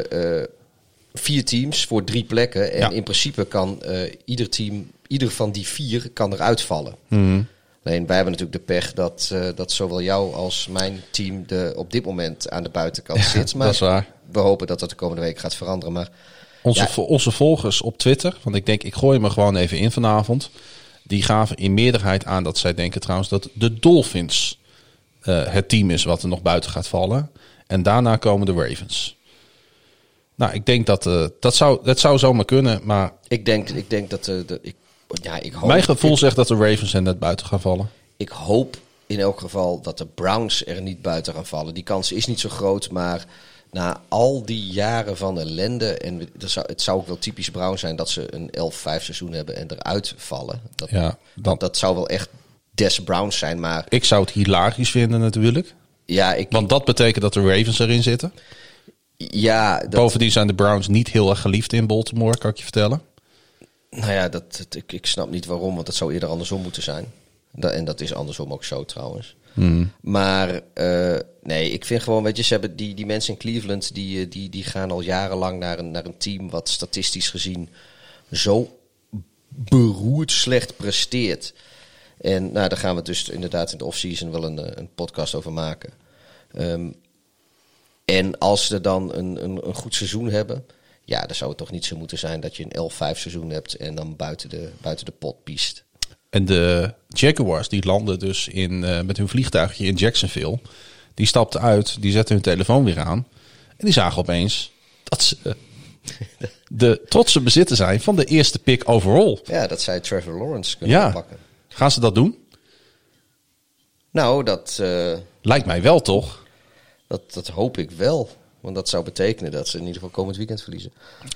vier 1.18 1.46
teams 1.46 1.86
voor 1.86 2.04
drie 2.04 2.24
plekken. 2.24 2.74
En 2.74 2.92
in 2.92 3.04
principe 3.04 3.46
kan 3.46 3.82
uh, 3.86 4.12
ieder 4.26 4.50
team, 4.50 4.92
ieder 5.08 5.32
van 5.32 5.52
die 5.52 5.68
vier 5.68 6.10
kan 6.14 6.34
eruit 6.34 6.62
vallen. 6.62 6.96
Mm. 7.08 7.48
Alleen 7.84 8.06
wij 8.06 8.16
hebben 8.16 8.34
natuurlijk 8.34 8.68
de 8.68 8.74
pech 8.74 8.94
dat, 8.94 9.36
dat 9.56 9.72
zowel 9.72 10.02
jou 10.02 10.34
als 10.34 10.68
mijn 10.68 11.02
team 11.12 11.44
de, 11.48 11.74
op 11.76 11.92
dit 11.92 12.06
moment 12.06 12.50
aan 12.50 12.64
de 12.64 12.70
buitenkant 12.70 13.24
zit. 13.24 13.56
Maar 13.56 13.66
dat 13.66 13.76
is 13.76 13.82
waar. 13.82 14.08
we 14.32 14.40
hopen 14.40 14.68
dat 14.68 14.80
dat 14.80 14.90
de 14.90 14.96
komende 14.96 15.22
week 15.22 15.40
gaat 15.40 15.56
veranderen. 15.56 15.94
Maar 15.94 16.10
onze, 16.62 16.88
ja. 16.96 17.02
onze 17.02 17.32
volgers 17.32 17.82
op 17.82 17.98
Twitter, 17.98 18.38
want 18.44 18.56
ik 18.56 18.66
denk 18.66 18.84
ik 18.84 18.96
gooi 18.96 19.20
me 19.20 19.30
gewoon 19.30 19.56
even 19.56 19.78
in 19.78 19.92
vanavond. 19.92 20.50
Die 21.04 21.24
gaven 21.24 21.56
in 21.56 21.74
meerderheid 21.74 22.26
aan 22.26 22.44
dat 22.44 22.58
zij 22.58 22.74
denken 22.74 23.02
trouwens 23.02 23.30
dat 23.30 23.50
de 23.54 23.80
Dolphins 23.80 24.60
uh, 25.24 25.44
het 25.48 25.70
team 25.70 25.90
is 25.90 26.04
wat 26.04 26.22
er 26.22 26.28
nog 26.28 26.42
buiten 26.42 26.72
gaat 26.72 26.88
vallen. 26.88 27.32
En 27.68 27.84
daarna 27.84 28.16
komen 28.16 28.46
de 28.46 28.54
Ravens. 28.54 29.17
Nou, 30.38 30.54
ik 30.54 30.66
denk 30.66 30.86
dat 30.86 31.06
uh, 31.06 31.26
dat 31.40 31.56
zou, 31.56 31.80
dat 31.84 32.00
zou 32.00 32.18
zomaar 32.18 32.46
kunnen, 32.46 32.80
maar... 32.84 33.14
Ik 33.28 33.46
denk, 33.46 33.70
ik 33.70 33.90
denk 33.90 34.10
dat 34.10 34.24
de, 34.24 34.44
de 34.46 34.60
ik, 34.62 34.76
ja, 35.08 35.40
ik 35.40 35.54
hoop, 35.54 35.68
Mijn 35.68 35.84
gevoel 35.84 36.18
zegt 36.18 36.36
dat 36.36 36.48
de 36.48 36.56
Ravens 36.56 36.94
er 36.94 37.02
net 37.02 37.20
buiten 37.20 37.46
gaan 37.46 37.62
vallen. 37.62 37.90
Ik 38.18 38.30
hoop 38.30 38.78
in 39.06 39.20
elk 39.20 39.40
geval 39.40 39.82
dat 39.82 39.98
de 39.98 40.06
Browns 40.06 40.66
er 40.66 40.82
niet 40.82 41.02
buiten 41.02 41.34
gaan 41.34 41.46
vallen. 41.46 41.74
Die 41.74 41.84
kans 41.84 42.12
is 42.12 42.26
niet 42.26 42.40
zo 42.40 42.50
groot, 42.50 42.92
maar 42.92 43.26
na 43.72 44.02
al 44.08 44.46
die 44.46 44.66
jaren 44.66 45.18
van 45.18 45.40
ellende, 45.40 45.98
en 45.98 46.30
het 46.68 46.82
zou 46.82 47.00
ook 47.00 47.08
wel 47.08 47.20
typisch 47.20 47.50
Brown 47.50 47.78
zijn 47.78 47.96
dat 47.96 48.10
ze 48.10 48.36
een 48.36 48.50
11-5 48.74 48.74
seizoen 48.82 49.34
hebben 49.34 49.56
en 49.56 49.72
eruit 49.72 50.14
vallen. 50.18 50.62
Dat, 50.76 50.90
ja, 50.90 51.18
dat, 51.36 51.60
dat 51.60 51.78
zou 51.78 51.96
wel 51.96 52.08
echt 52.08 52.30
des 52.72 53.04
Browns 53.04 53.38
zijn, 53.38 53.60
maar... 53.60 53.86
Ik 53.90 54.04
zou 54.04 54.22
het 54.22 54.32
hilarisch 54.32 54.92
vinden 54.92 55.20
natuurlijk. 55.20 55.74
Ja, 56.06 56.34
ik... 56.34 56.48
Want 56.50 56.70
dat 56.70 56.86
betekent 56.86 57.22
dat 57.22 57.34
de 57.34 57.42
Ravens 57.42 57.80
erin 57.80 58.04
zitten. 58.04 58.34
Ja, 59.18 59.80
dat... 59.80 59.90
Bovendien 59.90 60.32
zijn 60.32 60.48
de 60.48 60.56
Browns 60.56 60.88
niet 60.88 61.08
heel 61.08 61.30
erg 61.30 61.42
geliefd 61.42 61.74
in 61.74 61.88
Baltimore, 61.88 62.38
kan 62.38 62.50
ik 62.50 62.58
je 62.58 62.64
vertellen. 62.64 63.02
Nou 63.90 64.12
ja, 64.12 64.30
dat, 64.30 64.58
dat 64.58 64.76
ik, 64.76 64.92
ik 64.92 65.06
snap 65.06 65.30
niet 65.30 65.46
waarom, 65.46 65.74
want 65.74 65.86
dat 65.86 65.96
zou 65.96 66.14
eerder 66.14 66.30
andersom 66.30 66.62
moeten 66.62 66.84
zijn. 66.84 67.06
Dat, 67.52 67.72
en 67.72 67.86
dat 67.86 68.02
is 68.02 68.14
andersom 68.14 68.54
ook 68.54 68.64
zo 68.64 68.86
trouwens. 68.86 69.36
Hmm. 69.54 69.92
Maar 70.02 70.62
uh, 70.74 71.18
nee, 71.42 71.72
ik 71.72 71.86
vind 71.86 72.04
gewoon, 72.04 72.24
weet 72.24 72.38
je, 72.38 72.44
ze 72.44 72.54
hebben 72.54 72.76
die, 72.76 72.94
die 72.94 73.06
mensen 73.06 73.34
in 73.34 73.40
Cleveland, 73.40 73.96
die, 73.96 74.28
die, 74.28 74.50
die 74.50 74.64
gaan 74.64 74.92
al 74.92 75.02
jarenlang 75.02 75.60
naar 75.60 75.80
een, 75.80 75.92
naar 75.92 76.06
een 76.06 76.18
team 76.18 76.50
wat 76.50 76.70
statistisch 76.70 77.30
gezien 77.30 77.70
zo 78.32 78.80
beroerd 79.50 80.32
slecht 80.32 80.78
presteert. 80.78 81.54
En 82.22 82.52
nou, 82.52 82.70
daar 82.70 82.78
gaan 82.78 82.96
we 82.96 83.02
dus 83.02 83.30
inderdaad 83.30 83.72
in 83.72 83.78
de 83.78 83.86
offseason 83.86 84.32
wel 84.32 84.44
een, 84.44 84.80
een 84.80 84.90
podcast 84.96 85.36
over 85.36 85.54
maken. 85.54 85.94
Um, 86.58 86.96
en 88.16 88.38
als 88.38 88.66
ze 88.66 88.82
dan 88.82 89.14
een, 89.14 89.44
een, 89.44 89.68
een 89.68 89.74
goed 89.74 89.96
seizoen 89.96 90.30
hebben, 90.30 90.66
ja, 91.04 91.26
dan 91.26 91.36
zou 91.36 91.50
het 91.50 91.60
toch 91.60 91.72
niet 91.72 91.86
zo 91.86 91.98
moeten 91.98 92.18
zijn 92.18 92.40
dat 92.40 92.56
je 92.56 92.66
een 92.70 92.92
11-5 92.92 92.96
seizoen 93.20 93.50
hebt 93.50 93.76
en 93.76 93.96
dan 93.96 94.16
buiten 94.16 94.50
de, 94.50 94.70
buiten 94.82 95.06
de 95.06 95.12
pot 95.12 95.44
piest. 95.44 95.84
En 96.30 96.46
de 96.46 96.94
Jaguars 97.08 97.70
die 97.70 97.86
landen 97.86 98.20
dus 98.20 98.48
in, 98.48 98.72
uh, 98.84 99.02
met 99.02 99.18
hun 99.18 99.28
vliegtuigje 99.28 99.86
in 99.86 99.96
Jacksonville. 99.96 100.60
Die 101.14 101.26
stapten 101.26 101.62
uit, 101.62 102.02
die 102.02 102.12
zetten 102.12 102.36
hun 102.36 102.44
telefoon 102.44 102.84
weer 102.84 103.00
aan. 103.00 103.28
En 103.68 103.86
die 103.86 103.94
zagen 103.94 104.18
opeens 104.18 104.72
dat 105.04 105.24
ze 105.24 105.38
uh, 105.44 105.54
de 106.68 107.02
trotse 107.10 107.42
bezitter 107.42 107.76
zijn 107.76 108.02
van 108.02 108.16
de 108.16 108.26
eerste 108.26 108.60
pick 108.60 108.90
overall. 108.90 109.40
Ja, 109.44 109.68
dat 109.68 109.82
zij 109.82 110.00
Trevor 110.00 110.38
Lawrence 110.38 110.78
kunnen 110.78 110.98
ja. 110.98 111.12
pakken. 111.12 111.38
Gaan 111.68 111.92
ze 111.92 112.00
dat 112.00 112.16
doen? 112.16 112.38
Nou, 114.12 114.44
dat... 114.44 114.78
Uh, 114.82 115.14
Lijkt 115.42 115.66
mij 115.66 115.82
wel, 115.82 116.02
toch? 116.02 116.46
Dat, 117.08 117.22
dat 117.34 117.48
hoop 117.48 117.78
ik 117.78 117.92
wel. 117.92 118.30
Want 118.60 118.76
dat 118.76 118.90
zou 118.90 119.04
betekenen 119.04 119.52
dat 119.52 119.68
ze 119.68 119.76
in 119.76 119.82
ieder 119.84 119.96
geval 119.96 120.10
komend 120.10 120.38
weekend 120.38 120.62
verliezen. 120.62 120.92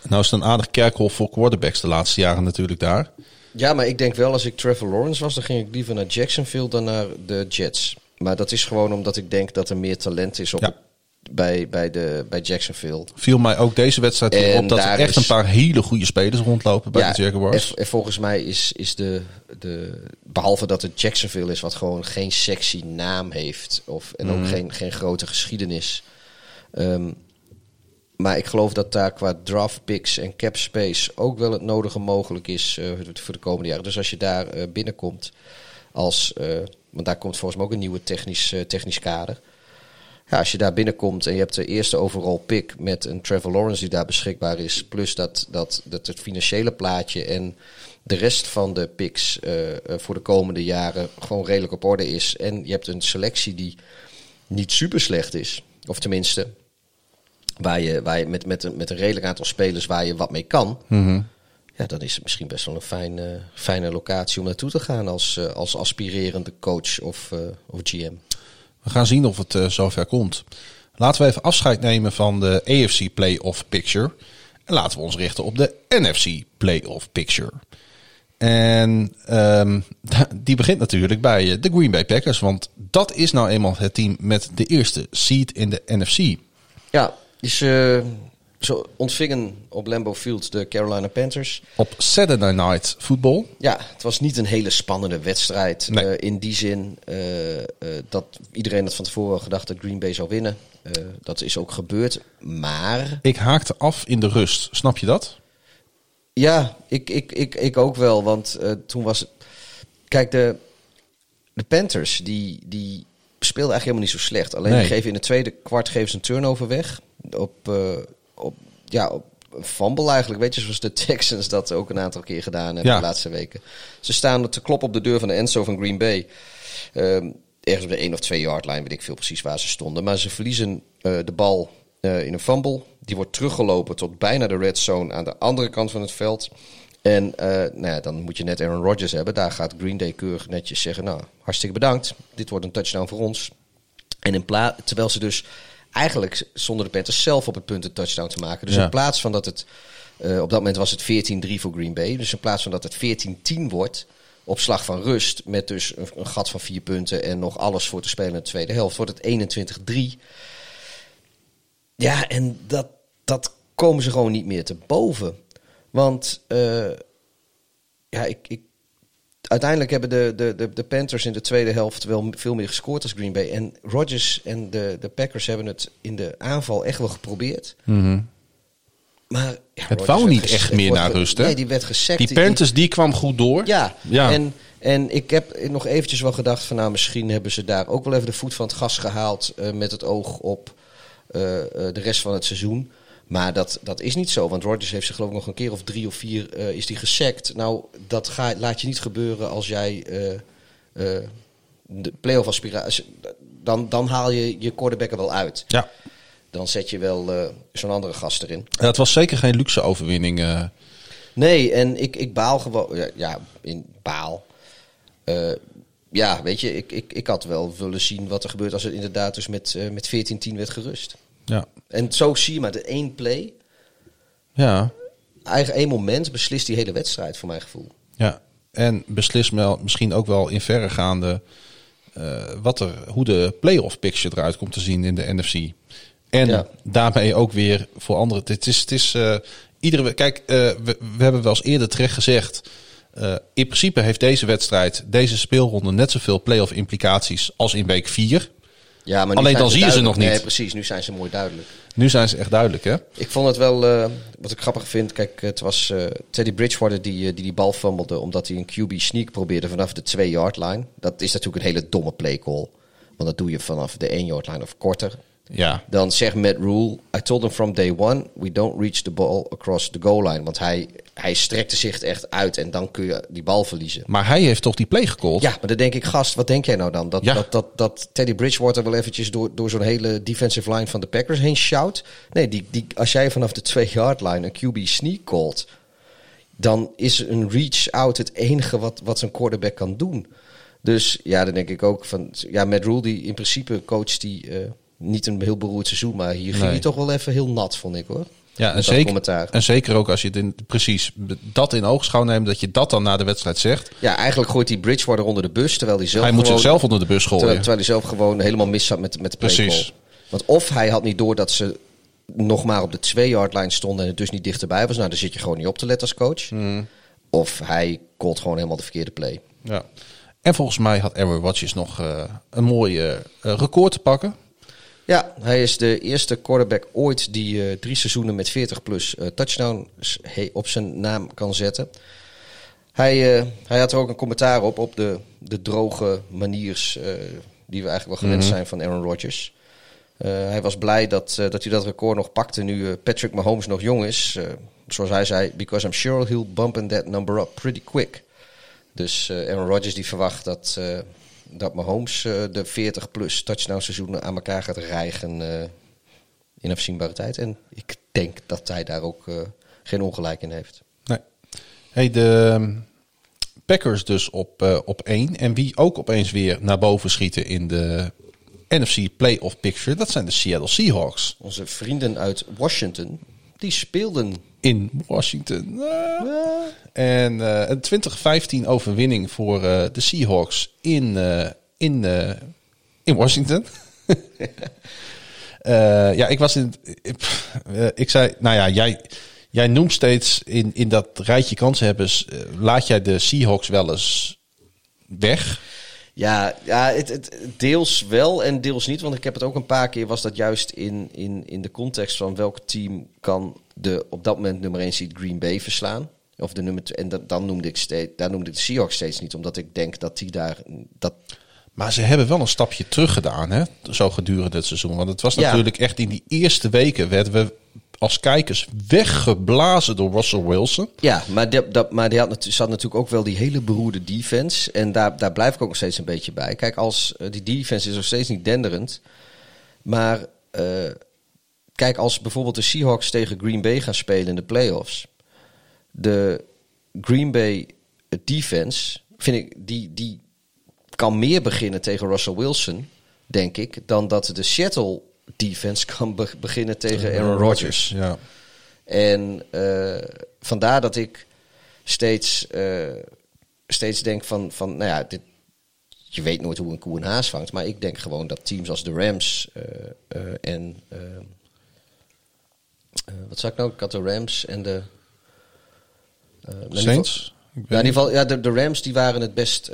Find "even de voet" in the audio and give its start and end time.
188.14-188.54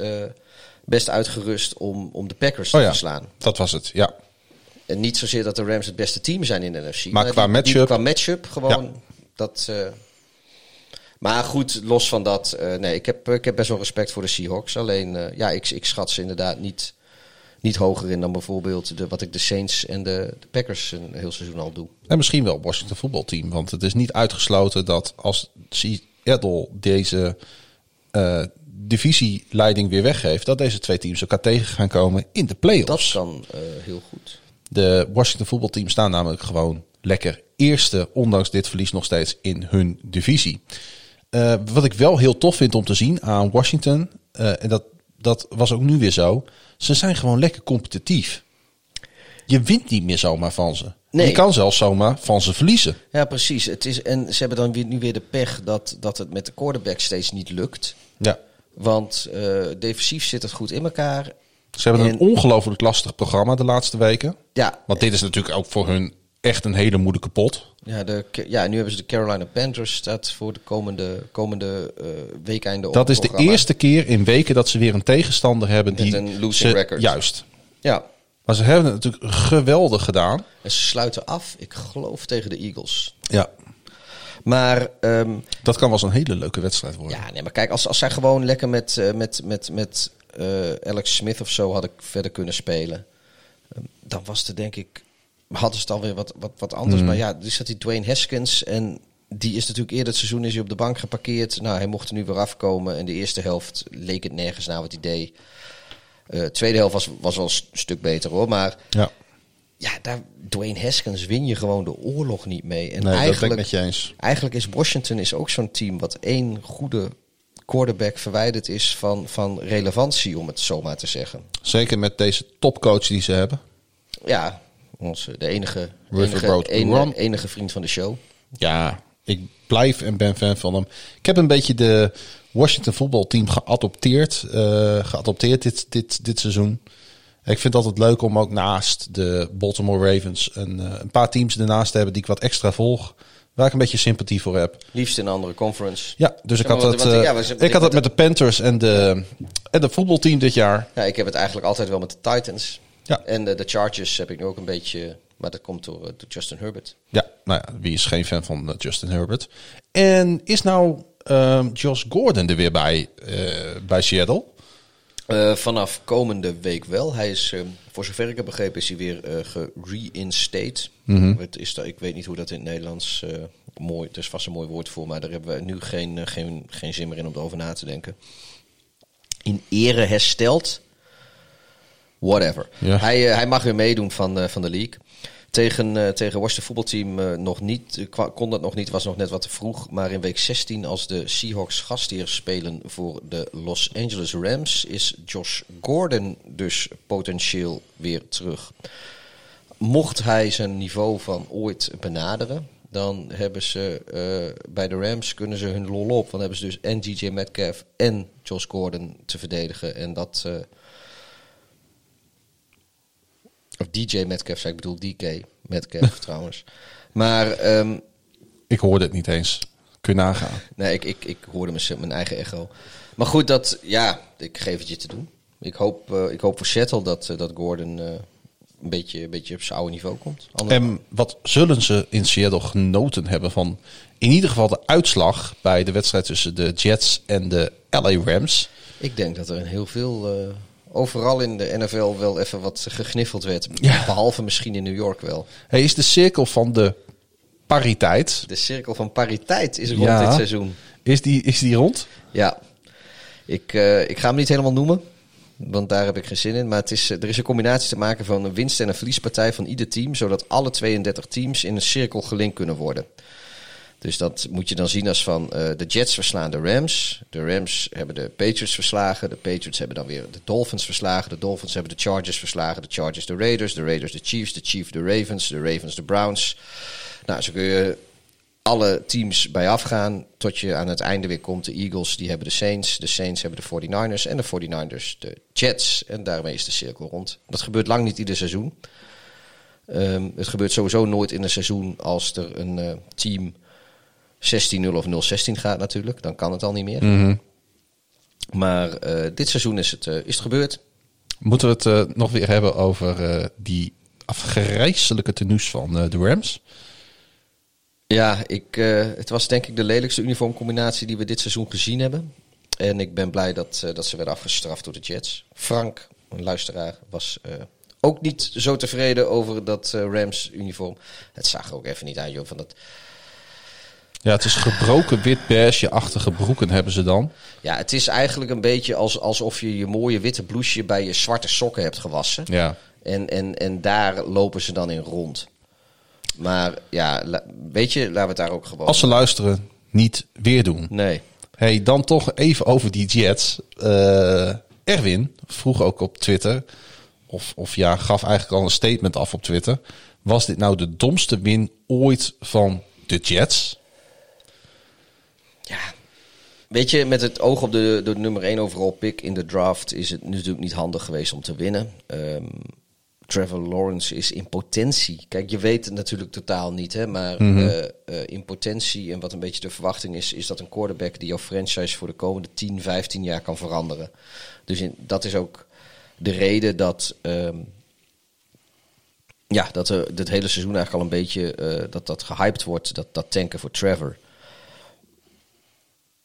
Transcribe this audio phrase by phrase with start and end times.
[0.86, 3.28] best uitgerust om, om de Packers Oh te ja, verslaan.
[3.38, 3.88] dat was het.
[3.88, 4.14] Ja.
[4.88, 7.12] En niet zozeer dat de Rams het beste team zijn in de NFC.
[7.12, 8.84] Maar qua die- die- matchup- qua matchup gewoon.
[8.84, 8.92] Ja.
[9.36, 9.88] Dat, eh,
[11.20, 12.52] maar goed, los van dat.
[12.54, 14.78] eh, nee, ik heb, ik heb best wel respect voor de Seahawks.
[14.78, 16.94] Alleen, eh, ja, ik, ik schat ze inderdaad niet,
[17.62, 21.10] niet hoger in dan bijvoorbeeld de, wat ik de Saints en de, de Packers een
[21.14, 21.88] heel seizoen al doe.
[22.08, 23.50] En misschien wel Washington voetbalteam.
[23.50, 27.38] Want het is niet uitgesloten dat als Seattle deze
[28.66, 30.46] divisieleiding weer weggeeft...
[30.46, 33.12] dat deze twee teams elkaar tegen gaan komen in de Dat playoffs.
[33.12, 34.40] kan eh, heel goed.
[34.70, 40.00] De Washington voetbalteam staan namelijk gewoon lekker eerste, ondanks dit verlies nog steeds in hun
[40.04, 40.62] divisie.
[41.30, 44.84] Eh, wat ik wel heel tof vind om te zien aan Washington, eh, en dat,
[45.18, 46.44] dat was ook nu weer zo,
[46.78, 48.44] ze zijn gewoon lekker competitief.
[49.46, 50.92] Je wint niet meer zomaar van ze.
[51.12, 51.28] Nee.
[51.28, 52.96] Je kan zelfs zomaar van ze verliezen.
[53.12, 53.66] Ja, precies.
[53.66, 56.46] Het is, en ze hebben dan weer, nu weer de pech dat, dat het met
[56.46, 57.96] de quarterback steeds niet lukt.
[58.18, 58.40] Ja.
[58.74, 61.32] Want eh, defensief zit het goed in elkaar.
[61.78, 64.36] Ze hebben En- een ongelooflijk lastig programma de laatste weken.
[64.54, 67.66] Ja, Want dit is natuurlijk ook voor hun echt een hele moeilijke pot.
[67.84, 71.94] Ja, de, ja, nu hebben ze de Carolina Panthers staat voor de komende, komende
[72.44, 75.94] weekeinde op Dat is de eerste keer in weken dat ze weer een tegenstander hebben
[75.94, 77.02] Met die een losing ze- record.
[77.02, 77.44] Juist.
[77.80, 78.04] Ja,
[78.46, 80.44] Maar ze hebben het natuurlijk geweldig gedaan.
[80.62, 83.16] en ze sluiten af, ik geloof, tegen de Eagles.
[83.22, 83.50] Ja.
[84.44, 85.28] Maar ew,
[85.64, 87.18] Dat kan wel eens een hele leuke wedstrijd worden.
[87.18, 90.12] ja, nee, maar kijk, als, als zij gewoon lekker met, eh, met, met, met
[90.84, 93.06] Alex Smith of zo hadden verder kunnen spelen,
[93.70, 95.04] eh, dan was het denk ik,
[95.52, 97.02] hadden ze het alweer wat, wat, wat anders.
[97.02, 99.00] Maar ja, er zat die Dwayne Haskins en
[99.30, 101.62] die is natuurlijk eerder het seizoen is hij op de bank geparkeerd.
[101.62, 102.98] Nou, hij mocht er nu weer afkomen.
[102.98, 105.34] En de eerste helft leek het nergens naar wat hij deed.
[106.28, 108.48] Eh, tweede helft was, was wel een st- stuk beter hoor.
[108.48, 109.12] Maar Ja.
[109.78, 112.92] ja, daar, Dwayne Haskins win je gewoon de oorlog niet mee.
[112.92, 114.14] En Nee, dat ben ik eigenlijk, met je eens.
[114.18, 117.10] eigenlijk is Washington is ook zo'n team wat één goede
[117.68, 121.42] quarterback verwijderd is van, van relevantie, om het zo maar te zeggen.
[121.62, 123.60] Zeker met deze topcoach die ze hebben.
[124.26, 124.62] Ja,
[124.98, 128.16] onze, de enige, enige, enige, enige vriend van de show.
[128.58, 130.86] Ja, ik blijf en ben fan van hem.
[131.18, 132.12] Ik heb een beetje de
[132.52, 134.44] Washington voetbalteam geadopteerd.
[134.52, 136.82] eh, geadopteerd dit, dit, dit seizoen.
[137.44, 141.30] Ik vind het altijd leuk om ook naast de Baltimore Ravens een, eh, een paar
[141.30, 143.16] teams ernaast te hebben die ik wat extra volg.
[143.58, 144.76] Waar ik een beetje sympathie voor heb.
[144.92, 146.14] Liefst in een andere conference.
[146.18, 149.24] Ja, dus ik had wat- eh, ik had het met de Panthers en de,
[149.72, 150.88] en de voetbalteam dit jaar.
[150.96, 152.80] Ja, ik heb het eigenlijk altijd wel met de Titans.
[153.04, 153.22] Ja.
[153.26, 155.18] En de, de Chargers heb ik nu ook een beetje...
[155.38, 156.96] Maar dat komt door, eh, door Justin Herbert.
[157.10, 159.50] Ja, nou ja, wie is geen fan van eh, Justin Herbert?
[159.92, 163.10] En is nou ehm, Josh Gordon er weer bij,
[163.88, 164.44] bij Seattle?
[165.28, 167.14] Eh, vanaf komende week wel.
[167.14, 169.46] Hij is, eh, voor zover ik heb begrepen, is hij weer eh
[169.82, 170.90] gereinstated.
[171.38, 173.44] Het is ik weet niet hoe dat in het Nederlands eh,
[173.78, 174.08] mooi.
[174.08, 176.94] Het is vast een mooi woord voor, maar daar hebben we nu geen, geen, geen
[176.94, 178.16] zin meer in om erover na te denken.
[179.44, 180.82] In ere hersteld.
[182.20, 182.70] Whatever.
[182.78, 182.98] Ja.
[182.98, 184.98] Hij, hij mag weer meedoen van, van de league.
[185.58, 189.18] Tegen, eh tegen Washington voetbalteam eh, nog niet, eh, kon dat nog niet, was nog
[189.18, 189.90] net wat te vroeg.
[189.90, 195.16] Maar in week 16, als de Seahawks gastheer spelen voor de Los Angeles Rams, is
[195.26, 198.72] Josh Gordon dus potentieel weer terug.
[199.78, 204.02] Mocht hij zijn niveau van ooit benaderen, dan hebben ze
[204.70, 206.32] bij de Rams kunnen ze hun lol op.
[206.32, 209.96] Dan hebben ze dus en DJ Metcalf en Josh Gordon te verdedigen.
[209.96, 210.46] En dat.
[213.78, 215.46] Of DJ Metcalf, zei ik bedoel DK.
[215.62, 216.64] Met Kev trouwens.
[217.12, 217.98] Maar ehm,
[218.68, 219.60] Ik hoorde het niet eens.
[220.02, 220.62] Kun je nagaan.
[220.76, 222.70] nee, ik, ik, ik hoorde mijn, mijn eigen echo.
[223.16, 225.30] Maar goed, dat, ja, ik geef het je te doen.
[225.60, 228.06] Ik hoop, eh, ik hoop voor Seattle dat, eh, dat Gordon eh,
[228.82, 230.48] een, beetje, een beetje op zijn oude niveau komt.
[230.68, 233.80] En wat zullen ze in Seattle genoten hebben van
[234.18, 238.70] in ieder geval de uitslag bij de wedstrijd tussen de Jets en de LA Rams?
[238.98, 240.28] Ik denk dat er in heel veel,
[240.92, 243.68] overal in de NFL wel even wat gegniffeld werd.
[243.74, 244.06] Ja.
[244.06, 245.46] Behalve misschien in New York wel.
[245.68, 246.94] Hij is de cirkel van de
[247.68, 248.44] pariteit.
[248.48, 250.26] De cirkel van pariteit is rond Ja.
[250.26, 250.76] dit seizoen.
[251.04, 252.08] Is die, is die rond?
[252.32, 252.60] Ja,
[253.46, 255.02] ik, eh, ik ga hem niet helemaal noemen.
[255.56, 256.68] Want daar heb ik geen zin in.
[256.68, 258.96] Maar het is, eh, er is een combinatie te maken van een winst- en een
[258.96, 260.16] verliespartij van ieder team.
[260.16, 263.06] Zodat alle 32 teams in een cirkel gelinkt kunnen worden.
[264.00, 267.22] Dus dat moet je dan zien als van eh, de Jets verslaan de Rams.
[267.30, 269.30] De Rams hebben de Patriots verslagen.
[269.30, 271.30] De Patriots hebben dan weer de Dolphins verslagen.
[271.30, 272.82] De Dolphins hebben de Chargers verslagen.
[272.82, 273.74] De Chargers de Raiders.
[273.74, 274.54] De Raiders de Chiefs.
[274.54, 275.48] De Chiefs de Ravens.
[275.48, 276.58] De Ravens de Browns.
[277.26, 277.98] Nou, zo kun je
[278.62, 280.26] alle teams bij afgaan.
[280.38, 281.66] Tot je aan het einde weer komt.
[281.66, 282.98] De Eagles die hebben de Saints.
[282.98, 284.30] De Saints hebben de 49ers.
[284.30, 286.06] En de 49ers de Jets.
[286.06, 287.40] En daarmee is de cirkel rond.
[287.48, 288.74] Dat gebeurt lang niet ieder seizoen.
[289.86, 293.54] Ehm, het gebeurt sowieso nooit in een seizoen als er een eh, team
[294.54, 295.10] 16-0 of 0-16
[295.52, 296.22] gaat natuurlijk.
[296.22, 297.04] Dan kan het al niet meer.
[297.04, 297.36] Mhm.
[298.54, 300.80] Maar eh, dit seizoen is het, eh, is het gebeurd.
[301.40, 303.94] Moeten we het eh, nog weer hebben over die
[304.26, 306.62] afgrijzelijke tenues van de Rams?
[308.08, 308.76] Ja, ik,
[309.16, 312.34] het was denk ik de lelijkste uniformcombinatie die we dit seizoen gezien hebben.
[312.78, 315.46] En ik ben blij dat, dat ze werden afgestraft door de Jets.
[315.54, 317.40] Frank, een luisteraar, was
[318.00, 320.98] ook niet zo tevreden over dat Rams uniform.
[321.34, 322.46] Het zag er ook even niet aan, joh.
[322.46, 322.76] Van dat,
[324.22, 327.32] Ja, het is gebroken wit beige-achtige broeken hebben ze dan.
[327.62, 331.14] ja, het is eigenlijk een beetje als, alsof je je mooie witte blouseje bij je
[331.14, 332.44] zwarte sokken hebt gewassen.
[332.48, 332.76] Ja.
[333.04, 335.48] En, en, en daar lopen ze dan in rond.
[336.36, 337.24] Maar ja,
[337.72, 338.88] weet je, laten we het daar ook gewoon...
[338.88, 340.88] Als ze luisteren, niet weer doen.
[340.90, 341.22] Nee.
[341.56, 343.60] Hey, dan toch even over die Jets.
[343.78, 344.54] Eh,
[344.84, 346.64] Erwin vroeg ook op Twitter,
[347.26, 349.80] of, of ja, gaf eigenlijk al een statement af op Twitter.
[350.22, 353.80] Was dit nou de domste win ooit van de Jets?
[355.68, 355.94] Ja.
[356.68, 359.94] Weet je, met het oog op de, de nummer 1 overall pick in de draft
[359.94, 361.94] is het natuurlijk niet handig geweest om te winnen.
[362.06, 362.46] Ehm,
[363.26, 365.26] Trevor Lawrence is in potentie.
[365.28, 367.90] Kijk, je weet het natuurlijk totaal niet, hè, maar eh, eh,
[368.26, 371.38] in potentie en wat een beetje de verwachting is, is dat een quarterback die jouw
[371.38, 374.12] franchise voor de komende 10, 15 jaar kan veranderen.
[374.66, 375.68] Dus in, dat is ook
[376.18, 377.16] de reden dat.
[377.22, 377.58] ehm,
[379.48, 382.96] ja, dat er dit hele seizoen eigenlijk al een beetje eh, dat, dat gehyped wordt,
[382.96, 384.18] dat, dat tanken voor Trevor.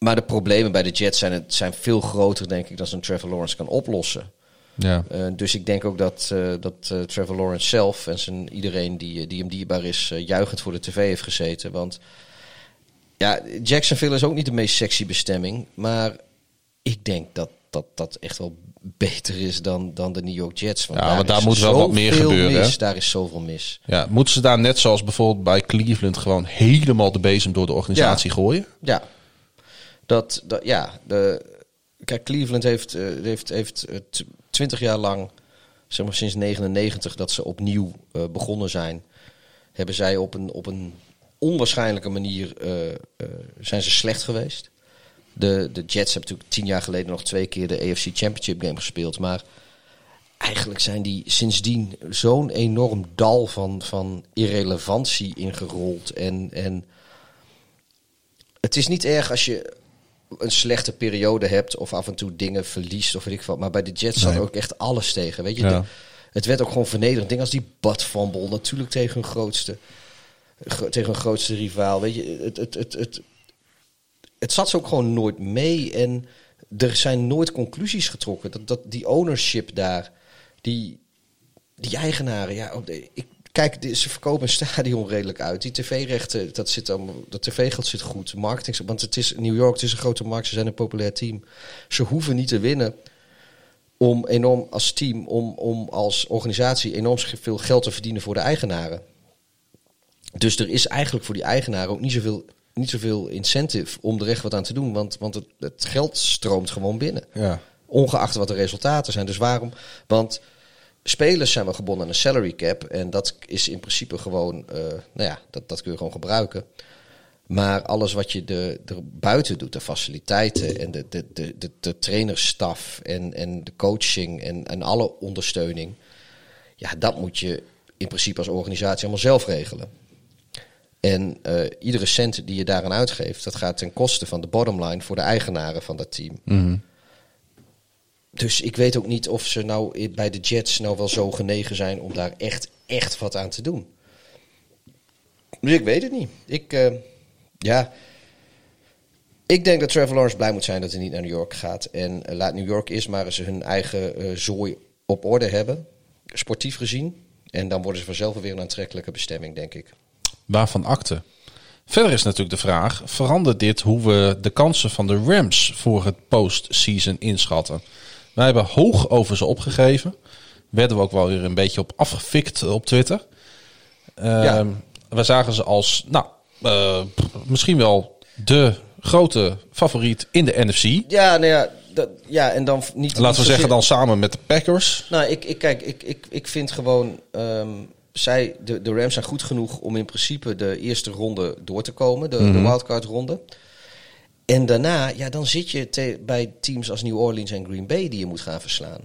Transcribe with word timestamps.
Maar 0.03 0.15
de 0.15 0.23
problemen 0.23 0.73
bij 0.73 0.83
de 0.83 0.91
Jets 0.91 1.19
zijn, 1.19 1.33
het, 1.33 1.55
zijn 1.55 1.73
veel 1.73 2.01
groter, 2.01 2.49
denk 2.49 2.69
ik, 2.69 2.77
dan 2.77 2.87
zo'n 2.87 3.01
Trevor 3.01 3.29
Lawrence 3.29 3.57
kan 3.57 3.69
oplossen. 3.69 4.31
Ja. 4.75 5.05
Eh, 5.11 5.27
dus 5.37 5.55
ik 5.55 5.67
denk 5.67 5.85
ook 5.85 5.99
dat, 5.99 6.31
eh, 6.33 6.53
dat 6.61 6.75
eh, 6.89 7.01
Trevor 7.01 7.37
Lawrence 7.37 7.69
zelf 7.69 8.07
en 8.07 8.19
zijn, 8.19 8.53
iedereen 8.53 8.99
die, 8.99 9.27
die 9.27 9.39
hem 9.39 9.49
dierbaar 9.49 9.85
is, 9.85 10.13
juichend 10.27 10.61
voor 10.61 10.73
de 10.73 10.81
tv 10.81 10.95
heeft 10.95 11.23
gezeten. 11.23 11.73
Want 11.73 11.99
ja, 13.17 13.41
Jacksonville 13.63 14.15
is 14.15 14.25
ook 14.25 14.35
niet 14.35 14.47
de 14.47 14.53
meest 14.53 14.77
sexy 14.77 15.07
bestemming. 15.07 15.67
Maar 15.75 16.17
ik 16.83 17.05
denk 17.05 17.35
dat 17.35 17.51
dat, 17.71 17.85
dat 17.95 18.17
echt 18.17 18.39
wel 18.39 18.57
beter 18.81 19.41
is 19.41 19.63
dan, 19.63 19.95
dan 19.95 20.13
de 20.13 20.23
New 20.23 20.35
York 20.35 20.59
Jets. 20.59 20.87
Want 20.87 21.01
Ja, 21.01 21.23
daar 21.23 21.39
is 21.39 21.45
moet 21.45 21.59
wel 21.59 21.75
wat 21.75 21.93
meer 21.93 22.13
gebeuren, 22.13 22.53
Mis, 22.61 22.79
daar 22.79 22.97
is 22.97 23.11
zoveel 23.11 23.41
mis. 23.41 23.81
ja. 23.87 24.07
Moeten 24.11 24.35
ze 24.35 24.41
daar 24.41 24.59
net 24.59 24.79
zoals 24.79 25.05
bijvoorbeeld 25.05 25.45
bij 25.45 25.61
Cleveland 25.61 26.17
gewoon 26.17 26.45
helemaal 26.45 27.13
de 27.13 27.21
bezem 27.21 27.53
door 27.53 27.67
de 27.67 27.73
organisatie 27.73 28.31
gooien? 28.31 28.67
Ja, 28.81 29.03
dat, 30.07 30.43
dat 30.45 30.65
ja, 30.65 31.01
de, 31.07 31.45
kijk, 32.05 32.25
Cleveland 32.25 32.63
heeft, 32.63 32.95
eh, 32.95 33.05
heeft, 33.23 33.49
heeft 33.49 33.85
eh, 33.85 33.99
twintig 34.51 34.81
jaar 34.81 34.99
lang, 34.99 35.31
zeg 35.89 36.07
maar 36.07 36.15
sinds 36.15 36.35
99 36.35 37.15
dat 37.15 37.31
ze 37.31 37.45
opnieuw 37.45 37.93
eh, 38.13 38.25
begonnen 38.33 38.71
zijn, 38.71 39.03
hebben 39.73 39.95
zij 39.95 40.17
op 40.17 40.35
een, 40.35 40.53
op 40.53 40.67
een 40.67 40.95
onwaarschijnlijke 41.39 42.09
manier 42.09 42.53
zijn 43.61 43.83
ze 43.83 43.91
slecht 43.91 44.23
geweest. 44.23 44.71
De, 45.33 45.69
de 45.73 45.85
Jets 45.87 46.13
hebben 46.13 46.31
natuurlijk 46.31 46.49
tien 46.49 46.67
jaar 46.67 46.83
geleden 46.83 47.11
nog 47.11 47.25
twee 47.25 47.47
keer 47.47 47.69
de 47.69 47.81
AFC 47.81 48.11
Championship 48.13 48.63
game 48.63 48.77
gespeeld, 48.77 49.19
maar 49.19 49.43
eigenlijk 50.39 50.81
zijn 50.81 51.03
die 51.03 51.23
sindsdien 51.27 51.97
zo'n 52.11 52.51
enorm 52.51 53.05
dal 53.15 53.47
van, 53.47 53.83
van 53.83 54.25
irrelevantie 54.33 55.35
ingerold 55.35 56.11
en, 56.11 56.49
en 56.53 56.85
het 58.61 58.77
is 58.77 58.87
niet 58.87 59.05
erg 59.05 59.31
als 59.31 59.45
je 59.45 59.77
een 60.39 60.51
slechte 60.51 60.93
periode 60.93 61.47
hebt 61.47 61.77
of 61.77 61.93
af 61.93 62.07
en 62.07 62.15
toe 62.15 62.37
dingen 62.37 62.65
verliest 62.65 63.15
of 63.15 63.25
weet 63.25 63.35
ik 63.35 63.43
wat. 63.43 63.59
Maar 63.59 63.71
bij 63.71 63.83
de 63.83 63.91
Jets 63.93 64.21
zat 64.21 64.33
Nee. 64.33 64.41
ook 64.43 64.55
echt 64.55 64.79
alles 64.79 65.13
tegen. 65.13 65.45
Weet 65.45 65.57
je, 65.57 65.63
Ja. 65.63 65.81
De- 65.81 65.87
het 66.33 66.45
werd 66.47 66.61
ook 66.63 66.69
gewoon 66.69 66.87
vernederend. 66.87 67.29
Dingen 67.29 67.45
als 67.45 67.53
die 67.53 67.67
butt 67.81 68.03
fumble, 68.03 68.49
natuurlijk 68.49 68.91
tegen 68.91 69.15
hun 69.15 69.25
grootste, 69.31 69.77
gro- 70.65 70.89
tegen 70.89 71.13
hun 71.13 71.21
grootste 71.21 71.55
rivaal. 71.55 72.01
Weet 72.01 72.15
je, 72.15 72.39
het, 72.43 72.57
het, 72.57 72.75
het, 72.75 72.93
het, 72.93 73.21
het 74.39 74.53
zat 74.53 74.69
ze 74.69 74.77
ook 74.77 74.87
gewoon 74.87 75.13
nooit 75.13 75.39
mee 75.39 75.93
en 75.93 76.25
er 76.79 76.97
zijn 76.97 77.27
nooit 77.27 77.53
conclusies 77.53 78.09
getrokken. 78.09 78.51
Dat, 78.51 78.69
dat 78.69 78.81
die 78.85 79.09
ownership 79.09 79.75
daar, 79.75 80.13
die, 80.61 80.99
die 81.77 81.97
eigenaren, 81.97 82.55
ja, 82.55 82.81
de, 82.85 83.09
ik, 83.13 83.27
kijk, 83.53 83.97
ze 83.97 84.09
verkopen 84.09 84.43
een 84.43 84.49
stadion 84.49 85.09
redelijk 85.09 85.41
uit. 85.41 85.63
Die 85.63 85.71
tv-rechten, 85.71 86.53
dat 86.53 86.69
zit 86.69 86.91
allemaal, 86.91 87.25
dat 87.29 87.43
tv-geld 87.43 87.87
zit 87.87 88.01
goed. 88.01 88.35
Marketing, 88.35 88.77
want 88.87 89.01
het 89.01 89.17
is 89.17 89.35
New 89.37 89.57
York, 89.57 89.75
het 89.75 89.83
is 89.83 89.93
een 89.93 89.99
grote 89.99 90.25
markt, 90.25 90.47
ze 90.47 90.55
zijn 90.55 90.67
een 90.67 90.75
populair 90.75 91.13
team. 91.13 91.45
Ze 91.89 92.03
hoeven 92.03 92.37
niet 92.37 92.49
te 92.49 92.59
winnen 92.59 92.95
om 93.97 94.27
enorm 94.27 94.67
als 94.71 94.93
team, 94.93 95.27
om, 95.27 95.53
om 95.57 95.89
als 95.89 96.27
organisatie 96.27 96.97
enorm 96.97 97.19
veel 97.19 97.59
geld 97.59 97.83
te 97.83 97.91
verdienen 97.91 98.23
voor 98.23 98.35
de 98.35 98.41
eigenaren. 98.41 99.03
Dus 100.33 100.59
er 100.59 100.69
is 100.69 100.87
eigenlijk 100.87 101.25
voor 101.25 101.35
die 101.35 101.45
eigenaren 101.45 101.91
ook 101.91 102.01
niet 102.01 102.13
zoveel, 102.13 102.45
niet 102.75 102.91
zoveel 102.91 103.29
incentive 103.29 103.99
om 104.01 104.21
er 104.21 104.29
echt 104.29 104.43
wat 104.43 104.55
aan 104.55 104.63
te 104.63 104.73
doen, 104.73 104.93
want, 104.93 105.19
want 105.19 105.35
het, 105.35 105.47
het 105.59 105.85
geld 105.85 106.17
stroomt 106.17 106.71
gewoon 106.71 106.99
binnen. 106.99 107.25
Ja. 107.35 107.61
Ongeacht 107.87 108.35
wat 108.35 108.49
de 108.49 108.55
resultaten 108.55 109.13
zijn. 109.13 109.27
Dus 109.27 109.37
waarom? 109.37 109.73
Want 110.07 110.41
spelers 111.05 111.53
zijn 111.53 111.65
wel 111.65 111.75
gebonden 111.75 112.03
aan 112.03 112.09
een 112.09 112.15
salary 112.15 112.53
cap. 112.53 112.85
En 112.85 113.11
dat 113.11 113.37
is 113.47 113.69
in 113.69 113.81
principe 113.81 114.19
gewoon, 114.19 114.69
eh, 114.69 114.77
nou 115.13 115.29
ja, 115.29 115.41
dat, 115.51 115.69
dat 115.69 115.83
kun 115.83 115.91
je 115.91 115.97
gewoon 115.97 116.13
gebruiken. 116.13 116.65
Maar 117.47 117.83
alles 117.83 118.13
wat 118.13 118.33
je 118.33 118.45
de, 118.45 118.81
er 118.85 118.97
buiten 119.03 119.59
doet, 119.59 119.73
de 119.73 119.81
faciliteiten 119.81 120.79
en 120.79 120.91
de, 120.91 121.07
de, 121.09 121.25
de, 121.33 121.55
de, 121.59 121.71
de 121.81 121.99
trainerstaf 121.99 123.01
en, 123.03 123.35
en 123.35 123.65
de 123.65 123.73
coaching 123.77 124.43
en, 124.43 124.67
en 124.67 124.83
alle 124.83 125.19
ondersteuning. 125.21 125.95
Ja, 126.77 126.91
dat 126.99 127.19
moet 127.21 127.39
je 127.39 127.63
in 127.97 128.09
principe 128.09 128.39
als 128.39 128.49
organisatie 128.49 129.01
allemaal 129.01 129.19
zelf 129.19 129.47
regelen. 129.47 129.89
En 131.01 131.39
eh, 131.43 131.65
iedere 131.79 132.07
cent 132.07 132.47
die 132.47 132.57
je 132.57 132.65
daaraan 132.65 132.93
uitgeeft, 132.93 133.45
dat 133.45 133.55
gaat 133.55 133.79
ten 133.79 133.93
koste 133.93 134.27
van 134.27 134.41
de 134.41 134.47
bottomline 134.47 135.03
voor 135.03 135.17
de 135.17 135.23
eigenaren 135.23 135.83
van 135.83 135.97
dat 135.97 136.13
team. 136.13 136.41
Dus 138.35 138.61
ik 138.61 138.77
weet 138.77 138.97
ook 138.97 139.07
niet 139.07 139.29
of 139.29 139.47
ze 139.47 139.63
nou 139.63 140.09
bij 140.09 140.31
de 140.31 140.39
Jets 140.39 140.79
nou 140.79 140.97
wel 140.97 141.09
zo 141.09 141.31
genegen 141.31 141.77
zijn 141.77 142.01
om 142.01 142.15
daar 142.15 142.35
echt, 142.37 142.69
echt 142.87 143.19
wat 143.19 143.37
aan 143.37 143.51
te 143.51 143.63
doen. 143.63 143.87
Dus 145.61 145.73
ik 145.73 145.85
weet 145.85 146.03
het 146.03 146.13
niet. 146.13 146.29
Ik, 146.47 146.73
eh, 146.73 146.93
ja. 147.59 147.93
Ik 149.47 149.65
denk 149.65 149.81
dat 149.81 149.89
Trevor 149.89 150.15
Lawrence 150.15 150.37
blij 150.37 150.53
moet 150.53 150.65
zijn 150.65 150.81
dat 150.81 150.91
hij 150.91 151.01
niet 151.01 151.13
naar 151.13 151.21
New 151.21 151.31
York 151.31 151.55
gaat. 151.55 151.85
En 151.85 152.27
eh, 152.27 152.37
laat 152.37 152.55
New 152.55 152.67
York 152.67 152.89
eerst 152.89 153.09
maar 153.09 153.25
eens 153.25 153.37
hun 153.37 153.63
eigen 153.63 154.17
eh, 154.17 154.37
zooi 154.37 154.77
op 155.07 155.25
orde 155.25 155.49
hebben. 155.49 155.87
Sportief 156.27 156.77
gezien. 156.77 157.25
En 157.51 157.69
dan 157.69 157.83
worden 157.83 158.01
ze 158.01 158.07
vanzelf 158.07 158.37
weer 158.37 158.53
een 158.53 158.61
aantrekkelijke 158.61 159.11
bestemming, 159.11 159.55
denk 159.55 159.75
ik. 159.75 159.87
Waarvan 160.47 160.85
akte. 160.85 161.23
Verder 161.87 162.13
is 162.13 162.23
natuurlijk 162.23 162.51
de 162.51 162.67
vraag: 162.69 163.03
verandert 163.05 163.61
dit 163.61 163.81
hoe 163.81 164.01
we 164.01 164.39
de 164.41 164.51
kansen 164.51 164.91
van 164.91 165.07
de 165.07 165.23
Rams 165.27 165.73
voor 165.77 166.05
het 166.05 166.29
postseason 166.29 167.17
inschatten? 167.19 167.83
Wij 168.35 168.45
hebben 168.45 168.65
hoog 168.65 169.09
over 169.11 169.37
ze 169.37 169.45
opgegeven. 169.45 170.15
Werden 170.71 170.97
we 170.97 171.03
ook 171.03 171.13
wel 171.13 171.27
weer 171.27 171.45
een 171.45 171.55
beetje 171.55 171.81
op 171.81 171.93
afgefikt 171.97 172.63
op 172.63 172.87
Twitter. 172.87 173.27
Ja. 174.17 174.57
Ehm, 174.59 174.69
We 175.09 175.23
zagen 175.23 175.53
ze 175.53 175.63
als, 175.63 176.05
nou, 176.09 176.25
eh, 176.63 177.01
misschien 177.47 177.77
wel 177.77 178.19
de 178.45 178.75
grote 179.01 179.57
favoriet 179.73 180.27
in 180.31 180.45
de 180.45 180.55
NFC. 180.57 181.11
Ja, 181.11 181.37
nou 181.37 181.47
ja, 181.47 181.69
dat, 181.95 182.09
ja 182.27 182.51
en 182.51 182.65
dan 182.65 182.79
niet. 182.79 182.95
niet 182.95 183.19
Laten 183.19 183.41
we 183.41 183.47
zeggen 183.47 183.69
dan 183.69 183.83
samen 183.83 184.19
met 184.19 184.33
de 184.33 184.39
Packers. 184.47 185.07
Nou, 185.11 185.25
ik, 185.31 185.45
ik, 185.45 185.59
kijk, 185.59 185.83
ik, 185.83 186.03
ik, 186.03 186.27
ik 186.31 186.49
vind 186.49 186.73
gewoon. 186.73 187.21
ehm, 187.31 187.69
zij, 188.13 188.55
de, 188.65 188.83
de 188.83 188.95
Rams 188.95 189.13
zijn 189.13 189.25
goed 189.25 189.43
genoeg 189.43 189.79
om 189.79 189.97
in 189.97 190.05
principe 190.05 190.57
de 190.57 190.81
eerste 190.81 191.11
ronde 191.11 191.57
door 191.61 191.83
te 191.83 191.93
komen, 191.93 192.31
de, 192.31 192.37
de 192.53 192.61
wildcard 192.61 193.05
ronde. 193.05 193.41
En 194.53 194.67
daarna, 194.67 195.09
ja, 195.09 195.29
dan 195.29 195.47
zit 195.47 195.71
je 195.71 196.19
bij 196.21 196.53
teams 196.61 196.91
als 196.91 197.03
New 197.03 197.19
Orleans 197.19 197.51
en 197.51 197.65
Green 197.65 197.87
Bay 197.87 198.09
die 198.09 198.19
je 198.19 198.27
moet 198.27 198.41
gaan 198.41 198.61
verslaan. 198.61 199.01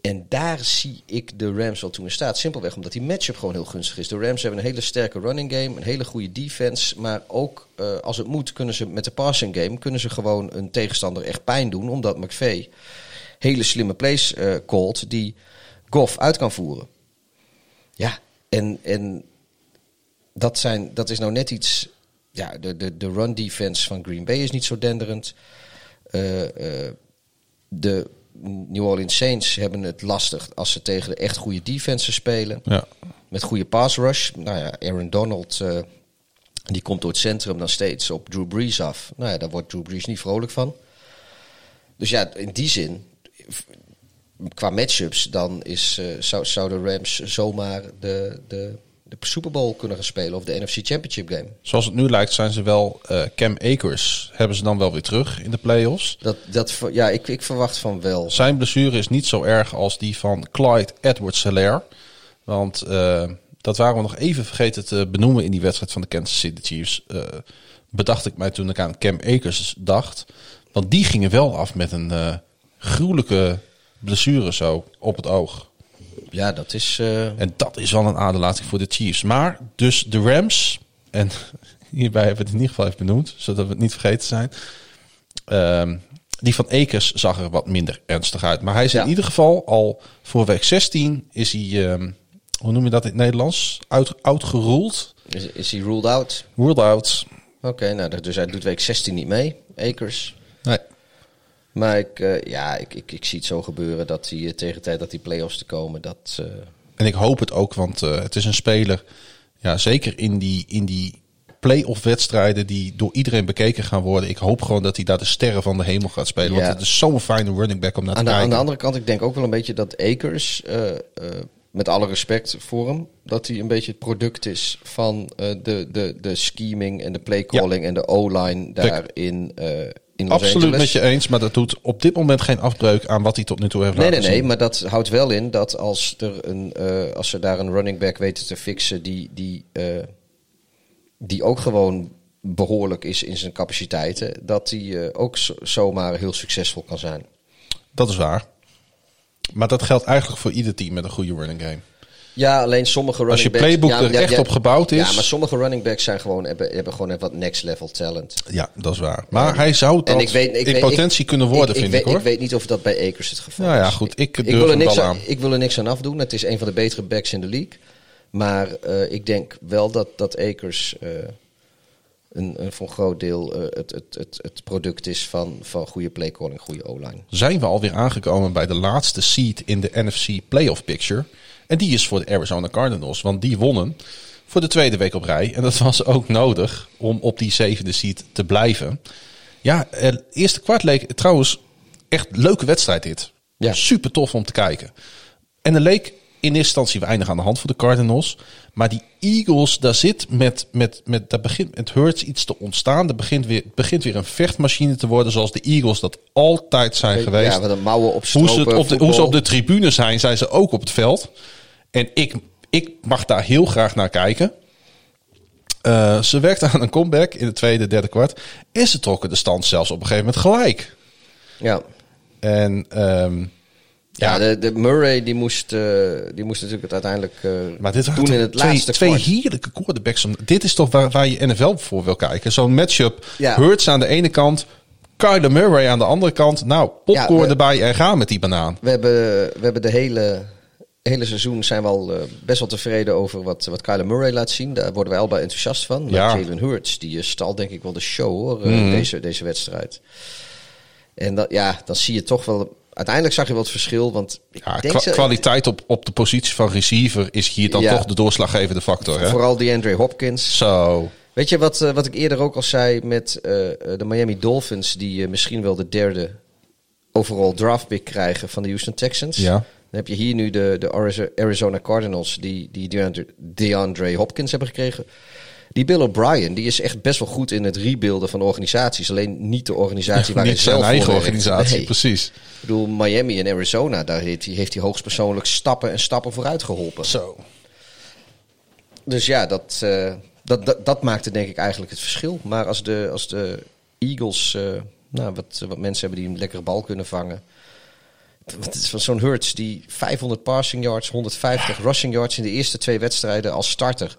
En 0.00 0.26
daar 0.28 0.58
zie 0.64 1.02
ik 1.06 1.38
de 1.38 1.52
Rams 1.52 1.80
wel 1.80 1.90
toe 1.90 2.04
in 2.04 2.10
staat. 2.10 2.38
Simpelweg 2.38 2.76
omdat 2.76 2.92
die 2.92 3.02
matchup 3.02 3.36
gewoon 3.36 3.54
heel 3.54 3.64
gunstig 3.64 3.98
is. 3.98 4.08
De 4.08 4.18
Rams 4.18 4.42
hebben 4.42 4.60
een 4.60 4.66
hele 4.66 4.80
sterke 4.80 5.20
running 5.20 5.52
game, 5.52 5.76
een 5.76 5.82
hele 5.82 6.04
goede 6.04 6.32
defense. 6.32 7.00
Maar 7.00 7.22
ook 7.26 7.68
eh, 7.74 7.98
als 7.98 8.16
het 8.16 8.26
moet, 8.26 8.52
kunnen 8.52 8.74
ze 8.74 8.86
met 8.86 9.04
de 9.04 9.10
passing 9.10 9.56
game 9.56 9.78
kunnen 9.78 10.00
ze 10.00 10.10
gewoon 10.10 10.50
een 10.52 10.70
tegenstander 10.70 11.22
echt 11.22 11.44
pijn 11.44 11.70
doen. 11.70 11.88
Omdat 11.88 12.18
McVay 12.18 12.68
hele 13.38 13.62
slimme 13.62 13.94
plays 13.94 14.34
eh 14.34 14.54
called 14.66 15.10
die 15.10 15.34
Goff 15.88 16.18
uit 16.18 16.36
kan 16.36 16.52
voeren. 16.52 16.88
Ja, 17.94 18.18
en, 18.48 18.78
en 18.82 19.24
dat, 20.34 20.58
zijn, 20.58 20.94
dat 20.94 21.10
is 21.10 21.18
nou 21.18 21.32
net 21.32 21.50
iets. 21.50 21.88
Ja, 22.38 22.58
de, 22.60 22.76
de, 22.76 22.96
de 22.96 23.12
run 23.12 23.34
defense 23.34 23.86
van 23.86 24.04
Green 24.04 24.24
Bay 24.24 24.36
is 24.36 24.50
niet 24.50 24.64
zo 24.64 24.78
denderend. 24.78 25.34
Eh, 26.10 26.86
eh, 26.86 26.92
de 27.68 28.10
New 28.68 28.84
Orleans 28.84 29.16
Saints 29.16 29.54
hebben 29.54 29.82
het 29.82 30.02
lastig 30.02 30.48
als 30.54 30.72
ze 30.72 30.82
tegen 30.82 31.10
de 31.10 31.16
echt 31.16 31.36
goede 31.36 31.62
defenses 31.62 32.14
spelen. 32.14 32.60
Ja. 32.64 32.84
Met 33.28 33.42
goede 33.42 33.64
pass 33.64 33.96
rush. 33.96 34.30
Nou 34.30 34.58
ja, 34.58 34.78
Aaron 34.78 35.10
Donald, 35.10 35.60
eh, 35.60 35.80
die 36.62 36.82
komt 36.82 37.00
door 37.00 37.10
het 37.10 37.20
centrum 37.20 37.58
dan 37.58 37.68
steeds 37.68 38.10
op 38.10 38.28
Drew 38.28 38.48
Brees 38.48 38.80
af. 38.80 39.12
Nou 39.16 39.30
ja, 39.30 39.38
daar 39.38 39.50
wordt 39.50 39.68
Drew 39.68 39.82
Brees 39.82 40.04
niet 40.04 40.20
vrolijk 40.20 40.52
van. 40.52 40.74
Dus 41.96 42.10
ja, 42.10 42.34
in 42.34 42.50
die 42.52 42.68
zin, 42.68 43.04
qua 44.54 44.70
matchups, 44.70 45.24
dan 45.24 45.62
is, 45.62 46.00
zou, 46.18 46.44
zou 46.44 46.68
de 46.68 46.92
Rams 46.92 47.18
zomaar 47.18 47.82
de, 48.00 48.40
de, 48.48 48.78
de 49.08 49.16
Super 49.20 49.50
Bowl 49.50 49.74
kunnen 49.74 49.96
gaan 49.96 50.06
spelen. 50.06 50.34
Of 50.34 50.44
de 50.44 50.60
NFC 50.60 50.78
Championship 50.82 51.28
game. 51.28 51.48
Zoals 51.62 51.84
het 51.84 51.94
nu 51.94 52.08
lijkt 52.08 52.32
zijn 52.32 52.52
ze 52.52 52.62
wel 52.62 53.00
eh, 53.06 53.22
Cam 53.36 53.56
Akers. 53.64 54.30
Hebben 54.32 54.56
ze 54.56 54.62
dan 54.62 54.78
wel 54.78 54.92
weer 54.92 55.02
terug 55.02 55.42
in 55.42 55.50
de 55.50 55.56
playoffs. 55.56 56.16
Dat, 56.20 56.36
dat, 56.46 56.80
ja, 56.92 57.08
ik, 57.10 57.28
ik 57.28 57.42
verwacht 57.42 57.78
van 57.78 58.00
wel. 58.00 58.30
Zijn 58.30 58.56
blessure 58.56 58.98
is 58.98 59.08
niet 59.08 59.26
zo 59.26 59.42
erg 59.42 59.74
als 59.74 59.98
die 59.98 60.16
van 60.16 60.46
Clyde 60.50 60.92
Edwards-Helaire. 61.00 61.82
Want 62.44 62.82
eh, 62.82 63.30
dat 63.60 63.76
waren 63.76 63.96
we 63.96 64.02
nog 64.02 64.16
even 64.16 64.44
vergeten 64.44 64.84
te 64.86 65.06
benoemen 65.10 65.44
in 65.44 65.50
die 65.50 65.60
wedstrijd 65.60 65.92
van 65.92 66.02
de 66.02 66.08
Kansas 66.08 66.38
City 66.38 66.62
Chiefs. 66.62 67.04
Eh, 67.06 67.22
bedacht 67.90 68.26
ik 68.26 68.36
mij 68.36 68.50
toen 68.50 68.68
ik 68.68 68.78
aan 68.78 68.98
Cam 68.98 69.18
Akers 69.26 69.74
dacht. 69.76 70.26
Want 70.72 70.90
die 70.90 71.04
gingen 71.04 71.30
wel 71.30 71.56
af 71.56 71.74
met 71.74 71.92
een 71.92 72.40
gruwelijke 72.78 73.58
blessure 73.98 74.52
zo 74.52 74.84
op 74.98 75.16
het 75.16 75.26
oog. 75.26 75.67
Ja, 76.30 76.52
dat 76.52 76.74
is... 76.74 76.96
eh, 77.00 77.40
En 77.40 77.52
dat 77.56 77.76
is 77.76 77.90
wel 77.92 78.06
een 78.06 78.16
aderlating 78.16 78.66
voor 78.68 78.78
de 78.78 78.86
Chiefs. 78.88 79.22
Maar 79.22 79.58
dus 79.74 80.02
de 80.04 80.20
Rams, 80.20 80.78
en 81.10 81.30
hierbij 81.90 82.22
hebben 82.24 82.38
we 82.38 82.44
het 82.44 82.52
in 82.54 82.60
ieder 82.60 82.68
geval 82.68 82.86
even 82.86 83.06
benoemd, 83.06 83.34
zodat 83.36 83.64
we 83.64 83.70
het 83.72 83.80
niet 83.80 83.92
vergeten 83.92 84.26
zijn. 84.26 84.52
Ehm, 85.44 85.96
die 86.40 86.54
van 86.54 86.70
Akers 86.70 87.12
zag 87.12 87.38
er 87.40 87.50
wat 87.50 87.66
minder 87.66 88.00
ernstig 88.06 88.44
uit. 88.44 88.60
Maar 88.62 88.74
hij 88.74 88.84
is 88.84 88.92
Ja. 88.92 89.02
in 89.02 89.08
ieder 89.08 89.24
geval 89.24 89.66
al 89.66 90.00
voor 90.22 90.44
week 90.44 90.64
16 90.64 91.28
is 91.32 91.52
hij, 91.52 91.90
ehm, 91.92 92.10
hoe 92.60 92.72
noem 92.72 92.84
je 92.84 92.90
dat 92.90 93.02
in 93.04 93.08
het 93.10 93.18
Nederlands? 93.18 93.78
Uit, 93.88 94.22
uitgeroeld. 94.22 95.14
is, 95.28 95.46
is 95.46 95.70
hij 95.70 95.80
ruled 95.80 96.04
out? 96.06 96.44
Ruled 96.56 96.78
out. 96.78 97.26
Oké, 97.62 97.92
nou, 97.94 98.20
dus 98.20 98.36
hij 98.36 98.46
doet 98.46 98.62
week 98.62 98.80
16 98.80 99.14
niet 99.14 99.26
mee, 99.26 99.56
Akers. 99.76 100.36
Nee. 100.62 100.78
Maar 101.78 101.98
ik, 101.98 102.20
eh, 102.20 102.40
ja, 102.42 102.76
ik, 102.76 102.94
ik, 102.94 103.12
ik 103.12 103.24
zie 103.24 103.38
het 103.38 103.46
zo 103.46 103.62
gebeuren 103.62 104.06
dat 104.06 104.28
hij 104.28 104.38
eh, 104.38 104.50
tegen 104.50 104.74
de 104.74 104.80
tijd 104.80 104.98
dat 104.98 105.10
die 105.10 105.20
play-offs 105.20 105.58
te 105.58 105.64
komen, 105.64 106.02
dat... 106.02 106.38
eh, 106.40 106.44
En 106.96 107.06
ik 107.06 107.14
hoop 107.14 107.38
het 107.38 107.52
ook, 107.52 107.74
want 107.74 108.00
het 108.00 108.36
is 108.36 108.44
een 108.44 108.54
speler, 108.54 109.04
ja, 109.58 109.76
zeker 109.76 110.18
in 110.18 110.38
die, 110.38 110.64
in 110.68 110.84
die 110.84 111.22
play-off 111.60 112.02
wedstrijden 112.02 112.66
die 112.66 112.92
door 112.96 113.12
iedereen 113.12 113.44
bekeken 113.44 113.84
gaan 113.84 114.02
worden. 114.02 114.28
Ik 114.28 114.36
hoop 114.36 114.62
gewoon 114.62 114.82
dat 114.82 114.96
hij 114.96 115.04
daar 115.04 115.18
de 115.18 115.24
sterren 115.24 115.62
van 115.62 115.76
de 115.76 115.84
hemel 115.84 116.08
gaat 116.08 116.26
spelen. 116.26 116.52
Ja. 116.52 116.58
Want 116.58 116.72
het 116.72 116.80
is 116.82 116.98
zo'n 116.98 117.20
fijne 117.20 117.54
running 117.54 117.80
back 117.80 117.96
om 117.96 118.04
naar 118.04 118.14
te 118.14 118.20
aan, 118.20 118.26
kijken. 118.26 118.42
aan 118.44 118.50
de 118.50 118.56
andere 118.56 118.76
kant, 118.76 118.96
ik 118.96 119.06
denk 119.06 119.22
ook 119.22 119.34
wel 119.34 119.44
een 119.44 119.50
beetje 119.50 119.74
dat 119.74 120.02
Akers, 120.02 120.62
met 121.70 121.88
alle 121.88 122.06
respect 122.06 122.56
voor 122.58 122.88
hem, 122.88 123.08
dat 123.24 123.46
hij 123.46 123.58
een 123.58 123.68
beetje 123.68 123.90
het 123.90 124.00
product 124.00 124.46
is 124.46 124.78
van 124.82 125.30
de, 125.36 125.88
de, 125.92 126.16
de 126.20 126.34
scheming 126.34 127.02
en 127.02 127.12
de 127.12 127.18
playcalling 127.18 127.84
en 127.84 127.94
de 127.94 128.06
O-line 128.06 128.72
daar 128.72 129.04
in, 130.18 130.24
in 130.24 130.28
Los 130.32 130.42
Absoluut 130.42 130.64
Angeles. 130.64 130.92
met 130.92 131.02
je 131.02 131.08
eens, 131.08 131.28
maar 131.28 131.38
dat 131.40 131.54
doet 131.54 131.76
op 131.82 132.02
dit 132.02 132.14
moment 132.16 132.40
geen 132.40 132.60
afbreuk 132.60 133.06
aan 133.06 133.22
wat 133.22 133.36
hij 133.36 133.44
tot 133.44 133.58
nu 133.60 133.68
toe 133.68 133.82
heeft 133.84 133.96
Nee, 133.96 134.02
nee, 134.04 134.14
laten 134.14 134.28
nee, 134.30 134.38
zien. 134.38 134.48
maar 134.48 134.58
dat 134.58 134.80
houdt 134.88 135.08
wel 135.08 135.30
in 135.30 135.50
dat 135.50 135.76
als, 135.78 136.14
er 136.18 136.48
een, 136.48 136.72
eh, 136.72 137.12
als 137.16 137.28
ze 137.28 137.38
daar 137.38 137.58
een 137.58 137.70
running 137.72 137.98
back 137.98 138.18
weten 138.18 138.46
te 138.46 138.56
fixen 138.56 139.02
die, 139.02 139.30
die, 139.32 139.64
eh, 139.72 139.84
die 141.18 141.42
ook 141.42 141.60
gewoon 141.60 142.12
behoorlijk 142.40 143.04
is 143.04 143.22
in 143.22 143.36
zijn 143.36 143.52
capaciteiten, 143.52 144.34
dat 144.42 144.68
die 144.68 145.00
eh, 145.08 145.20
ook 145.22 145.36
zo- 145.36 145.54
zomaar 145.62 146.18
heel 146.18 146.32
succesvol 146.32 146.82
kan 146.82 146.98
zijn. 146.98 147.26
Dat 147.92 148.08
is 148.08 148.16
waar. 148.16 148.44
Maar 149.52 149.68
dat 149.68 149.82
geldt 149.82 150.04
eigenlijk 150.04 150.40
voor 150.40 150.50
ieder 150.50 150.74
team 150.74 150.94
met 150.94 151.04
een 151.04 151.10
goede 151.10 151.34
running 151.34 151.62
game. 151.62 151.78
Ja, 152.38 152.62
alleen 152.62 152.86
sommige 152.86 153.16
running 153.16 153.36
Als 153.36 153.42
je 153.42 153.50
backs... 153.50 153.64
playbook 153.64 153.90
ja, 153.90 154.00
er 154.00 154.12
ja, 154.12 154.20
echt 154.20 154.32
ja, 154.32 154.38
op 154.38 154.48
gebouwd 154.48 154.92
is. 154.92 155.08
Ja, 155.08 155.12
maar 155.14 155.24
sommige 155.24 155.56
running 155.56 155.82
backs 155.82 156.04
zijn 156.04 156.20
gewoon, 156.20 156.44
hebben, 156.44 156.74
hebben 156.74 156.92
gewoon 156.92 157.08
even 157.08 157.20
wat 157.20 157.32
next 157.32 157.62
level 157.62 157.88
talent. 157.90 158.34
Ja, 158.50 158.70
dat 158.74 158.92
is 158.92 158.98
waar. 158.98 159.24
Maar 159.28 159.56
hij 159.56 159.72
zou 159.72 160.02
dat 160.04 160.20
ik 160.20 160.28
weet, 160.28 160.56
ik 160.56 160.66
in 160.66 160.72
weet- 160.72 160.80
potentie 160.80 161.24
kunnen 161.24 161.46
worden, 161.46 161.74
vind 161.74 161.90
weet, 161.90 162.00
ik 162.00 162.06
hoor. 162.06 162.16
Ik 162.16 162.22
weet 162.22 162.40
niet 162.40 162.54
of 162.54 162.66
dat 162.66 162.82
bij 162.82 163.08
Akers 163.08 163.30
het 163.30 163.38
geval 163.38 163.66
Nou 163.66 163.78
ja, 163.78 163.86
is. 163.86 163.94
goed, 163.94 164.20
ik 164.20 164.34
durf 164.44 164.56
wil 164.58 164.70
er 164.70 164.76
niks 164.76 164.98
aan. 165.00 165.16
Ik 165.26 165.40
wil 165.40 165.52
er 165.52 165.58
niks 165.58 165.78
aan 165.78 165.86
afdoen. 165.86 166.18
Het 166.18 166.32
is 166.32 166.44
een 166.44 166.58
van 166.58 166.66
de 166.66 166.72
betere 166.72 167.02
backs 167.02 167.32
in 167.32 167.40
de 167.40 167.46
league. 167.46 167.78
Maar 168.30 168.72
eh, 168.74 169.12
ik 169.12 169.26
denk 169.26 169.56
wel 169.60 169.90
dat, 169.90 170.08
dat 170.16 170.38
Akers 170.38 170.96
eh, 171.00 171.08
een, 172.32 172.54
een 172.56 172.72
voor 172.72 172.86
een 172.86 172.92
groot 172.92 173.20
deel 173.20 173.54
eh, 173.54 173.60
het, 173.60 173.90
het, 173.90 174.14
het, 174.18 174.38
het 174.42 174.64
product 174.64 175.06
is 175.06 175.26
van, 175.28 175.58
van 175.62 175.86
goede 175.86 176.10
playcalling, 176.10 176.60
goede 176.60 176.84
O-line. 176.84 177.20
zijn 177.30 177.60
we 177.60 177.66
alweer 177.66 177.92
aangekomen 177.94 178.52
bij 178.52 178.66
de 178.66 178.74
laatste 178.74 179.20
seed 179.20 179.62
in 179.64 179.80
de 179.80 179.90
NFC 179.92 180.28
playoff 180.48 180.84
picture. 180.84 181.24
En 181.68 181.78
die 181.78 181.92
is 181.92 182.06
voor 182.06 182.24
de 182.24 182.32
Arizona 182.34 182.68
Cardinals, 182.68 183.20
want 183.20 183.40
die 183.40 183.58
wonnen 183.58 183.96
voor 184.46 184.60
de 184.60 184.66
tweede 184.66 184.96
week 184.96 185.14
op 185.14 185.24
rij. 185.24 185.54
En 185.54 185.62
dat 185.62 185.78
was 185.78 186.04
ook 186.04 186.28
nodig 186.28 186.88
om 186.96 187.18
op 187.20 187.38
die 187.38 187.52
zevende 187.52 187.92
seed 187.92 188.24
te 188.32 188.44
blijven. 188.44 189.00
Ja, 189.60 189.86
het 189.90 190.22
eerste 190.32 190.60
kwart 190.60 190.82
leek 190.82 191.12
trouwens 191.12 191.58
echt 192.08 192.26
een 192.30 192.40
leuke 192.40 192.66
wedstrijd 192.66 193.02
dit. 193.02 193.32
Ja. 193.56 193.72
Super 193.72 194.10
tof 194.10 194.34
om 194.34 194.44
te 194.44 194.52
kijken. 194.52 194.92
En 195.62 195.74
er 195.74 195.80
leek 195.80 196.12
in 196.40 196.54
eerste 196.54 196.58
instantie 196.58 197.00
weinig 197.00 197.30
aan 197.30 197.36
de 197.36 197.42
hand 197.42 197.58
voor 197.58 197.70
de 197.70 197.76
Cardinals. 197.76 198.38
Maar 198.72 198.88
die 198.88 199.02
Eagles, 199.20 199.78
daar 199.78 199.94
zit 199.94 200.26
met, 200.30 200.66
met, 200.72 201.02
met 201.04 201.30
daar 201.30 201.40
begint 201.40 201.76
met 201.76 201.92
Hurts 201.92 202.22
iets 202.22 202.44
te 202.44 202.58
ontstaan. 202.58 203.08
Er 203.08 203.14
begint 203.14 203.46
weer, 203.46 203.62
begint 203.74 204.04
weer 204.04 204.16
een 204.16 204.24
vechtmachine 204.24 204.96
te 204.96 205.06
worden 205.06 205.32
zoals 205.32 205.52
de 205.52 205.60
Eagles 205.60 206.00
dat 206.00 206.18
altijd 206.32 206.96
zijn 206.96 207.22
geweest. 207.22 207.60
Ja, 207.60 207.68
een 207.68 207.82
mouwen 207.82 208.14
op 208.14 208.26
Hoe 208.26 208.48
ze, 208.48 208.76
op 208.76 208.88
de, 208.88 208.96
hoe 208.96 209.14
ze 209.14 209.22
op 209.22 209.32
de 209.32 209.40
tribune 209.40 209.90
zijn, 209.90 210.20
zijn 210.20 210.38
ze 210.38 210.50
ook 210.50 210.72
op 210.72 210.80
het 210.80 210.90
veld. 210.90 211.30
En 211.90 212.08
ik, 212.14 212.34
ik 212.70 212.90
mag 213.02 213.24
daar 213.24 213.42
heel 213.42 213.64
graag 213.64 213.94
naar 213.94 214.08
kijken. 214.08 214.52
Eh, 215.80 216.22
ze 216.22 216.40
werkten 216.40 216.70
aan 216.70 216.82
een 216.82 216.90
comeback 216.90 217.34
in 217.34 217.46
het 217.46 217.54
tweede, 217.54 217.86
derde 217.86 218.08
kwart. 218.08 218.40
En 218.72 218.86
ze 218.86 219.00
trokken 219.00 219.28
de 219.28 219.36
stand 219.36 219.64
zelfs 219.64 219.90
op 219.90 220.00
een 220.00 220.06
gegeven 220.06 220.24
moment 220.26 220.42
gelijk. 220.42 220.96
Ja, 221.58 221.82
En 222.40 222.86
ehm, 222.88 223.44
Ja, 224.20 224.38
de, 224.38 224.58
de 224.58 224.72
Murray 224.72 225.22
die 225.22 225.34
moest, 225.34 225.72
eh, 225.72 225.80
die 226.34 226.44
moest 226.44 226.62
natuurlijk 226.62 226.92
het 226.92 227.04
uiteindelijk 227.04 227.34
eh, 227.42 227.50
Maar 227.80 227.92
dit 227.92 228.14
doen 228.16 228.32
in 228.32 228.40
het 228.40 228.52
twee, 228.52 228.66
laatste 228.72 228.92
twee 228.92 229.08
kwart. 229.10 229.22
heerlijke 229.24 229.70
quarterbacks. 229.72 230.26
Dit 230.44 230.64
is 230.64 230.74
toch 230.74 230.90
waar, 230.90 231.10
waar 231.10 231.28
je 231.28 231.46
NFL 231.46 231.74
voor 231.76 232.04
wil 232.04 232.16
kijken. 232.16 232.52
Zo'n 232.52 232.74
matchup. 232.74 233.26
Ja. 233.38 233.54
Hurts 233.56 233.88
aan 233.88 234.00
de 234.00 234.06
ene 234.06 234.28
kant. 234.28 234.66
Kyler 235.16 235.52
Murray 235.52 235.88
aan 235.88 235.98
de 235.98 236.04
andere 236.04 236.32
kant. 236.32 236.64
Nou, 236.64 236.90
popcorn 237.04 237.34
Ja, 237.38 237.42
we- 237.44 237.46
erbij 237.46 237.82
en 237.82 237.94
gaan 237.94 238.18
met 238.18 238.28
die 238.28 238.38
banaan. 238.38 238.78
We 238.80 238.90
hebben, 238.90 239.10
we 239.40 239.58
hebben 239.60 239.82
de 239.82 239.90
hele, 239.90 240.42
hele 241.02 241.24
seizoen 241.24 241.64
zijn 241.64 241.82
we 241.82 241.88
al 241.88 242.12
eh, 242.14 242.20
best 242.44 242.58
wel 242.58 242.68
tevreden 242.68 243.14
over 243.14 243.42
wat, 243.42 243.64
wat 243.66 243.80
Kyler 243.80 244.06
Murray 244.06 244.32
laat 244.32 244.50
zien. 244.50 244.74
Daar 244.74 244.92
worden 244.92 245.12
wij 245.12 245.22
al 245.22 245.28
bij 245.28 245.40
enthousiast 245.40 245.86
van. 245.86 246.02
Maar 246.02 246.12
Ja. 246.12 246.38
Jalen 246.38 246.58
Hurts, 246.58 246.98
die 246.98 247.22
stal 247.22 247.54
denk 247.54 247.70
ik 247.70 247.82
wel 247.82 247.92
de 247.92 248.00
show 248.00 248.28
hoor, 248.30 248.62
eh, 248.64 248.90
deze, 248.90 249.20
deze 249.20 249.44
wedstrijd. 249.44 250.00
En 251.14 251.34
dat, 251.34 251.46
ja, 251.50 251.80
dan 251.84 251.96
zie 251.96 252.14
je 252.14 252.22
toch 252.22 252.44
wel... 252.44 252.76
Uiteindelijk 252.98 253.34
zag 253.34 253.46
je 253.46 253.52
wel 253.52 253.62
het 253.62 253.70
verschil, 253.70 254.12
want 254.12 254.40
ik 254.50 254.64
Ja, 254.64 254.80
denk 254.80 254.94
kwa- 254.94 255.02
ze- 255.02 255.10
kwaliteit 255.10 255.66
op, 255.66 255.80
op 255.86 256.04
de 256.04 256.12
positie 256.12 256.54
van 256.54 256.68
receiver 256.70 257.28
is 257.30 257.48
hier 257.48 257.70
dan 257.70 257.82
Ja. 257.82 257.96
toch 257.96 258.04
de 258.04 258.14
doorslaggevende 258.14 258.80
factor. 258.80 259.20
Hè? 259.20 259.28
Vooral 259.28 259.56
DeAndre 259.56 259.94
Hopkins. 259.94 260.56
Zo. 260.56 261.10
Weet 261.32 261.48
je 261.48 261.58
wat, 261.58 261.80
eh, 261.80 261.90
wat 261.90 262.06
ik 262.06 262.14
eerder 262.14 262.38
ook 262.40 262.54
al 262.56 262.62
zei 262.62 263.00
met 263.04 263.36
eh, 263.42 263.68
eh, 263.70 263.74
de 263.98 264.04
Miami 264.04 264.38
Dolphins, 264.38 264.92
die 264.94 265.28
misschien 265.28 265.62
wel 265.62 265.74
de 265.74 265.88
derde 265.88 266.30
overall 267.12 267.52
draft 267.54 267.86
pick 267.88 268.04
krijgen 268.04 268.48
van 268.48 268.62
de 268.62 268.68
Houston 268.68 268.94
Texans? 268.94 269.36
Ja. 269.36 269.52
Dan 269.52 269.64
heb 270.00 270.06
je 270.08 270.14
hier 270.14 270.34
nu 270.34 270.50
de, 270.50 270.76
de 270.78 270.90
Arizo- 270.92 271.28
Arizona 271.36 271.80
Cardinals, 271.80 272.36
die, 272.40 272.68
die 272.72 272.88
DeAndre, 272.88 273.26
DeAndre 273.38 274.14
Hopkins 274.16 274.50
hebben 274.50 274.68
gekregen. 274.68 275.04
Die 275.78 275.86
Bill 275.86 276.00
O'Brien, 276.00 276.54
die 276.54 276.66
is 276.66 276.80
echt 276.80 277.02
best 277.02 277.18
wel 277.18 277.28
goed 277.28 277.50
in 277.50 277.64
het 277.64 277.76
rebuilden 277.76 278.28
van 278.28 278.40
organisaties. 278.40 279.10
Alleen 279.10 279.48
niet 279.48 279.66
de 279.66 279.74
organisatie 279.74 280.34
waar 280.34 280.44
Niet 280.44 280.52
hij 280.52 280.62
zijn 280.62 280.74
zelf 280.76 280.86
eigen 280.88 281.04
voor 281.04 281.14
werkt. 281.14 281.26
organisatie, 281.26 281.76
Nee. 281.76 281.84
precies. 281.84 282.26
Ik 282.26 282.32
bedoel, 282.60 282.86
Miami 282.86 283.40
en 283.40 283.48
Arizona, 283.48 284.04
daar 284.04 284.20
heeft 284.20 284.44
hij, 284.44 284.54
heeft 284.54 284.74
hij 284.74 284.82
hoogstpersoonlijk 284.82 285.46
stappen 285.46 285.90
en 285.90 285.98
stappen 285.98 286.32
vooruit 286.32 286.62
geholpen. 286.62 287.04
Zo. 287.04 287.36
Dus 289.04 289.26
ja, 289.26 289.46
dat, 289.46 289.80
eh, 289.82 290.14
dat, 290.44 290.66
dat, 290.66 290.86
dat 290.86 291.02
maakte 291.02 291.30
denk 291.30 291.48
ik 291.48 291.56
eigenlijk 291.56 291.90
het 291.90 292.00
verschil. 292.00 292.40
Maar 292.42 292.66
als 292.66 292.82
de, 292.82 293.08
als 293.12 293.28
de 293.28 293.62
Eagles 293.98 294.54
eh, 294.54 294.62
nou, 295.08 295.34
wat, 295.34 295.64
wat 295.68 295.78
mensen 295.78 296.06
hebben 296.06 296.24
die 296.24 296.28
een 296.34 296.38
lekkere 296.38 296.62
bal 296.62 296.82
kunnen 296.82 297.06
vangen. 297.06 297.42
Het 298.60 298.74
is 298.74 298.90
van 298.90 299.00
zo'n 299.00 299.20
Hurts 299.20 299.54
die 299.54 299.84
500 299.86 300.42
passing 300.42 300.84
yards, 300.84 301.10
150 301.10 301.78
rushing 301.78 302.12
yards 302.12 302.36
in 302.36 302.42
de 302.42 302.50
eerste 302.50 302.78
twee 302.78 302.98
wedstrijden 302.98 303.52
als 303.52 303.70
starter. 303.70 304.16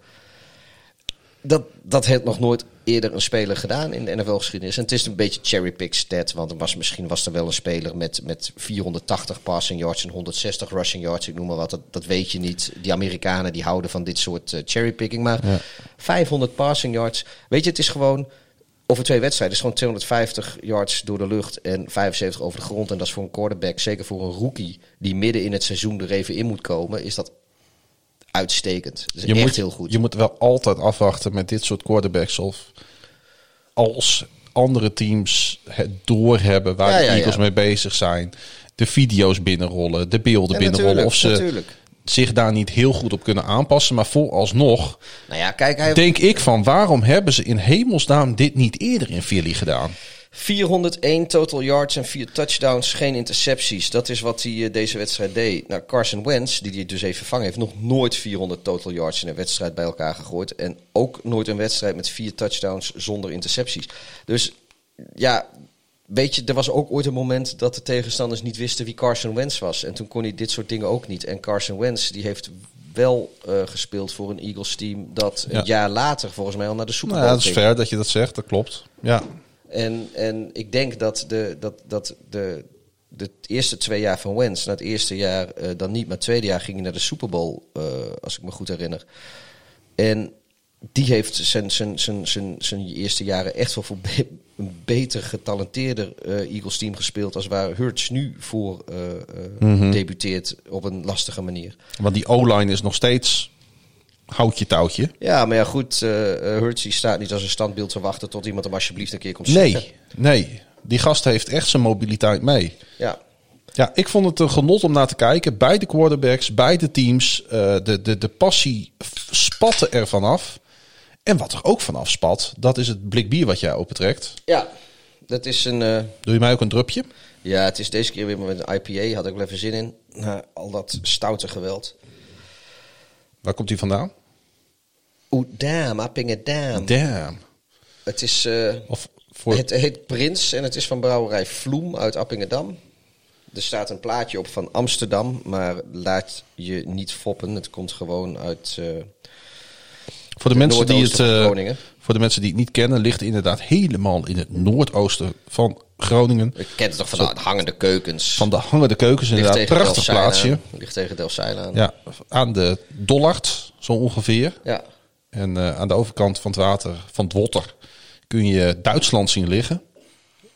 Dat, 1.41 1.64
dat 1.82 2.06
heeft 2.06 2.24
nog 2.24 2.40
nooit 2.40 2.66
eerder 2.84 3.14
een 3.14 3.22
speler 3.22 3.57
gedaan 3.57 3.94
in 3.94 4.06
de 4.06 4.16
NFL-geschiedenis. 4.16 4.78
En 4.78 4.82
het 4.82 4.91
is 4.91 5.06
een 5.06 5.16
beetje 5.16 5.40
cherry-pick 5.44 5.94
stat. 5.94 6.32
Want 6.32 6.52
er 6.52 6.57
was, 6.57 6.76
misschien 6.76 7.07
was 7.07 7.26
er 7.26 7.32
wel 7.32 7.45
een 7.45 7.53
speler 7.53 7.98
met, 7.98 8.22
met 8.24 8.52
480 8.56 9.44
passing 9.44 9.80
yards 9.80 10.03
en 10.03 10.10
160 10.10 10.70
rushing 10.70 11.03
yards. 11.03 11.28
Ik 11.28 11.36
noem 11.36 11.48
maar 11.48 11.56
wat, 11.56 11.70
dat, 11.70 11.82
dat 11.90 12.06
weet 12.06 12.32
je 12.32 12.40
niet. 12.40 12.72
Die 12.82 12.94
Amerikanen 12.94 13.53
die 13.53 13.64
houden 13.64 13.90
van 13.90 14.03
dit 14.03 14.18
soort 14.18 14.53
eh, 14.53 14.61
cherry-picking. 14.66 15.24
Maar 15.24 15.61
500 15.98 16.56
passing 16.56 16.94
yards. 16.94 17.26
Weet 17.49 17.64
je, 17.64 17.70
het 17.70 17.80
is 17.80 17.90
gewoon 17.90 18.30
over 18.86 19.03
twee 19.03 19.20
wedstrijden. 19.20 19.56
Is 19.56 19.61
gewoon 19.61 19.76
250 19.76 20.57
yards 20.61 21.02
door 21.02 21.18
de 21.18 21.28
lucht 21.28 21.61
en 21.61 21.90
75 21.90 22.41
over 22.41 22.60
de 22.60 22.66
grond. 22.66 22.91
En 22.91 22.98
dat 22.98 23.07
is 23.07 23.14
voor 23.14 23.24
een 23.24 23.32
quarterback, 23.32 23.80
zeker 23.80 24.06
voor 24.06 24.24
een 24.24 24.32
rookie... 24.32 24.80
die 24.99 25.16
midden 25.16 25.44
in 25.44 25.52
het 25.52 25.64
seizoen 25.64 26.02
er 26.02 26.11
even 26.11 26.36
in 26.36 26.45
moet 26.45 26.61
komen... 26.61 27.03
is 27.03 27.16
dat 27.16 27.32
uitstekend. 28.31 29.06
Is 29.15 29.22
Je 29.22 29.34
echt 29.34 29.41
moet, 29.41 29.56
heel 29.56 29.69
goed. 29.69 29.91
Je 29.91 29.99
moet 29.99 30.14
wel 30.14 30.35
altijd 30.39 30.80
afwachten 30.80 31.34
met 31.34 31.49
dit 31.49 31.64
soort 31.64 31.84
quarterbacks. 31.84 32.39
Of 32.39 32.72
als 33.73 34.26
andere 34.51 34.93
teams 34.93 35.61
het 35.69 35.89
doorhebben 36.03 36.76
waar 36.76 36.91
Ja, 36.91 36.97
de 36.97 37.06
Eagles 37.06 37.35
ja. 37.35 37.41
mee 37.41 37.53
bezig 37.53 37.93
zijn. 37.93 38.31
De 38.76 38.85
video's 38.85 39.43
binnenrollen, 39.43 40.10
de 40.10 40.19
beelden 40.19 40.57
binnenrollen. 40.57 41.06
Of 41.06 41.15
ze 41.15 41.27
natuurlijk. 41.27 41.77
zich 42.03 42.34
daar 42.34 42.51
niet 42.51 42.69
heel 42.69 42.93
goed 42.93 43.14
op 43.14 43.23
kunnen 43.23 43.43
aanpassen. 43.43 43.95
Maar 43.95 44.06
vooralsnog 44.06 44.99
Nou 45.27 45.39
ja, 45.39 45.51
kijk, 45.51 45.77
hij 45.77 45.93
denk 45.93 46.18
ik 46.18 46.39
van 46.39 46.64
waarom 46.64 47.03
hebben 47.03 47.34
ze 47.34 47.43
in 47.43 47.57
hemelsnaam 47.57 48.35
dit 48.35 48.56
niet 48.56 48.81
eerder 48.81 49.11
in 49.11 49.22
Philly 49.22 49.53
gedaan? 49.53 49.91
401 50.31 51.27
total 51.27 51.61
yards 51.61 51.95
en 51.95 52.06
4 52.06 52.31
touchdowns, 52.31 52.93
geen 52.93 53.15
intercepties. 53.15 53.89
Dat 53.89 54.10
is 54.10 54.19
wat 54.19 54.43
hij 54.43 54.64
eh, 54.65 54.73
deze 54.73 54.97
wedstrijd 54.97 55.34
deed. 55.34 55.68
Nou, 55.68 55.81
Carson 55.88 56.23
Wentz, 56.23 56.60
die 56.60 56.72
hij 56.73 56.85
dus 56.85 57.01
even 57.01 57.18
vervangen 57.18 57.45
heeft, 57.45 57.57
nog 57.57 57.81
nooit 57.81 58.15
400 58.15 58.64
total 58.64 58.91
yards 58.91 59.23
in 59.23 59.30
een 59.30 59.35
wedstrijd 59.35 59.76
bij 59.76 59.84
elkaar 59.85 60.15
gegooid. 60.15 60.56
En 60.56 60.77
ook 60.91 61.23
nooit 61.23 61.47
een 61.47 61.57
wedstrijd 61.57 61.95
met 61.95 62.10
4 62.10 62.35
touchdowns 62.35 62.91
zonder 62.95 63.31
intercepties. 63.31 63.85
Dus 64.26 64.51
ja, 65.15 65.45
weet 66.06 66.35
je, 66.35 66.41
er 66.45 66.53
was 66.53 66.69
ook 66.69 66.91
ooit 66.91 67.06
een 67.06 67.14
moment 67.14 67.60
dat 67.60 67.76
de 67.76 67.81
tegenstanders 67.81 68.41
niet 68.41 68.57
wisten 68.57 68.85
wie 68.85 68.93
Carson 68.93 69.35
Wentz 69.35 69.60
was. 69.60 69.84
En 69.84 69.93
toen 69.93 70.07
kon 70.07 70.22
hij 70.22 70.35
dit 70.35 70.51
soort 70.51 70.69
dingen 70.69 70.88
ook 70.88 71.07
niet. 71.07 71.23
En 71.26 71.39
Carson 71.39 71.77
Wentz, 71.77 72.10
die 72.10 72.23
heeft 72.23 72.49
wel 72.93 73.34
eh, 73.47 73.61
gespeeld 73.65 74.14
voor 74.14 74.30
een 74.30 74.39
Eagles 74.39 74.76
team 74.76 75.07
dat 75.14 75.45
Ja. 75.49 75.60
een 75.60 75.65
jaar 75.65 75.89
later 75.89 76.31
volgens 76.31 76.56
mij 76.56 76.68
al 76.68 76.76
naar 76.76 76.85
de 76.85 76.91
Super 76.91 77.07
Nou, 77.15 77.19
Bowl 77.22 77.38
ja, 77.38 77.43
dat 77.43 77.49
is 77.56 77.57
fair 77.61 77.76
dat 77.76 77.89
je 77.89 77.95
dat 77.95 78.07
zegt, 78.07 78.35
dat 78.35 78.45
klopt. 78.45 78.84
Ja, 79.01 79.23
En, 79.70 80.10
en 80.14 80.50
ik 80.54 80.72
denk 80.72 81.00
dat, 81.00 81.26
de, 81.28 81.58
dat, 81.60 81.84
dat 81.88 82.16
de, 82.30 82.66
de 83.08 83.30
eerste 83.46 83.78
twee 83.78 84.02
jaar 84.02 84.20
van 84.20 84.36
Wentz, 84.36 84.66
na 84.66 84.72
het 84.72 84.82
eerste 84.82 85.16
jaar 85.16 85.48
eh, 85.52 85.70
dan 85.78 85.91
niet, 85.91 86.04
maar 86.08 86.16
het 86.16 86.26
tweede 86.26 86.48
jaar 86.48 86.60
ging 86.62 86.74
hij 86.74 86.84
naar 86.84 86.94
de 86.94 87.00
Super 87.00 87.30
Bowl, 87.30 87.58
eh, 87.74 87.84
als 88.22 88.38
ik 88.38 88.44
me 88.44 88.52
goed 88.52 88.68
herinner. 88.68 89.06
En 89.96 90.32
die 90.91 91.06
heeft 91.06 91.36
zijn, 91.36 91.72
zijn, 91.72 92.00
zijn, 92.00 92.28
zijn, 92.28 92.56
zijn 92.58 92.88
eerste 92.88 93.24
jaren 93.24 93.56
echt 93.56 93.76
wel 93.76 93.84
voor 93.84 93.98
be- 93.98 94.28
een 94.58 94.82
beter 94.86 95.24
getalenteerder 95.24 96.14
eh, 96.26 96.54
Eagles 96.56 96.78
team 96.78 96.96
gespeeld 96.96 97.36
als 97.36 97.48
waar 97.48 97.76
Hurts 97.76 98.10
nu 98.10 98.36
voor 98.38 98.84
eh, 99.60 99.91
debuteert 99.91 100.56
op 100.70 100.84
een 100.84 101.06
lastige 101.06 101.41
manier. 101.41 101.76
want 102.02 102.14
die 102.16 102.28
O-line 102.28 102.72
is 102.72 102.82
nog 102.82 102.96
steeds 102.96 103.52
houtje 104.30 104.68
touwtje. 104.68 105.11
Ja, 105.19 105.45
maar 105.45 105.57
ja 105.57 105.64
goed, 105.64 106.01
eh 106.01 106.34
eh, 106.34 106.60
Hurts 106.61 106.81
die 106.84 106.91
staat 106.91 107.19
niet 107.19 107.34
als 107.34 107.43
een 107.43 107.49
standbeeld 107.49 107.89
te 107.89 107.99
wachten 107.99 108.30
tot 108.30 108.45
iemand 108.45 108.64
hem 108.65 108.73
alsjeblieft 108.73 109.14
een 109.14 109.19
keer 109.19 109.34
komt 109.34 109.47
zitten. 109.47 109.72
Nee, 109.81 109.93
nee. 110.15 110.61
Die 110.81 110.99
gast 110.99 111.23
heeft 111.23 111.49
echt 111.49 111.68
zijn 111.68 111.81
mobiliteit 111.81 112.41
mee. 112.41 112.77
Ja, 112.97 113.19
Ja, 113.73 113.91
ik 113.93 114.07
vond 114.07 114.26
het 114.26 114.39
een 114.39 114.49
genot 114.49 114.84
om 114.84 114.91
naar 114.91 115.07
te 115.07 115.15
kijken. 115.15 115.57
Beide 115.57 115.85
quarterbacks, 115.85 116.53
beide 116.53 116.91
teams. 116.91 117.43
eh, 117.45 117.49
de, 117.84 118.01
de, 118.01 118.18
de 118.18 118.27
passie 118.27 118.91
spatte 119.31 119.89
er 119.89 120.07
vanaf. 120.07 120.60
En 121.23 121.38
wat 121.38 121.53
er 121.53 121.64
ook 121.64 121.81
vanaf 121.81 122.10
spat, 122.10 122.53
dat 122.57 122.77
is 122.77 122.88
het 122.88 123.10
blik 123.10 123.30
bier 123.30 123.45
wat 123.45 123.60
jij 123.60 123.73
opentrekt. 123.73 124.34
ja. 124.45 124.68
dat 125.27 125.45
is 125.45 125.65
een... 125.65 125.81
eh, 125.81 125.99
Doe 126.22 126.34
je 126.34 126.39
mij 126.39 126.51
ook 126.51 126.61
een 126.61 126.69
drupje? 126.69 127.03
Ja, 127.41 127.64
het 127.64 127.80
is 127.80 127.89
deze 127.89 128.11
keer 128.11 128.26
weer 128.26 128.39
met 128.39 128.60
een 128.68 128.73
IPA. 128.76 129.15
Had 129.15 129.26
ik 129.26 129.34
wel 129.34 129.45
even 129.45 129.57
zin 129.57 129.73
in. 129.73 129.93
Na 130.14 130.43
al 130.53 130.69
dat 130.72 130.99
stoute 131.01 131.47
geweld. 131.47 131.95
Waar 133.41 133.53
komt 133.53 133.68
die 133.68 133.77
vandaan? 133.77 134.11
Oeh, 135.31 135.45
damn, 135.49 135.99
Appingen. 135.99 136.43
Damn. 136.43 137.38
Het 138.03 138.22
is... 138.22 138.45
eh, 138.45 138.73
Of 138.88 139.07
voor... 139.31 139.57
Het 139.57 139.69
heet 139.69 140.06
Prins 140.06 140.53
en 140.53 140.64
het 140.64 140.76
is 140.76 140.88
van 140.88 140.99
brouwerij 140.99 141.45
Vloem 141.45 141.95
uit 141.97 142.15
Appingedam. 142.15 142.77
Er 143.53 143.61
staat 143.61 143.89
een 143.89 143.99
plaatje 143.99 144.39
op 144.39 144.47
van 144.47 144.69
Amsterdam, 144.72 145.41
maar 145.43 145.76
laat 145.91 146.43
je 146.56 146.84
niet 146.88 147.11
foppen. 147.11 147.56
Het 147.56 147.69
komt 147.69 147.91
gewoon 147.91 148.38
uit... 148.38 148.76
eh, 148.80 148.85
Voor 150.38 150.51
de, 150.51 150.57
mensen 150.57 150.85
die 150.85 151.03
het, 151.03 151.19
eh, 151.19 151.45
voor 151.99 152.14
de 152.14 152.19
mensen 152.19 152.41
die 152.41 152.49
het 152.49 152.60
niet 152.60 152.72
kennen, 152.72 152.99
ligt 152.99 153.19
het 153.19 153.27
inderdaad 153.27 153.61
helemaal 153.61 154.27
in 154.27 154.38
het 154.38 154.51
noordoosten 154.51 155.34
van 155.47 155.81
Groningen. 155.97 156.53
ik 156.56 156.68
ken 156.76 156.88
het 156.88 156.97
toch 156.97 157.10
van 157.10 157.19
de 157.19 157.39
hangende 157.41 157.72
keukens. 157.77 158.35
Van 158.35 158.49
de 158.49 158.56
hangende 158.56 158.95
keukens, 158.95 159.30
Ligt 159.30 159.45
inderdaad. 159.45 159.77
Prachtig 159.77 160.06
plaatsje. 160.06 160.57
Ligt 160.77 160.93
tegen 160.93 161.15
Delfzijl 161.15 161.57
aan. 161.57 161.73
Ja, 161.73 161.93
aan 162.27 162.53
de 162.53 162.77
Dollard, 162.88 163.73
zo 163.80 163.91
ongeveer. 163.93 164.53
ja. 164.64 164.84
En 165.30 165.57
eh, 165.57 165.80
aan 165.80 165.88
de 165.88 165.93
overkant 165.93 166.39
van 166.39 166.51
het 166.51 166.60
water, 166.60 166.95
van 167.11 167.26
het 167.26 167.34
Wotter, 167.34 167.76
kun 168.27 168.45
je 168.45 168.80
Duitsland 168.81 169.30
zien 169.30 169.47
liggen. 169.47 169.81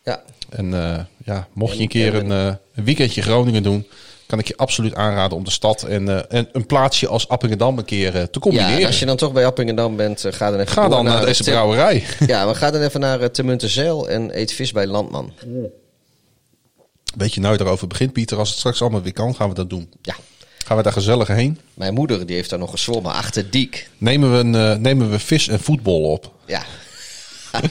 ja. 0.04 0.24
En 0.50 0.74
eh, 0.74 1.00
ja, 1.26 1.48
mocht 1.54 1.72
je 1.72 1.78
En- 1.78 1.84
een 1.84 1.90
keer 1.90 2.14
een, 2.16 2.32
eh, 2.32 2.56
een 2.76 2.84
weekendje 2.84 3.22
Groningen 3.22 3.64
doen, 3.64 3.88
kan 4.26 4.40
ik 4.40 4.48
je 4.48 4.58
absoluut 4.58 4.96
aanraden 4.96 5.38
om 5.38 5.44
de 5.44 5.52
stad 5.52 5.84
en, 5.84 6.30
en 6.30 6.50
een 6.52 6.66
plaatsje 6.66 7.08
als 7.08 7.28
Appingedam 7.28 7.78
een 7.78 7.86
keer 7.86 8.12
te 8.12 8.18
Ja, 8.32 8.40
combineren. 8.40 8.78
en 8.80 8.86
als 8.86 9.00
je 9.00 9.06
dan 9.06 9.18
toch 9.18 9.32
bij 9.34 9.46
Appingedam 9.46 9.96
bent, 9.96 10.26
ga 10.30 10.50
dan 10.52 10.60
even 10.60 10.72
Ga 10.74 10.88
dan 10.88 11.06
naar 11.06 11.26
deze 11.26 11.44
brouwerij. 11.44 12.04
Ja, 12.28 12.48
we 12.48 12.56
gaan 12.56 12.72
dan 12.72 12.82
even 12.82 13.00
naar 13.00 13.32
Temuntezeil 13.32 14.10
en 14.10 14.40
eet 14.40 14.54
vis 14.54 14.72
bij 14.72 14.88
Landman. 14.88 15.34
Weet 17.18 17.34
je 17.34 17.40
nou 17.40 17.58
daarover 17.58 17.88
begint, 17.88 18.14
Pieter? 18.14 18.38
Als 18.38 18.50
het 18.50 18.58
straks 18.58 18.82
allemaal 18.82 19.02
weer 19.02 19.14
kan, 19.14 19.36
gaan 19.36 19.50
we 19.50 19.56
dat 19.56 19.70
doen. 19.70 19.92
Ja, 20.02 20.16
Gaan 20.66 20.78
we 20.78 20.84
daar 20.84 20.94
gezellig 20.94 21.28
heen? 21.28 21.60
mijn 21.74 21.94
moeder 21.94 22.26
die 22.26 22.36
heeft 22.36 22.50
daar 22.50 22.60
nog 22.60 22.72
gezwommen 22.72 23.14
achter 23.14 23.50
Diek. 23.50 23.90
Nemen 23.98 24.32
we, 24.32 24.38
een, 24.38 24.56
eh, 24.56 24.76
nemen 24.76 25.12
we 25.12 25.20
vis 25.20 25.48
en 25.48 25.60
voetbal 25.60 26.02
op. 26.02 26.34
Ja. 26.46 26.64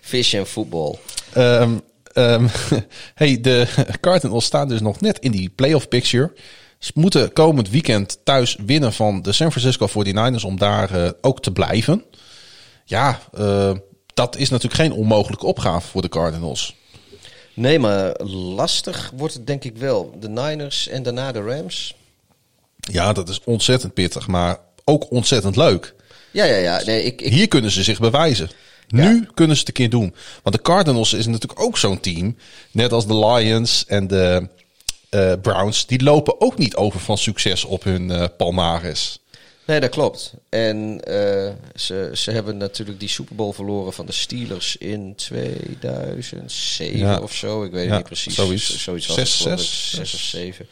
Vis 0.00 0.32
en 0.32 0.46
voetbal. 0.46 0.98
Ehm, 1.32 1.78
ehm, 2.12 2.46
hey, 3.14 3.40
de 3.40 3.66
Cardinals 4.00 4.44
staan 4.44 4.68
dus 4.68 4.80
nog 4.80 5.00
net 5.00 5.18
in 5.18 5.30
die 5.30 5.48
playoff 5.48 5.88
picture. 5.88 6.32
Ze 6.78 6.92
moeten 6.94 7.32
komend 7.32 7.70
weekend 7.70 8.18
thuis 8.24 8.56
winnen 8.66 8.92
van 8.92 9.22
de 9.22 9.32
San 9.32 9.52
Francisco 9.52 9.88
49ers 9.88 10.44
om 10.44 10.58
daar 10.58 10.90
eh, 10.90 11.10
ook 11.20 11.42
te 11.42 11.52
blijven. 11.52 12.04
Ja, 12.84 13.20
eh, 13.32 13.72
dat 14.14 14.36
is 14.36 14.48
natuurlijk 14.48 14.82
geen 14.82 14.92
onmogelijke 14.92 15.46
opgave 15.46 15.88
voor 15.88 16.02
de 16.02 16.08
Cardinals. 16.08 16.76
Nee, 17.54 17.78
maar 17.78 18.20
lastig 18.56 19.12
wordt 19.16 19.34
het 19.34 19.46
denk 19.46 19.64
ik 19.64 19.76
wel. 19.76 20.16
De 20.20 20.28
Niners 20.28 20.88
en 20.88 21.02
daarna 21.02 21.32
de 21.32 21.42
Rams. 21.42 21.94
Ja, 22.80 23.12
dat 23.12 23.28
is 23.28 23.40
ontzettend 23.44 23.94
pittig, 23.94 24.26
maar 24.26 24.58
ook 24.84 25.10
ontzettend 25.10 25.56
leuk. 25.56 25.94
Ja, 26.30 26.44
ja, 26.44 26.56
ja. 26.56 26.82
Nee, 26.84 27.02
ik, 27.02 27.20
ik, 27.20 27.32
Hier 27.32 27.48
kunnen 27.48 27.70
ze 27.70 27.82
zich 27.82 28.00
bewijzen. 28.00 28.50
Nu 28.88 29.28
kunnen 29.34 29.56
ze 29.56 29.60
het 29.60 29.68
een 29.68 29.74
keer 29.74 29.90
doen. 29.90 30.14
Want 30.42 30.56
de 30.56 30.62
Cardinals 30.62 31.12
is 31.12 31.26
natuurlijk 31.26 31.60
ook 31.60 31.78
zo'n 31.78 32.00
team. 32.00 32.36
Net 32.70 32.92
als 32.92 33.06
de 33.06 33.18
Lions 33.18 33.84
en 33.86 34.06
de 34.06 34.48
eh, 35.08 35.32
Browns. 35.42 35.86
Die 35.86 36.02
lopen 36.02 36.40
ook 36.40 36.58
niet 36.58 36.76
over 36.76 37.00
van 37.00 37.18
succes 37.18 37.64
op 37.64 37.84
hun 37.84 38.10
eh 38.10 38.24
palmares. 38.36 39.18
Nee, 39.66 39.80
dat 39.80 39.90
klopt. 39.90 40.34
En 40.48 41.00
eh, 41.04 41.52
ze, 41.74 42.10
ze 42.14 42.30
hebben 42.30 42.56
natuurlijk 42.56 43.00
die 43.00 43.08
Super 43.08 43.36
Bowl 43.36 43.52
verloren 43.52 43.92
van 43.92 44.06
de 44.06 44.12
Steelers 44.12 44.76
in 44.76 45.12
2007 45.16 46.98
Ja. 46.98 47.18
of 47.18 47.34
zo. 47.34 47.62
Ik 47.64 47.70
weet 47.70 47.80
het 47.80 47.90
Ja, 47.90 47.96
niet 47.96 48.04
precies. 48.06 48.34
zoiets. 48.34 48.82
Zoiets 48.82 49.06
was 49.06 49.16
Zes, 49.16 49.38
het, 49.44 49.60
zes, 49.60 49.90
Zes 49.90 50.14
of 50.14 50.20
zeven. 50.20 50.66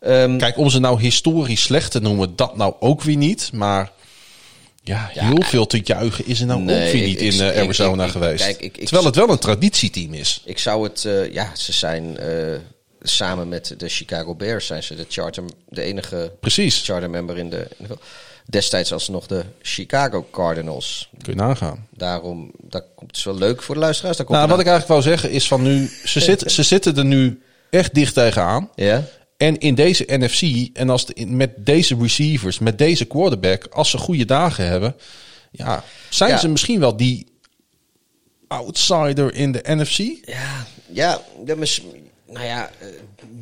Ehm, 0.00 0.38
Kijk, 0.38 0.56
om 0.58 0.70
ze 0.70 0.78
nou 0.78 1.00
historisch 1.00 1.62
slecht 1.62 1.90
te 1.90 2.00
noemen, 2.00 2.36
dat 2.36 2.56
nou 2.56 2.74
ook 2.80 3.02
weer 3.02 3.16
niet. 3.16 3.50
Maar 3.52 3.92
ja, 4.84 5.08
heel 5.12 5.42
veel 5.42 5.66
te 5.66 5.80
juichen 5.84 6.26
is 6.26 6.40
er 6.40 6.46
nou 6.46 6.60
Nee, 6.60 6.86
ook 6.86 6.92
weer 6.92 7.06
niet 7.06 7.20
ik- 7.20 7.32
in 7.32 7.40
eh, 7.40 7.60
Arizona 7.62 8.02
ik- 8.02 8.06
ik- 8.08 8.12
geweest. 8.12 8.56
kijk, 8.56 8.76
Terwijl 8.76 9.04
het 9.04 9.16
wel 9.16 9.30
een 9.30 9.38
traditieteam 9.38 10.14
is. 10.14 10.42
Ik 10.44 10.58
zou 10.58 10.84
het, 10.84 11.04
eh, 11.04 11.32
ja, 11.32 11.50
ze 11.56 11.72
zijn 11.72 12.18
samen 13.02 13.48
met 13.48 13.74
de 13.78 13.88
Chicago 13.88 14.34
Bears 14.34 14.66
zijn 14.66 14.82
ze 14.82 14.94
de 14.94 15.06
charter, 15.08 15.44
de 15.68 15.82
enige 15.82 16.32
Precies, 16.40 16.84
charter 16.84 17.10
member 17.10 17.38
in 17.38 17.50
de, 17.50 17.66
in 17.78 17.86
de- 17.88 17.98
destijds 18.46 18.92
alsnog 18.92 19.26
de 19.26 19.44
Chicago 19.62 20.26
Cardinals. 20.30 21.08
kun 21.22 21.32
je 21.32 21.38
nagaan. 21.40 21.86
Daarom, 21.90 22.50
dat 22.60 22.84
is 23.10 23.24
wel 23.24 23.34
leuk 23.38 23.62
voor 23.62 23.74
de 23.74 23.80
luisteraars. 23.80 24.16
Daar 24.16 24.26
komt 24.26 24.38
Nou, 24.38 24.50
wat 24.50 24.60
ik 24.60 24.66
eigenlijk 24.66 25.00
wou 25.00 25.14
zeggen 25.16 25.30
is 25.30 25.48
van 25.48 25.62
nu, 25.62 25.90
ze, 26.04 26.20
zitten 26.20 26.50
ze 26.58 26.62
zitten 26.62 26.96
er 26.96 27.04
nu 27.04 27.42
echt 27.70 27.94
dicht 27.94 28.14
tegenaan. 28.14 28.48
aan. 28.62 28.70
Ja, 28.74 29.04
En 29.36 29.58
in 29.58 29.74
deze 29.74 30.04
NFC, 30.06 30.68
en 30.76 30.90
als 30.90 31.06
de, 31.06 31.26
met 31.26 31.50
deze 31.66 31.96
receivers, 32.00 32.58
met 32.58 32.78
deze 32.78 33.04
quarterback, 33.04 33.66
als 33.70 33.90
ze 33.90 33.98
goede 33.98 34.24
dagen 34.24 34.66
hebben, 34.66 34.96
ja, 35.50 35.84
zijn 36.08 36.30
Ja. 36.30 36.36
ze 36.38 36.48
misschien 36.48 36.80
wel 36.80 36.96
die 36.96 37.26
outsider 38.48 39.34
in 39.34 39.52
de 39.52 39.60
NFC? 39.64 39.98
ja, 40.28 40.66
ja, 40.92 41.20
dat 41.44 41.56
mis- 41.56 41.82
nou 42.32 42.46
ja, 42.46 42.70
eh, 42.78 42.86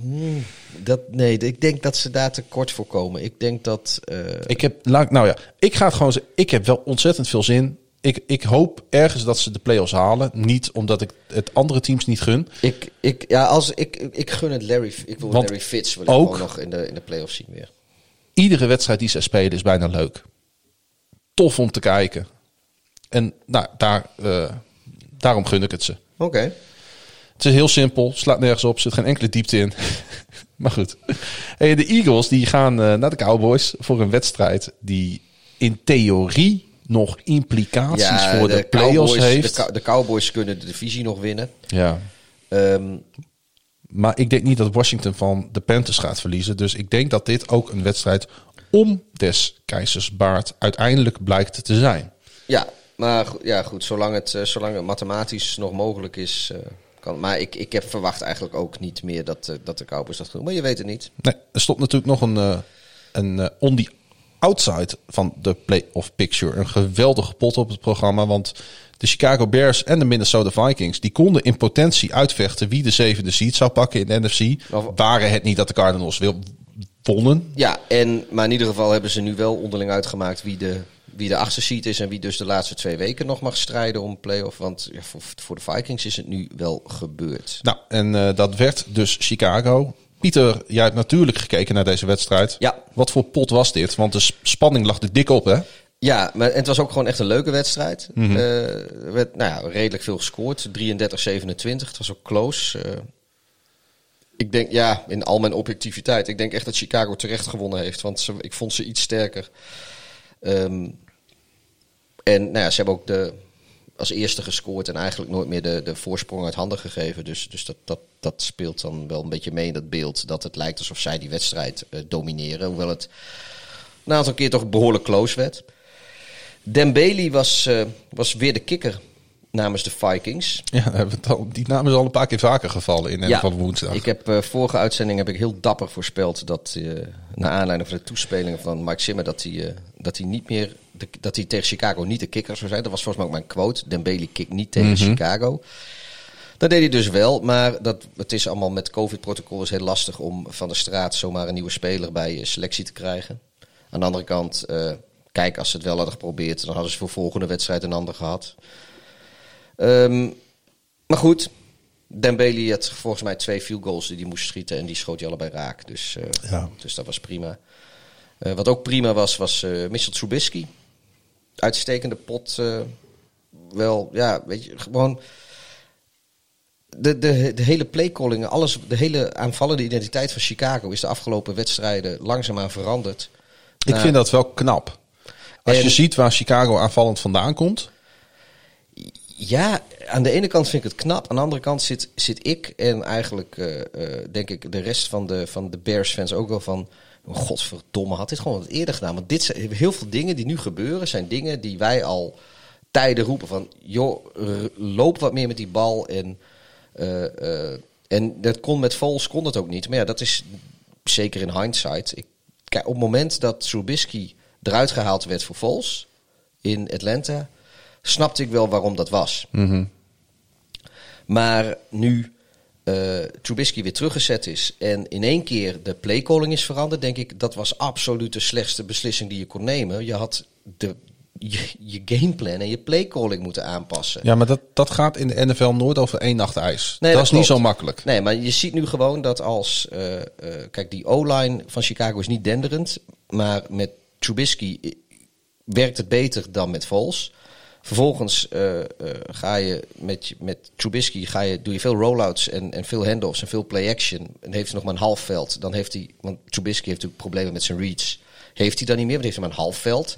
hmm, 0.01 0.45
dat, 0.77 1.01
nee, 1.11 1.37
ik 1.39 1.61
denk 1.61 1.83
dat 1.83 1.97
ze 1.97 2.11
daar 2.11 2.33
tekort 2.33 2.71
voor 2.71 2.87
komen. 2.87 3.23
Ik 3.25 3.41
denk 3.41 3.65
dat, 3.65 4.01
eh, 4.05 4.19
Ik 4.47 4.61
heb, 4.61 4.87
nou 4.87 5.27
ja, 5.27 5.37
ik 5.59 5.75
ga 5.75 5.85
het 5.85 5.95
gewoon. 5.95 6.13
Ik 6.35 6.51
heb 6.51 6.67
wel 6.67 6.83
ontzettend 6.85 7.29
veel 7.29 7.43
zin. 7.43 7.79
Ik, 8.01 8.19
ik 8.27 8.43
hoop 8.43 8.83
ergens 8.91 9.25
dat 9.25 9.39
ze 9.39 9.51
de 9.51 9.59
play-offs 9.59 9.93
halen. 9.93 10.31
Niet 10.35 10.71
omdat 10.71 11.01
ik 11.01 11.11
het 11.27 11.55
andere 11.55 11.81
teams 11.81 12.07
niet 12.07 12.21
gun. 12.21 12.49
ik, 12.61 12.91
ik, 13.01 13.25
ja, 13.29 13.45
als 13.45 13.71
ik, 13.71 13.97
ik 13.97 14.31
gun 14.31 14.51
het 14.51 14.63
Larry, 14.63 14.95
ik 15.07 15.19
wil 15.19 15.31
Want 15.31 15.45
Larry 15.49 15.61
Fitz 15.61 15.95
wil 15.95 16.05
ik 16.05 16.11
ook- 16.11 16.39
nog 16.39 16.59
in 16.59 16.71
de, 16.71 16.87
in 16.89 16.95
de 16.95 17.01
playoffs 17.01 17.35
zien 17.35 17.47
weer. 17.51 17.71
Iedere 18.35 18.67
wedstrijd 18.67 18.99
die 18.99 19.09
ze 19.09 19.21
spelen 19.21 19.51
is 19.53 19.63
bijna 19.63 19.87
leuk. 19.87 20.23
Tof 21.35 21.59
om 21.59 21.71
te 21.71 21.81
kijken. 21.81 22.27
En 23.09 23.33
nou, 23.47 23.67
daar, 23.77 24.07
eh, 24.23 24.51
daarom 25.19 25.45
gun 25.47 25.63
ik 25.63 25.71
het 25.71 25.83
ze. 25.83 25.97
Oké. 26.19 26.53
Het 27.41 27.49
is 27.49 27.55
heel 27.55 27.69
simpel, 27.69 28.13
slaat 28.15 28.41
nergens 28.41 28.65
op, 28.65 28.81
zit 28.81 28.95
geen 28.95 29.05
enkele 29.05 29.29
diepte 29.29 29.59
in. 29.59 29.73
maar 30.57 30.71
goed. 30.71 30.97
Hey, 31.57 31.75
de 31.75 31.87
Eagles 31.87 32.29
die 32.29 32.47
gaan 32.47 32.83
eh, 32.83 32.95
naar 32.95 33.11
de 33.11 33.17
Cowboys 33.17 33.75
voor 33.79 34.01
een 34.01 34.11
wedstrijd 34.11 34.73
die 34.81 35.23
in 35.57 35.81
theorie 35.85 36.69
nog 36.87 37.19
implicaties 37.25 38.23
voor 38.39 38.49
de, 38.49 38.67
play-offs 38.71 39.13
Cowboys, 39.13 39.33
heeft. 39.33 39.57
De, 39.57 39.63
Cow- 39.63 39.75
de 39.75 39.83
Cowboys 39.83 40.31
kunnen 40.31 40.59
de 40.61 40.67
divisie 40.67 41.03
nog 41.05 41.21
winnen. 41.21 41.51
ja. 41.67 42.01
Ehm, 42.49 42.97
Maar 43.87 44.19
ik 44.19 44.31
denk 44.31 44.43
niet 44.43 44.59
dat 44.59 44.75
Washington 44.75 45.15
van 45.15 45.49
de 45.53 45.61
Panthers 45.61 45.99
gaat 45.99 46.21
verliezen. 46.21 46.57
Dus 46.57 46.75
ik 46.75 46.91
denk 46.91 47.11
dat 47.11 47.27
dit 47.27 47.49
ook 47.49 47.71
een 47.71 47.83
wedstrijd 47.83 48.27
om 48.71 49.03
des 49.13 49.61
keizers 49.65 50.17
baard 50.17 50.55
uiteindelijk 50.59 51.25
blijkt 51.25 51.65
te 51.65 51.79
zijn. 51.79 52.13
ja, 52.47 52.67
maar 52.97 53.27
ja, 53.43 53.63
goed, 53.63 53.85
zolang 53.85 54.15
het, 54.15 54.35
eh, 54.35 54.43
zolang 54.43 54.75
het 54.75 54.85
mathematisch 54.85 55.57
nog 55.57 55.73
mogelijk 55.73 56.17
is, 56.17 56.51
eh, 56.53 56.59
kan. 57.01 57.21
Maar 57.21 57.39
ik, 57.39 57.55
ik 57.55 57.73
heb 57.73 57.91
verwacht 57.91 58.23
eigenlijk 58.23 58.55
ook 58.55 58.81
niet 58.81 59.03
meer 59.03 59.25
dat, 59.25 59.49
eh, 59.49 59.57
dat 59.65 59.79
de 59.79 59.85
Cowboys 59.85 60.17
dat 60.17 60.31
doen. 60.33 60.45
Maar 60.45 60.53
je 60.53 60.63
weet 60.63 60.79
het 60.79 60.87
niet. 60.87 61.11
Nee, 61.21 61.35
er 61.53 61.61
stond 61.61 61.79
natuurlijk 61.79 62.07
nog 62.11 62.21
een, 62.21 62.37
eh, 62.37 62.59
een 63.13 63.39
eh, 63.41 63.47
on 63.59 63.77
the 63.77 63.89
outside 64.39 64.89
van 65.09 65.33
de 65.43 65.55
playoff 65.65 66.13
picture. 66.15 66.57
Een 66.57 66.69
geweldige 66.69 67.35
pot 67.35 67.57
op 67.57 67.69
het 67.69 67.81
programma. 67.81 68.27
Want 68.27 68.53
de 68.97 69.07
Chicago 69.07 69.47
Bears 69.47 69.85
en 69.85 69.99
de 69.99 70.05
Minnesota 70.05 70.67
Vikings... 70.67 71.01
die 71.01 71.13
konden 71.13 71.43
in 71.43 71.57
potentie 71.57 72.15
uitvechten 72.15 72.69
wie 72.69 72.83
de 72.83 72.91
zevende 72.91 73.31
seed 73.31 73.55
zou 73.55 73.71
pakken 73.71 74.01
in 74.01 74.07
de 74.07 74.21
NFC. 74.29 74.63
Of- 74.73 74.91
Waren 74.95 75.31
het 75.31 75.43
niet 75.43 75.57
dat 75.57 75.69
de 75.69 75.75
Cardinals 75.75 76.19
wil, 76.19 76.39
wonnen. 77.03 77.53
Ja, 77.55 77.79
en, 77.89 78.25
maar 78.31 78.45
in 78.45 78.51
ieder 78.51 78.67
geval 78.67 78.91
hebben 78.91 79.11
ze 79.11 79.21
nu 79.21 79.35
wel 79.35 79.55
onderling 79.55 79.91
uitgemaakt 79.91 80.43
wie 80.43 80.57
de, 80.57 80.81
wie 81.21 81.29
de 81.29 81.37
achtste 81.37 81.61
seed 81.61 81.87
is. 81.87 82.01
En 82.01 82.09
wie 82.09 82.19
dus 82.19 82.37
de 82.37 82.45
laatste 82.45 82.75
twee 82.75 82.97
weken 82.97 83.27
nog 83.27 83.41
mag 83.41 83.57
strijden 83.57 84.03
om 84.03 84.21
play-off. 84.21 84.59
Want 84.59 84.89
ja, 84.93 85.03
voor, 85.03 85.21
voor 85.37 85.57
de 85.57 85.63
Vikings 85.63 86.07
is 86.07 86.17
het 86.17 86.27
nu 86.27 86.49
wel 86.57 86.83
gebeurd. 86.87 87.59
Nou, 87.63 87.77
en 87.89 88.15
eh, 88.15 88.35
dat 88.37 88.57
werd 88.57 88.85
dus 88.87 89.17
Chicago. 89.21 89.95
Pieter, 90.21 90.63
jij 90.67 90.85
hebt 90.85 90.97
natuurlijk 90.97 91.39
gekeken 91.39 91.75
naar 91.75 91.85
deze 91.85 92.07
wedstrijd. 92.07 92.57
Ja. 92.59 92.83
Wat 92.93 93.11
voor 93.11 93.25
pot 93.25 93.51
was 93.51 93.73
dit? 93.73 93.95
Want 93.95 94.13
de 94.13 94.21
sp- 94.21 94.37
spanning 94.43 94.87
lag 94.87 95.01
er 95.01 95.13
dik 95.13 95.29
op, 95.31 95.45
hè? 95.45 95.59
Ja, 95.99 96.31
maar 96.35 96.51
en 96.51 96.57
het 96.57 96.67
was 96.67 96.79
ook 96.79 96.89
gewoon 96.89 97.07
echt 97.07 97.19
een 97.19 97.27
leuke 97.27 97.51
wedstrijd. 97.51 98.09
Eh, 98.15 99.05
er 99.05 99.13
werd 99.13 99.37
nou 99.37 99.51
ja, 99.51 99.71
redelijk 99.71 100.03
veel 100.03 100.17
gescoord. 100.17 100.69
33-27. 100.69 101.89
Het 101.89 101.99
was 101.99 102.11
ook 102.11 102.23
close. 102.23 102.79
Eh, 102.79 102.93
ik 104.37 104.53
denk, 104.53 104.73
ja, 104.73 105.05
in 105.09 105.23
al 105.23 105.39
mijn 105.39 105.53
objectiviteit. 105.53 106.29
Ik 106.29 106.39
denk 106.39 106.53
echt 106.53 106.65
dat 106.65 106.77
Chicago 106.77 107.17
terecht 107.17 107.47
gewonnen 107.47 107.79
heeft. 107.79 108.01
Want 108.01 108.21
ze, 108.21 108.35
ik 108.41 108.53
vond 108.53 108.73
ze 108.73 108.85
iets 108.85 109.01
sterker. 109.01 109.51
Ehm, 110.41 110.89
en 112.35 112.43
nou 112.45 112.59
ja, 112.59 112.71
ze 112.71 112.77
hebben 112.77 112.95
ook 112.95 113.07
de, 113.07 113.33
als 113.97 114.11
eerste 114.11 114.43
gescoord 114.43 114.89
en 114.89 114.97
eigenlijk 114.97 115.31
nooit 115.31 115.49
meer 115.49 115.63
de, 115.63 115.83
de 115.83 115.97
voorsprong 115.97 116.45
uit 116.45 116.55
handen 116.55 116.79
gegeven. 116.79 117.25
Dus, 117.25 117.49
dus 117.49 117.65
dat, 117.65 117.77
dat, 117.85 117.99
dat 118.21 118.43
speelt 118.43 118.81
dan 118.81 119.09
wel 119.09 119.23
een 119.23 119.29
beetje 119.29 119.53
mee 119.53 119.67
in 119.67 119.73
dat 119.73 119.91
beeld. 119.91 120.29
Dat 120.29 120.43
het 120.43 120.57
lijkt 120.57 120.79
alsof 120.79 120.99
zij 120.99 121.19
die 121.19 121.31
wedstrijd 121.31 121.85
eh, 121.89 122.01
domineren. 122.09 122.69
Hoewel 122.69 122.89
het 122.89 123.09
een 124.05 124.13
aantal 124.13 124.35
keer 124.35 124.51
toch 124.51 124.69
behoorlijk 124.69 125.05
close 125.05 125.37
werd. 125.37 125.63
Dembele 126.63 127.31
was, 127.31 127.67
eh, 127.67 127.83
was 128.11 128.35
weer 128.35 128.53
de 128.53 128.61
kikker 128.61 129.01
namens 129.51 129.83
de 129.83 129.91
Vikings. 129.91 130.63
Ja, 130.65 131.07
die 131.53 131.69
naam 131.69 131.87
is 131.87 131.93
al 131.93 132.05
een 132.05 132.11
paar 132.11 132.27
keer 132.27 132.39
vaker 132.39 132.71
gevallen 132.71 133.11
in 133.11 133.23
en 133.23 133.41
van 133.41 133.53
woensdag. 133.53 133.95
Ik 133.95 134.05
heb 134.05 134.29
eh, 134.29 134.43
vorige 134.43 134.77
uitzending 134.77 135.19
heb 135.19 135.29
ik 135.29 135.37
heel 135.37 135.61
dapper 135.61 135.89
voorspeld 135.89 136.47
dat 136.47 136.77
eh 136.77 136.93
naar 137.35 137.51
aanleiding 137.51 137.89
van 137.89 137.99
de 137.99 138.05
toespelingen 138.05 138.61
van 138.61 138.85
Mike 138.85 139.03
Zimmer 139.03 139.25
dat 139.25 139.43
hij, 139.43 139.67
eh, 139.67 139.75
dat 139.97 140.17
hij 140.17 140.27
niet 140.27 140.49
meer 140.49 140.77
de, 141.01 141.09
dat 141.21 141.37
hij 141.37 141.45
tegen 141.45 141.67
Chicago 141.67 142.03
niet 142.03 142.21
de 142.21 142.27
kikker 142.27 142.57
zou 142.57 142.71
zijn. 142.71 142.83
Dat 142.83 142.91
was 142.93 143.03
volgens 143.03 143.25
mij 143.25 143.35
ook 143.35 143.39
mijn 143.41 143.55
quote. 143.55 143.89
Dembele 143.89 144.27
kikt 144.27 144.53
niet 144.53 144.73
tegen 144.73 144.97
Chicago. 144.97 145.63
Dat 146.57 146.71
deed 146.71 146.79
hij 146.81 146.89
dus 146.89 147.09
wel, 147.09 147.41
maar 147.41 147.83
dat, 147.83 148.07
het 148.17 148.33
is 148.33 148.47
allemaal 148.49 148.71
met 148.71 148.91
COVID-protocol 148.91 149.63
is 149.63 149.71
heel 149.71 149.79
lastig 149.81 150.19
om 150.19 150.47
van 150.49 150.69
de 150.69 150.75
straat 150.75 151.15
zomaar 151.15 151.49
een 151.49 151.55
nieuwe 151.55 151.71
speler 151.71 152.13
bij 152.13 152.45
selectie 152.45 152.85
te 152.85 152.93
krijgen. 152.93 153.41
Aan 153.91 154.01
de 154.01 154.07
andere 154.07 154.25
kant, 154.25 154.63
eh, 154.63 154.93
kijk, 155.33 155.59
als 155.59 155.71
ze 155.71 155.77
het 155.77 155.85
wel 155.85 155.95
hadden 155.95 156.13
geprobeerd, 156.13 156.65
dan 156.65 156.75
hadden 156.75 156.93
ze 156.93 156.99
voor 156.99 157.09
volgende 157.09 157.47
wedstrijd 157.47 157.83
een 157.83 157.93
ander 157.93 158.15
gehad. 158.15 158.55
Ehm, 159.77 160.29
maar 161.07 161.19
goed, 161.19 161.51
Dembele 162.07 162.71
had 162.71 162.91
volgens 162.91 163.23
mij 163.23 163.37
twee 163.37 163.61
field 163.61 163.83
goals 163.85 164.07
die 164.07 164.17
hij 164.17 164.27
moest 164.27 164.47
schieten 164.47 164.79
en 164.79 164.87
die 164.87 164.97
schoot 164.97 165.21
hij 165.21 165.29
allebei 165.29 165.51
raak. 165.51 165.87
Dus, 165.87 166.17
eh, 166.17 166.51
Ja. 166.51 166.69
dus 166.81 166.95
dat 166.95 167.07
was 167.07 167.21
prima. 167.21 167.59
Eh, 168.39 168.53
wat 168.53 168.69
ook 168.69 168.83
prima 168.83 169.13
was, 169.13 169.37
was 169.37 169.63
Mitchell 169.63 170.13
Trubisky. 170.13 170.67
Uitstekende 171.61 172.15
pot. 172.15 172.57
eh, 172.59 172.81
wel, 173.73 174.11
ja, 174.13 174.43
weet 174.47 174.65
je, 174.65 174.79
gewoon... 174.79 175.21
De, 176.97 177.19
de, 177.19 177.55
de 177.55 177.63
hele 177.63 177.85
playcalling, 177.85 178.47
alles, 178.47 178.79
de 178.89 178.97
hele 178.97 179.35
aanvallende 179.35 179.83
identiteit 179.83 180.33
van 180.33 180.41
Chicago 180.41 180.91
is 180.91 181.01
de 181.01 181.07
afgelopen 181.07 181.55
wedstrijden 181.55 182.19
langzaamaan 182.23 182.71
veranderd. 182.71 183.31
ik 183.79 183.87
Nou, 183.89 184.01
vind 184.01 184.15
dat 184.15 184.31
wel 184.31 184.45
knap. 184.45 184.99
Als 185.63 185.77
En- 185.77 185.83
je 185.83 185.91
ziet 185.91 186.15
waar 186.15 186.31
Chicago 186.33 186.79
aanvallend 186.79 187.21
vandaan 187.21 187.55
komt. 187.55 187.91
Ja, 189.37 189.81
aan 190.07 190.23
de 190.23 190.31
ene 190.31 190.47
kant 190.47 190.69
vind 190.69 190.85
ik 190.85 190.91
het 190.91 191.01
knap. 191.01 191.29
Aan 191.31 191.37
de 191.37 191.43
andere 191.43 191.61
kant 191.63 191.83
zit, 191.83 192.09
zit 192.15 192.47
ik 192.47 192.67
en 192.77 193.03
eigenlijk 193.05 193.57
eh, 193.57 193.81
eh, 193.81 194.27
denk 194.31 194.51
ik 194.51 194.73
de 194.73 194.81
rest 194.81 195.09
van 195.09 195.27
de, 195.27 195.47
van 195.47 195.71
de 195.71 195.79
Bears-fans 195.79 196.33
ook 196.33 196.49
wel 196.49 196.61
van... 196.61 196.89
"Oh, 197.31 197.37
Godverdomme, 197.37 198.15
had 198.15 198.29
dit 198.29 198.39
gewoon 198.41 198.59
wat 198.59 198.69
eerder 198.69 198.95
gedaan. 198.95 199.15
Want 199.15 199.29
dit 199.29 199.43
zijn, 199.43 199.73
heel 199.73 199.93
veel 199.93 200.09
dingen 200.11 200.37
die 200.37 200.47
nu 200.47 200.59
gebeuren 200.59 201.09
zijn 201.09 201.29
dingen 201.29 201.61
die 201.61 201.79
wij 201.79 202.05
al 202.05 202.39
tijden 202.91 203.25
roepen 203.25 203.49
van... 203.49 203.69
joh, 203.79 204.27
loop 204.77 205.19
wat 205.19 205.33
meer 205.33 205.47
met 205.47 205.57
die 205.57 205.67
bal. 205.67 206.07
En, 206.07 206.39
eh, 206.93 207.73
eh, 207.73 207.81
en 208.09 208.41
dat 208.41 208.61
kon 208.61 208.81
met 208.81 208.95
Vols 208.95 209.29
kon 209.29 209.45
dat 209.45 209.57
ook 209.57 209.69
niet. 209.69 209.89
Maar 209.89 209.99
ja, 209.99 210.05
dat 210.05 210.21
is 210.21 210.45
zeker 211.05 211.41
in 211.41 211.61
hindsight. 211.61 212.17
Ik, 212.17 212.27
kijk, 212.65 212.87
op 212.87 212.93
het 212.93 213.03
moment 213.03 213.41
dat 213.41 213.61
Trubisky 213.61 214.35
eruit 214.63 214.91
gehaald 214.91 215.25
werd 215.25 215.43
voor 215.43 215.57
Vols 215.57 216.07
in 216.61 216.91
Atlanta... 216.93 217.49
snapte 218.03 218.43
ik 218.43 218.51
wel 218.51 218.69
waarom 218.69 218.97
dat 218.97 219.09
was. 219.09 219.47
Maar 221.27 221.77
nu 221.89 222.33
eh 222.91 223.29
Trubisky 223.43 223.83
weer 223.83 223.93
teruggezet 223.93 224.47
is 224.47 224.75
en 224.79 225.09
in 225.09 225.23
één 225.23 225.43
keer 225.43 225.83
de 225.83 225.95
playcalling 225.95 226.53
is 226.53 226.65
veranderd, 226.65 227.01
denk 227.01 227.17
ik 227.17 227.41
dat 227.41 227.55
was 227.55 227.79
absoluut 227.79 228.33
de 228.33 228.41
slechtste 228.41 228.85
beslissing 228.85 229.31
die 229.31 229.39
je 229.39 229.47
kon 229.47 229.65
nemen. 229.65 230.05
Je 230.05 230.15
had 230.15 230.45
de, 230.79 230.97
je, 231.39 231.69
je 231.79 232.03
gameplan 232.05 232.61
en 232.61 232.69
je 232.69 232.79
playcalling 232.79 233.43
moeten 233.43 233.65
aanpassen. 233.65 234.21
Ja, 234.25 234.35
maar 234.35 234.47
dat, 234.47 234.61
dat 234.73 234.91
gaat 234.91 235.17
in 235.17 235.29
de 235.29 235.47
NFL 235.47 235.71
nooit 235.71 235.99
over 235.99 236.19
één 236.19 236.37
nacht 236.37 236.57
ijs. 236.57 236.97
Nee, 237.01 237.13
dat, 237.13 237.21
dat 237.21 237.33
is 237.33 237.39
niet 237.39 237.47
zo 237.47 237.59
makkelijk. 237.59 238.05
Nee, 238.05 238.21
maar 238.21 238.35
je 238.35 238.51
ziet 238.51 238.75
nu 238.75 238.87
gewoon 238.87 239.21
dat 239.21 239.41
als... 239.41 239.89
eh, 239.89 240.17
eh, 240.17 240.25
kijk, 240.71 240.91
die 240.91 241.05
O-line 241.07 241.63
van 241.67 241.83
Chicago 241.83 242.19
is 242.19 242.29
niet 242.29 242.45
denderend. 242.45 242.99
Maar 243.29 243.63
met 243.69 243.91
Trubisky 244.19 244.79
werkt 245.65 245.97
het 245.97 246.09
beter 246.09 246.53
dan 246.53 246.71
met 246.71 246.87
Vols. 246.87 247.33
Vervolgens 247.83 248.49
eh, 248.49 248.81
eh, 248.81 248.87
ga 249.31 249.57
je 249.57 249.85
met, 249.95 250.35
met 250.39 250.71
Trubisky 250.77 251.27
ga 251.27 251.41
je, 251.41 251.63
doe 251.63 251.73
je 251.73 251.81
veel 251.81 251.95
rollouts 251.95 252.49
en, 252.49 252.73
en 252.73 252.85
veel 252.85 253.07
handoffs 253.07 253.41
en 253.41 253.49
veel 253.49 253.67
play-action. 253.67 254.29
En 254.41 254.53
heeft 254.53 254.67
hij 254.67 254.75
nog 254.75 254.85
maar 254.85 254.95
een 254.95 255.01
half 255.01 255.21
veld. 255.21 255.61
Dan 255.61 255.75
heeft 255.75 255.93
hij... 255.93 256.11
Want 256.21 256.39
Trubisky 256.49 256.89
heeft 256.89 257.03
natuurlijk 257.03 257.23
problemen 257.23 257.53
met 257.53 257.63
zijn 257.63 257.79
reads. 257.79 258.23
Heeft 258.55 258.79
hij 258.79 258.87
dan 258.87 258.97
niet 258.97 259.07
meer, 259.07 259.15
want 259.15 259.25
heeft 259.25 259.37
hij 259.37 259.47
maar 259.49 259.57
een 259.57 259.63
half 259.65 259.77
veld. 259.77 260.15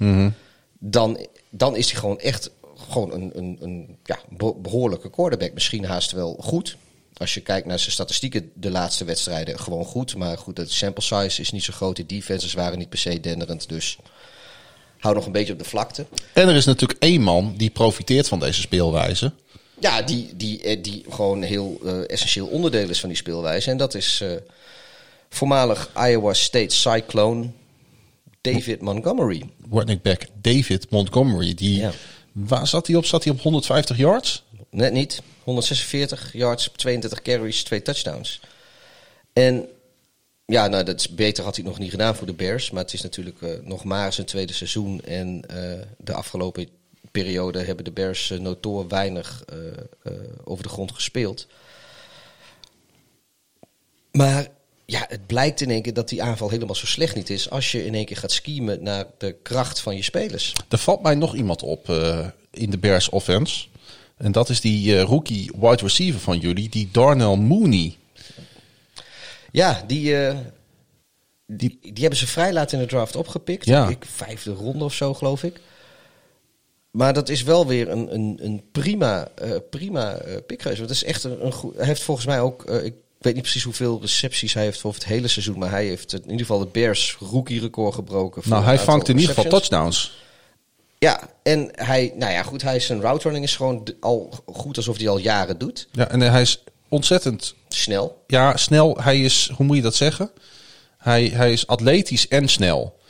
Dan, 0.79 1.27
dan 1.49 1.75
is 1.75 1.91
hij 1.91 1.99
gewoon 1.99 2.19
echt 2.19 2.51
gewoon 2.89 3.13
een, 3.13 3.31
een, 3.33 3.57
een 3.61 3.97
ja, 4.03 4.19
be- 4.29 4.55
behoorlijke 4.61 5.09
quarterback. 5.09 5.53
Misschien 5.53 5.85
haast 5.85 6.11
wel 6.11 6.37
goed. 6.39 6.77
Als 7.13 7.33
je 7.33 7.41
kijkt 7.41 7.67
naar 7.67 7.79
zijn 7.79 7.91
statistieken, 7.91 8.51
de 8.53 8.71
laatste 8.71 9.05
wedstrijden 9.05 9.59
gewoon 9.59 9.85
goed. 9.85 10.15
Maar 10.15 10.37
goed, 10.37 10.55
de 10.55 10.67
sample 10.67 11.03
size 11.03 11.41
is 11.41 11.51
niet 11.51 11.63
zo 11.63 11.73
groot. 11.73 11.95
De 11.95 12.05
defenses 12.05 12.53
waren 12.53 12.77
niet 12.77 12.89
per 12.89 12.99
se 12.99 13.19
denderend. 13.19 13.69
Dus 13.69 13.97
hou 15.03 15.15
nog 15.15 15.25
een 15.25 15.31
beetje 15.31 15.53
op 15.53 15.59
de 15.59 15.65
vlakte. 15.65 16.05
En 16.33 16.49
er 16.49 16.55
is 16.55 16.65
natuurlijk 16.65 16.99
één 17.03 17.21
man 17.21 17.53
die 17.57 17.69
profiteert 17.69 18.27
van 18.27 18.39
deze 18.39 18.61
speelwijze. 18.61 19.31
Ja, 19.79 20.01
die, 20.01 20.35
die, 20.35 20.61
eh, 20.61 20.83
die 20.83 21.05
gewoon 21.09 21.41
heel 21.41 21.79
eh, 21.85 22.09
essentieel 22.09 22.47
onderdeel 22.47 22.89
is 22.89 22.99
van 22.99 23.09
die 23.09 23.17
speelwijze. 23.17 23.71
En 23.71 23.77
dat 23.77 23.93
is 23.93 24.21
eh, 24.21 24.31
voormalig 25.29 25.89
Iowa 25.97 26.33
State 26.33 26.75
Cyclone 26.75 27.49
David 28.41 28.81
Montgomery. 28.81 29.49
Running 29.71 30.01
back 30.01 30.25
David 30.41 30.89
Montgomery. 30.89 31.53
Die, 31.53 31.79
Ja. 31.79 31.91
Waar 32.31 32.67
zat 32.67 32.87
hij 32.87 32.95
op? 32.95 33.05
Zat 33.05 33.23
hij 33.23 33.33
op 33.33 33.41
150 33.41 33.97
yards? 33.97 34.43
Net 34.69 34.93
niet. 34.93 35.21
146 35.43 36.29
yards, 36.33 36.69
32 36.75 37.21
carries, 37.21 37.63
twee 37.63 37.81
touchdowns. 37.81 38.39
En 39.33 39.67
ja, 40.45 40.67
nou, 40.67 40.83
dat 40.83 40.99
is 40.99 41.09
beter 41.09 41.43
had 41.43 41.55
hij 41.55 41.65
nog 41.65 41.79
niet 41.79 41.89
gedaan 41.89 42.15
voor 42.15 42.27
de 42.27 42.33
Bears. 42.33 42.71
Maar 42.71 42.83
het 42.83 42.93
is 42.93 43.01
natuurlijk 43.01 43.41
eh, 43.41 43.49
nog 43.61 43.83
maar 43.83 44.13
zijn 44.13 44.27
tweede 44.27 44.53
seizoen. 44.53 45.01
En 45.01 45.43
eh, 45.47 45.85
de 45.97 46.13
afgelopen 46.13 46.67
periode 47.11 47.63
hebben 47.63 47.85
de 47.85 47.91
Bears 47.91 48.29
uh, 48.29 48.39
notoor 48.39 48.87
weinig 48.87 49.45
over 50.43 50.63
de 50.63 50.69
grond 50.69 50.91
gespeeld. 50.91 51.47
Maar 54.11 54.47
ja, 54.85 55.05
het 55.07 55.27
blijkt 55.27 55.61
in 55.61 55.69
één 55.69 55.81
keer 55.81 55.93
dat 55.93 56.09
die 56.09 56.23
aanval 56.23 56.49
helemaal 56.49 56.75
zo 56.75 56.85
slecht 56.85 57.15
niet 57.15 57.29
is. 57.29 57.49
Als 57.49 57.71
je 57.71 57.85
in 57.85 57.95
één 57.95 58.05
keer 58.05 58.17
gaat 58.17 58.31
schiemen 58.31 58.83
naar 58.83 59.05
de 59.17 59.35
kracht 59.41 59.79
van 59.79 59.95
je 59.95 60.01
spelers. 60.01 60.53
Er 60.69 60.77
valt 60.77 61.01
mij 61.01 61.15
nog 61.15 61.35
iemand 61.35 61.63
op 61.63 61.89
in 62.51 62.69
de 62.69 62.77
Bears 62.77 63.09
offense. 63.09 63.65
En 64.17 64.31
dat 64.31 64.49
is 64.49 64.61
die 64.61 64.99
rookie 64.99 65.51
wide 65.59 65.83
receiver 65.83 66.19
van 66.19 66.39
jullie, 66.39 66.69
die 66.69 66.89
Darnell 66.91 67.35
Mooney. 67.35 67.95
Ja, 69.53 69.83
die, 69.87 70.11
uh, 70.11 70.35
die, 71.47 71.79
die, 71.81 72.01
hebben 72.01 72.19
ze 72.19 72.27
vrij 72.27 72.53
laat 72.53 72.71
in 72.71 72.79
de 72.79 72.85
draft 72.85 73.15
opgepikt. 73.15 73.65
Ja. 73.65 73.87
Ik, 73.87 74.05
vijfde 74.05 74.51
ronde 74.51 74.83
of 74.83 74.93
zo, 74.93 75.13
geloof 75.13 75.43
ik. 75.43 75.59
Maar 76.91 77.13
dat 77.13 77.29
is 77.29 77.43
wel 77.43 77.67
weer 77.67 77.89
een, 77.89 78.13
een, 78.13 78.39
een 78.41 78.63
prima, 78.71 79.27
uh, 79.43 79.51
prima 79.69 80.25
uh, 80.25 80.35
pick 80.47 80.61
geweest. 80.61 80.79
Want 80.79 80.89
het 80.89 81.01
is 81.01 81.03
echt 81.03 81.23
een, 81.23 81.45
een 81.45 81.51
goed. 81.51 81.75
Hij 81.75 81.85
heeft 81.85 82.03
volgens 82.03 82.27
mij 82.27 82.39
ook. 82.39 82.69
Uh, 82.69 82.83
ik 82.85 82.93
weet 83.17 83.33
niet 83.33 83.41
precies 83.41 83.63
hoeveel 83.63 84.01
recepties 84.01 84.53
hij 84.53 84.63
heeft 84.63 84.79
voor 84.79 84.93
het 84.93 85.05
hele 85.05 85.27
seizoen. 85.27 85.57
Maar 85.57 85.69
hij 85.69 85.85
heeft 85.85 86.13
in 86.13 86.21
ieder 86.21 86.39
geval 86.39 86.59
de 86.59 86.65
Bears 86.71 87.17
rookie 87.19 87.59
record 87.59 87.93
gebroken. 87.95 88.41
Nou, 88.45 88.63
hij 88.63 88.79
vangt 88.79 89.09
in 89.09 89.17
ieder 89.17 89.35
geval 89.35 89.51
touchdowns. 89.51 90.21
Ja, 90.97 91.29
en 91.43 91.69
hij, 91.71 92.13
nou 92.15 92.31
ja, 92.31 92.43
goed, 92.43 92.61
hij 92.61 92.79
zijn 92.79 93.01
route 93.01 93.23
running 93.23 93.45
is 93.45 93.55
gewoon 93.55 93.87
al 93.99 94.33
goed 94.45 94.77
alsof 94.77 94.97
hij 94.97 95.09
al 95.09 95.17
jaren 95.17 95.57
doet. 95.57 95.87
Ja, 95.91 96.09
en 96.09 96.21
hij 96.21 96.41
is 96.41 96.63
ontzettend 96.87 97.55
snel. 97.75 98.23
Ja, 98.27 98.57
snel. 98.57 98.97
Hij 99.01 99.21
is, 99.21 99.51
hoe 99.55 99.65
moet 99.65 99.75
je 99.75 99.81
dat 99.81 99.95
zeggen? 99.95 100.31
Hij, 100.97 101.25
hij 101.25 101.51
is 101.51 101.67
atletisch 101.67 102.27
en 102.27 102.47
snel. 102.47 103.01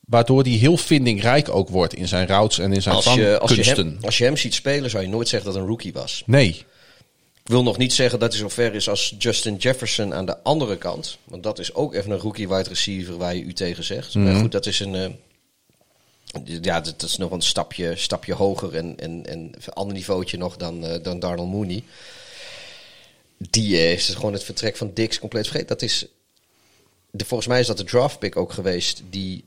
Waardoor 0.00 0.42
hij 0.42 0.52
heel 0.52 0.76
vindingrijk 0.76 1.48
ook 1.48 1.68
wordt 1.68 1.94
in 1.94 2.08
zijn 2.08 2.26
routes 2.26 2.58
en 2.58 2.72
in 2.72 2.82
zijn 2.82 2.94
als 2.94 3.14
je, 3.14 3.38
als. 3.38 3.54
Je 3.54 3.62
hem, 3.62 3.98
als 4.02 4.18
je 4.18 4.24
hem 4.24 4.36
ziet 4.36 4.54
spelen, 4.54 4.90
zou 4.90 5.02
je 5.02 5.08
nooit 5.08 5.28
zeggen 5.28 5.52
dat 5.52 5.60
een 5.60 5.68
rookie 5.68 5.92
was. 5.92 6.22
Nee. 6.26 6.64
Ik 7.42 7.52
wil 7.52 7.62
nog 7.62 7.76
niet 7.76 7.92
zeggen 7.92 8.18
dat 8.18 8.32
hij 8.32 8.40
zo 8.40 8.48
ver 8.48 8.74
is 8.74 8.88
als 8.88 9.14
Justin 9.18 9.56
Jefferson 9.56 10.14
aan 10.14 10.26
de 10.26 10.42
andere 10.42 10.76
kant. 10.76 11.18
Want 11.24 11.42
dat 11.42 11.58
is 11.58 11.74
ook 11.74 11.94
even 11.94 12.10
een 12.10 12.18
rookie 12.18 12.48
wide 12.48 12.68
receiver 12.68 13.16
waar 13.16 13.34
je 13.34 13.42
u 13.42 13.52
tegen 13.52 13.84
zegt. 13.84 14.14
Mm 14.14 14.22
-hmm. 14.22 14.32
Maar 14.32 14.40
goed, 14.40 14.52
dat 14.52 14.66
is 14.66 14.80
een... 14.80 14.94
Uh, 14.94 16.58
ja, 16.62 16.80
dat 16.80 17.02
is 17.02 17.16
nog 17.16 17.30
een 17.30 17.42
stapje, 17.42 17.96
stapje 17.96 18.34
hoger 18.34 18.74
en, 18.74 18.94
en, 18.98 19.26
en 19.26 19.38
een 19.38 19.72
ander 19.72 19.94
niveautje 19.94 20.36
nog 20.36 20.56
dan, 20.56 20.84
uh, 20.84 20.94
dan 21.02 21.18
Darnell 21.18 21.46
Mooney. 21.46 21.82
Die 23.38 23.72
uh, 23.72 23.92
is 23.92 24.08
gewoon 24.08 24.32
het 24.32 24.44
vertrek 24.44 24.76
van 24.76 24.90
Dix 24.94 25.18
compleet 25.18 25.44
vergeten. 25.44 25.68
Dat 25.68 25.82
is... 25.82 26.06
De, 27.10 27.24
volgens 27.24 27.48
mij 27.48 27.60
is 27.60 27.66
dat 27.66 27.78
de 27.78 27.84
draft 27.84 28.18
pick 28.18 28.36
ook 28.36 28.52
geweest 28.52 29.02
die, 29.10 29.42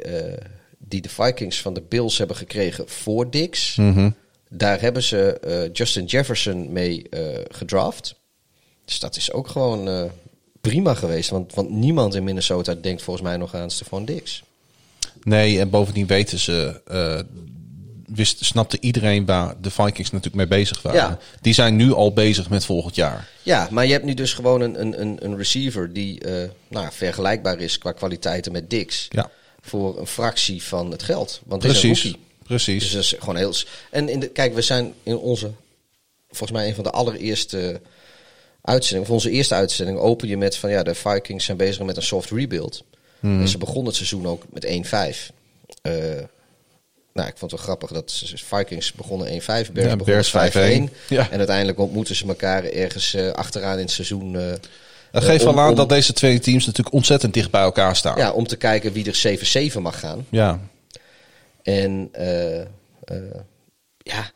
die 0.78 1.02
de 1.02 1.10
Vikings 1.10 1.62
van 1.62 1.74
de 1.74 1.82
Bills 1.82 2.18
hebben 2.18 2.36
gekregen 2.36 2.90
voor 2.90 3.32
Dix. 3.32 3.76
Mm 3.76 3.94
-hmm. 3.94 4.16
Daar 4.50 4.82
hebben 4.82 5.04
ze 5.04 5.42
uh, 5.48 5.74
Justin 5.74 6.06
Jefferson 6.06 6.72
mee 6.72 7.06
uh, 7.10 7.38
gedraft. 7.50 8.16
Dus 8.86 9.00
dat 9.00 9.16
is 9.16 9.32
ook 9.32 9.48
gewoon 9.48 10.12
prima 10.62 10.94
geweest. 10.94 11.30
Want, 11.30 11.54
want 11.54 11.70
niemand 11.70 12.16
in 12.16 12.24
Minnesota 12.24 12.76
denkt 12.76 13.02
volgens 13.02 13.26
mij 13.26 13.38
nog 13.38 13.56
aan 13.56 13.72
Stefan 13.72 14.06
Dix. 14.06 14.44
Nee, 15.24 15.60
en 15.60 15.70
bovendien 15.70 16.08
weten 16.08 16.40
ze... 16.40 16.82
Wist, 18.14 18.46
snapte 18.46 18.78
iedereen 18.80 19.26
waar 19.26 19.56
de 19.62 19.72
Vikings 19.72 20.12
natuurlijk 20.12 20.36
mee 20.36 20.60
bezig 20.60 20.82
waren. 20.82 21.00
Ja. 21.00 21.20
Die 21.42 21.54
zijn 21.54 21.76
nu 21.76 21.94
al 21.94 22.14
bezig 22.14 22.50
met 22.50 22.66
volgend 22.66 22.96
jaar. 22.96 23.28
Ja, 23.44 23.68
maar 23.72 23.86
je 23.86 23.92
hebt 23.92 24.06
nu 24.06 24.14
dus 24.14 24.34
gewoon 24.34 24.62
een, 24.62 24.82
een, 25.02 25.26
een 25.26 25.38
receiver 25.38 25.94
die 25.94 26.22
nou, 26.68 26.88
vergelijkbaar 26.92 27.60
is 27.60 27.78
qua 27.78 27.92
kwaliteiten 27.92 28.52
met 28.52 28.70
Dix. 28.70 29.08
Ja. 29.10 29.30
Voor 29.62 30.00
een 30.00 30.08
fractie 30.08 30.64
van 30.64 30.92
het 30.92 31.04
geld. 31.04 31.42
Want 31.46 31.62
Precies. 31.62 32.06
is 32.06 32.12
een. 32.12 32.20
Precies. 32.50 32.84
Dus 32.84 32.92
dat 32.92 33.04
is 33.04 33.16
gewoon 33.20 33.36
heel. 33.36 33.54
En 33.92 34.10
in 34.10 34.20
de, 34.20 34.28
kijk, 34.28 34.54
we 34.54 34.62
zijn 34.62 34.94
in 35.04 35.18
onze, 35.18 35.52
volgens 36.28 36.52
mij 36.52 36.68
een 36.68 36.76
van 36.76 36.84
de 36.84 36.92
allereerste 36.92 37.82
uitzendingen, 38.62 39.08
of 39.08 39.16
onze 39.16 39.30
eerste 39.30 39.56
uitzending, 39.56 39.98
open 39.98 40.28
je 40.28 40.38
met 40.38 40.56
van 40.56 40.70
ja, 40.70 40.84
de 40.84 40.96
Vikings 40.96 41.46
zijn 41.46 41.58
bezig 41.58 41.86
met 41.86 41.98
een 41.98 42.04
soft 42.04 42.30
rebuild. 42.30 42.84
Mhm. 43.20 43.42
En 43.42 43.48
ze 43.48 43.58
begonnen 43.58 43.86
het 43.86 43.96
seizoen 43.96 44.28
ook 44.28 44.44
met 44.50 44.66
1-5. 44.66 45.32
Uh, 45.84 45.94
nou, 47.20 47.32
ik 47.32 47.38
vond 47.38 47.52
het 47.52 47.60
wel 47.60 47.70
grappig 47.70 47.92
dat 47.92 48.24
Vikings 48.36 48.94
begonnen 48.94 49.28
1-5, 49.28 49.46
Bears, 49.46 49.68
Ja, 49.74 49.96
begonnen 49.96 50.06
Bears 50.06 50.90
5-1. 50.90 50.92
5-1. 50.92 51.08
Ja. 51.10 51.30
En 51.30 51.38
uiteindelijk 51.38 51.80
ontmoeten 51.80 52.16
ze 52.16 52.28
elkaar 52.28 52.64
ergens 52.64 53.16
uh, 53.16 53.32
achteraan 53.32 53.78
in 53.78 53.84
het 53.84 53.92
seizoen. 53.92 54.34
Uh, 54.34 54.54
Dat 55.12 55.24
geeft 55.24 55.44
wel 55.44 55.60
aan 55.60 55.76
dat 55.76 55.90
deze 55.90 56.14
twee 56.14 56.40
teams 56.40 56.66
natuurlijk 56.66 56.96
ontzettend 56.96 57.34
dicht 57.34 57.52
bij 57.52 57.62
elkaar 57.62 57.96
staan. 57.96 58.18
Ja, 58.18 58.32
om 58.32 58.48
te 58.48 58.56
kijken 58.56 58.94
wie 58.94 59.06
er 59.06 59.72
7-7 59.74 59.82
mag 59.82 60.00
gaan. 60.00 60.26
Ja. 60.30 60.60
En 61.64 62.12
ja, 63.98 64.32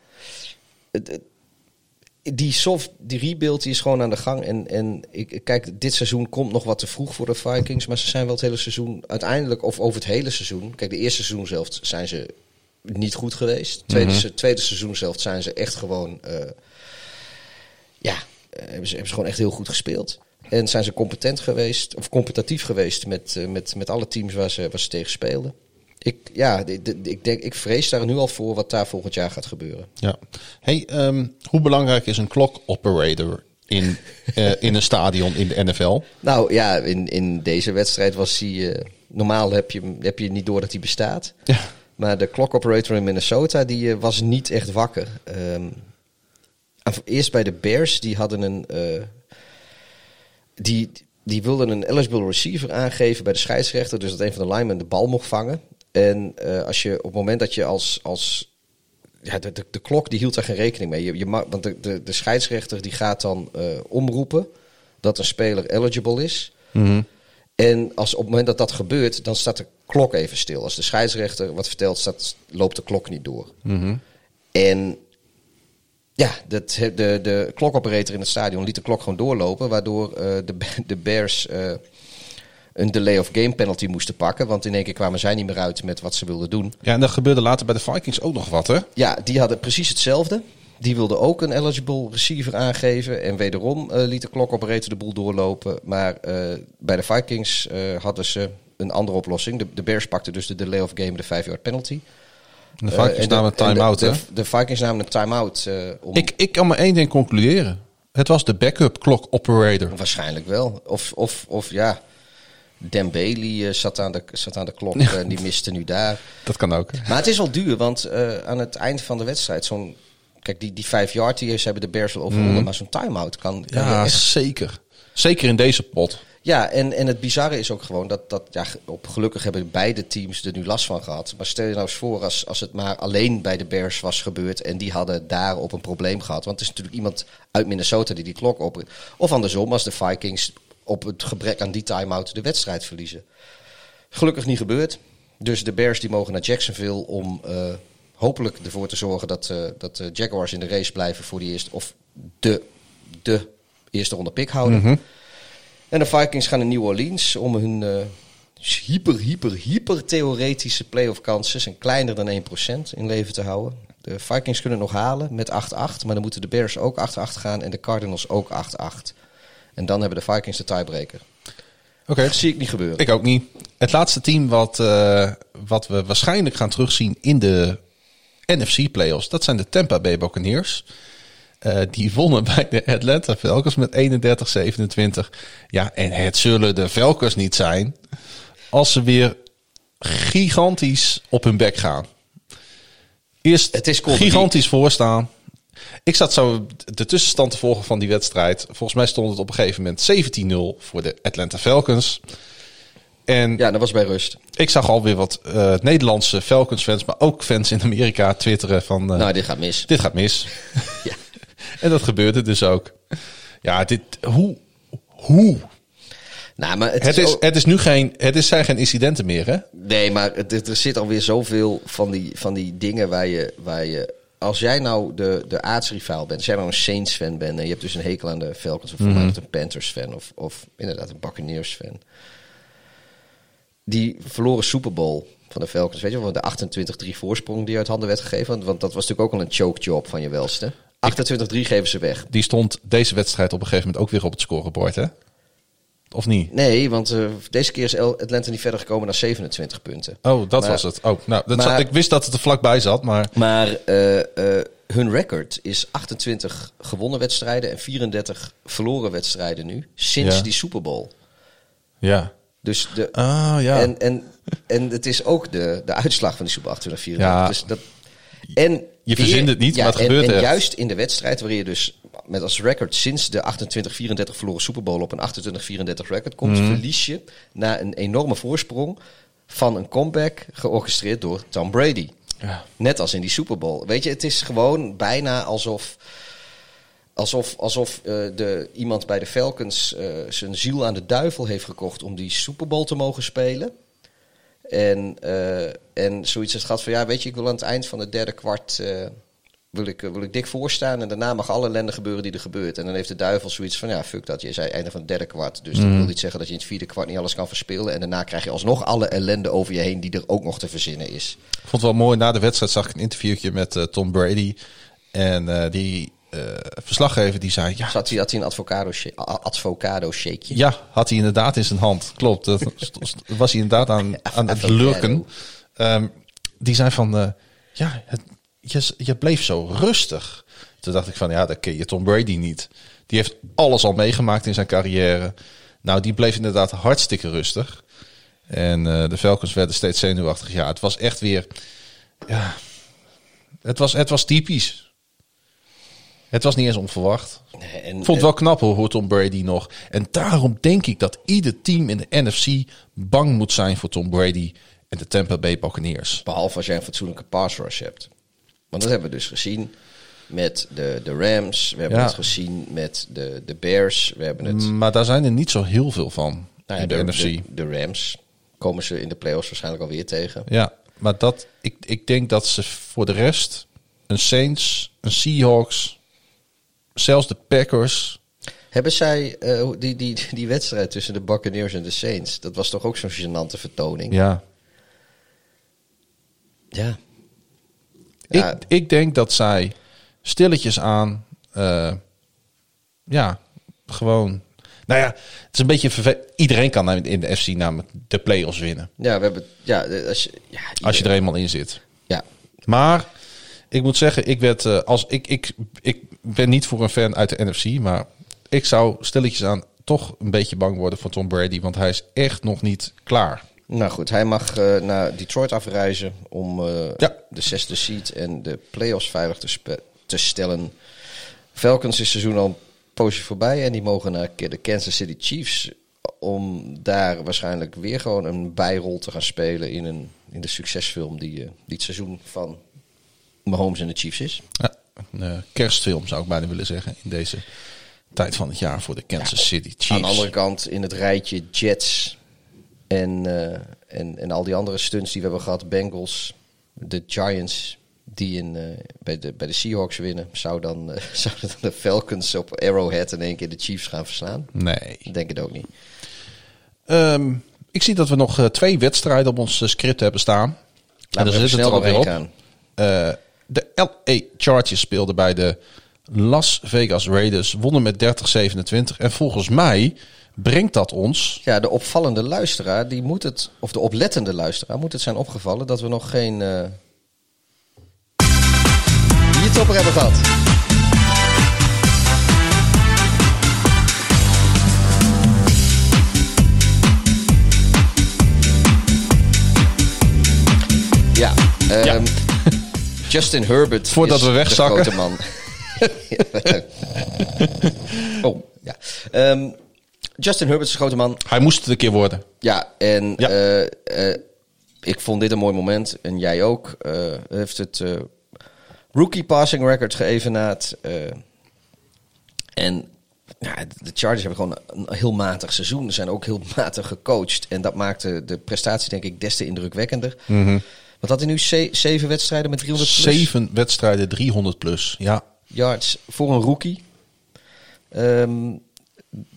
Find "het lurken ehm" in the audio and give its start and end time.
324.47-326.07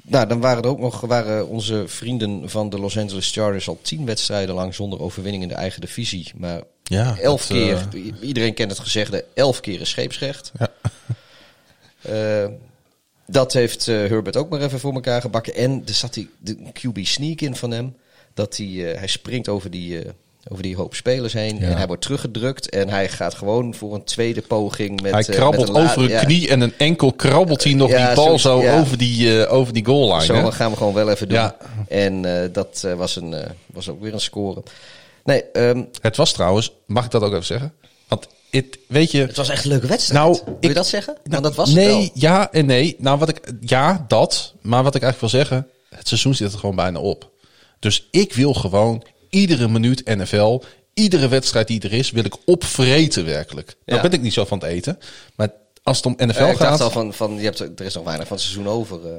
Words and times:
nou, 0.02 0.26
dan 0.28 0.40
waren 0.40 0.62
er 0.62 0.68
ook 0.68 0.78
nog 0.78 1.00
waren 1.00 1.48
onze 1.48 1.84
vrienden 1.86 2.50
van 2.50 2.70
de 2.70 2.78
Los 2.78 2.98
Angeles 2.98 3.32
Chargers 3.32 3.68
al 3.68 3.78
tien 3.82 4.04
wedstrijden 4.06 4.54
lang 4.54 4.74
zonder 4.74 5.00
overwinning 5.00 5.42
in 5.42 5.48
de 5.48 5.54
eigen 5.54 5.80
divisie. 5.80 6.32
Maar 6.36 6.62
Ja, 6.82 7.18
elf 7.18 7.46
dat, 7.46 7.56
keer, 7.56 7.88
eh, 7.92 8.28
iedereen 8.28 8.54
kent 8.54 8.70
het 8.70 8.80
gezegde, 8.80 9.24
elf 9.34 9.60
keer 9.60 9.80
is 9.80 9.88
scheepsrecht. 9.90 10.52
Ja. 10.58 10.72
Eh, 12.02 12.46
dat 13.26 13.52
heeft 13.52 13.88
eh, 13.88 13.94
Herbert 13.96 14.36
ook 14.36 14.48
maar 14.48 14.60
even 14.60 14.80
voor 14.80 14.92
elkaar 14.94 15.20
gebakken. 15.20 15.54
En 15.54 15.82
er 15.86 15.94
zat 15.94 16.14
die, 16.14 16.30
de 16.38 16.56
QB 16.72 16.98
sneak 17.04 17.40
in 17.40 17.56
van 17.56 17.70
hem. 17.70 17.96
Dat 18.34 18.56
hij, 18.56 18.66
eh, 18.92 18.98
hij 18.98 19.06
springt 19.06 19.48
over 19.48 19.70
die, 19.70 19.98
over 20.48 20.62
die 20.62 20.76
hoop 20.76 20.94
spelers 20.94 21.32
heen. 21.32 21.58
Ja. 21.58 21.66
En 21.68 21.76
hij 21.76 21.86
wordt 21.86 22.02
teruggedrukt. 22.02 22.68
En 22.70 22.88
hij 22.88 23.08
gaat 23.08 23.34
gewoon 23.34 23.74
voor 23.74 23.94
een 23.94 24.04
tweede 24.04 24.42
poging. 24.42 25.00
Met, 25.02 25.12
hij 25.12 25.22
eh, 25.24 25.34
krabbelt 25.34 25.66
met 25.66 25.76
een 25.76 25.82
la- 25.82 25.90
over 25.90 26.02
een 26.02 26.08
ja. 26.08 26.24
knie 26.24 26.48
en 26.48 26.60
een 26.60 26.72
enkel 26.76 27.12
krabbelt 27.12 27.64
hij 27.64 27.74
nog 27.74 27.90
Ja, 27.90 28.06
die 28.06 28.14
bal 28.14 28.38
zo- 28.38 28.78
over, 28.78 28.98
die, 28.98 29.42
eh, 29.44 29.52
over 29.52 29.72
die 29.72 29.84
goal 29.84 30.08
line. 30.12 30.24
Zo 30.24 30.34
hè? 30.34 30.52
gaan 30.52 30.70
we 30.70 30.76
gewoon 30.76 30.94
wel 30.94 31.10
even 31.10 31.28
doen. 31.28 31.50
En 31.88 32.42
eh, 32.42 32.48
dat 32.52 32.86
was, 32.96 33.16
een, 33.16 33.34
was 33.66 33.88
ook 33.88 34.00
weer 34.00 34.12
een 34.12 34.20
score. 34.20 34.62
Nee, 35.24 35.42
ehm, 35.50 35.82
Het 36.00 36.16
was 36.16 36.32
trouwens, 36.32 36.72
mag 36.86 37.04
ik 37.04 37.10
dat 37.10 37.22
ook 37.22 37.32
even 37.32 37.44
zeggen? 37.44 37.72
Want 38.08 38.26
het, 38.50 38.78
weet 38.88 39.10
je... 39.10 39.20
het 39.20 39.36
was 39.36 39.48
echt 39.48 39.64
een 39.64 39.70
leuke 39.70 39.86
wedstrijd. 39.86 40.20
Nou, 40.24 40.40
Wil 40.44 40.56
ik- 40.60 40.68
je 40.68 40.74
dat 40.74 40.86
zeggen? 40.86 41.12
Nou, 41.14 41.28
Want 41.30 41.42
dat 41.44 41.54
was 41.54 41.70
nee, 41.74 42.10
ja 42.14 42.52
en 42.52 42.66
nee. 42.66 42.96
Nou, 42.98 43.18
wat 43.18 43.28
ik, 43.28 43.40
ja, 43.60 44.04
dat. 44.08 44.54
Maar 44.60 44.82
wat 44.82 44.94
ik 44.94 45.02
eigenlijk 45.02 45.32
wil 45.32 45.42
zeggen, 45.42 45.68
het 45.88 46.08
seizoen 46.08 46.34
zit 46.34 46.52
er 46.52 46.58
gewoon 46.58 46.76
bijna 46.76 46.98
op. 46.98 47.30
Dus 47.78 48.08
ik 48.10 48.34
wil 48.34 48.54
gewoon 48.54 49.02
iedere 49.36 49.68
minuut 49.68 50.04
NFL, 50.04 50.58
iedere 50.94 51.28
wedstrijd 51.28 51.66
die 51.66 51.80
er 51.80 51.92
is, 51.92 52.10
wil 52.10 52.24
ik 52.24 52.34
opvreten 52.44 53.24
werkelijk. 53.24 53.66
Nou 53.84 53.98
Ja. 54.02 54.08
ben 54.08 54.18
ik 54.18 54.22
niet 54.24 54.32
zo 54.32 54.44
van 54.44 54.58
het 54.58 54.66
eten. 54.68 54.98
Maar 55.36 55.48
als 55.82 55.96
het 55.96 56.06
om 56.06 56.12
NFL 56.16 56.42
Eh, 56.42 56.50
ik 56.50 56.56
gaat, 56.56 56.80
al 56.80 56.90
van, 56.90 57.14
van 57.14 57.36
je 57.36 57.42
hebt, 57.44 57.60
er 57.60 57.80
is 57.86 57.94
nog 57.94 58.04
weinig 58.04 58.26
van 58.26 58.36
het 58.36 58.46
seizoen 58.46 58.68
over. 58.72 59.06
eh. 59.06 59.12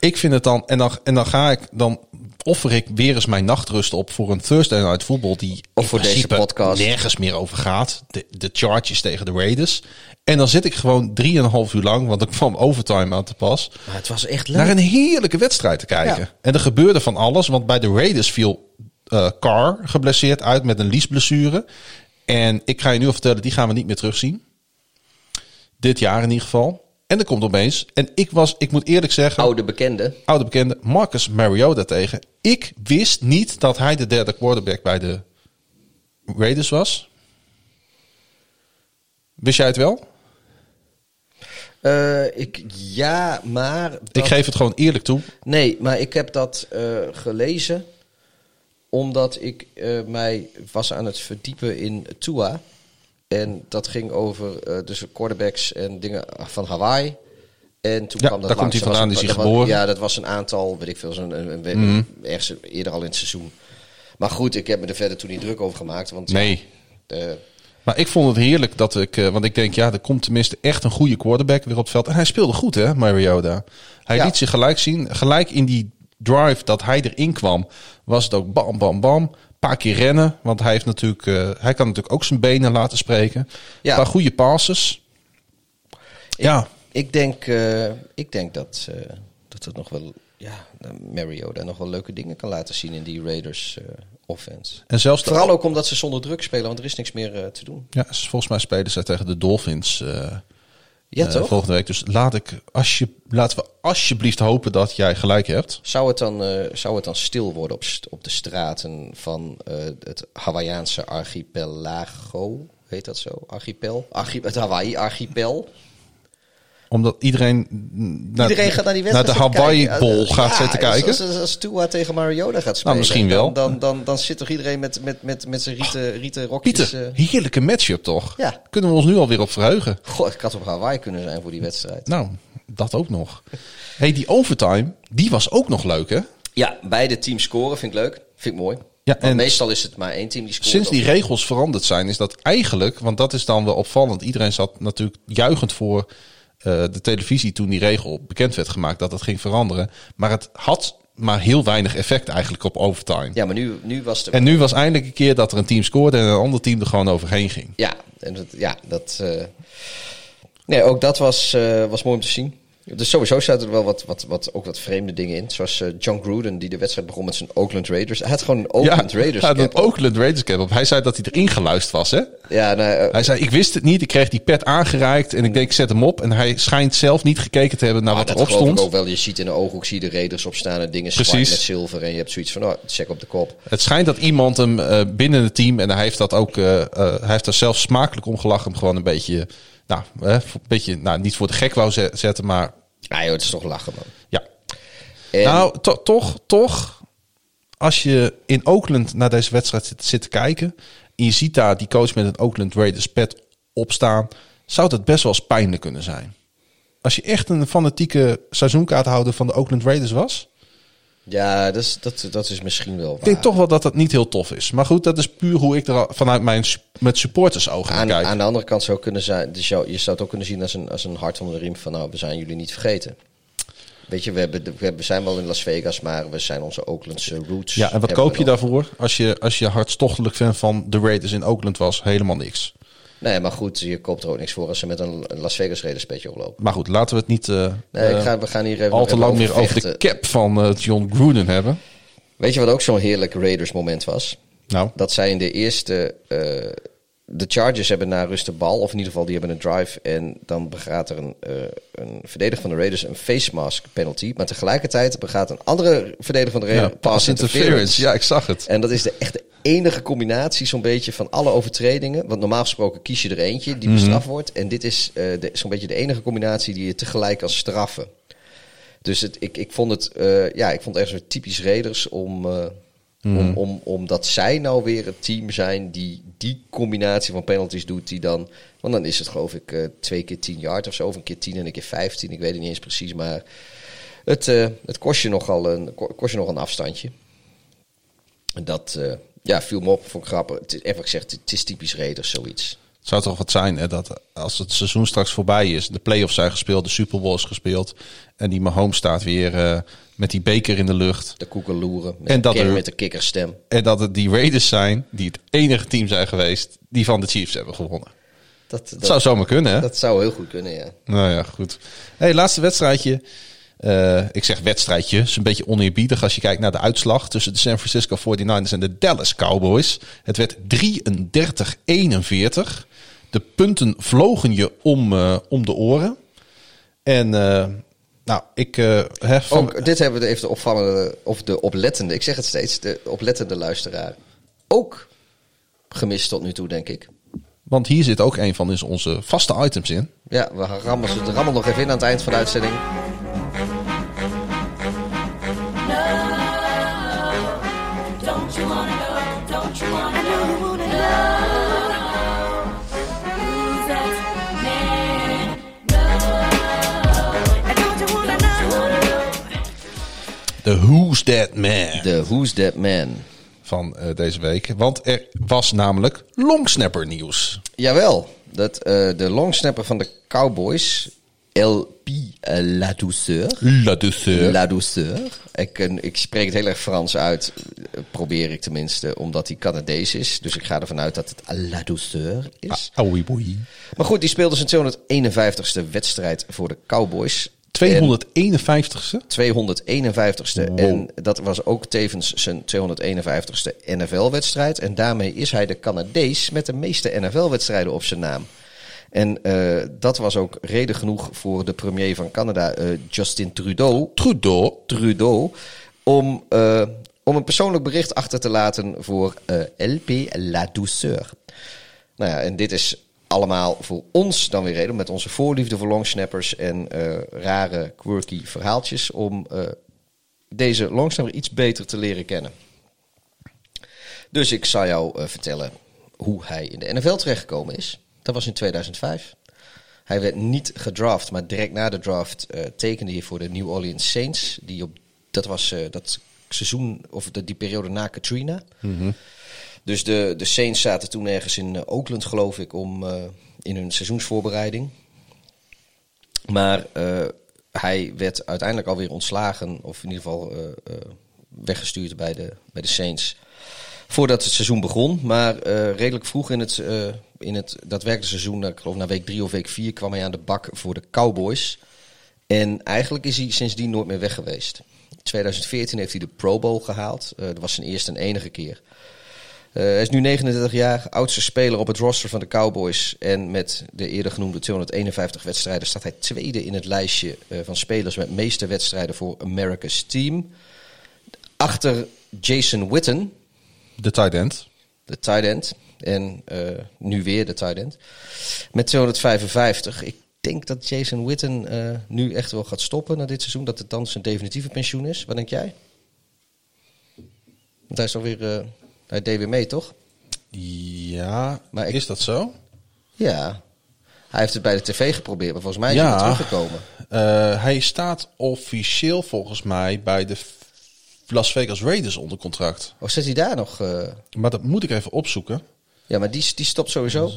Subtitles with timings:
[0.00, 2.00] ik vind het dan, en dan, en dan ga ik, dan
[2.42, 5.88] offer ik weer eens mijn nachtrust op voor een Thursday Night Football die Of in
[5.88, 6.80] voor deze podcast.
[6.82, 8.02] nergens meer over gaat.
[8.08, 9.82] De, de Chargers tegen de Raiders.
[10.24, 13.70] En dan zit ik gewoon drieënhalf uur lang, want ik kwam overtime aan te pas,
[13.86, 14.56] Maar het was echt leuk.
[14.56, 16.18] naar een heerlijke wedstrijd te kijken.
[16.18, 16.30] Ja.
[16.40, 18.74] En er gebeurde van alles, want bij de Raiders viel
[19.06, 21.64] eh Carr geblesseerd uit met een liesblessure.
[22.24, 24.44] En ik ga je nu al vertellen, die gaan we niet meer terugzien.
[25.76, 26.84] Dit jaar in ieder geval.
[27.06, 30.14] En er komt opeens, en ik was, ik moet eerlijk zeggen, Oude bekende.
[30.24, 32.20] oude bekende Marcus Mariota tegen.
[32.40, 35.20] Ik wist niet dat hij de derde quarterback bij de
[36.36, 37.08] Raiders was.
[39.34, 40.06] Wist jij het wel?
[41.80, 43.98] Eh, ik, ja, maar...
[44.12, 45.20] Ik geef het gewoon eerlijk toe.
[45.42, 47.84] Nee, maar ik heb dat eh, gelezen
[49.00, 52.60] omdat ik eh, mij was aan het verdiepen in Tua.
[53.28, 57.14] En dat ging over eh, dus quarterbacks en dingen van Hawaii.
[57.80, 59.60] En toen Ja, kwam dat daar komt hij vandaan, die is geboren.
[59.60, 59.68] Mhm.
[59.68, 63.04] Ja, dat was een aantal, weet ik veel, zo'n een, een, ergens eerder al in
[63.06, 63.50] het seizoen.
[64.18, 66.10] Maar goed, ik heb me er verder toen niet druk over gemaakt.
[66.10, 66.64] Want Nee.
[67.06, 67.18] eh,
[67.82, 70.84] Maar ik vond het heerlijk dat ik, want ik denk, ja, er komt tenminste echt
[70.84, 72.06] een goede quarterback weer op het veld.
[72.06, 73.64] En hij speelde goed, hè, Mariota.
[74.04, 74.24] Hij Ja.
[74.24, 75.14] liet zich gelijk zien.
[75.14, 77.68] Gelijk in die drive dat hij erin kwam,
[78.04, 79.34] was het ook bam, bam, bam.
[79.58, 82.98] Paar keer rennen, want hij, heeft natuurlijk, eh, hij kan natuurlijk ook zijn benen laten
[82.98, 83.48] spreken.
[83.82, 83.90] Ja.
[83.90, 85.02] Een paar goede passes.
[86.28, 89.16] Ja, Ik denk, eh, ik denk dat, eh,
[89.48, 90.66] dat het nog wel, ja,
[91.14, 93.78] Mario daar nog wel leuke dingen kan laten zien in die Raiders
[94.26, 94.82] offense.
[94.86, 97.64] en zelfs Vooral ook omdat ze zonder druk spelen, want er is niks meer te
[97.64, 97.86] doen.
[97.90, 100.04] Ja, volgens mij spelen ze tegen de Dolphins
[101.08, 101.48] Ja, eh, toch?
[101.48, 101.86] volgende week.
[101.86, 105.78] Dus laat ik, als je, laten we alsjeblieft hopen dat jij gelijk hebt.
[105.82, 109.74] Zou het dan, eh, zou het dan stil worden op, op de straten van eh,
[109.84, 112.66] het Hawaïaanse archipelago?
[112.86, 113.30] Heet dat zo?
[113.46, 114.06] Archipel?
[114.10, 115.68] Archi het Hawaii-archipel?
[116.88, 117.66] Omdat iedereen
[118.34, 120.06] naar, Iedereen gaat naar die naar wedstrijd de zitten Hawaii kijken.
[120.06, 121.08] Bowl Ja, gaat zitten kijken.
[121.08, 123.52] Als, als, als Tua tegen Mariota gaat spelen, misschien wel.
[123.52, 126.72] Dan, dan, dan, dan zit toch iedereen met, met, met, met zijn rieten, rieten rokjes...
[126.72, 128.34] Pieter, eh, heerlijke matchup toch?
[128.36, 128.62] Ja.
[128.70, 129.98] Kunnen we ons nu alweer op verheugen?
[130.02, 132.08] Goh, ik had op Hawaii kunnen zijn voor die wedstrijd.
[132.08, 132.28] Nou,
[132.66, 133.42] dat ook nog.
[133.96, 136.20] hey, die overtime, die was ook nog leuk hè?
[136.52, 138.20] Ja, beide teams scoren vind ik leuk.
[138.36, 138.76] Vind ik mooi.
[139.04, 140.70] Ja, en meestal is het maar één team die scoort.
[140.70, 144.22] sinds die regels veranderd zijn, is dat eigenlijk, want dat is dan wel opvallend.
[144.22, 146.06] Iedereen zat natuurlijk juichend voor
[146.62, 149.90] de televisie toen die regel bekend werd gemaakt dat het ging veranderen.
[150.16, 153.30] Maar het had maar heel weinig effect eigenlijk op overtime.
[153.34, 154.34] Ja, maar nu, nu was het...
[154.34, 156.80] En nu was eindelijk een keer dat er een team scoorde en een ander team
[156.80, 157.68] er gewoon overheen ging.
[157.76, 159.18] Ja, en dat, ja, dat...
[159.22, 159.44] eh,
[160.66, 162.54] Nee, ook dat was, eh, was mooi om te zien.
[162.94, 165.50] Dus sowieso zaten er wel wat, wat, wat, ook wat vreemde dingen in.
[165.50, 168.18] Zoals eh, John Gruden, die de wedstrijd begon met zijn Oakland Raiders.
[168.18, 169.84] Hij had gewoon een Oakland Raiders hij had cap een.
[169.84, 170.70] Oakland Raiders cap op.
[170.70, 172.20] Hij zei dat hij erin geluisterd was, hè?
[172.48, 174.02] Ja, nou, eh, Hij zei, ik wist het niet.
[174.02, 176.20] Ik kreeg die pet aangereikt en ik denk, ik zet hem op.
[176.20, 178.80] En hij schijnt zelf niet gekeken te hebben naar ah, wat dat erop stond.
[178.80, 179.06] ook wel.
[179.06, 182.02] Je ziet in de ooghoek zie de Raiders opstaan en dingen zwart met zilver.
[182.02, 183.54] En je hebt zoiets van, oh, check op de kop.
[183.68, 187.18] Het schijnt dat iemand hem eh, binnen het team, en hij heeft dat ook, hij
[187.20, 189.46] heeft er zelf smakelijk om gelachen, hem gewoon een beetje,
[189.86, 192.72] nou, een beetje, nou, niet voor de gek wou ze- zetten, maar
[193.08, 194.04] Ah joh, het is toch lachen man.
[194.28, 194.42] ja.
[195.30, 197.02] En, Nou, to- toch, toch,
[197.78, 200.74] als je in Oakland naar deze wedstrijd zit, zit te kijken,
[201.16, 203.42] en je ziet daar die coach met een Oakland Raiders pet
[203.72, 204.28] opstaan,
[204.66, 206.34] zou dat best wel eens pijnlijk kunnen zijn.
[207.00, 210.48] Als je echt een fanatieke seizoenkaarthouder van de Oakland Raiders was,
[211.28, 213.18] ja, dat is, dat, dat is misschien wel waar.
[213.18, 214.70] ik denk toch wel dat dat niet heel tof is.
[214.70, 216.64] Maar goed, dat is puur hoe ik er vanuit mijn
[216.98, 218.26] met supporters ogen Aan, kijk.
[218.26, 220.62] aan de andere kant zou kunnen zijn, dus jou- je zou het ook kunnen zien
[220.62, 223.16] als een, als een hart onder de riem van nou, we zijn jullie niet vergeten.
[224.08, 224.62] Weet je, we, hebben,
[224.96, 227.74] we zijn wel in Las Vegas, maar we zijn onze Oaklandse roots.
[227.74, 231.32] Ja, en wat koop je daarvoor als je, als je hartstochtelijk fan van de Raiders
[231.32, 232.02] in Oakland was?
[232.02, 232.74] Helemaal niks.
[233.18, 235.82] Nee, maar goed, je koopt er ook niks voor als ze met een Las Vegas
[235.82, 236.64] Raiders petje oplopen.
[236.64, 239.06] Maar goed, laten we het niet eh, Nee, ik ga, we gaan hier even al
[239.06, 241.78] te lang meer over de cap van eh, John Gruden hebben.
[242.36, 244.38] Weet je wat ook zo'n heerlijk Raiders moment was?
[244.66, 246.14] Nou, Dat zij in de eerste...
[246.28, 246.38] eh,
[247.28, 250.00] de Chargers hebben na rust de bal, of in ieder geval die hebben een drive.
[250.02, 251.34] En dan begaat er een,
[251.92, 254.32] een verdediger van de Raiders een face mask penalty.
[254.36, 258.00] Maar tegelijkertijd begaat een andere verdediger van de ja, Raiders pass interference.
[258.00, 258.66] Ja, ik zag het.
[258.66, 262.26] En dat is de echt de enige combinatie zo'n beetje van alle overtredingen.
[262.28, 264.52] Want normaal gesproken kies je er eentje die bestraft wordt.
[264.52, 268.06] En dit is de- zo'n beetje de enige combinatie die je tegelijk kan straffen.
[269.02, 272.08] Dus het, ik, ik vond het, eh, ja, ik vond het echt zo typisch Raiders
[272.08, 272.66] om, eh,
[273.22, 278.08] om, om, omdat zij nou weer het team zijn die die combinatie van penalties doet.
[278.08, 278.48] Die dan,
[278.80, 281.06] want dan is het geloof ik twee keer 10 yard of zo.
[281.06, 282.30] Of een keer 10 en een keer 15.
[282.30, 283.14] Ik weet het niet eens precies.
[283.14, 283.42] Maar
[284.24, 284.46] het,
[284.86, 287.10] het kost, je nogal een, ko- kost je nog een afstandje.
[288.54, 288.98] En Dat
[289.46, 290.58] ja, viel me op, vond ik grappig.
[290.58, 292.78] Het is, even gezegd, het is typisch Raiders, zoiets.
[292.98, 296.34] Het zou toch wat zijn hè, dat als het seizoen straks voorbij is, de playoffs
[296.34, 297.94] zijn gespeeld, de Super Bowl is gespeeld
[298.36, 299.80] en die Mahomes staat weer eh,
[300.14, 301.34] met die beker in de lucht.
[301.36, 303.54] De koekeloeren met, En dat er- met de kikkerstem.
[303.68, 307.26] En dat het die Raiders zijn die het enige team zijn geweest die van de
[307.26, 308.08] Chiefs hebben gewonnen.
[308.66, 309.80] Dat, dat, Dat zou zomaar kunnen, hè?
[309.80, 310.90] dat zou heel goed kunnen, ja.
[311.04, 311.78] Nou ja, goed.
[312.16, 313.22] Hey, laatste wedstrijdje.
[313.76, 315.18] Eh, ik zeg wedstrijdje.
[315.18, 318.72] is een beetje oneerbiedig als je kijkt naar de uitslag tussen de San Francisco 49ers
[318.72, 320.00] en de Dallas Cowboys.
[320.22, 322.86] Het werd 33-41.
[323.30, 326.16] De punten vlogen je om, eh, om de oren.
[327.02, 327.66] En eh,
[328.24, 332.22] nou, ik heb van, Ook, dit hebben we even de opvallende, of de oplettende, ik
[332.22, 334.14] zeg het steeds, de oplettende luisteraar.
[334.68, 335.08] Ook
[335.88, 337.08] gemist tot nu toe, denk ik.
[337.62, 340.10] want hier zit ook een van onze vaste items in.
[340.28, 342.74] Ja, we rammen rammen nog even in aan het eind van de uitzending.
[360.66, 362.02] De Who's That Man.
[362.02, 363.22] De Who's That Man?
[363.62, 364.72] van eh, deze week.
[364.76, 367.60] Want er was namelijk longsnapper nieuws.
[367.74, 371.08] Jawel, dat, eh, de longsnapper van de Cowboys,
[371.52, 372.08] LP
[372.50, 373.56] La Douceur.
[373.60, 374.52] La douceur.
[374.52, 375.20] La Douceur.
[375.54, 377.52] Ik, eh, ik spreek het heel erg Frans uit,
[377.92, 380.40] eh, probeer ik tenminste, omdat hij Canadees is.
[380.40, 382.90] Dus ik ga ervan uit dat het La Douceur is.
[382.94, 383.58] Ah, oui, oui.
[383.96, 387.50] Maar goed, die speelde zijn 251ste wedstrijd voor de Cowboys.
[387.84, 389.18] 251ste?
[389.40, 390.64] 251ste.
[390.68, 390.78] Wow.
[390.78, 394.78] En dat was ook tevens zijn 251ste NFL-wedstrijd.
[394.78, 398.46] En daarmee is hij de Canadees met de meeste NFL-wedstrijden op zijn naam.
[399.10, 404.08] En eh, dat was ook reden genoeg voor de premier van Canada, eh, Justin Trudeau,
[404.14, 404.72] Trudeau.
[404.86, 405.50] Trudeau
[406.02, 406.82] om, eh,
[407.22, 409.34] om een persoonlijk bericht achter te laten voor
[409.76, 411.30] LP La Douceur.
[412.16, 415.88] Nou ja, en dit is allemaal voor ons dan weer reden, met onze voorliefde voor
[415.88, 419.62] longsnappers en eh, rare, quirky verhaaltjes, om eh,
[420.48, 422.52] deze longsnapper iets beter te leren kennen.
[424.30, 425.70] Dus ik zal jou eh, vertellen
[426.16, 428.00] hoe hij in de NFL terechtgekomen is.
[428.22, 429.34] Dat was in 2005.
[430.04, 432.46] Hij werd niet gedraft, maar direct na de draft
[432.76, 434.58] tekende hij voor de New Orleans Saints.
[434.62, 434.98] Die op,
[435.30, 438.62] dat was dat seizoen, of de, die periode na Katrina.
[439.86, 443.24] Dus de, de Saints zaten toen ergens in eh, Oakland, geloof ik, om, eh,
[443.62, 444.88] in hun seizoensvoorbereiding.
[446.46, 447.24] Maar eh,
[447.70, 450.52] hij werd uiteindelijk alweer ontslagen, of in ieder geval
[451.48, 453.36] weggestuurd bij de, bij de Saints.
[454.08, 455.58] Voordat het seizoen begon, maar
[455.96, 456.82] redelijk vroeg in het,
[457.38, 460.30] in het daadwerkelijke seizoen, ik geloof na week drie of week vier, kwam hij aan
[460.30, 461.78] de bak voor de Cowboys.
[462.46, 464.82] En eigenlijk is hij sindsdien nooit meer weg geweest.
[465.10, 467.32] In 2014 heeft hij de Pro Bowl gehaald.
[467.36, 468.82] Eh, dat was zijn eerste en enige keer.
[469.76, 473.16] Eh, hij is nu 39 jaar, oudste speler op het roster van de Cowboys.
[473.18, 477.76] En met de eerder genoemde 251 wedstrijden staat hij tweede in het lijstje eh, van
[477.76, 480.50] spelers met meeste wedstrijden voor America's team.
[481.56, 482.06] Achter
[482.40, 483.32] Jason Witten,
[483.96, 484.68] De tight end.
[485.04, 485.74] de tight end.
[485.98, 486.58] En eh,
[486.98, 487.96] nu weer de tight end.
[488.72, 490.02] Met 255.
[490.02, 491.66] Ik denk dat Jason Witten
[492.08, 493.64] nu echt wel gaat stoppen na dit seizoen.
[493.64, 495.24] Dat het dan zijn definitieve pensioen is.
[495.24, 495.74] Wat denk jij?
[497.86, 498.52] Want hij is alweer...
[498.52, 498.64] eh
[499.06, 499.94] hij deed weer mee, toch?
[500.50, 502.52] Ja, Maar ik- is dat zo?
[503.12, 503.60] Ja.
[504.28, 506.08] Hij heeft het bij de tv geprobeerd, maar volgens mij is Ja.
[506.10, 506.80] hij teruggekomen.
[507.08, 510.36] Eh, hij staat officieel volgens mij bij de
[511.28, 512.94] Las Vegas Raiders onder contract.
[512.98, 513.80] Of zit hij daar nog?
[513.80, 514.02] eh?
[514.36, 515.60] Maar dat moet ik even opzoeken.
[516.08, 517.30] Ja, maar die, die stopt sowieso.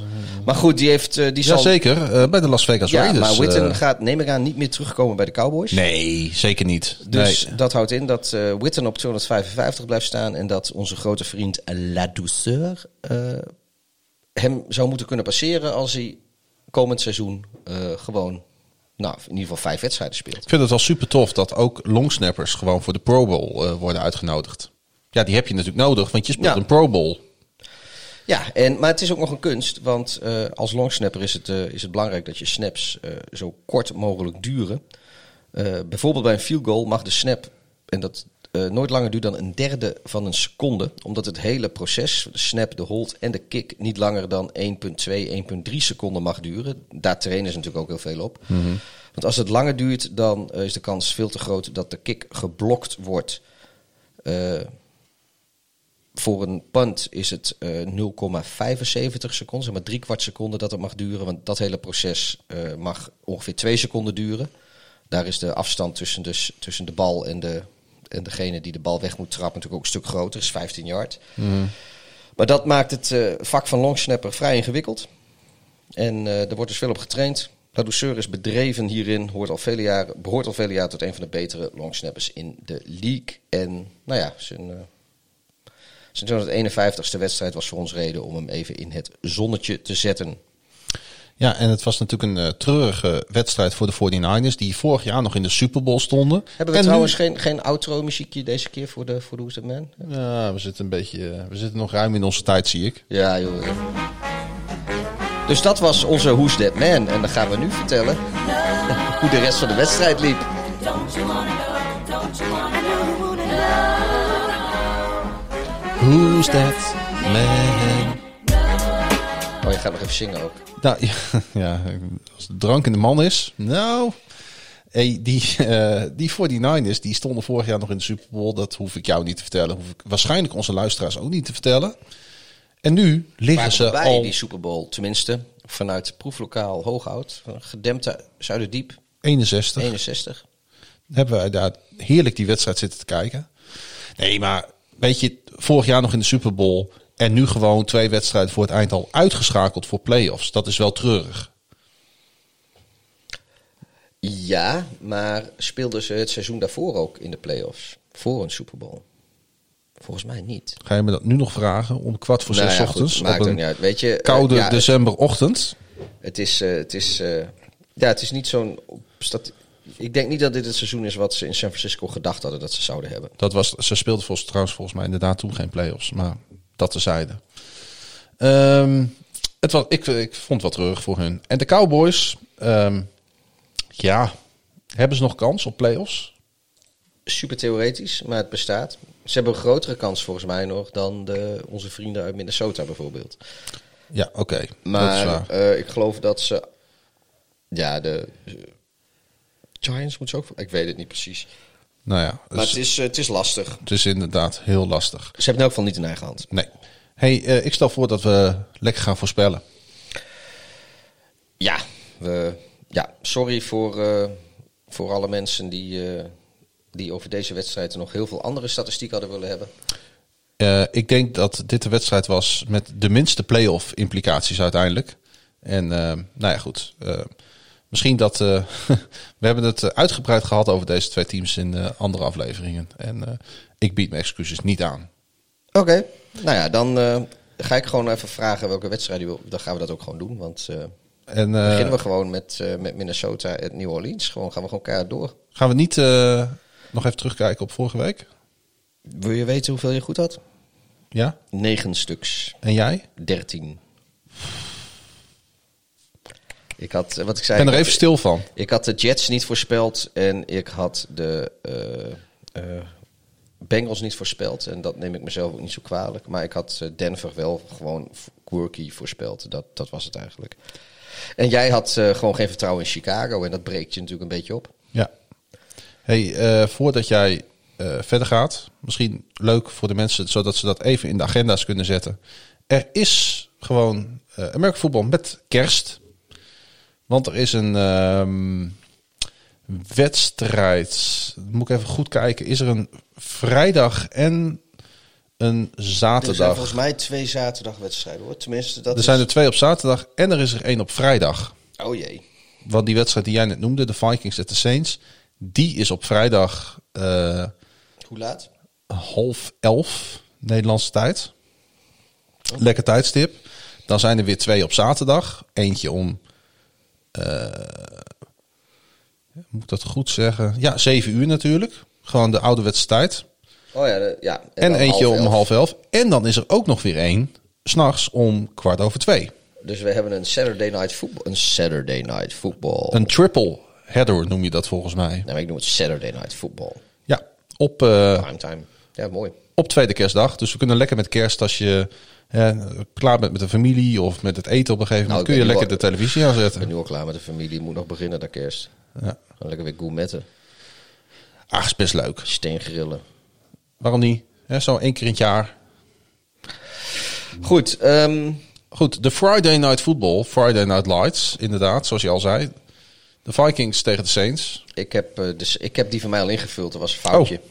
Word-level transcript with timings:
Maar 0.45 0.55
goed, 0.55 0.77
die 0.77 0.89
heeft... 0.89 1.17
eh, 1.17 1.33
die 1.33 1.43
zal... 1.43 1.65
Eh 1.65 2.29
bij 2.29 2.39
de 2.39 2.47
Las 2.47 2.65
Vegas 2.65 2.91
Ja, 2.91 3.01
Raiders. 3.01 3.27
maar 3.27 3.37
Witten 3.45 3.69
eh, 3.69 3.75
gaat, 3.75 3.99
neem 3.99 4.19
ik 4.19 4.27
aan, 4.27 4.43
niet 4.43 4.57
meer 4.57 4.69
terugkomen 4.69 5.15
bij 5.15 5.25
de 5.25 5.31
Cowboys. 5.31 5.71
Nee, 5.71 6.29
zeker 6.33 6.65
niet. 6.65 6.97
Dus 7.07 7.45
Nee. 7.45 7.55
dat 7.55 7.73
houdt 7.73 7.91
in 7.91 8.05
dat 8.05 8.33
eh 8.33 8.53
Witten 8.59 8.85
op 8.85 8.97
255 8.97 9.85
blijft 9.85 10.05
staan 10.05 10.35
en 10.35 10.47
dat 10.47 10.71
onze 10.71 10.95
grote 10.95 11.23
vriend 11.23 11.61
La 11.65 12.07
Douceur 12.07 12.83
eh, 13.01 13.17
hem 14.33 14.63
zou 14.67 14.87
moeten 14.87 15.07
kunnen 15.07 15.25
passeren 15.25 15.73
als 15.73 15.93
hij 15.93 16.17
komend 16.71 17.01
seizoen 17.01 17.45
eh, 17.63 17.75
gewoon, 17.97 18.43
nou, 18.97 19.13
in 19.15 19.29
ieder 19.29 19.41
geval 19.41 19.57
vijf 19.57 19.81
wedstrijden 19.81 20.17
speelt. 20.17 20.37
Ik 20.43 20.49
vind 20.49 20.61
het 20.61 20.69
wel 20.69 20.79
super 20.79 21.07
tof 21.07 21.33
dat 21.33 21.55
ook 21.55 21.79
longsnappers 21.83 22.53
gewoon 22.53 22.81
voor 22.81 22.93
de 22.93 22.99
Pro 22.99 23.25
Bowl 23.25 23.65
eh, 23.65 23.73
worden 23.73 24.01
uitgenodigd. 24.01 24.71
Ja, 25.09 25.23
die 25.23 25.35
heb 25.35 25.47
je 25.47 25.53
natuurlijk 25.53 25.85
nodig, 25.87 26.11
want 26.11 26.27
je 26.27 26.33
speelt 26.33 26.47
Ja. 26.47 26.55
een 26.55 26.65
Pro 26.65 26.89
Bowl. 26.89 27.17
Ja, 28.29 28.53
en, 28.53 28.79
maar 28.79 28.89
het 28.89 29.01
is 29.01 29.11
ook 29.11 29.17
nog 29.17 29.31
een 29.31 29.39
kunst, 29.39 29.79
want 29.81 30.17
eh, 30.17 30.45
als 30.53 30.71
longsnapper 30.71 31.21
is 31.21 31.33
het, 31.33 31.49
eh, 31.49 31.65
is 31.65 31.81
het 31.81 31.91
belangrijk 31.91 32.25
dat 32.25 32.37
je 32.37 32.45
snaps 32.45 32.99
eh, 33.01 33.11
zo 33.31 33.55
kort 33.65 33.93
mogelijk 33.93 34.43
duren. 34.43 34.81
Bijvoorbeeld 35.89 36.23
bij 36.23 36.33
een 36.33 36.39
field 36.39 36.65
goal 36.65 36.85
mag 36.85 37.01
de 37.01 37.09
snap, 37.09 37.49
en 37.85 37.99
dat 37.99 38.25
nooit 38.51 38.89
langer 38.89 39.09
duurt 39.09 39.23
dan 39.23 39.37
een 39.37 39.55
derde 39.55 39.97
van 40.03 40.25
een 40.25 40.33
seconde, 40.33 40.91
omdat 41.03 41.25
het 41.25 41.39
hele 41.39 41.69
proces, 41.69 42.27
de 42.31 42.37
snap, 42.37 42.77
de 42.77 42.83
hold 42.83 43.17
en 43.19 43.31
de 43.31 43.37
kick, 43.37 43.73
niet 43.77 43.97
langer 43.97 44.29
dan 44.29 44.51
1,2, 44.53 45.29
1,3 45.69 45.75
seconden 45.75 46.21
mag 46.21 46.39
duren. 46.39 46.85
Daar 46.91 47.19
trainen 47.19 47.51
ze 47.51 47.57
natuurlijk 47.57 47.83
ook 47.83 47.89
heel 48.01 48.13
veel 48.13 48.23
op. 48.23 48.39
Want 49.13 49.25
als 49.25 49.35
het 49.35 49.49
langer 49.49 49.75
duurt, 49.75 50.17
dan 50.17 50.49
is 50.49 50.73
de 50.73 50.79
kans 50.79 51.13
veel 51.13 51.29
te 51.29 51.39
groot 51.39 51.75
dat 51.75 51.91
de 51.91 51.97
kick 51.97 52.25
geblokt 52.29 52.97
wordt. 52.99 53.41
Voor 56.19 56.41
een 56.41 56.63
punt 56.71 57.07
is 57.09 57.29
het 57.29 57.55
eh 57.59 57.85
0,75 57.85 57.91
seconden, 59.29 59.63
zeg 59.63 59.73
maar 59.73 59.83
drie 59.83 59.99
kwart 59.99 60.21
seconde 60.21 60.57
dat 60.57 60.71
het 60.71 60.79
mag 60.79 60.95
duren. 60.95 61.25
Want 61.25 61.45
dat 61.45 61.57
hele 61.57 61.77
proces 61.77 62.37
eh, 62.47 62.75
mag 62.75 63.09
ongeveer 63.23 63.55
twee 63.55 63.77
seconden 63.77 64.15
duren. 64.15 64.49
Daar 65.07 65.25
is 65.25 65.39
de 65.39 65.53
afstand 65.53 65.95
tussen, 65.95 66.21
dus, 66.21 66.51
tussen 66.59 66.85
de 66.85 66.91
bal 66.91 67.27
en, 67.27 67.39
de, 67.39 67.61
en 68.07 68.23
degene 68.23 68.61
die 68.61 68.71
de 68.71 68.79
bal 68.79 69.01
weg 69.01 69.17
moet 69.17 69.31
trappen 69.31 69.61
natuurlijk 69.61 69.73
ook 69.73 69.81
een 69.81 70.01
stuk 70.01 70.05
groter, 70.05 70.39
is 70.39 70.51
15 70.51 70.85
yard. 70.85 71.19
Maar 72.35 72.45
dat 72.45 72.65
maakt 72.65 72.91
het 72.91 73.11
eh, 73.11 73.33
vak 73.39 73.67
van 73.67 73.79
longsnapper 73.79 74.33
vrij 74.33 74.55
ingewikkeld. 74.55 75.07
En 75.93 76.27
er 76.27 76.55
wordt 76.55 76.69
dus 76.69 76.79
veel 76.79 76.89
op 76.89 76.97
getraind. 76.97 77.49
La 77.73 77.83
Douceur 77.83 78.17
is 78.17 78.29
bedreven 78.29 78.87
hierin, 78.87 79.29
hoort 79.29 79.49
al 79.49 79.57
vele 79.57 79.81
jaren, 79.81 80.21
behoort 80.21 80.47
al 80.47 80.53
vele 80.53 80.73
jaren 80.73 80.89
tot 80.89 81.01
een 81.01 81.13
van 81.13 81.23
de 81.23 81.29
betere 81.29 81.71
longsnappers 81.73 82.33
in 82.33 82.57
de 82.65 82.81
league. 82.85 83.39
En 83.49 83.87
nou 84.03 84.19
ja, 84.19 84.33
zijn, 84.37 84.87
zijn 86.11 86.41
251ste 86.73 87.19
wedstrijd 87.19 87.53
was 87.53 87.67
voor 87.67 87.77
ons 87.79 87.93
reden 87.93 88.23
om 88.23 88.35
hem 88.35 88.49
even 88.49 88.75
in 88.75 88.91
het 88.91 89.09
zonnetje 89.21 89.81
te 89.81 89.95
zetten. 89.95 90.37
Ja, 91.35 91.55
en 91.55 91.69
het 91.69 91.83
was 91.83 91.99
natuurlijk 91.99 92.31
een 92.37 92.45
eh, 92.45 92.51
treurige 92.51 93.25
wedstrijd 93.31 93.73
voor 93.73 93.87
de 93.87 93.93
49ers, 94.51 94.55
die 94.55 94.75
vorig 94.75 95.03
jaar 95.03 95.21
nog 95.21 95.35
in 95.35 95.43
de 95.43 95.49
Super 95.49 95.83
Bowl 95.83 95.99
stonden. 95.99 96.43
Hebben 96.55 96.73
we 96.73 96.79
En 96.79 96.85
trouwens 96.85 97.17
nu- 97.17 97.25
geen, 97.25 97.39
geen 97.39 97.61
outro-muziekje 97.61 98.43
deze 98.43 98.69
keer 98.69 98.87
voor 98.87 99.05
de, 99.05 99.21
voor 99.21 99.37
de 99.37 99.45
That 99.53 99.63
Man? 99.63 99.89
Ja, 100.09 100.53
we 100.53 100.59
zitten 100.59 100.83
een 100.83 100.89
beetje, 100.89 101.29
eh, 101.29 101.41
we 101.49 101.57
zitten 101.57 101.77
nog 101.77 101.91
ruim 101.91 102.15
in 102.15 102.23
onze 102.23 102.43
tijd, 102.43 102.67
zie 102.67 102.85
ik. 102.85 103.03
Ja, 103.07 103.39
joh. 103.39 103.63
Dus 105.47 105.61
dat 105.61 105.79
was 105.79 106.03
onze 106.03 106.35
Who's 106.35 106.57
That 106.57 106.73
Man. 106.75 107.07
En 107.07 107.21
dan 107.21 107.29
gaan 107.29 107.49
we 107.49 107.57
nu 107.57 107.71
vertellen 107.71 108.17
hoe 109.19 109.29
de 109.29 109.39
rest 109.39 109.57
van 109.57 109.67
de 109.67 109.73
wedstrijd 109.75 110.19
liep. 110.19 110.37
Don't 110.83 111.13
you 111.13 111.25
wanna 111.25 111.55
know? 111.55 112.21
Don't 112.21 112.37
you 112.37 112.49
wanna 112.49 112.69
know? 112.69 112.69
You 112.69 112.69
wanna 112.71 112.78
Who's 116.09 116.45
that 116.45 116.95
man? 117.21 118.17
Oh, 119.65 119.71
je 119.71 119.77
gaat 119.77 119.91
nog 119.91 120.01
even 120.01 120.13
zingen 120.13 120.41
ook. 120.41 120.51
Nou, 120.81 120.97
ja, 121.05 121.41
ja, 121.53 121.81
als 122.35 122.47
de 122.47 122.57
drank 122.57 122.85
in 122.85 122.91
de 122.91 122.97
man 122.97 123.23
is. 123.23 123.53
Nou, 123.55 124.11
hey, 124.89 125.19
die, 125.21 125.55
eh 125.57 126.03
die 126.13 126.31
49ers 126.31 126.99
die 127.01 127.13
stonden 127.13 127.43
vorig 127.43 127.65
jaar 127.65 127.79
nog 127.79 127.89
in 127.89 127.97
de 127.97 128.03
Super 128.03 128.25
Bowl. 128.29 128.53
Dat 128.53 128.75
hoef 128.75 128.95
ik 128.95 129.05
jou 129.05 129.23
niet 129.23 129.35
te 129.35 129.41
vertellen. 129.41 129.75
Hoef 129.75 129.89
ik 129.89 130.01
waarschijnlijk 130.03 130.53
onze 130.53 130.73
luisteraars 130.73 131.17
ook 131.17 131.29
niet 131.29 131.45
te 131.45 131.53
vertellen. 131.53 131.95
En 132.81 132.93
nu 132.93 133.29
liggen 133.35 133.55
Waren 133.55 133.71
ze 133.71 133.89
bij 133.91 134.05
al 134.05 134.21
die 134.21 134.31
Super 134.31 134.59
Bowl, 134.59 134.89
tenminste 134.89 135.39
vanuit 135.65 136.17
proeflokaal 136.17 136.83
Hooghout, 136.83 137.43
gedempte 137.59 138.19
Zuiderdiep, 138.37 138.97
61. 139.21 139.83
61. 139.83 140.45
Hebben 141.13 141.37
wij 141.37 141.49
daar 141.49 141.75
heerlijk 141.97 142.35
die 142.35 142.45
wedstrijd 142.45 142.77
zitten 142.77 142.99
te 142.99 143.05
kijken. 143.05 143.47
Nee, 144.17 144.39
maar 144.39 144.65
weet 144.99 145.19
je, 145.19 145.37
vorig 145.55 145.85
jaar 145.85 146.01
nog 146.01 146.13
in 146.13 146.19
de 146.19 146.25
Super 146.25 146.53
Bowl 146.53 146.91
en 147.15 147.33
nu 147.33 147.47
gewoon 147.47 147.85
twee 147.85 148.09
wedstrijden 148.09 148.51
voor 148.51 148.63
het 148.63 148.71
eind 148.71 148.91
al 148.91 149.07
uitgeschakeld 149.11 149.85
voor 149.85 149.99
playoffs. 149.99 150.51
Dat 150.51 150.67
is 150.67 150.77
wel 150.77 150.91
treurig. 150.91 151.51
Ja, 154.19 154.87
maar 154.99 155.49
speelden 155.57 156.01
ze 156.01 156.13
het 156.13 156.29
seizoen 156.29 156.59
daarvoor 156.59 156.95
ook 156.95 157.17
in 157.17 157.31
de 157.31 157.37
playoffs? 157.37 157.97
Voor 158.11 158.43
een 158.43 158.51
Super 158.51 158.77
Bowl? 158.77 159.01
Volgens 159.95 160.25
mij 160.25 160.41
niet. 160.41 160.73
Ga 160.85 160.95
je 160.95 161.01
me 161.01 161.11
dat 161.11 161.23
nu 161.23 161.35
nog 161.35 161.51
vragen 161.51 161.99
om 161.99 162.17
kwart 162.17 162.43
voor 162.43 162.55
Nou 162.55 162.67
zes 162.67 162.77
ja, 162.77 162.83
ochtends 162.83 163.15
goed, 163.15 163.23
maakt 163.23 163.41
op 163.41 163.47
een 163.47 163.61
uit. 163.61 163.79
Weet 163.79 163.99
je, 163.99 164.15
eh, 164.15 164.23
koude 164.23 164.55
ja, 164.55 164.69
decemberochtend? 164.69 165.75
Het 166.19 166.37
is, 166.37 166.61
eh, 166.61 166.75
het 166.75 166.93
is, 166.93 167.19
eh, 167.19 167.37
ja, 167.93 168.07
het 168.07 168.21
is 168.21 168.31
niet 168.31 168.47
zo'n. 168.47 168.79
Ik 169.97 170.13
denk 170.13 170.29
niet 170.29 170.39
dat 170.39 170.53
dit 170.53 170.65
het 170.65 170.75
seizoen 170.75 171.05
is 171.05 171.15
wat 171.15 171.33
ze 171.33 171.45
in 171.45 171.55
San 171.55 171.69
Francisco 171.69 172.07
gedacht 172.07 172.41
hadden 172.41 172.59
dat 172.59 172.71
ze 172.71 172.81
zouden 172.81 173.09
hebben. 173.09 173.29
Dat 173.35 173.53
was, 173.53 173.69
ze 173.69 173.95
speelden 173.95 174.25
volgens, 174.25 174.47
trouwens 174.47 174.75
volgens 174.75 174.95
mij 174.97 175.05
inderdaad 175.05 175.37
toen 175.37 175.55
geen 175.55 175.69
playoffs, 175.69 176.11
maar 176.11 176.37
dat 176.75 176.91
tezijde. 176.91 177.35
Ehm 178.37 179.05
het 179.59 179.71
was, 179.71 179.85
ik, 179.87 180.07
ik 180.07 180.35
vond 180.35 180.61
het 180.61 180.75
wel 180.75 180.85
terug 180.85 181.03
voor 181.03 181.17
hun. 181.17 181.43
En 181.47 181.57
de 181.57 181.65
Cowboys, 181.65 182.37
ehm, 182.57 183.01
ja, 183.89 184.33
hebben 184.95 185.17
ze 185.17 185.23
nog 185.23 185.35
kans 185.35 185.65
op 185.65 185.77
playoffs? 185.77 186.33
Super 187.23 187.57
theoretisch, 187.57 188.21
maar 188.21 188.37
het 188.37 188.49
bestaat. 188.49 188.97
Ze 189.25 189.33
hebben 189.33 189.53
een 189.53 189.59
grotere 189.59 189.95
kans 189.95 190.23
volgens 190.23 190.45
mij 190.45 190.65
nog 190.65 190.91
dan 190.91 191.25
de, 191.25 191.61
onze 191.67 191.89
vrienden 191.89 192.23
uit 192.23 192.35
Minnesota 192.35 192.83
bijvoorbeeld. 192.83 193.37
Ja, 194.11 194.29
oké. 194.33 194.57
dat 194.57 194.65
is 194.67 194.75
Maar 194.83 195.25
waar. 195.25 195.49
eh, 195.49 195.77
ik 195.77 195.87
geloof 195.87 196.19
dat 196.19 196.41
ze. 196.41 196.63
Ja, 197.67 197.99
de. 197.99 198.27
Giants 199.79 200.17
moeten 200.17 200.39
ze 200.39 200.51
ook. 200.51 200.59
Ik 200.59 200.69
weet 200.69 200.87
het 200.87 200.97
niet 200.97 201.07
precies. 201.07 201.47
Nou 202.03 202.21
ja, 202.21 202.41
Maar 202.49 202.57
dus 202.57 202.69
het 202.69 202.77
is, 202.77 202.97
eh, 202.97 203.05
het 203.05 203.17
is 203.17 203.27
lastig. 203.27 203.77
het 203.79 203.91
is 203.91 204.05
inderdaad 204.05 204.61
heel 204.63 204.87
lastig. 204.87 205.21
Ze 205.21 205.31
hebben 205.35 205.53
in 205.53 205.59
elk 205.59 205.69
geval 205.69 205.83
niet 205.83 205.95
in 205.95 206.05
eigen 206.05 206.25
hand. 206.25 206.45
Nee. 206.49 206.65
hey, 207.15 207.43
eh, 207.43 207.65
ik 207.65 207.73
stel 207.73 207.89
voor 207.89 208.07
dat 208.07 208.21
we 208.21 208.55
lekker 208.79 209.03
gaan 209.03 209.17
voorspellen. 209.17 209.61
Ja, 211.57 211.79
we, 212.17 212.53
ja 212.89 213.13
sorry 213.21 213.61
voor, 213.61 214.03
eh, 214.03 214.29
voor 214.87 215.11
alle 215.13 215.27
mensen 215.27 215.69
die, 215.69 216.21
die 216.91 217.13
over 217.13 217.29
deze 217.29 217.53
wedstrijd 217.53 217.95
nog 217.95 218.11
heel 218.11 218.27
veel 218.27 218.41
andere 218.41 218.67
statistieken 218.67 219.19
hadden 219.19 219.39
willen 219.39 219.57
hebben. 219.57 219.67
Ik 220.91 221.07
denk 221.07 221.35
dat 221.35 221.63
dit 221.65 221.81
de 221.81 221.89
wedstrijd 221.89 222.27
was 222.27 222.63
met 222.67 222.91
de 222.95 223.09
minste 223.09 223.43
playoff 223.43 223.93
implicaties 223.93 224.61
uiteindelijk. 224.61 225.15
En 225.59 225.87
nou 225.87 226.25
ja, 226.53 226.57
goed. 226.57 226.95
Misschien 227.89 228.15
dat... 228.15 228.41
eh, 228.41 228.63
we 229.39 229.45
hebben 229.45 229.63
het 229.63 229.83
eh, 229.83 229.89
uitgebreid 229.89 230.43
gehad 230.43 230.69
over 230.69 230.85
deze 230.85 231.09
twee 231.09 231.25
teams 231.25 231.57
in 231.57 231.73
eh, 231.73 231.89
andere 231.97 232.23
afleveringen. 232.23 232.89
En 232.97 233.39
ik 233.77 233.93
bied 233.93 234.09
mijn 234.09 234.21
excuses 234.21 234.59
niet 234.59 234.83
aan. 234.83 235.09
Oké, 235.71 236.05
nou 236.41 236.55
ja, 236.57 236.69
dan 236.69 236.95
ga 237.57 237.75
ik 237.75 237.85
gewoon 237.85 238.09
even 238.09 238.27
vragen 238.27 238.67
welke 238.67 238.87
wedstrijd 238.87 239.19
je 239.19 239.25
wil. 239.25 239.41
Dan 239.45 239.59
gaan 239.59 239.73
we 239.73 239.79
dat 239.79 239.91
ook 239.91 240.01
gewoon 240.01 240.19
doen, 240.19 240.37
want 240.37 240.67
En 241.25 241.51
beginnen 241.51 241.91
we 241.91 241.99
gewoon 241.99 242.29
met, 242.29 242.59
met 242.79 242.95
Minnesota 242.95 243.55
en 243.55 243.77
New 243.77 243.91
Orleans. 243.91 244.27
Gewoon 244.27 244.51
gaan 244.51 244.61
we 244.61 244.67
gewoon 244.67 244.83
keihard 244.83 245.09
door. 245.09 245.35
gaan 245.49 245.69
we 245.69 245.75
niet 245.75 245.95
nog 246.91 247.05
even 247.05 247.17
terugkijken 247.17 247.61
op 247.61 247.71
vorige 247.71 247.97
week? 247.97 248.27
Wil 249.01 249.31
je 249.31 249.45
weten 249.45 249.71
hoeveel 249.71 249.91
je 249.91 250.01
goed 250.01 250.17
had? 250.17 250.39
Ja? 251.09 251.37
Negen 251.49 251.93
stuks. 251.93 252.55
En 252.59 252.73
jij? 252.73 253.05
13. 253.23 253.79
Ik 256.79 256.91
had, 256.91 257.17
eh, 257.17 257.25
wat 257.25 257.33
ik 257.33 257.39
Ik 257.39 257.45
zei... 257.45 257.63
ben 257.63 257.73
er 257.73 257.79
even 257.79 257.91
stil 257.91 258.17
van. 258.17 258.41
Ik 258.53 258.69
had 258.69 258.85
de 258.85 258.93
Jets 258.93 259.27
niet 259.27 259.45
voorspeld 259.45 260.09
en 260.13 260.47
ik 260.47 260.67
had 260.67 261.07
de 261.15 261.51
eh, 261.61 262.11
eh, 262.51 262.83
Bengals 263.57 264.01
niet 264.01 264.15
voorspeld. 264.15 264.67
En 264.67 264.81
dat 264.81 264.97
neem 264.97 265.15
ik 265.15 265.21
mezelf 265.21 265.53
ook 265.53 265.59
niet 265.59 265.71
zo 265.71 265.81
kwalijk. 265.81 266.27
Maar 266.27 266.43
ik 266.43 266.53
had 266.53 266.89
Denver 266.95 267.31
wel 267.35 267.61
gewoon 267.75 268.11
quirky 268.43 268.91
voorspeld. 268.91 269.51
Dat, 269.51 269.65
dat 269.73 269.89
was 269.89 270.05
het 270.05 270.15
eigenlijk. 270.15 270.55
En 271.35 271.49
jij 271.49 271.69
had 271.69 271.91
gewoon 271.91 272.35
geen 272.35 272.47
vertrouwen 272.47 272.83
in 272.83 272.89
Chicago. 272.89 273.43
En 273.43 273.51
dat 273.51 273.63
breekt 273.63 273.93
je 273.93 273.99
natuurlijk 273.99 274.31
een 274.31 274.37
beetje 274.37 274.55
op. 274.55 274.69
Ja. 274.89 275.09
Hey, 276.01 276.67
voordat 276.67 277.07
jij 277.07 277.41
verder 277.99 278.27
gaat, 278.27 278.69
misschien 278.79 279.25
leuk 279.33 279.69
voor 279.69 279.87
de 279.87 279.93
mensen, 279.93 280.27
zodat 280.27 280.55
ze 280.55 280.65
dat 280.65 280.83
even 280.83 281.09
in 281.09 281.17
de 281.17 281.23
agenda's 281.23 281.65
kunnen 281.65 281.85
zetten. 281.85 282.19
Er 282.67 282.87
is 282.91 283.49
gewoon 283.59 284.19
American 284.35 284.79
voetbal 284.79 285.03
met 285.03 285.39
kerst. 285.47 285.98
Want 287.09 287.27
er 287.27 287.35
is 287.35 287.53
een 287.53 287.75
ehm, 287.75 288.67
wedstrijd. 289.95 291.33
Moet 291.51 291.69
ik 291.69 291.75
even 291.75 291.89
goed 291.89 292.07
kijken. 292.07 292.45
Is 292.45 292.59
er 292.59 292.67
een 292.67 292.89
vrijdag 293.15 294.07
en 294.07 294.61
een 295.37 295.71
Er 295.75 295.83
zijn 295.83 295.95
zaterdag? 295.95 296.53
volgens 296.53 296.75
mij 296.75 296.93
twee 296.93 297.25
zaterdagwedstrijden 297.25 298.25
hoor. 298.25 298.37
Tenminste, 298.37 298.81
dat 298.81 298.93
Er 298.93 298.99
is... 298.99 299.05
zijn 299.05 299.19
er 299.19 299.27
twee 299.27 299.47
op 299.47 299.53
zaterdag 299.53 300.05
en 300.15 300.31
er 300.31 300.39
is 300.39 300.53
er 300.53 300.61
één 300.63 300.79
op 300.79 300.91
vrijdag. 300.91 301.55
Oh 301.83 301.95
jee. 301.95 302.21
Want 302.65 302.85
die 302.85 302.95
wedstrijd 302.95 303.25
die 303.25 303.35
jij 303.35 303.45
net 303.45 303.59
noemde, 303.59 303.85
de 303.85 303.93
Vikings 303.93 304.39
at 304.39 304.47
the 304.47 304.55
Saints, 304.55 304.99
die 305.37 305.75
is 305.75 305.91
op 305.91 306.05
vrijdag 306.05 306.79
eh, 306.91 307.45
Hoe 308.07 308.17
laat? 308.17 308.49
half 308.87 309.51
elf 309.59 310.21
Nederlandse 310.39 310.91
tijd. 310.91 311.31
Lekker 312.57 312.83
tijdstip. 312.83 313.35
Dan 313.85 313.99
zijn 313.99 314.17
er 314.17 314.25
weer 314.25 314.37
twee 314.37 314.63
op 314.63 314.73
zaterdag. 314.73 315.45
Eentje 315.53 315.91
om, 315.91 316.19
moet 319.49 319.63
ik 319.63 319.69
dat 319.69 319.83
goed 319.83 320.09
zeggen? 320.09 320.55
Ja, 320.57 320.77
zeven 320.77 321.11
uur 321.15 321.27
natuurlijk. 321.27 321.73
Gewoon 322.01 322.31
de 322.31 322.39
ouderwetse 322.39 322.85
tijd. 322.85 323.25
Oh 323.73 323.87
ja, 323.87 323.97
de- 323.99 324.17
ja. 324.19 324.41
En, 324.53 324.75
eentje 324.75 325.09
om 325.09 325.17
elf. 325.17 325.27
half 325.27 325.49
elf. 325.49 325.75
En 325.89 326.09
dan 326.09 326.27
is 326.27 326.35
er 326.35 326.43
ook 326.47 326.65
nog 326.65 326.81
weer 326.81 326.97
één, 326.97 327.35
s'nachts 327.63 328.09
om 328.09 328.53
kwart 328.53 328.81
over 328.81 328.99
twee. 328.99 329.29
Dus 329.61 329.81
we 329.81 329.91
hebben 329.91 330.11
een 330.11 330.25
Saturday 330.25 330.69
Night 330.69 330.93
Football. 330.93 331.21
Een 331.31 331.37
Saturday 331.37 332.01
Night 332.01 332.33
Football. 332.33 332.87
Een 332.89 333.05
triple 333.05 333.59
header 333.85 334.27
noem 334.27 334.43
je 334.43 334.49
dat 334.49 334.67
volgens 334.67 334.95
mij. 334.95 335.07
Nee, 335.09 335.23
maar 335.25 335.39
ik 335.39 335.47
noem 335.47 335.55
het 335.55 335.65
Saturday 335.65 336.11
Night 336.11 336.33
Football. 336.33 336.71
Ja, 337.03 337.21
op, 337.57 337.81
eh, 337.81 338.21
Primetime. 338.21 338.61
Ja, 338.93 339.07
mooi. 339.07 339.31
op 339.53 339.67
tweede 339.67 339.93
kerstdag. 339.93 340.35
Dus 340.35 340.51
we 340.51 340.57
kunnen 340.57 340.77
lekker 340.77 340.95
met 340.95 341.07
kerst 341.07 341.41
als 341.41 341.57
je 341.57 341.87
hè, 342.29 342.53
klaar 342.93 343.19
bent 343.19 343.31
met 343.31 343.41
de 343.41 343.49
familie 343.49 344.01
of 344.01 344.21
met 344.21 344.35
het 344.35 344.47
eten 344.47 344.73
op 344.73 344.79
een 344.79 344.87
gegeven 344.87 345.09
Nou, 345.09 345.19
moment, 345.19 345.37
ik 345.37 345.45
kun 345.45 345.55
je 345.55 345.59
lekker 345.59 345.77
de 345.77 345.83
televisie 345.87 346.21
Ik 346.21 346.27
aanzetten. 346.27 346.59
ben 346.59 346.69
nu 346.69 346.75
al 346.75 346.83
klaar 346.83 347.05
met 347.05 347.13
de 347.15 347.21
familie. 347.21 347.61
Moet 347.61 347.75
nog 347.75 347.85
beginnen 347.85 348.19
naar 348.19 348.29
kerst. 348.29 348.69
Ja. 349.01 349.17
Lekker 349.39 349.63
weer 349.63 349.73
gourmetten. 349.77 350.23
Ach, 351.47 351.65
is 351.65 351.75
best 351.75 351.93
leuk. 351.93 352.19
Steengrillen. 352.23 352.99
Waarom 353.77 353.99
niet? 353.99 354.23
Hè, 354.45 354.59
zo 354.59 354.77
één 354.77 354.93
keer 354.93 355.03
in 355.03 355.09
het 355.09 355.17
jaar. 355.17 355.55
Goed. 357.41 357.77
ehm, 357.77 358.31
Goed, 358.71 359.03
de 359.03 359.11
Friday 359.11 359.57
Night 359.57 359.81
Football, 359.81 360.23
Friday 360.23 360.63
Night 360.63 360.85
Lights, 360.87 361.35
inderdaad, 361.39 361.87
zoals 361.87 362.01
je 362.01 362.09
al 362.09 362.19
zei. 362.19 362.51
De 363.23 363.31
Vikings 363.31 363.81
tegen 363.81 364.03
de 364.03 364.09
Saints. 364.09 364.65
ik, 364.73 364.91
heb, 364.91 365.19
eh, 365.19 365.25
dus, 365.37 365.57
ik 365.57 365.75
heb 365.75 365.91
die 365.91 366.01
van 366.01 366.09
mij 366.09 366.21
al 366.21 366.29
ingevuld. 366.29 366.71
Dat 366.71 366.81
was 366.81 366.93
een 366.93 366.99
foutje. 366.99 367.39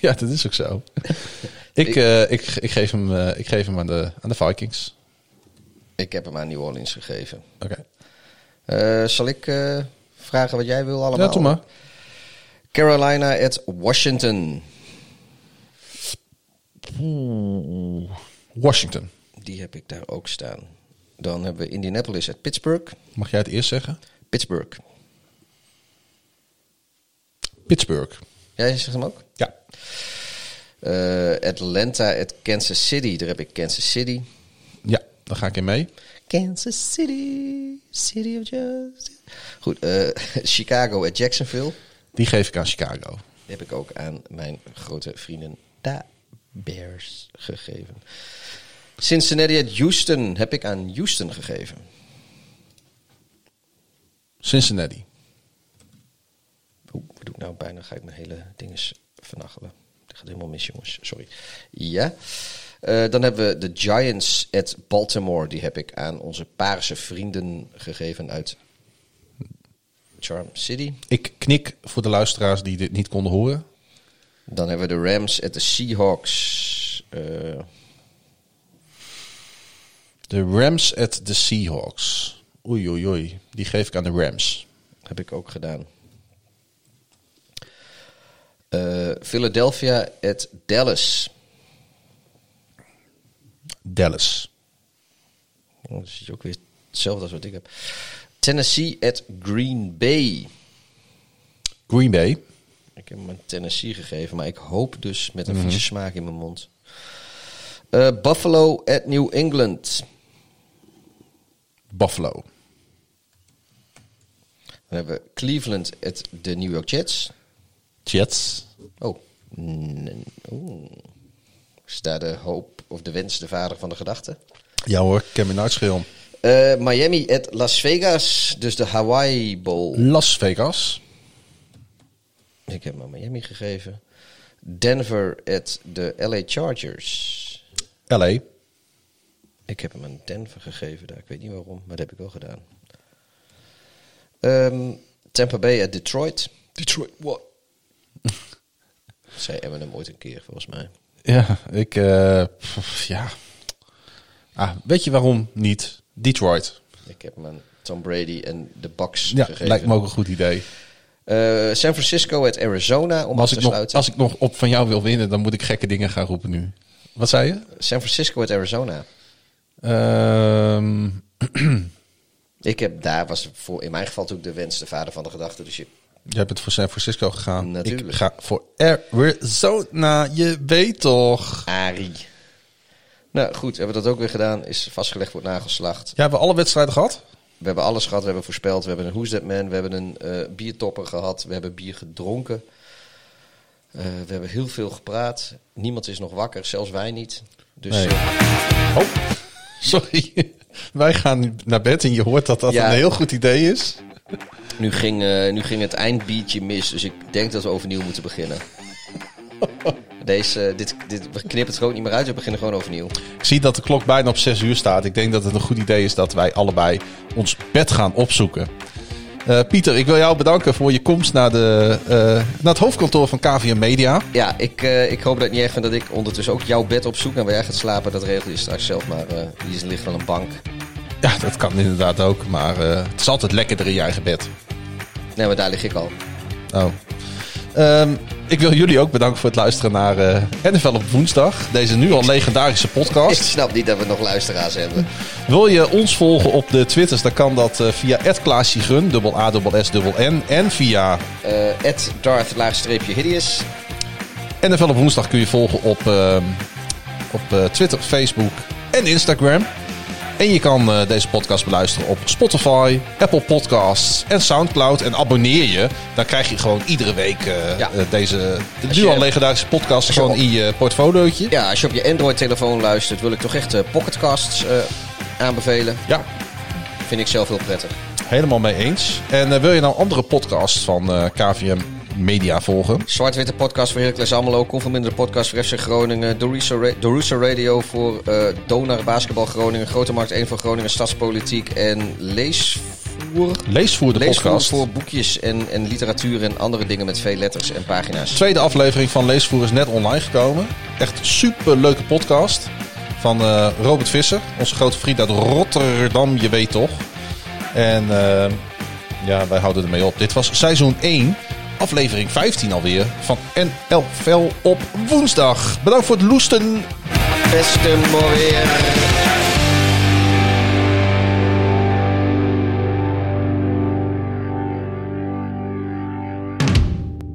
Ja, 0.00 0.12
dat 0.12 0.28
is 0.28 0.46
ook 0.46 0.54
zo. 0.54 0.82
ik, 1.86 1.96
eh, 1.96 2.30
ik, 2.30 2.40
ik, 2.40 2.70
geef 2.70 2.90
hem, 2.90 3.16
eh, 3.16 3.38
ik 3.38 3.48
geef 3.48 3.66
hem 3.66 3.78
aan 3.78 3.86
de, 3.86 4.12
aan 4.20 4.28
de 4.28 4.34
Vikings. 4.34 4.94
Ik 5.96 6.12
heb 6.12 6.24
hem 6.24 6.36
aan 6.36 6.48
New 6.48 6.62
Orleans 6.62 6.92
gegeven. 6.92 7.42
Oké. 7.58 7.84
Eh, 8.64 9.04
zal 9.04 9.28
ik 9.28 9.44
vragen 10.14 10.56
wat 10.56 10.66
jij 10.66 10.84
wil 10.84 11.04
allemaal? 11.04 11.26
Ja, 11.26 11.32
doe 11.32 11.42
maar. 11.42 11.60
Carolina 12.72 13.38
at 13.38 13.62
Washington. 13.66 14.62
Washington. 18.52 19.10
Die 19.42 19.60
heb 19.60 19.74
ik 19.74 19.88
daar 19.88 20.02
ook 20.06 20.28
staan. 20.28 20.60
Dan 21.16 21.44
hebben 21.44 21.66
we 21.66 21.72
Indianapolis 21.72 22.28
at 22.28 22.40
Pittsburgh. 22.40 22.92
Mag 23.12 23.30
jij 23.30 23.38
het 23.38 23.48
eerst 23.48 23.68
zeggen? 23.68 23.98
Pittsburgh. 24.28 24.78
Pittsburgh. 27.66 28.20
Jij 28.54 28.76
zegt 28.76 28.92
hem 28.92 29.04
ook? 29.04 29.22
Ja. 29.34 29.54
Eh, 30.80 31.48
Atlanta 31.48 32.20
at 32.20 32.34
Kansas 32.42 32.88
City. 32.88 33.16
Daar 33.16 33.28
heb 33.28 33.40
ik 33.40 33.52
Kansas 33.52 33.90
City. 33.90 34.20
Ja, 34.82 35.00
daar 35.22 35.36
ga 35.36 35.46
ik 35.46 35.56
in 35.56 35.64
mee. 35.64 35.88
Kansas 36.26 36.92
City, 36.92 37.78
City 37.90 38.36
of 38.40 38.48
Justice. 38.48 39.18
Goed, 39.60 39.78
eh, 39.78 40.08
Chicago 40.54 41.04
at 41.06 41.16
Jacksonville. 41.16 41.72
Die 42.12 42.26
geef 42.26 42.48
ik 42.48 42.56
aan 42.56 42.66
Chicago. 42.66 43.10
Die 43.46 43.56
heb 43.56 43.62
ik 43.62 43.72
ook 43.72 43.92
aan 43.92 44.22
mijn 44.28 44.60
grote 44.74 45.12
vrienden 45.14 45.56
de 45.80 46.00
Bears 46.50 47.28
gegeven. 47.32 48.02
Cincinnati 48.96 49.58
at 49.58 49.78
Houston 49.78 50.36
heb 50.36 50.52
ik 50.52 50.64
aan 50.64 50.94
Houston 50.94 51.32
gegeven. 51.32 51.76
Cincinnati. 54.38 55.04
Oeh, 56.92 57.04
wat 57.06 57.24
doe 57.24 57.34
ik 57.34 57.40
nou? 57.40 57.54
Bijna 57.54 57.82
ga 57.82 57.94
ik 57.94 58.04
mijn 58.04 58.16
hele 58.16 58.46
dinges 58.56 58.94
vernachelen. 59.14 59.79
Gaat 60.20 60.28
helemaal 60.28 60.48
mis, 60.48 60.66
jongens. 60.66 60.98
Sorry. 61.00 61.26
Ja. 61.70 62.14
Eh, 62.80 63.08
dan 63.10 63.22
hebben 63.22 63.46
we 63.46 63.58
de 63.58 63.70
Giants 63.74 64.48
at 64.50 64.76
Baltimore. 64.88 65.48
Die 65.48 65.60
heb 65.60 65.78
ik 65.78 65.94
aan 65.94 66.20
onze 66.20 66.44
paarse 66.44 66.96
vrienden 66.96 67.68
gegeven 67.74 68.30
uit 68.30 68.56
Charm 70.18 70.48
City. 70.52 70.92
Ik 71.08 71.32
knik 71.38 71.76
voor 71.82 72.02
de 72.02 72.08
luisteraars 72.08 72.62
die 72.62 72.76
dit 72.76 72.92
niet 72.92 73.08
konden 73.08 73.32
horen. 73.32 73.64
Dan 74.44 74.68
hebben 74.68 74.88
we 74.88 74.94
de 74.94 75.12
Rams 75.12 75.42
at 75.42 75.54
de 75.54 75.60
Seahawks. 75.60 77.04
Eh, 77.08 77.20
De 80.26 80.42
Rams 80.42 80.96
at 80.96 81.24
the 81.24 81.34
Seahawks. 81.34 82.42
Oei, 82.68 82.88
oei, 82.88 83.06
oei. 83.06 83.38
Die 83.50 83.64
geef 83.64 83.86
ik 83.86 83.96
aan 83.96 84.04
de 84.04 84.10
Rams. 84.10 84.66
heb 85.02 85.20
ik 85.20 85.32
ook 85.32 85.50
gedaan. 85.50 85.86
Eh, 88.70 89.10
Philadelphia 89.22 90.08
at 90.22 90.48
Dallas. 90.66 91.30
Dallas. 93.82 94.50
Oh, 95.82 95.98
dat 95.98 96.06
is 96.06 96.30
ook 96.30 96.42
weer 96.42 96.56
hetzelfde 96.88 97.22
als 97.22 97.32
wat 97.32 97.44
ik 97.44 97.52
heb. 97.52 97.68
Tennessee 98.38 98.96
at 99.00 99.22
Green 99.42 99.96
Bay. 99.98 100.48
Green 101.86 102.10
Bay. 102.10 102.30
Ik 102.94 103.08
heb 103.08 103.18
hem 103.18 103.30
aan 103.30 103.38
Tennessee 103.46 103.94
gegeven, 103.94 104.36
maar 104.36 104.46
ik 104.46 104.56
hoop 104.56 104.96
dus 104.98 105.32
met 105.32 105.48
een 105.48 105.56
vieze 105.56 105.80
smaak 105.80 106.14
in 106.14 106.24
mijn 106.24 106.36
mond. 106.36 106.68
Eh, 107.90 108.08
Buffalo 108.22 108.82
at 108.84 109.06
New 109.06 109.34
England. 109.34 110.02
Buffalo. 111.88 112.44
Dan 114.66 114.98
hebben 114.98 115.14
we 115.14 115.22
Cleveland 115.34 115.90
at 116.02 116.28
de 116.42 116.56
New 116.56 116.70
York 116.70 116.88
Jets. 116.88 117.30
Jets. 118.02 118.66
Oh. 118.98 119.16
Mm, 119.48 120.22
Oeh. 120.52 120.90
Is 121.86 122.00
daar 122.00 122.18
de 122.18 122.34
hoop 122.34 122.82
of 122.86 123.02
de 123.02 123.10
wens 123.10 123.38
de 123.38 123.48
vader 123.48 123.78
van 123.78 123.88
de 123.88 123.96
gedachte? 123.96 124.36
Ja 124.84 125.00
hoor, 125.00 125.18
ik 125.18 125.30
ken 125.32 125.46
me 125.46 125.60
uitschil. 125.60 126.04
Eh, 126.40 126.76
Miami 126.76 127.26
at 127.28 127.54
Las 127.54 127.80
Vegas, 127.80 128.56
dus 128.58 128.76
de 128.76 128.84
Hawaii 128.84 129.58
Bowl. 129.58 129.98
Las 129.98 130.36
Vegas. 130.36 131.00
Ik 132.66 132.84
heb 132.84 132.92
hem 132.92 133.02
aan 133.02 133.10
Miami 133.10 133.42
gegeven. 133.42 134.00
Denver 134.60 135.38
at 135.44 135.80
de 135.82 136.14
LA 136.18 136.42
Chargers. 136.46 137.64
LA. 138.06 138.38
Ik 139.64 139.80
heb 139.80 139.92
hem 139.92 140.04
aan 140.04 140.20
Denver 140.24 140.60
gegeven 140.60 141.06
daar. 141.06 141.18
Ik 141.18 141.24
weet 141.26 141.40
niet 141.40 141.50
waarom, 141.50 141.82
maar 141.86 141.96
dat 141.96 141.98
heb 141.98 142.12
ik 142.12 142.18
wel 142.18 142.30
gedaan. 142.30 142.58
Ehm, 144.40 144.92
Tampa 145.32 145.58
Bay 145.58 145.82
at 145.82 145.92
Detroit. 145.92 146.48
Detroit, 146.72 147.10
what? 147.16 147.40
Zei 149.36 149.58
Eminem 149.58 149.90
ooit 149.92 150.08
een 150.08 150.18
keer, 150.18 150.42
volgens 150.44 150.66
mij. 150.66 150.88
Ja, 151.22 151.46
ik... 151.70 151.94
eh, 151.94 152.44
pff, 152.58 153.04
ja. 153.04 153.28
Ah, 154.54 154.70
weet 154.84 155.04
je 155.04 155.10
waarom 155.10 155.48
niet? 155.52 156.02
Detroit. 156.12 156.80
Ik 157.06 157.22
heb 157.22 157.34
hem 157.34 157.46
aan 157.46 157.60
Tom 157.82 158.02
Brady 158.02 158.40
en 158.44 158.70
de 158.80 158.88
Bucks 158.88 159.30
Ja, 159.34 159.44
gegeven. 159.44 159.66
lijkt 159.66 159.86
me 159.86 159.94
ook 159.94 160.02
een 160.02 160.08
goed 160.08 160.28
idee. 160.28 160.62
Eh, 161.24 161.36
San 161.72 161.92
Francisco 161.92 162.46
at 162.46 162.58
Arizona, 162.60 163.26
om 163.26 163.38
als 163.38 163.50
af 163.50 163.56
ik, 163.56 163.62
nog, 163.62 163.92
als 163.92 164.08
ik 164.08 164.16
nog 164.16 164.34
op 164.34 164.56
van 164.56 164.68
jou 164.68 164.88
wil 164.88 165.02
winnen, 165.02 165.28
dan 165.28 165.40
moet 165.40 165.54
ik 165.54 165.62
gekke 165.62 165.86
dingen 165.86 166.10
gaan 166.10 166.26
roepen 166.26 166.50
nu. 166.50 166.72
Wat 167.12 167.28
zei 167.28 167.46
je? 167.46 167.60
San 167.78 167.98
Francisco 168.00 168.42
at 168.42 168.50
Arizona. 168.50 169.04
Ehm, 169.80 171.08
Ik 172.60 172.78
heb 172.78 173.02
daar, 173.02 173.26
was 173.26 173.50
voor, 173.52 173.82
in 173.82 173.90
mijn 173.90 174.06
geval 174.06 174.24
natuurlijk 174.24 174.54
de 174.54 174.60
wens 174.60 174.78
de 174.78 174.86
vader 174.86 175.12
van 175.12 175.22
de 175.22 175.30
gedachte. 175.30 175.62
Dus 175.62 175.76
je, 175.76 175.86
jij 176.34 176.44
bent 176.46 176.60
voor 176.60 176.72
San 176.72 176.88
Francisco 176.88 177.30
gegaan. 177.30 177.70
Natuurlijk. 177.70 178.08
Ik 178.08 178.14
ga 178.14 178.32
voor 178.38 178.62
Arizona. 178.76 180.28
Je 180.32 180.58
weet 180.66 181.00
toch. 181.00 181.62
Ari. 181.66 182.12
Nou 183.30 183.54
goed, 183.54 183.76
hebben 183.76 183.96
we 183.96 184.02
dat 184.02 184.12
ook 184.12 184.18
weer 184.18 184.28
gedaan. 184.28 184.66
Is 184.66 184.88
vastgelegd 184.92 185.30
voor 185.30 185.40
het 185.40 185.50
nagelslacht. 185.50 186.08
Ja, 186.14 186.22
hebben 186.22 186.38
we 186.38 186.44
alle 186.44 186.54
wedstrijden 186.54 186.92
gehad? 186.92 187.22
We 187.58 187.66
hebben 187.66 187.84
alles 187.84 188.04
gehad. 188.04 188.20
We 188.20 188.26
hebben 188.26 188.44
voorspeld. 188.44 188.82
We 188.82 188.88
hebben 188.88 189.06
een 189.06 189.12
Who's 189.12 189.30
That 189.30 189.42
Man. 189.42 189.68
We 189.68 189.74
hebben 189.74 189.92
een 189.92 190.16
eh, 190.18 190.48
biertopper 190.56 191.06
gehad. 191.06 191.44
We 191.44 191.52
hebben 191.52 191.74
bier 191.74 191.94
gedronken. 191.94 192.62
Eh, 193.90 194.02
we 194.26 194.32
hebben 194.32 194.48
heel 194.50 194.68
veel 194.68 194.90
gepraat. 194.90 195.54
Niemand 195.74 196.08
is 196.08 196.18
nog 196.18 196.32
wakker, 196.32 196.64
zelfs 196.64 196.90
wij 196.90 197.10
niet. 197.10 197.42
Dus 197.74 197.92
Nee. 197.94 198.06
eh, 198.08 198.96
Oh, 198.98 199.04
sorry. 199.80 200.52
Wij 200.92 201.14
gaan 201.14 201.56
naar 201.64 201.80
bed 201.82 202.04
en 202.04 202.12
je 202.12 202.22
hoort 202.22 202.46
dat 202.46 202.60
dat 202.60 202.72
Ja. 202.72 202.86
een 202.86 202.94
heel 202.94 203.10
goed 203.10 203.32
idee 203.32 203.70
is. 203.72 203.96
Nu, 204.80 204.92
ging, 204.92 205.22
eh, 205.22 205.52
nu 205.52 205.62
ging 205.62 205.80
het 205.80 205.92
eindbiertje 205.92 206.62
mis. 206.62 206.90
Dus 206.90 207.04
ik 207.04 207.12
denk 207.30 207.52
dat 207.52 207.62
we 207.62 207.68
overnieuw 207.68 208.02
moeten 208.02 208.22
beginnen. 208.22 208.58
Deze, 210.24 210.66
eh, 210.66 210.76
dit, 210.76 210.94
dit, 211.08 211.28
we 211.32 211.40
knippen 211.40 211.66
het 211.66 211.76
gewoon 211.76 211.94
niet 211.94 212.02
meer 212.02 212.12
uit. 212.12 212.26
We 212.26 212.32
beginnen 212.32 212.58
gewoon 212.60 212.74
overnieuw. 212.74 213.06
Ik 213.38 213.44
zie 213.44 213.60
dat 213.60 213.76
de 213.76 213.82
klok 213.82 214.04
bijna 214.04 214.28
op 214.28 214.36
6 214.36 214.60
uur 214.62 214.76
staat. 214.76 215.04
Ik 215.04 215.14
denk 215.14 215.32
dat 215.32 215.44
het 215.44 215.54
een 215.54 215.60
goed 215.60 215.78
idee 215.78 216.04
is 216.04 216.14
dat 216.14 216.32
wij 216.32 216.52
allebei 216.52 216.98
ons 217.34 217.56
bed 217.72 217.90
gaan 217.90 218.14
opzoeken. 218.14 218.68
Eh, 219.46 219.60
Pieter, 219.68 219.96
ik 219.96 220.06
wil 220.06 220.16
jou 220.16 220.36
bedanken 220.36 220.74
voor 220.74 220.92
je 220.92 221.02
komst 221.02 221.32
naar, 221.32 221.50
de, 221.50 221.98
naar 222.60 222.72
het 222.72 222.78
hoofdkantoor 222.78 223.28
van 223.28 223.38
KVM 223.38 223.78
Media. 223.78 224.20
Ja, 224.32 224.54
ik, 224.56 224.82
ik 225.10 225.22
hoop 225.22 225.34
dat 225.34 225.48
het 225.48 225.58
niet 225.58 225.70
vindt 225.70 225.88
dat 225.88 225.92
ik 225.92 226.04
ondertussen 226.10 226.52
ook 226.52 226.62
jouw 226.62 226.84
bed 226.84 227.06
opzoek. 227.06 227.36
En 227.36 227.44
waar 227.44 227.52
jij 227.52 227.64
gaat 227.64 227.74
slapen, 227.74 228.12
dat 228.12 228.22
regel 228.22 228.50
je 228.50 228.56
straks 228.56 228.86
zelf. 228.86 229.08
Maar 229.08 229.24
hier 229.68 229.86
ligt 229.86 230.04
wel 230.04 230.14
een 230.14 230.24
bank. 230.24 230.50
Ja, 231.20 231.38
dat 231.38 231.56
kan 231.56 231.72
inderdaad 231.78 232.20
ook. 232.20 232.46
Maar 232.46 232.76
het 232.78 233.20
is 233.20 233.28
altijd 233.28 233.52
lekkerder 233.52 233.86
in 233.86 233.92
je 233.92 234.00
eigen 234.00 234.22
bed. 234.22 234.48
Nee, 235.40 235.48
maar 235.48 235.58
daar 235.58 235.70
lig 235.70 235.82
ik 235.82 235.92
al. 235.92 236.10
Oh. 236.74 236.84
Ehm, 237.74 238.10
ik 238.46 238.60
wil 238.60 238.72
jullie 238.72 238.98
ook 238.98 239.10
bedanken 239.10 239.38
voor 239.38 239.48
het 239.50 239.58
luisteren 239.58 239.92
naar 239.92 240.18
eh 240.18 240.42
NFL 240.62 240.88
op 240.88 241.10
woensdag. 241.10 241.54
Deze 241.72 241.96
nu 241.96 242.12
al 242.12 242.24
legendarische 242.24 242.86
Ik 242.86 242.92
podcast. 242.92 243.42
snap 243.44 243.72
niet 243.72 243.86
dat 243.86 243.98
we 243.98 244.06
nog 244.06 244.20
luisteraars 244.20 244.74
hebben. 244.74 245.06
Wil 245.46 245.66
je 245.66 245.90
ons 245.90 246.16
volgen 246.16 246.52
op 246.52 246.70
de 246.70 246.86
Twitters, 246.86 247.22
dan 247.22 247.32
kan 247.32 247.54
dat 247.54 247.80
eh, 247.80 247.88
via 247.88 248.18
@klaasjegun, 248.42 249.08
dubbel 249.08 249.38
A, 249.38 249.50
dubbel 249.50 249.84
S, 249.84 249.90
dubbel 249.90 250.14
N. 250.18 250.42
En 250.48 250.70
via 250.70 251.18
Eh 251.42 251.84
Ed 251.84 252.12
Darth 252.20 252.56
laagstreepje 252.56 253.12
hideous. 253.12 253.60
NFL 254.60 254.84
op 254.84 254.96
woensdag 254.96 255.28
kun 255.28 255.38
je 255.38 255.46
volgen 255.46 255.82
op, 255.82 256.06
ehm, 256.06 256.42
op 257.30 257.40
eh, 257.50 257.64
Twitter, 257.64 257.98
Facebook 257.98 258.52
en 258.90 259.06
Instagram. 259.06 259.66
En 260.40 260.52
je 260.52 260.58
kan 260.60 260.90
eh, 260.92 261.08
deze 261.08 261.28
podcast 261.28 261.64
beluisteren 261.64 262.08
op 262.08 262.18
Spotify, 262.24 262.98
Apple 263.18 263.40
Podcasts 263.40 264.24
en 264.28 264.40
Soundcloud. 264.40 265.00
En 265.00 265.16
abonneer 265.16 265.64
je, 265.64 265.88
dan 266.14 266.24
krijg 266.24 266.48
je 266.48 266.58
gewoon 266.58 266.82
iedere 266.86 267.14
week 267.14 267.40
eh, 267.46 267.78
Ja. 267.78 267.90
eh, 267.96 268.04
deze 268.10 268.56
nu 268.94 269.06
al 269.06 269.18
legendarische 269.18 269.66
podcast 269.66 270.10
gewoon 270.12 270.30
op- 270.30 270.36
in 270.36 270.50
je 270.50 270.72
portfoliootje. 270.78 271.46
Ja, 271.50 271.70
als 271.70 271.80
je 271.80 271.86
op 271.86 271.92
je 271.92 272.04
Android-telefoon 272.10 272.80
luistert, 272.80 273.20
wil 273.20 273.32
ik 273.32 273.40
toch 273.40 273.54
echt 273.54 273.90
pocketcasts 273.90 274.64
aanbevelen. 275.38 275.96
Ja, 276.06 276.24
Vind 277.06 277.20
ik 277.20 277.26
zelf 277.26 277.48
heel 277.48 277.60
prettig. 277.66 277.90
helemaal 278.24 278.58
mee 278.58 278.74
eens. 278.74 279.20
En 279.30 279.60
wil 279.60 279.72
je 279.72 279.80
nou 279.80 279.96
andere 279.96 280.22
podcasts 280.22 280.78
van 280.84 281.30
KVM 281.34 281.78
Media 282.16 282.60
volgen? 282.60 282.98
Zwart-witte 283.06 283.52
podcast 283.52 283.92
voor 283.92 284.00
Heracles 284.00 284.32
Almelo. 284.32 284.64
Conforminder 284.66 285.14
podcast 285.14 285.50
voor 285.50 285.64
FC 285.64 285.78
Groningen. 285.80 286.38
Dorusa, 286.38 286.74
Ra- 286.74 286.92
Dorusa 286.98 287.36
Radio 287.36 287.80
voor 287.80 288.20
eh 288.24 288.42
Donar 288.66 289.04
Basketbal 289.04 289.46
Groningen. 289.46 289.86
Grote 289.86 290.12
Markt 290.12 290.30
1 290.30 290.46
voor 290.46 290.58
Groningen 290.58 290.90
Stadspolitiek. 290.90 291.68
En 291.68 292.14
Leesvoer. 292.18 292.82
Leesvoer 293.68 294.12
de 294.12 294.18
Leesvoer 294.18 294.42
podcast. 294.50 294.68
voor 294.68 294.88
boekjes 294.88 295.40
en, 295.40 295.66
en 295.72 295.86
literatuur 295.88 296.42
en 296.42 296.58
andere 296.58 296.86
dingen 296.86 297.06
met 297.06 297.18
veel 297.18 297.36
letters 297.36 297.70
en 297.72 297.84
pagina's. 297.84 298.30
tweede 298.30 298.58
aflevering 298.58 299.10
van 299.10 299.24
Leesvoer 299.26 299.62
is 299.64 299.72
net 299.72 299.86
online 299.86 300.20
gekomen. 300.20 300.66
Echt 300.98 301.18
super 301.26 301.76
leuke 301.76 302.02
podcast. 302.02 302.68
Van 303.20 303.40
eh, 303.40 303.68
Robert 303.82 304.08
Visser, 304.08 304.40
onze 304.58 304.74
grote 304.74 304.98
vriend 304.98 305.18
uit 305.20 305.28
Rotterdam, 305.28 306.36
je 306.40 306.48
weet 306.48 306.70
toch. 306.70 306.90
En 307.74 308.04
eh, 308.10 308.50
ja, 309.26 309.46
wij 309.48 309.58
houden 309.58 309.82
ermee 309.84 310.04
op. 310.04 310.18
Dit 310.18 310.32
was 310.32 310.50
seizoen 310.52 310.96
1, 311.00 311.36
aflevering 311.80 312.30
15 312.30 312.72
alweer. 312.72 313.06
Van 313.20 313.38
NFL 313.54 314.48
op 314.62 314.78
woensdag. 315.08 315.82
Bedankt 315.82 316.06
voor 316.06 316.16
het 316.16 316.24
loesten. 316.24 316.84
Beste 317.50 317.96
weer. 318.36 319.39